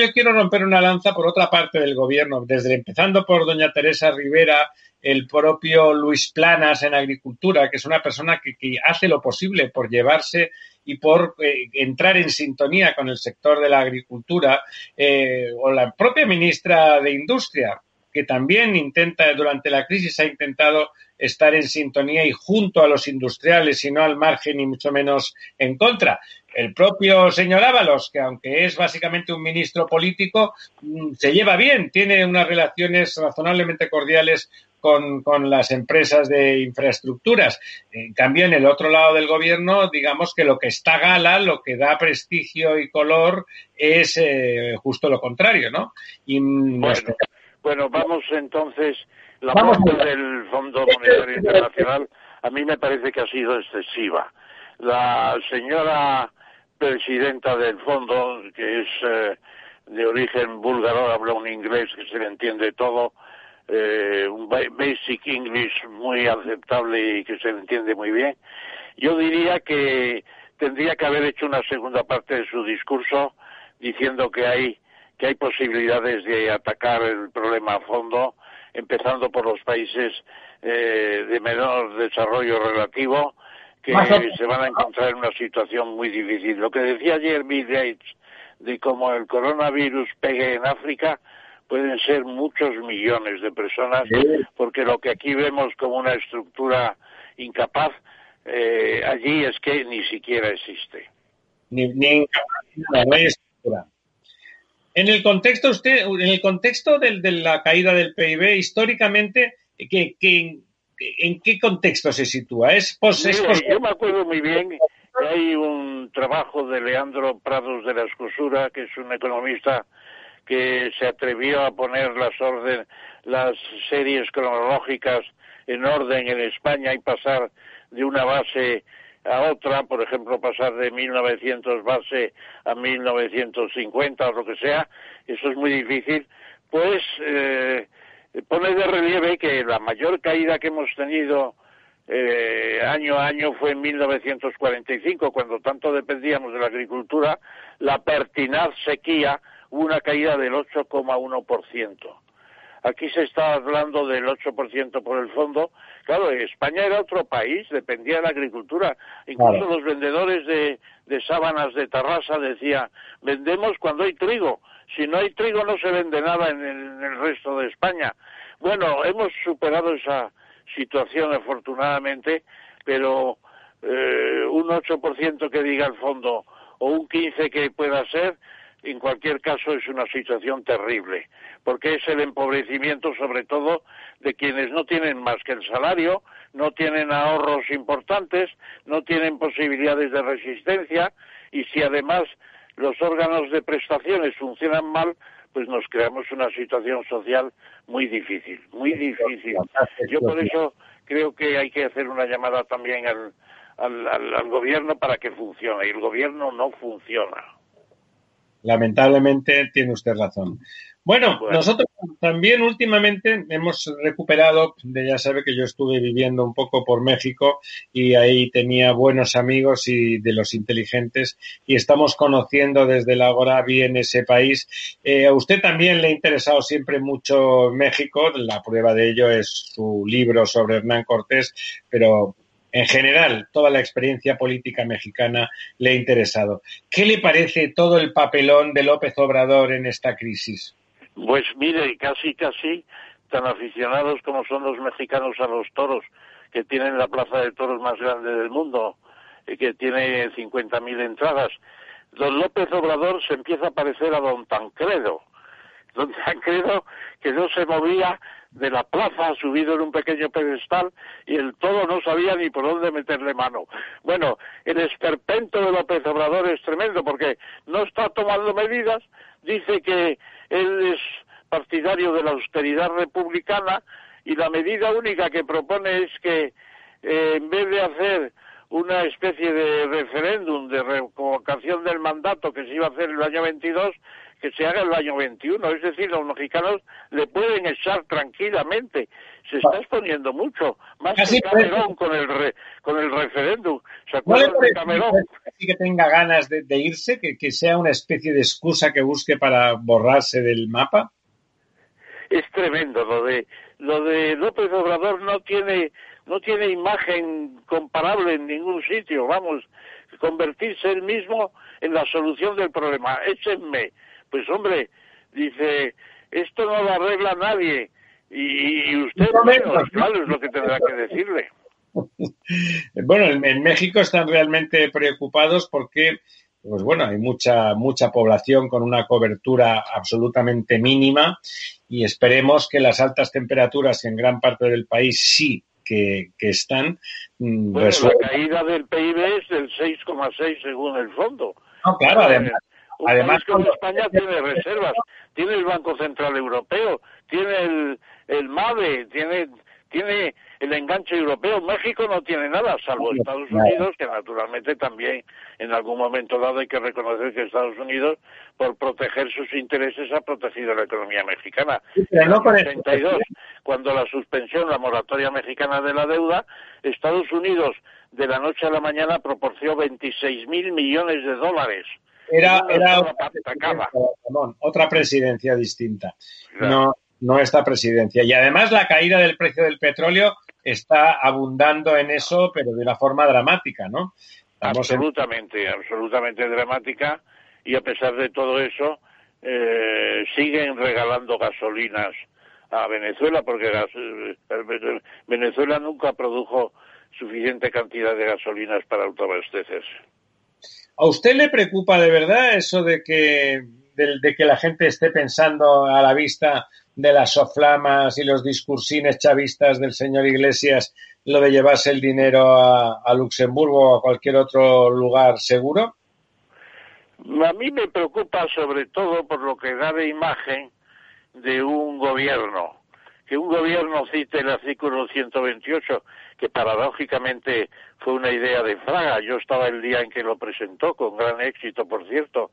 Yo 0.00 0.12
quiero 0.14 0.32
romper 0.32 0.64
una 0.64 0.80
lanza 0.80 1.12
por 1.12 1.26
otra 1.26 1.50
parte 1.50 1.78
del 1.78 1.94
gobierno, 1.94 2.46
desde 2.46 2.74
empezando 2.74 3.26
por 3.26 3.44
doña 3.44 3.70
Teresa 3.70 4.10
Rivera, 4.12 4.70
el 5.02 5.26
propio 5.26 5.92
Luis 5.92 6.32
Planas 6.32 6.82
en 6.84 6.94
agricultura, 6.94 7.68
que 7.68 7.76
es 7.76 7.84
una 7.84 8.02
persona 8.02 8.40
que, 8.42 8.78
hace 8.82 9.08
lo 9.08 9.20
posible 9.20 9.68
por 9.68 9.90
llevarse 9.90 10.52
y 10.86 10.96
por 10.96 11.34
eh, 11.38 11.68
entrar 11.74 12.16
en 12.16 12.30
sintonía 12.30 12.94
con 12.94 13.10
el 13.10 13.18
sector 13.18 13.60
de 13.60 13.68
la 13.68 13.80
agricultura, 13.80 14.62
eh, 14.96 15.50
o 15.60 15.70
la 15.70 15.90
propia 15.90 16.24
ministra 16.24 16.98
de 17.02 17.12
Industria, 17.12 17.78
que 18.10 18.24
también 18.24 18.74
intenta, 18.74 19.30
durante 19.34 19.68
la 19.68 19.84
crisis, 19.84 20.18
ha 20.18 20.24
intentado 20.24 20.92
estar 21.18 21.54
en 21.54 21.62
sintonía 21.62 22.24
y 22.24 22.32
junto 22.32 22.82
a 22.82 22.88
los 22.88 23.08
industriales 23.08 23.84
y 23.84 23.90
no 23.90 24.02
al 24.02 24.16
margen 24.16 24.60
y 24.60 24.66
mucho 24.66 24.92
menos 24.92 25.34
en 25.58 25.76
contra. 25.76 26.20
El 26.54 26.72
propio 26.72 27.30
señor 27.30 27.62
Ábalos, 27.62 28.10
que 28.10 28.18
aunque 28.18 28.64
es 28.64 28.76
básicamente 28.76 29.32
un 29.32 29.42
ministro 29.42 29.86
político, 29.86 30.54
mm, 30.80 31.12
se 31.12 31.32
lleva 31.32 31.56
bien, 31.56 31.90
tiene 31.90 32.24
unas 32.24 32.46
relaciones 32.46 33.14
razonablemente 33.16 33.90
cordiales 33.90 34.50
con, 35.24 35.50
las 35.50 35.70
empresas 35.72 36.28
de 36.28 36.60
infraestructuras. 36.60 37.60
En 37.90 38.12
cambio, 38.12 38.44
en 38.46 38.54
el 38.54 38.66
otro 38.66 38.88
lado 38.88 39.14
del 39.14 39.26
gobierno, 39.26 39.90
digamos 39.90 40.32
que 40.34 40.44
lo 40.44 40.58
que 40.58 40.68
está 40.68 40.98
gala, 40.98 41.40
lo 41.40 41.60
que 41.60 41.76
da 41.76 41.98
prestigio 41.98 42.78
y 42.78 42.88
color 42.88 43.46
es 43.74 44.16
eh, 44.16 44.76
justo 44.76 45.08
lo 45.08 45.20
contrario, 45.20 45.70
¿no? 45.70 45.92
Y 46.24 46.38
bueno, 46.40 47.88
vamos 47.90 48.22
entonces 48.30 48.96
la 49.46 49.54
parte 49.54 50.04
del 50.04 50.44
Fondo 50.50 50.84
Monetario 50.86 51.36
Internacional 51.36 52.08
a 52.42 52.50
mí 52.50 52.64
me 52.64 52.76
parece 52.76 53.12
que 53.12 53.20
ha 53.20 53.26
sido 53.28 53.58
excesiva. 53.60 54.32
La 54.78 55.38
señora 55.48 56.30
presidenta 56.78 57.56
del 57.56 57.78
fondo, 57.78 58.42
que 58.54 58.80
es 58.80 58.88
eh, 59.02 59.36
de 59.86 60.04
origen 60.04 60.60
búlgaro, 60.60 61.12
habla 61.12 61.32
un 61.32 61.46
inglés 61.46 61.88
que 61.94 62.06
se 62.06 62.18
le 62.18 62.26
entiende 62.26 62.72
todo, 62.72 63.12
eh, 63.68 64.26
un 64.28 64.48
basic 64.48 65.24
English 65.26 65.86
muy 65.90 66.26
aceptable 66.26 67.18
y 67.18 67.24
que 67.24 67.38
se 67.38 67.52
le 67.52 67.60
entiende 67.60 67.94
muy 67.94 68.10
bien. 68.10 68.36
Yo 68.96 69.16
diría 69.16 69.60
que 69.60 70.24
tendría 70.58 70.96
que 70.96 71.06
haber 71.06 71.22
hecho 71.22 71.46
una 71.46 71.62
segunda 71.68 72.02
parte 72.02 72.34
de 72.34 72.46
su 72.46 72.64
discurso 72.64 73.32
diciendo 73.78 74.28
que 74.30 74.44
hay 74.44 74.78
que 75.18 75.28
hay 75.28 75.34
posibilidades 75.34 76.24
de 76.24 76.50
atacar 76.50 77.02
el 77.02 77.30
problema 77.30 77.76
a 77.76 77.80
fondo 77.80 78.34
empezando 78.76 79.30
por 79.30 79.46
los 79.46 79.60
países 79.62 80.12
eh, 80.62 81.26
de 81.28 81.40
menor 81.40 81.96
desarrollo 81.96 82.62
relativo, 82.62 83.34
que 83.82 83.92
se 84.36 84.46
van 84.46 84.62
a 84.62 84.66
encontrar 84.66 85.10
en 85.10 85.16
una 85.16 85.30
situación 85.32 85.96
muy 85.96 86.08
difícil. 86.08 86.56
Lo 86.56 86.70
que 86.70 86.80
decía 86.80 87.14
ayer 87.14 87.44
Bill 87.44 87.66
Gates 87.66 88.16
de 88.58 88.78
cómo 88.78 89.12
el 89.12 89.26
coronavirus 89.26 90.08
pegue 90.20 90.54
en 90.54 90.66
África, 90.66 91.20
pueden 91.68 91.98
ser 92.00 92.24
muchos 92.24 92.74
millones 92.76 93.40
de 93.42 93.52
personas, 93.52 94.04
porque 94.56 94.84
lo 94.84 94.98
que 94.98 95.10
aquí 95.10 95.34
vemos 95.34 95.72
como 95.78 95.96
una 95.96 96.14
estructura 96.14 96.96
incapaz, 97.36 97.92
eh, 98.44 99.02
allí 99.04 99.44
es 99.44 99.58
que 99.60 99.84
ni 99.84 100.02
siquiera 100.04 100.48
existe. 100.48 101.10
Ni, 101.70 101.88
ni 101.88 102.26
no 103.04 103.14
hay 103.14 103.26
estructura. 103.26 103.86
En 104.96 105.08
el 105.08 105.22
contexto, 105.22 105.68
usted, 105.68 106.06
en 106.06 106.28
el 106.28 106.40
contexto 106.40 106.98
de 106.98 107.30
la 107.30 107.62
caída 107.62 107.92
del 107.92 108.14
PIB, 108.14 108.56
históricamente, 108.56 109.56
¿qué, 109.76 110.16
en 110.18 111.40
qué 111.42 111.58
contexto 111.60 112.10
se 112.12 112.24
sitúa? 112.24 112.72
¿Es, 112.72 112.98
Yo 113.68 113.78
me 113.78 113.90
acuerdo 113.90 114.24
muy 114.24 114.40
bien 114.40 114.70
que 114.70 114.78
hay 115.28 115.54
un 115.54 116.10
trabajo 116.14 116.66
de 116.66 116.80
Leandro 116.80 117.38
Prados 117.40 117.84
de 117.84 117.92
la 117.92 118.04
Escosura, 118.04 118.70
que 118.70 118.84
es 118.84 118.96
un 118.96 119.12
economista 119.12 119.84
que 120.46 120.90
se 120.98 121.06
atrevió 121.06 121.60
a 121.60 121.72
poner 121.72 122.16
las 122.16 122.40
orden, 122.40 122.86
las 123.24 123.54
series 123.90 124.30
cronológicas 124.30 125.26
en 125.66 125.84
orden 125.84 126.26
en 126.26 126.40
España 126.40 126.94
y 126.94 126.98
pasar 127.00 127.50
de 127.90 128.02
una 128.02 128.24
base 128.24 128.82
a 129.28 129.50
otra, 129.50 129.82
por 129.84 130.02
ejemplo, 130.02 130.40
pasar 130.40 130.74
de 130.74 130.90
1900 130.90 131.84
base 131.84 132.32
a 132.64 132.74
1950 132.74 134.28
o 134.28 134.32
lo 134.32 134.44
que 134.44 134.56
sea, 134.56 134.88
eso 135.26 135.50
es 135.50 135.56
muy 135.56 135.70
difícil, 135.70 136.26
pues 136.70 137.02
eh, 137.20 137.86
pone 138.48 138.74
de 138.74 138.86
relieve 138.86 139.38
que 139.38 139.64
la 139.64 139.78
mayor 139.78 140.20
caída 140.20 140.58
que 140.58 140.68
hemos 140.68 140.88
tenido 140.94 141.54
eh, 142.08 142.80
año 142.86 143.16
a 143.16 143.26
año 143.26 143.52
fue 143.54 143.72
en 143.72 143.80
1945, 143.80 145.32
cuando 145.32 145.58
tanto 145.60 145.92
dependíamos 145.92 146.52
de 146.52 146.60
la 146.60 146.66
agricultura, 146.66 147.38
la 147.78 147.98
pertinaz 147.98 148.70
sequía 148.84 149.40
una 149.70 150.00
caída 150.00 150.36
del 150.36 150.52
8,1%. 150.52 152.25
Aquí 152.86 153.10
se 153.10 153.24
está 153.24 153.54
hablando 153.54 154.06
del 154.06 154.26
8% 154.26 155.02
por 155.02 155.18
el 155.18 155.28
fondo. 155.30 155.72
Claro, 156.04 156.30
España 156.30 156.84
era 156.84 157.00
otro 157.00 157.24
país, 157.24 157.66
dependía 157.68 158.16
de 158.16 158.22
la 158.22 158.28
agricultura. 158.28 158.96
Incluso 159.26 159.66
los 159.66 159.82
vendedores 159.82 160.46
de, 160.46 160.78
sábanas 161.22 161.74
de 161.74 161.88
Tarrasa 161.88 162.38
decían, 162.38 162.88
vendemos 163.22 163.72
cuando 163.80 164.04
hay 164.04 164.14
trigo. 164.14 164.60
Si 164.94 165.08
no 165.08 165.18
hay 165.18 165.32
trigo 165.32 165.64
no 165.64 165.76
se 165.78 165.90
vende 165.90 166.22
nada 166.22 166.48
en 166.50 166.64
el, 166.64 167.18
resto 167.18 167.58
de 167.58 167.66
España. 167.66 168.14
Bueno, 168.60 169.04
hemos 169.04 169.32
superado 169.42 169.92
esa 169.92 170.30
situación 170.76 171.34
afortunadamente, 171.34 172.44
pero 172.84 173.38
eh, 173.82 174.44
un 174.48 174.68
8% 174.68 175.50
que 175.50 175.62
diga 175.64 175.86
el 175.86 175.94
fondo 175.96 176.44
o 176.78 176.86
un 176.86 177.08
15% 177.08 177.50
que 177.50 177.68
pueda 177.72 178.08
ser, 178.10 178.36
en 178.90 178.98
cualquier 178.98 179.40
caso 179.40 179.72
es 179.72 179.86
una 179.88 180.06
situación 180.06 180.62
terrible, 180.64 181.28
porque 181.64 181.94
es 181.94 182.08
el 182.08 182.20
empobrecimiento 182.20 183.14
sobre 183.14 183.44
todo 183.44 183.82
de 184.20 184.34
quienes 184.34 184.70
no 184.70 184.84
tienen 184.84 185.18
más 185.18 185.36
que 185.44 185.52
el 185.52 185.64
salario, 185.66 186.22
no 186.52 186.70
tienen 186.72 187.12
ahorros 187.12 187.68
importantes, 187.70 188.50
no 188.84 189.02
tienen 189.02 189.38
posibilidades 189.38 190.12
de 190.12 190.22
resistencia 190.22 191.12
y 191.50 191.64
si 191.64 191.82
además 191.82 192.24
los 192.76 193.00
órganos 193.00 193.50
de 193.50 193.62
prestaciones 193.62 194.36
funcionan 194.36 194.86
mal, 194.86 195.16
pues 195.52 195.68
nos 195.68 195.86
creamos 195.88 196.30
una 196.30 196.50
situación 196.50 197.02
social 197.04 197.52
muy 197.86 198.06
difícil, 198.06 198.60
muy 198.72 198.92
difícil. 198.92 199.56
Yo 200.10 200.20
por 200.20 200.38
eso 200.38 200.74
creo 201.06 201.34
que 201.34 201.56
hay 201.56 201.70
que 201.70 201.86
hacer 201.86 202.08
una 202.08 202.26
llamada 202.26 202.64
también 202.64 203.06
al, 203.06 203.32
al, 203.78 204.06
al 204.06 204.48
gobierno 204.48 204.96
para 204.98 205.16
que 205.16 205.30
funcione 205.30 205.86
y 205.86 205.90
el 205.90 206.00
gobierno 206.00 206.52
no 206.52 206.70
funciona. 206.72 207.55
Lamentablemente 208.66 209.70
tiene 209.72 209.92
usted 209.92 210.14
razón. 210.14 210.58
Bueno, 211.04 211.38
nosotros 211.52 211.86
también 212.20 212.62
últimamente 212.62 213.46
hemos 213.48 213.88
recuperado, 214.02 214.74
ya 214.82 215.18
sabe 215.18 215.44
que 215.44 215.56
yo 215.56 215.62
estuve 215.62 216.00
viviendo 216.00 216.42
un 216.42 216.52
poco 216.52 216.84
por 216.84 217.00
México 217.00 217.60
y 217.92 218.16
ahí 218.16 218.50
tenía 218.50 218.90
buenos 218.90 219.36
amigos 219.36 219.86
y 219.86 220.18
de 220.18 220.32
los 220.32 220.52
inteligentes 220.52 221.38
y 221.64 221.76
estamos 221.76 222.16
conociendo 222.16 222.86
desde 222.86 223.14
la 223.14 223.28
Agora 223.28 223.62
bien 223.62 223.96
ese 223.96 224.24
país. 224.24 224.66
Eh, 225.04 225.26
a 225.26 225.32
usted 225.32 225.60
también 225.60 226.02
le 226.02 226.08
ha 226.08 226.10
interesado 226.10 226.60
siempre 226.60 226.98
mucho 226.98 227.70
México, 227.70 228.32
la 228.34 228.60
prueba 228.60 228.92
de 228.92 229.10
ello 229.10 229.30
es 229.30 229.48
su 229.74 230.02
libro 230.08 230.44
sobre 230.44 230.78
Hernán 230.78 231.04
Cortés, 231.04 231.54
pero 231.88 232.34
en 232.76 232.86
general, 232.86 233.48
toda 233.52 233.70
la 233.70 233.80
experiencia 233.80 234.36
política 234.36 234.84
mexicana 234.84 235.48
le 235.78 235.90
ha 235.90 235.94
interesado. 235.94 236.60
¿Qué 236.90 237.06
le 237.06 237.18
parece 237.18 237.72
todo 237.74 237.98
el 237.98 238.12
papelón 238.12 238.74
de 238.74 238.82
López 238.82 239.14
Obrador 239.16 239.72
en 239.72 239.86
esta 239.86 240.14
crisis? 240.14 240.76
Pues 241.14 241.44
mire, 241.56 241.96
casi, 241.96 242.34
casi 242.34 242.84
tan 243.30 243.46
aficionados 243.46 244.20
como 244.22 244.44
son 244.44 244.62
los 244.62 244.78
mexicanos 244.78 245.36
a 245.40 245.46
los 245.46 245.66
toros, 245.72 246.04
que 246.52 246.64
tienen 246.64 246.98
la 246.98 247.08
plaza 247.08 247.40
de 247.40 247.52
toros 247.52 247.80
más 247.80 247.98
grande 247.98 248.30
del 248.30 248.50
mundo, 248.50 248.96
y 249.46 249.56
que 249.56 249.72
tiene 249.72 250.30
50.000 250.32 251.00
entradas. 251.00 251.52
Don 252.12 252.38
López 252.38 252.70
Obrador 252.72 253.22
se 253.26 253.34
empieza 253.34 253.68
a 253.68 253.70
parecer 253.70 254.14
a 254.14 254.20
don 254.20 254.44
Tancredo. 254.44 255.22
Don 255.96 256.12
Tancredo, 256.24 256.84
que 257.20 257.32
no 257.32 257.48
se 257.48 257.66
movía 257.66 258.20
de 258.52 258.70
la 258.70 258.84
plaza 258.84 259.34
subido 259.40 259.74
en 259.74 259.82
un 259.82 259.92
pequeño 259.92 260.30
pedestal 260.30 260.92
y 261.26 261.36
el 261.36 261.54
todo 261.56 261.86
no 261.86 262.00
sabía 262.00 262.36
ni 262.36 262.48
por 262.48 262.64
dónde 262.64 262.90
meterle 262.90 263.34
mano. 263.34 263.64
Bueno, 264.02 264.38
el 264.64 264.78
esperpento 264.78 265.60
de 265.60 265.72
López 265.72 266.06
Obrador 266.06 266.48
es 266.48 266.62
tremendo 266.62 267.04
porque 267.04 267.38
no 267.66 267.82
está 267.82 268.08
tomando 268.10 268.54
medidas, 268.54 269.02
dice 269.42 269.82
que 269.82 270.18
él 270.48 270.94
es 270.94 271.00
partidario 271.48 272.12
de 272.12 272.22
la 272.22 272.30
austeridad 272.30 272.90
republicana 272.90 273.82
y 274.24 274.34
la 274.36 274.48
medida 274.50 274.90
única 274.92 275.30
que 275.30 275.44
propone 275.44 276.04
es 276.04 276.10
que 276.20 276.52
eh, 277.02 277.34
en 277.36 277.50
vez 277.50 277.68
de 277.68 277.80
hacer 277.80 278.32
una 278.70 279.02
especie 279.04 279.52
de 279.52 279.86
referéndum, 279.86 280.68
de 280.68 280.82
reconvocación 280.82 281.84
del 281.84 282.00
mandato 282.00 282.52
que 282.52 282.64
se 282.64 282.74
iba 282.74 282.86
a 282.86 282.90
hacer 282.90 283.10
el 283.10 283.22
año 283.22 283.42
22, 283.42 283.94
que 284.40 284.50
se 284.52 284.66
haga 284.66 284.82
el 284.82 284.92
año 284.92 285.16
21. 285.16 285.70
Es 285.70 285.82
decir, 285.82 286.10
los 286.10 286.24
mexicanos 286.24 286.82
le 287.10 287.26
pueden 287.26 287.66
echar 287.66 288.04
tranquilamente. 288.04 289.08
Se 289.50 289.58
está 289.58 289.78
exponiendo 289.78 290.32
mucho, 290.32 290.76
más 290.98 291.14
que 291.14 291.40
Camerón 291.40 291.94
con 291.94 292.14
el, 292.14 292.26
con 292.82 292.98
el 292.98 293.10
referéndum. 293.10 293.80
¿Se 294.10 294.18
acuerdan 294.18 294.58
de 294.60 294.72
Camerón? 294.72 295.12
que 295.58 295.74
tenga 295.76 296.08
ganas 296.08 296.48
de, 296.48 296.64
irse, 296.76 297.20
que, 297.20 297.36
que 297.38 297.52
sea 297.52 297.78
una 297.78 297.90
especie 297.90 298.32
de 298.32 298.40
excusa 298.40 298.92
que 298.92 299.02
busque 299.02 299.38
para 299.38 299.74
borrarse 299.74 300.42
del 300.42 300.68
mapa? 300.68 301.12
Es 302.28 302.44
tremendo 302.50 303.04
lo 303.04 303.22
de 303.22 303.46
lo 303.78 304.02
de 304.04 304.36
López 304.36 304.72
Obrador 304.72 305.20
no 305.22 305.40
tiene 305.40 305.92
no 306.26 306.40
tiene 306.40 306.68
imagen 306.68 307.60
comparable 307.66 308.34
en 308.34 308.46
ningún 308.46 308.82
sitio, 308.82 309.26
vamos, 309.26 309.64
convertirse 310.18 310.90
él 310.90 311.02
mismo 311.02 311.52
en 311.80 311.94
la 311.94 312.04
solución 312.06 312.56
del 312.56 312.70
problema. 312.70 313.18
Échenme. 313.26 313.92
Pues 314.30 314.48
hombre, 314.48 314.90
dice, 315.32 315.94
esto 316.30 316.66
no 316.66 316.82
lo 316.82 316.90
arregla 316.90 317.34
nadie. 317.34 317.90
Y, 318.28 319.04
usted 319.04 319.28
menos, 319.44 319.88
claro, 319.90 320.22
es 320.22 320.28
lo 320.28 320.40
que 320.40 320.48
tendrá 320.48 320.78
que 320.86 320.94
decirle. 320.94 321.48
Bueno, 323.06 323.24
en, 323.24 323.62
México 323.62 324.00
están 324.00 324.28
realmente 324.28 324.90
preocupados 324.90 325.66
porque, 325.70 326.18
pues 326.60 326.82
bueno, 326.82 327.06
hay 327.06 327.16
mucha, 327.16 327.74
mucha 327.74 328.10
población 328.10 328.68
con 328.68 328.82
una 328.82 329.06
cobertura 329.06 329.82
absolutamente 329.94 330.78
mínima 330.78 331.38
y 331.88 332.04
esperemos 332.04 332.68
que 332.68 332.80
las 332.80 333.00
altas 333.00 333.32
temperaturas 333.32 334.04
en 334.04 334.14
gran 334.16 334.40
parte 334.40 334.66
del 334.66 334.86
país 334.86 335.18
sí 335.20 335.64
que, 335.86 336.30
están 336.38 336.98
mm, 337.38 337.72
bueno, 337.72 337.88
la 338.02 338.28
caída 338.28 338.64
del 338.64 338.86
PIB 338.86 339.18
es 339.18 339.48
del 339.48 339.70
6,6 339.70 340.62
según 340.62 340.96
el 340.96 341.10
fondo. 341.12 341.54
No, 341.84 341.96
claro, 341.96 342.22
además, 342.22 342.52
un 342.98 343.10
además 343.10 343.44
como 343.44 343.72
España 343.72 344.08
tiene 344.10 344.40
reservas, 344.40 344.94
tiene 345.34 345.54
el 345.54 345.64
Banco 345.64 345.96
Central 345.96 346.36
Europeo, 346.36 347.00
tiene 347.30 347.62
el, 347.62 348.00
el 348.28 348.48
MAVE, 348.48 349.06
tiene 349.06 349.48
tiene 349.90 350.34
el 350.60 350.72
enganche 350.72 351.16
europeo. 351.16 351.60
México 351.60 352.06
no 352.08 352.22
tiene 352.22 352.48
nada, 352.48 352.76
salvo 352.84 353.12
Estados 353.12 353.50
Unidos, 353.50 353.94
que 353.98 354.06
naturalmente 354.06 354.76
también 354.76 355.24
en 355.58 355.72
algún 355.72 355.98
momento 355.98 356.38
dado 356.38 356.58
hay 356.58 356.66
que 356.66 356.78
reconocer 356.78 357.34
que 357.34 357.44
Estados 357.44 357.76
Unidos, 357.78 358.18
por 358.56 358.76
proteger 358.76 359.30
sus 359.32 359.52
intereses, 359.54 360.10
ha 360.12 360.20
protegido 360.20 360.74
la 360.74 360.84
economía 360.84 361.24
mexicana. 361.24 361.82
en 361.94 362.22
el 362.22 362.32
82, 362.32 363.18
cuando 363.62 363.92
la 363.94 364.06
suspensión, 364.06 364.68
la 364.68 364.78
moratoria 364.78 365.30
mexicana 365.30 365.80
de 365.80 365.94
la 365.94 366.06
deuda, 366.06 366.46
Estados 366.82 367.30
Unidos 367.32 367.76
de 368.12 368.26
la 368.26 368.38
noche 368.38 368.66
a 368.66 368.70
la 368.70 368.80
mañana 368.80 369.18
proporcionó 369.18 369.76
26 369.76 370.48
mil 370.48 370.72
millones 370.72 371.24
de 371.24 371.34
dólares. 371.36 371.84
Era, 372.28 372.64
era 372.68 373.00
otra, 374.58 374.88
presidencia, 374.88 375.54
distinta. 375.54 376.14
No, 376.58 376.94
no 377.20 377.38
esta 377.38 377.62
presidencia. 377.64 378.24
Y 378.24 378.32
además 378.32 378.72
la 378.72 378.86
caída 378.86 379.18
del 379.18 379.36
precio 379.36 379.64
del 379.64 379.78
petróleo 379.78 380.34
está 380.66 381.12
abundando 381.22 381.96
en 381.96 382.10
eso, 382.10 382.50
pero 382.52 382.72
de 382.72 382.82
una 382.82 382.96
forma 382.96 383.24
dramática, 383.26 383.88
¿no? 383.88 384.14
absolutamente, 384.60 385.68
absolutamente 385.68 386.48
dramática. 386.48 387.22
Y 387.64 387.76
a 387.76 387.80
pesar 387.82 388.16
de 388.16 388.30
todo 388.30 388.58
eso, 388.58 388.98
eh, 389.42 390.24
siguen 390.34 390.76
regalando 390.76 391.38
gasolinas 391.38 392.14
a 392.70 392.88
Venezuela, 392.88 393.42
porque 393.42 393.68
eh, 393.68 395.00
Venezuela 395.28 395.78
nunca 395.78 396.14
produjo 396.14 396.72
suficiente 397.16 397.70
cantidad 397.70 398.16
de 398.16 398.24
gasolinas 398.24 398.84
para 398.86 399.04
autoabastecerse. 399.04 399.88
¿A 400.96 401.06
usted 401.06 401.36
le 401.36 401.48
preocupa 401.48 402.00
de 402.00 402.10
verdad 402.10 402.54
eso 402.54 402.82
de 402.82 403.02
que, 403.04 403.62
de 403.94 404.34
que 404.34 404.44
la 404.44 404.56
gente 404.56 404.86
esté 404.88 405.10
pensando 405.10 405.86
a 405.86 406.02
la 406.02 406.12
vista 406.12 406.66
de 406.96 407.12
las 407.12 407.34
soflamas 407.34 408.18
y 408.18 408.24
los 408.24 408.42
discursines 408.42 409.18
chavistas 409.18 409.78
del 409.78 409.92
señor 409.92 410.26
Iglesias 410.26 410.94
lo 411.26 411.40
de 411.40 411.50
llevarse 411.50 411.90
el 411.90 412.00
dinero 412.00 412.54
a, 412.54 413.14
Luxemburgo 413.14 413.90
o 413.90 413.98
a 413.98 414.00
cualquier 414.00 414.36
otro 414.36 414.90
lugar 414.90 415.38
seguro? 415.38 415.94
A 417.18 417.52
mí 417.52 417.70
me 417.70 417.88
preocupa 417.88 418.46
sobre 418.54 418.86
todo 418.86 419.26
por 419.26 419.40
lo 419.40 419.56
que 419.56 419.74
da 419.74 419.92
de 419.92 420.08
imagen 420.08 420.70
de 421.34 421.62
un 421.62 421.98
gobierno. 421.98 422.80
Que 423.26 423.36
un 423.36 423.48
gobierno 423.48 424.04
cite 424.12 424.38
el 424.38 424.50
artículo 424.50 425.08
128, 425.08 426.04
que 426.38 426.48
paradójicamente 426.48 427.68
fue 427.98 428.14
una 428.14 428.30
idea 428.30 428.62
de 428.62 428.76
Fraga. 428.76 429.20
Yo 429.20 429.36
estaba 429.36 429.66
el 429.66 429.82
día 429.82 430.00
en 430.00 430.10
que 430.10 430.22
lo 430.22 430.38
presentó, 430.38 430.94
con 430.94 431.16
gran 431.16 431.40
éxito, 431.40 431.86
por 431.86 432.08
cierto, 432.08 432.52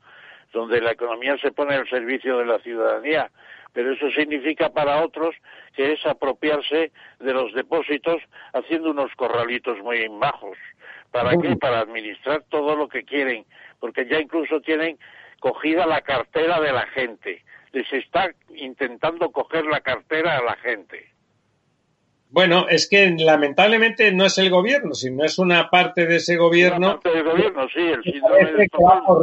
donde 0.52 0.80
la 0.80 0.90
economía 0.90 1.38
se 1.38 1.52
pone 1.52 1.76
al 1.76 1.88
servicio 1.88 2.38
de 2.38 2.46
la 2.46 2.58
ciudadanía 2.58 3.30
pero 3.74 3.92
eso 3.92 4.08
significa 4.12 4.70
para 4.70 5.04
otros 5.04 5.34
que 5.74 5.92
es 5.92 6.06
apropiarse 6.06 6.92
de 7.18 7.32
los 7.34 7.52
depósitos 7.52 8.22
haciendo 8.54 8.92
unos 8.92 9.14
corralitos 9.16 9.78
muy 9.82 10.06
bajos. 10.08 10.56
¿Para 11.10 11.36
qué? 11.36 11.56
Para 11.56 11.80
administrar 11.80 12.42
todo 12.48 12.76
lo 12.76 12.88
que 12.88 13.04
quieren, 13.04 13.44
porque 13.80 14.06
ya 14.06 14.18
incluso 14.20 14.60
tienen 14.60 14.98
cogida 15.40 15.86
la 15.86 16.00
cartera 16.00 16.60
de 16.60 16.72
la 16.72 16.86
gente. 16.86 17.44
Les 17.72 17.92
está 17.92 18.30
intentando 18.54 19.30
coger 19.30 19.66
la 19.66 19.80
cartera 19.80 20.38
a 20.38 20.42
la 20.42 20.56
gente. 20.56 21.13
Bueno, 22.34 22.66
es 22.68 22.88
que 22.88 23.14
lamentablemente 23.16 24.10
no 24.10 24.24
es 24.24 24.36
el 24.38 24.50
gobierno, 24.50 24.92
sino 24.94 25.22
es 25.22 25.38
una 25.38 25.70
parte 25.70 26.04
de 26.04 26.16
ese 26.16 26.36
gobierno. 26.36 26.88
Una 26.88 27.00
parte 27.00 27.10
del 27.10 27.22
gobierno, 27.22 27.68
sí, 27.72 27.78
el 27.78 28.02
síndrome 28.02 28.52
de 28.54 28.68
que 28.68 28.78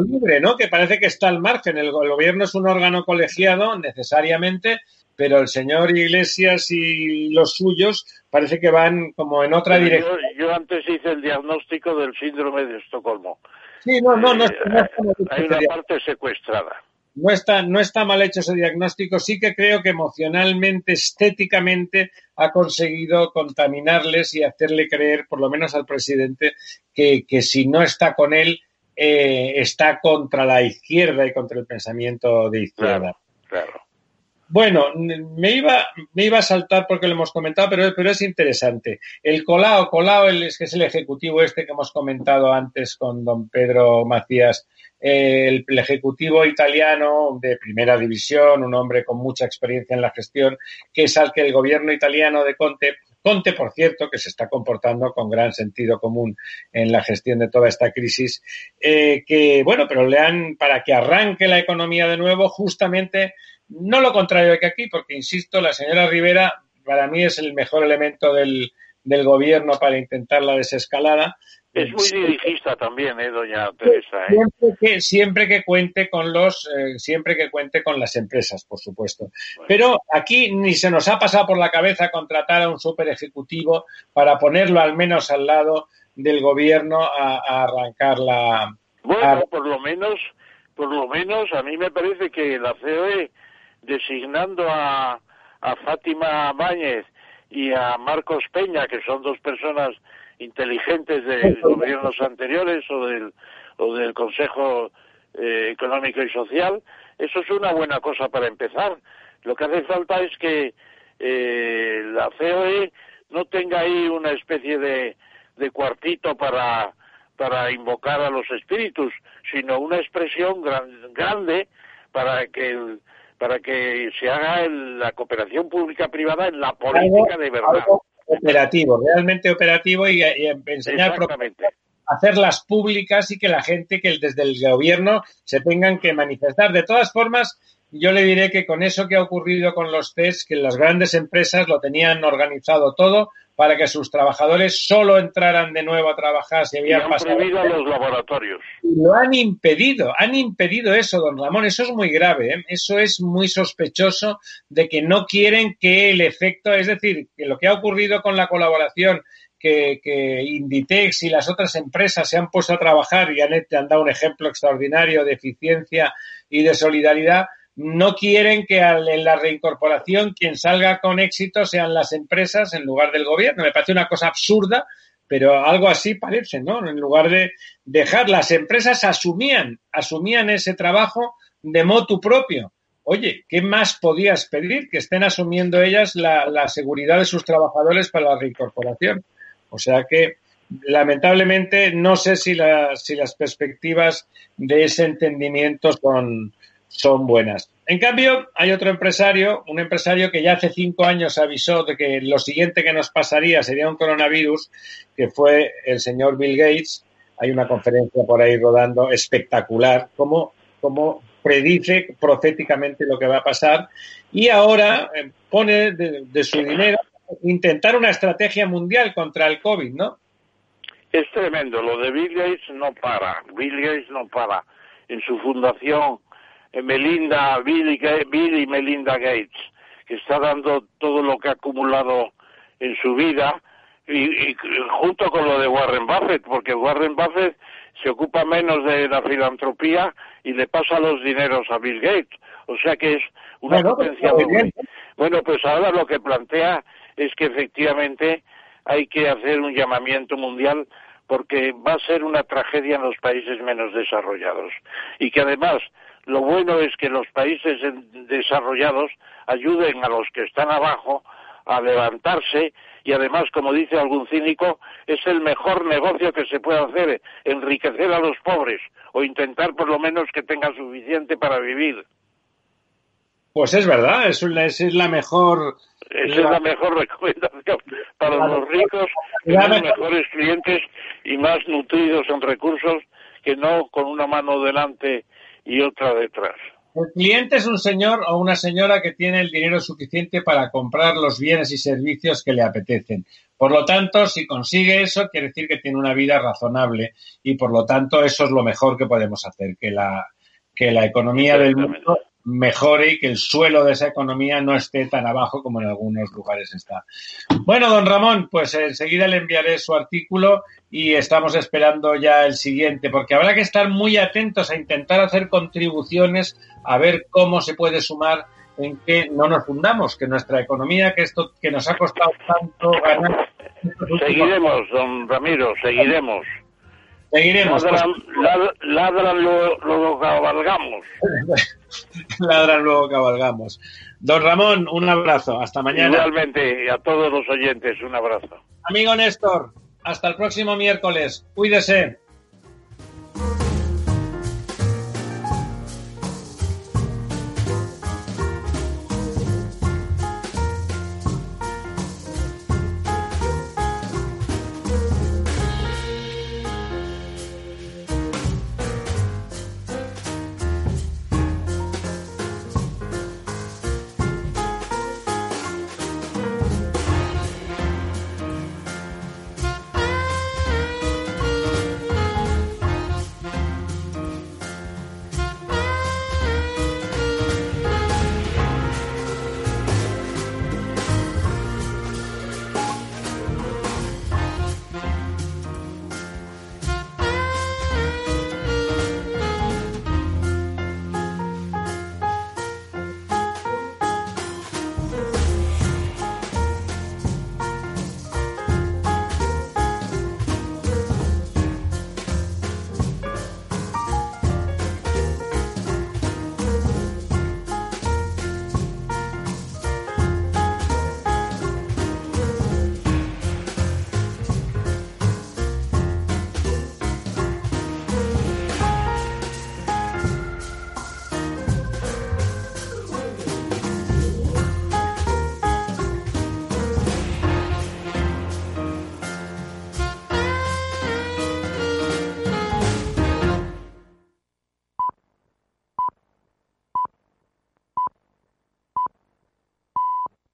libre, 0.08 0.40
¿no? 0.40 0.56
Que 0.56 0.70
parece 0.70 0.98
que 0.98 1.08
está 1.08 1.28
al 1.28 1.42
margen. 1.42 1.78
El, 1.78 1.92
gobierno 1.92 2.46
es 2.46 2.56
un 2.56 2.70
órgano 2.70 3.04
colegiado 3.04 3.78
necesariamente, 3.78 4.80
pero 5.18 5.40
el 5.40 5.50
señor 5.50 5.92
Iglesias 5.92 6.72
y 6.72 7.34
los 7.34 7.58
suyos 7.58 8.06
parece 8.30 8.62
que 8.62 8.72
van 8.72 9.12
como 9.12 9.44
en 9.44 9.56
otra 9.56 9.78
dirección. 9.78 10.18
Yo, 10.38 10.56
antes 10.56 10.88
hice 10.88 11.12
el 11.12 11.22
diagnóstico 11.22 11.94
del 11.96 12.14
síndrome 12.18 12.66
de 12.66 12.78
Estocolmo. 12.78 13.40
Sí, 13.80 14.00
no, 14.02 14.16
no, 14.16 14.34
no, 14.36 14.46
eh, 14.46 14.90
hay 15.32 15.48
una 15.48 15.60
parte 15.68 16.00
secuestrada 16.06 16.82
no 17.16 17.32
está, 17.32 17.62
no 17.62 17.80
está 17.80 18.06
mal 18.06 18.22
hecho 18.22 18.40
ese 18.40 18.56
diagnóstico, 18.56 19.20
sí 19.20 19.40
que 19.40 19.54
creo 19.54 19.82
que 19.82 19.90
emocionalmente, 19.90 20.94
estéticamente, 20.94 22.12
ha 22.36 22.52
conseguido 22.52 23.32
contaminarles 23.32 24.34
y 24.34 24.44
hacerle 24.44 24.88
creer, 24.88 25.26
por 25.28 25.40
lo 25.40 25.50
menos 25.50 25.76
al 25.76 25.86
presidente, 25.86 26.54
que, 26.94 27.26
si 27.42 27.68
no 27.68 27.82
está 27.82 28.14
con 28.16 28.34
él, 28.34 28.60
eh, 28.96 29.54
está 29.58 30.00
contra 30.00 30.46
la 30.46 30.62
izquierda 30.62 31.26
y 31.26 31.34
contra 31.34 31.60
el 31.60 31.66
pensamiento 31.66 32.50
de 32.50 32.64
izquierda. 32.64 33.18
Claro, 33.48 33.82
Bueno, 34.52 34.88
me 34.96 35.52
iba, 35.52 35.88
me 36.14 36.26
iba 36.26 36.40
a 36.40 36.42
saltar 36.42 36.86
porque 36.86 37.08
lo 37.08 37.14
hemos 37.14 37.32
comentado, 37.32 37.70
pero, 37.70 37.94
pero 37.96 38.12
es 38.12 38.22
interesante. 38.22 39.00
El 39.24 39.46
Colao, 39.46 39.90
Colao, 39.90 40.28
es 40.28 40.58
que 40.58 40.66
es 40.66 40.74
el 40.74 40.82
ejecutivo 40.82 41.42
este 41.42 41.66
que 41.66 41.72
hemos 41.72 41.92
comentado 41.94 42.52
antes 42.52 42.98
con 42.98 43.24
don 43.24 43.48
Pedro 43.48 44.06
Macías, 44.06 44.68
el, 45.00 45.66
Ejecutivo 45.68 46.46
italiano 46.46 47.40
de 47.42 47.56
primera 47.56 47.98
división, 47.98 48.64
un 48.64 48.74
hombre 48.76 49.06
con 49.06 49.18
mucha 49.18 49.46
experiencia 49.46 49.96
en 49.96 50.02
la 50.02 50.12
gestión, 50.12 50.58
que 50.94 51.04
es 51.04 51.16
al 51.16 51.32
que 51.32 51.42
el 51.42 51.54
gobierno 51.54 51.94
italiano 51.94 52.44
de 52.44 52.56
Conte 52.56 52.98
Conte, 53.22 53.54
por 53.54 53.72
cierto, 53.72 54.10
que 54.10 54.18
se 54.18 54.30
está 54.30 54.50
comportando 54.50 55.14
con 55.14 55.30
gran 55.30 55.54
sentido 55.54 56.00
común 56.00 56.36
en 56.72 56.92
la 56.92 57.04
gestión 57.04 57.40
de 57.40 57.50
toda 57.50 57.68
esta 57.70 57.92
crisis, 57.92 58.42
eh, 58.80 59.24
que, 59.26 59.62
bueno, 59.64 59.86
pero 59.88 60.08
le 60.08 60.18
han, 60.18 60.56
para 60.56 60.84
que 60.84 60.94
arranque 60.94 61.48
la 61.48 61.60
economía 61.60 62.08
de 62.08 62.18
nuevo, 62.18 62.50
justamente, 62.50 63.36
no 63.80 64.02
lo 64.02 64.12
contrario 64.14 64.60
que 64.60 64.68
aquí, 64.68 64.88
porque, 64.88 65.16
insisto, 65.16 65.62
la 65.62 65.74
señora 65.74 66.08
Rivera, 66.08 66.64
para 66.86 67.08
mí 67.08 67.24
es 67.24 67.40
el 67.40 67.54
mejor 67.54 67.84
elemento 67.84 68.34
del, 68.34 68.72
del 69.04 69.24
gobierno 69.24 69.74
para 69.80 69.98
intentar 69.98 70.44
la 70.44 70.56
desescalada, 70.56 71.38
es 71.74 71.90
muy 71.94 72.22
dirigista 72.22 72.76
también, 72.76 73.18
¿eh, 73.22 73.30
doña 73.30 73.72
Teresa? 73.78 74.26
¿eh? 74.26 74.34
Siempre, 74.34 74.78
que, 74.80 75.02
siempre 75.02 75.48
que 75.48 75.64
cuente 75.64 76.10
con 76.10 76.34
los, 76.34 76.68
eh, 76.68 77.00
siempre 77.00 77.38
que 77.38 77.50
cuente 77.50 77.82
con 77.82 77.98
las 77.98 78.18
empresas, 78.18 78.66
por 78.66 78.78
supuesto. 78.78 79.28
Pero 79.70 80.02
aquí 80.12 80.54
ni 80.54 80.74
se 80.74 80.92
nos 80.92 81.08
ha 81.08 81.18
pasado 81.18 81.48
por 81.48 81.58
la 81.58 81.70
cabeza 81.70 82.12
contratar 82.12 82.64
a 82.64 82.70
un 82.70 82.78
super 82.78 83.08
ejecutivo 83.08 83.86
para 84.12 84.38
ponerlo 84.38 84.82
al 84.82 84.98
menos 84.98 85.32
al 85.32 85.46
lado 85.46 85.88
del 86.14 86.42
gobierno 86.42 87.00
a, 87.04 87.64
arrancar 87.64 88.20
la. 88.20 88.76
Bueno, 89.04 89.44
por 89.50 89.66
lo 89.66 89.80
menos, 89.80 90.20
por 90.76 90.94
lo 90.94 91.08
menos 91.08 91.54
a 91.54 91.64
mí 91.64 91.78
me 91.78 91.90
parece 91.90 92.30
que 92.32 92.60
la 92.60 92.74
COE 92.74 93.32
designando 93.82 94.68
a, 94.70 95.20
a 95.62 95.76
Fátima 95.78 96.54
Báñez 96.54 97.06
y 97.50 97.74
a 97.74 97.98
Marcos 97.98 98.44
Peña, 98.52 98.88
que 98.88 99.02
son 99.02 99.22
dos 99.22 99.38
personas 99.40 99.90
inteligentes 100.40 101.24
de 101.26 101.54
gobiernos 101.62 102.20
anteriores 102.20 102.84
o 102.90 103.06
del, 103.06 103.34
o 103.78 103.94
del 103.96 104.14
Consejo 104.14 104.92
eh, 105.36 105.70
Económico 105.72 106.22
y 106.22 106.30
Social, 106.30 106.82
eso 107.18 107.40
es 107.40 107.50
una 107.50 107.72
buena 107.74 108.00
cosa 108.00 108.30
para 108.30 108.48
empezar. 108.48 108.98
Lo 109.44 109.56
que 109.56 109.66
hace 109.66 109.84
falta 109.84 110.22
es 110.22 110.36
que 110.38 110.74
eh, 111.20 112.02
la 112.14 112.30
COE 112.32 112.92
no 113.30 113.46
tenga 113.46 113.82
ahí 113.82 114.08
una 114.08 114.32
especie 114.32 114.78
de, 114.78 115.16
de 115.58 115.72
cuartito 115.72 116.36
para, 116.36 116.94
para 117.38 117.72
invocar 117.72 118.22
a 118.22 118.30
los 118.30 118.50
espíritus, 118.52 119.14
sino 119.52 119.80
una 119.80 119.98
expresión 119.98 120.64
grande 121.14 121.68
para 122.12 122.48
que 122.48 122.98
para 123.42 123.60
que 123.60 124.12
se 124.20 124.30
haga 124.30 124.70
la 124.70 125.14
cooperación 125.14 125.68
pública 125.68 126.10
privada 126.10 126.48
en 126.48 126.60
la 126.60 126.74
política 126.74 127.36
de 127.40 127.50
verdad. 127.50 127.84
operativo, 128.28 129.02
realmente 129.04 129.50
operativo 129.50 130.08
y, 130.08 130.22
enseñar 130.68 131.14
a 131.20 132.16
hacerlas 132.16 132.64
públicas 132.68 133.32
y 133.32 133.40
que 133.40 133.48
la 133.48 133.64
gente 133.64 134.00
que 134.00 134.20
desde 134.22 134.44
el 134.44 134.54
gobierno 134.62 135.24
se 135.44 135.60
tengan 135.60 135.98
que 135.98 136.14
manifestar. 136.14 136.72
De 136.72 136.84
todas 136.84 137.12
formas, 137.12 137.60
yo 137.90 138.12
le 138.12 138.26
diré 138.26 138.52
que 138.52 138.68
con 138.68 138.84
eso 138.84 139.08
que 139.08 139.16
ha 139.16 139.24
ocurrido 139.24 139.74
con 139.74 139.92
los 139.92 140.14
test, 140.14 140.48
que 140.48 140.56
las 140.56 140.78
grandes 140.78 141.16
empresas 141.16 141.68
lo 141.68 141.80
tenían 141.80 142.24
organizado 142.24 142.94
todo 142.94 143.32
para 143.62 143.78
que 143.78 143.86
sus 143.86 144.10
trabajadores 144.10 144.88
solo 144.88 145.20
entraran 145.20 145.72
de 145.72 145.84
nuevo 145.84 146.10
a 146.10 146.16
trabajar 146.16 146.66
si 146.66 146.80
habían 146.80 147.08
pasado. 147.08 147.38
los 147.38 147.88
laboratorios. 147.88 148.60
lo 148.82 149.14
han 149.14 149.36
impedido, 149.36 150.12
han 150.18 150.34
impedido 150.34 150.96
eso, 150.96 151.20
don 151.20 151.38
Ramón. 151.38 151.66
Eso 151.66 151.84
es 151.84 151.92
muy 151.92 152.10
grave, 152.10 152.56
¿eh? 152.56 152.66
eso 152.68 152.98
es 152.98 153.22
muy 153.22 153.48
sospechoso 153.48 154.40
de 154.68 154.90
que 154.90 155.04
no 155.04 155.28
quieren 155.28 155.78
que 155.80 156.10
el 156.10 156.22
efecto, 156.22 156.74
es 156.74 156.88
decir, 156.88 157.28
que 157.38 157.46
lo 157.46 157.60
que 157.60 157.68
ha 157.68 157.74
ocurrido 157.74 158.24
con 158.24 158.36
la 158.36 158.48
colaboración 158.48 159.22
que, 159.60 160.00
que, 160.04 160.42
Inditex 160.42 161.22
y 161.22 161.30
las 161.30 161.48
otras 161.48 161.76
empresas 161.76 162.28
se 162.28 162.38
han 162.38 162.50
puesto 162.50 162.74
a 162.74 162.80
trabajar 162.80 163.32
y 163.32 163.42
han, 163.42 163.54
han, 163.54 163.88
dado 163.88 164.02
un 164.02 164.10
ejemplo 164.10 164.50
extraordinario 164.50 165.24
de 165.24 165.34
eficiencia 165.34 166.16
y 166.50 166.64
de 166.64 166.74
solidaridad, 166.74 167.46
no 167.84 168.16
quieren 168.16 168.66
que 168.66 168.80
en 168.80 169.24
la 169.24 169.36
reincorporación 169.36 170.34
quien 170.34 170.58
salga 170.58 171.00
con 171.00 171.20
éxito 171.20 171.66
sean 171.66 171.94
las 171.94 172.14
empresas 172.14 172.74
en 172.74 172.84
lugar 172.86 173.12
del 173.12 173.26
gobierno. 173.26 173.64
Me 173.64 173.72
parece 173.72 173.92
una 173.92 174.08
cosa 174.08 174.28
absurda, 174.28 174.86
pero 175.28 175.66
algo 175.66 175.88
así 175.88 176.16
parece, 176.16 176.62
¿no? 176.62 176.88
En 176.88 177.00
lugar 177.00 177.30
de 177.30 177.52
dejar, 177.86 178.30
las 178.30 178.52
empresas 178.52 179.04
asumían, 179.04 179.80
asumían 179.92 180.50
ese 180.50 180.74
trabajo 180.74 181.36
de 181.62 181.84
motu 181.84 182.20
propio. 182.20 182.74
Oye, 183.04 183.46
¿qué 183.48 183.62
más 183.62 183.98
podías 184.00 184.48
pedir? 184.48 184.90
Que 184.90 185.00
estén 185.00 185.24
asumiendo 185.24 185.82
ellas 185.82 186.16
la, 186.16 186.46
la 186.48 186.68
seguridad 186.68 187.18
de 187.18 187.26
sus 187.26 187.44
trabajadores 187.44 188.10
para 188.10 188.30
la 188.30 188.40
reincorporación. 188.40 189.24
O 189.70 189.80
sea 189.80 190.06
que, 190.08 190.38
lamentablemente, 190.84 191.92
no 191.94 192.16
sé 192.16 192.36
si, 192.36 192.58
si 192.96 193.16
las 193.16 193.36
perspectivas 193.36 194.28
de 194.58 194.84
ese 194.84 195.06
entendimiento 195.06 195.92
son, 195.94 196.54
son 196.92 197.26
buenas. 197.26 197.70
En 197.88 198.00
cambio, 198.00 198.50
hay 198.54 198.72
otro 198.72 198.90
empresario, 198.90 199.64
un 199.68 199.80
empresario 199.80 200.30
que 200.30 200.44
ya 200.44 200.54
hace 200.54 200.70
cinco 200.70 201.06
años 201.06 201.38
avisó 201.38 201.84
de 201.84 201.98
que 201.98 202.22
lo 202.22 202.38
siguiente 202.38 202.84
que 202.84 202.94
nos 202.94 203.10
pasaría 203.10 203.64
sería 203.64 203.90
un 203.90 203.96
coronavirus, 203.96 204.70
que 205.16 205.30
fue 205.30 205.72
el 205.86 206.00
señor 206.00 206.38
Bill 206.38 206.58
Gates. 206.58 207.06
Hay 207.40 207.50
una 207.50 207.68
conferencia 207.68 208.24
por 208.26 208.42
ahí 208.42 208.58
rodando 208.58 209.10
espectacular, 209.10 210.10
como, 210.16 210.54
como 210.80 211.24
predice 211.42 212.16
proféticamente 212.20 213.06
lo 213.06 213.18
que 213.18 213.26
va 213.26 213.38
a 213.38 213.44
pasar 213.44 213.88
y 214.32 214.50
ahora 214.50 215.10
eh, 215.16 215.32
pone 215.50 215.92
de, 215.92 216.26
de 216.26 216.44
su 216.44 216.60
dinero 216.60 217.00
intentar 217.42 217.96
una 217.96 218.10
estrategia 218.10 218.68
mundial 218.68 219.14
contra 219.14 219.48
el 219.48 219.60
COVID, 219.60 219.94
¿no? 219.94 220.18
Es 221.12 221.30
tremendo, 221.32 221.82
lo 221.82 221.98
de 221.98 222.12
Bill 222.12 222.36
Gates 222.36 222.70
no 222.74 222.94
para, 222.94 223.44
Bill 223.56 223.82
Gates 223.82 224.10
no 224.12 224.28
para. 224.28 224.64
En 225.08 225.20
su 225.22 225.38
fundación 225.40 226.20
Melinda, 226.74 227.60
Bill 227.60 227.90
y, 227.90 228.68
Melinda 228.68 229.18
Gates, 229.18 229.62
que 230.06 230.16
está 230.16 230.40
dando 230.40 230.86
todo 230.98 231.22
lo 231.22 231.38
que 231.38 231.50
ha 231.50 231.54
acumulado 231.54 232.32
en 232.80 232.96
su 233.02 233.16
vida, 233.16 233.62
y, 234.08 234.56
junto 235.02 235.30
con 235.30 235.46
lo 235.46 235.60
de 235.60 235.68
Warren 235.68 236.08
Buffett, 236.08 236.44
porque 236.44 236.74
Warren 236.74 237.16
Buffett 237.16 237.58
se 238.02 238.10
ocupa 238.10 238.46
menos 238.46 238.84
de 238.86 239.08
la 239.08 239.22
filantropía 239.22 240.14
y 240.44 240.54
le 240.54 240.68
pasa 240.68 241.00
los 241.00 241.24
dineros 241.24 241.68
a 241.70 241.78
Bill 241.78 242.00
Gates. 242.02 242.40
O 242.68 242.78
sea 242.78 242.96
que 242.96 243.16
es 243.16 243.24
una 243.60 243.82
potencia 243.82 244.34
muy... 244.34 244.72
Bueno, 245.18 245.42
pues 245.44 245.64
ahora 245.66 245.92
lo 245.92 246.06
que 246.06 246.20
plantea 246.20 246.84
es 247.16 247.34
que 247.36 247.46
efectivamente 247.46 248.44
hay 248.86 249.08
que 249.08 249.30
hacer 249.30 249.60
un 249.60 249.74
llamamiento 249.74 250.38
mundial 250.38 250.88
porque 251.28 251.72
va 251.72 251.94
a 251.94 252.00
ser 252.00 252.24
una 252.24 252.44
tragedia 252.44 252.96
en 252.96 253.04
los 253.04 253.16
países 253.22 253.62
menos 253.62 253.94
desarrollados. 253.94 254.74
Y 255.20 255.32
que 255.32 255.42
además 255.42 255.82
lo 256.26 256.42
bueno 256.42 256.80
es 256.80 256.96
que 256.98 257.10
los 257.10 257.28
países 257.34 257.80
desarrollados 258.28 259.12
ayuden 259.48 260.04
a 260.04 260.10
los 260.10 260.28
que 260.34 260.44
están 260.44 260.72
abajo 260.72 261.24
a 261.66 261.82
levantarse 261.82 262.74
y 263.04 263.14
además, 263.14 263.46
como 263.52 263.74
dice 263.74 263.98
algún 263.98 264.28
cínico, 264.28 264.80
es 265.08 265.20
el 265.26 265.42
mejor 265.42 265.86
negocio 265.86 266.32
que 266.32 266.46
se 266.46 266.60
puede 266.60 266.80
hacer, 266.80 267.22
enriquecer 267.44 268.12
a 268.14 268.20
los 268.20 268.38
pobres 268.44 268.80
o 269.14 269.24
intentar 269.24 269.74
por 269.74 269.90
lo 269.90 269.98
menos 269.98 270.26
que 270.34 270.44
tengan 270.44 270.76
suficiente 270.76 271.38
para 271.38 271.60
vivir. 271.60 272.06
Pues 273.54 273.74
es 273.74 273.86
verdad, 273.86 274.28
es, 274.28 274.44
es 274.44 274.94
la 274.94 275.08
mejor... 275.08 275.78
Esa 276.10 276.36
es 276.36 276.50
la 276.50 276.60
mejor 276.60 276.98
recomendación 276.98 277.78
para 278.18 278.36
los 278.36 278.68
ricos, 278.68 279.08
los 279.46 279.82
mejores 279.82 280.28
clientes 280.32 280.82
y 281.24 281.38
más 281.38 281.60
nutridos 281.68 282.28
en 282.30 282.42
recursos 282.42 283.04
que 283.44 283.56
no 283.56 283.88
con 283.88 284.06
una 284.06 284.28
mano 284.28 284.62
delante 284.62 285.26
y 285.66 285.82
otra 285.82 286.14
detrás. 286.14 286.56
El 286.94 287.06
cliente 287.14 287.56
es 287.56 287.68
un 287.68 287.80
señor 287.80 288.22
o 288.28 288.38
una 288.38 288.56
señora 288.56 289.02
que 289.02 289.14
tiene 289.14 289.40
el 289.40 289.50
dinero 289.50 289.80
suficiente 289.80 290.42
para 290.42 290.70
comprar 290.70 291.16
los 291.16 291.40
bienes 291.40 291.72
y 291.72 291.78
servicios 291.78 292.44
que 292.44 292.52
le 292.52 292.64
apetecen. 292.64 293.26
Por 293.56 293.72
lo 293.72 293.86
tanto, 293.86 294.26
si 294.28 294.46
consigue 294.46 295.02
eso, 295.02 295.30
quiere 295.30 295.48
decir 295.48 295.68
que 295.68 295.78
tiene 295.78 295.98
una 295.98 296.14
vida 296.14 296.40
razonable 296.40 297.14
y 297.44 297.56
por 297.56 297.72
lo 297.72 297.86
tanto 297.86 298.24
eso 298.24 298.44
es 298.44 298.52
lo 298.52 298.64
mejor 298.64 298.98
que 298.98 299.06
podemos 299.06 299.46
hacer, 299.46 299.78
que 299.80 299.92
la, 299.92 300.26
que 300.76 300.92
la 300.92 301.06
economía 301.06 301.58
del 301.58 301.78
mundo 301.78 302.20
mejore 302.44 303.14
y 303.14 303.20
que 303.20 303.28
el 303.28 303.38
suelo 303.38 303.84
de 303.84 303.94
esa 303.94 304.08
economía 304.08 304.62
no 304.62 304.76
esté 304.76 305.06
tan 305.06 305.28
abajo 305.28 305.62
como 305.62 305.82
en 305.82 305.88
algunos 305.88 306.32
lugares 306.32 306.74
está. 306.74 307.06
Bueno, 307.66 307.90
don 307.90 308.06
Ramón, 308.06 308.48
pues 308.50 308.74
enseguida 308.74 309.28
le 309.28 309.38
enviaré 309.38 309.78
su 309.78 309.94
artículo 309.94 310.64
y 310.90 311.14
estamos 311.14 311.56
esperando 311.56 312.16
ya 312.16 312.46
el 312.46 312.56
siguiente, 312.56 313.10
porque 313.10 313.36
habrá 313.36 313.54
que 313.54 313.62
estar 313.62 313.90
muy 313.90 314.18
atentos 314.18 314.72
a 314.72 314.76
intentar 314.76 315.22
hacer 315.22 315.50
contribuciones 315.50 316.60
a 316.84 316.98
ver 316.98 317.28
cómo 317.30 317.62
se 317.62 317.76
puede 317.76 318.02
sumar 318.02 318.46
en 318.78 318.98
que 319.06 319.30
no 319.30 319.48
nos 319.48 319.66
fundamos, 319.66 320.18
que 320.18 320.28
nuestra 320.28 320.62
economía, 320.62 321.14
que 321.14 321.24
esto 321.24 321.52
que 321.62 321.72
nos 321.72 321.88
ha 321.90 321.98
costado 321.98 322.32
tanto 322.48 322.92
ganar. 323.04 323.50
Seguiremos, 324.20 324.90
don 324.92 325.28
Ramiro, 325.28 325.74
seguiremos. 325.82 326.46
Seguiremos. 327.32 327.84
Ladran, 327.84 328.14
pues. 329.36 329.80
luego 329.84 330.20
cabalgamos. 330.20 331.06
ladran, 332.40 332.84
luego 332.84 333.10
cabalgamos. 333.10 333.80
Don 334.20 334.44
Ramón, 334.44 334.88
un 334.92 335.10
abrazo. 335.10 335.60
Hasta 335.60 335.82
mañana. 335.82 336.18
Igualmente, 336.18 336.86
y 336.86 336.90
a 336.90 336.98
todos 336.98 337.32
los 337.32 337.48
oyentes, 337.50 338.02
un 338.02 338.16
abrazo. 338.16 338.56
Amigo 338.84 339.16
Néstor, 339.16 339.74
hasta 340.04 340.28
el 340.28 340.36
próximo 340.36 340.76
miércoles. 340.76 341.46
Cuídese. 341.56 342.20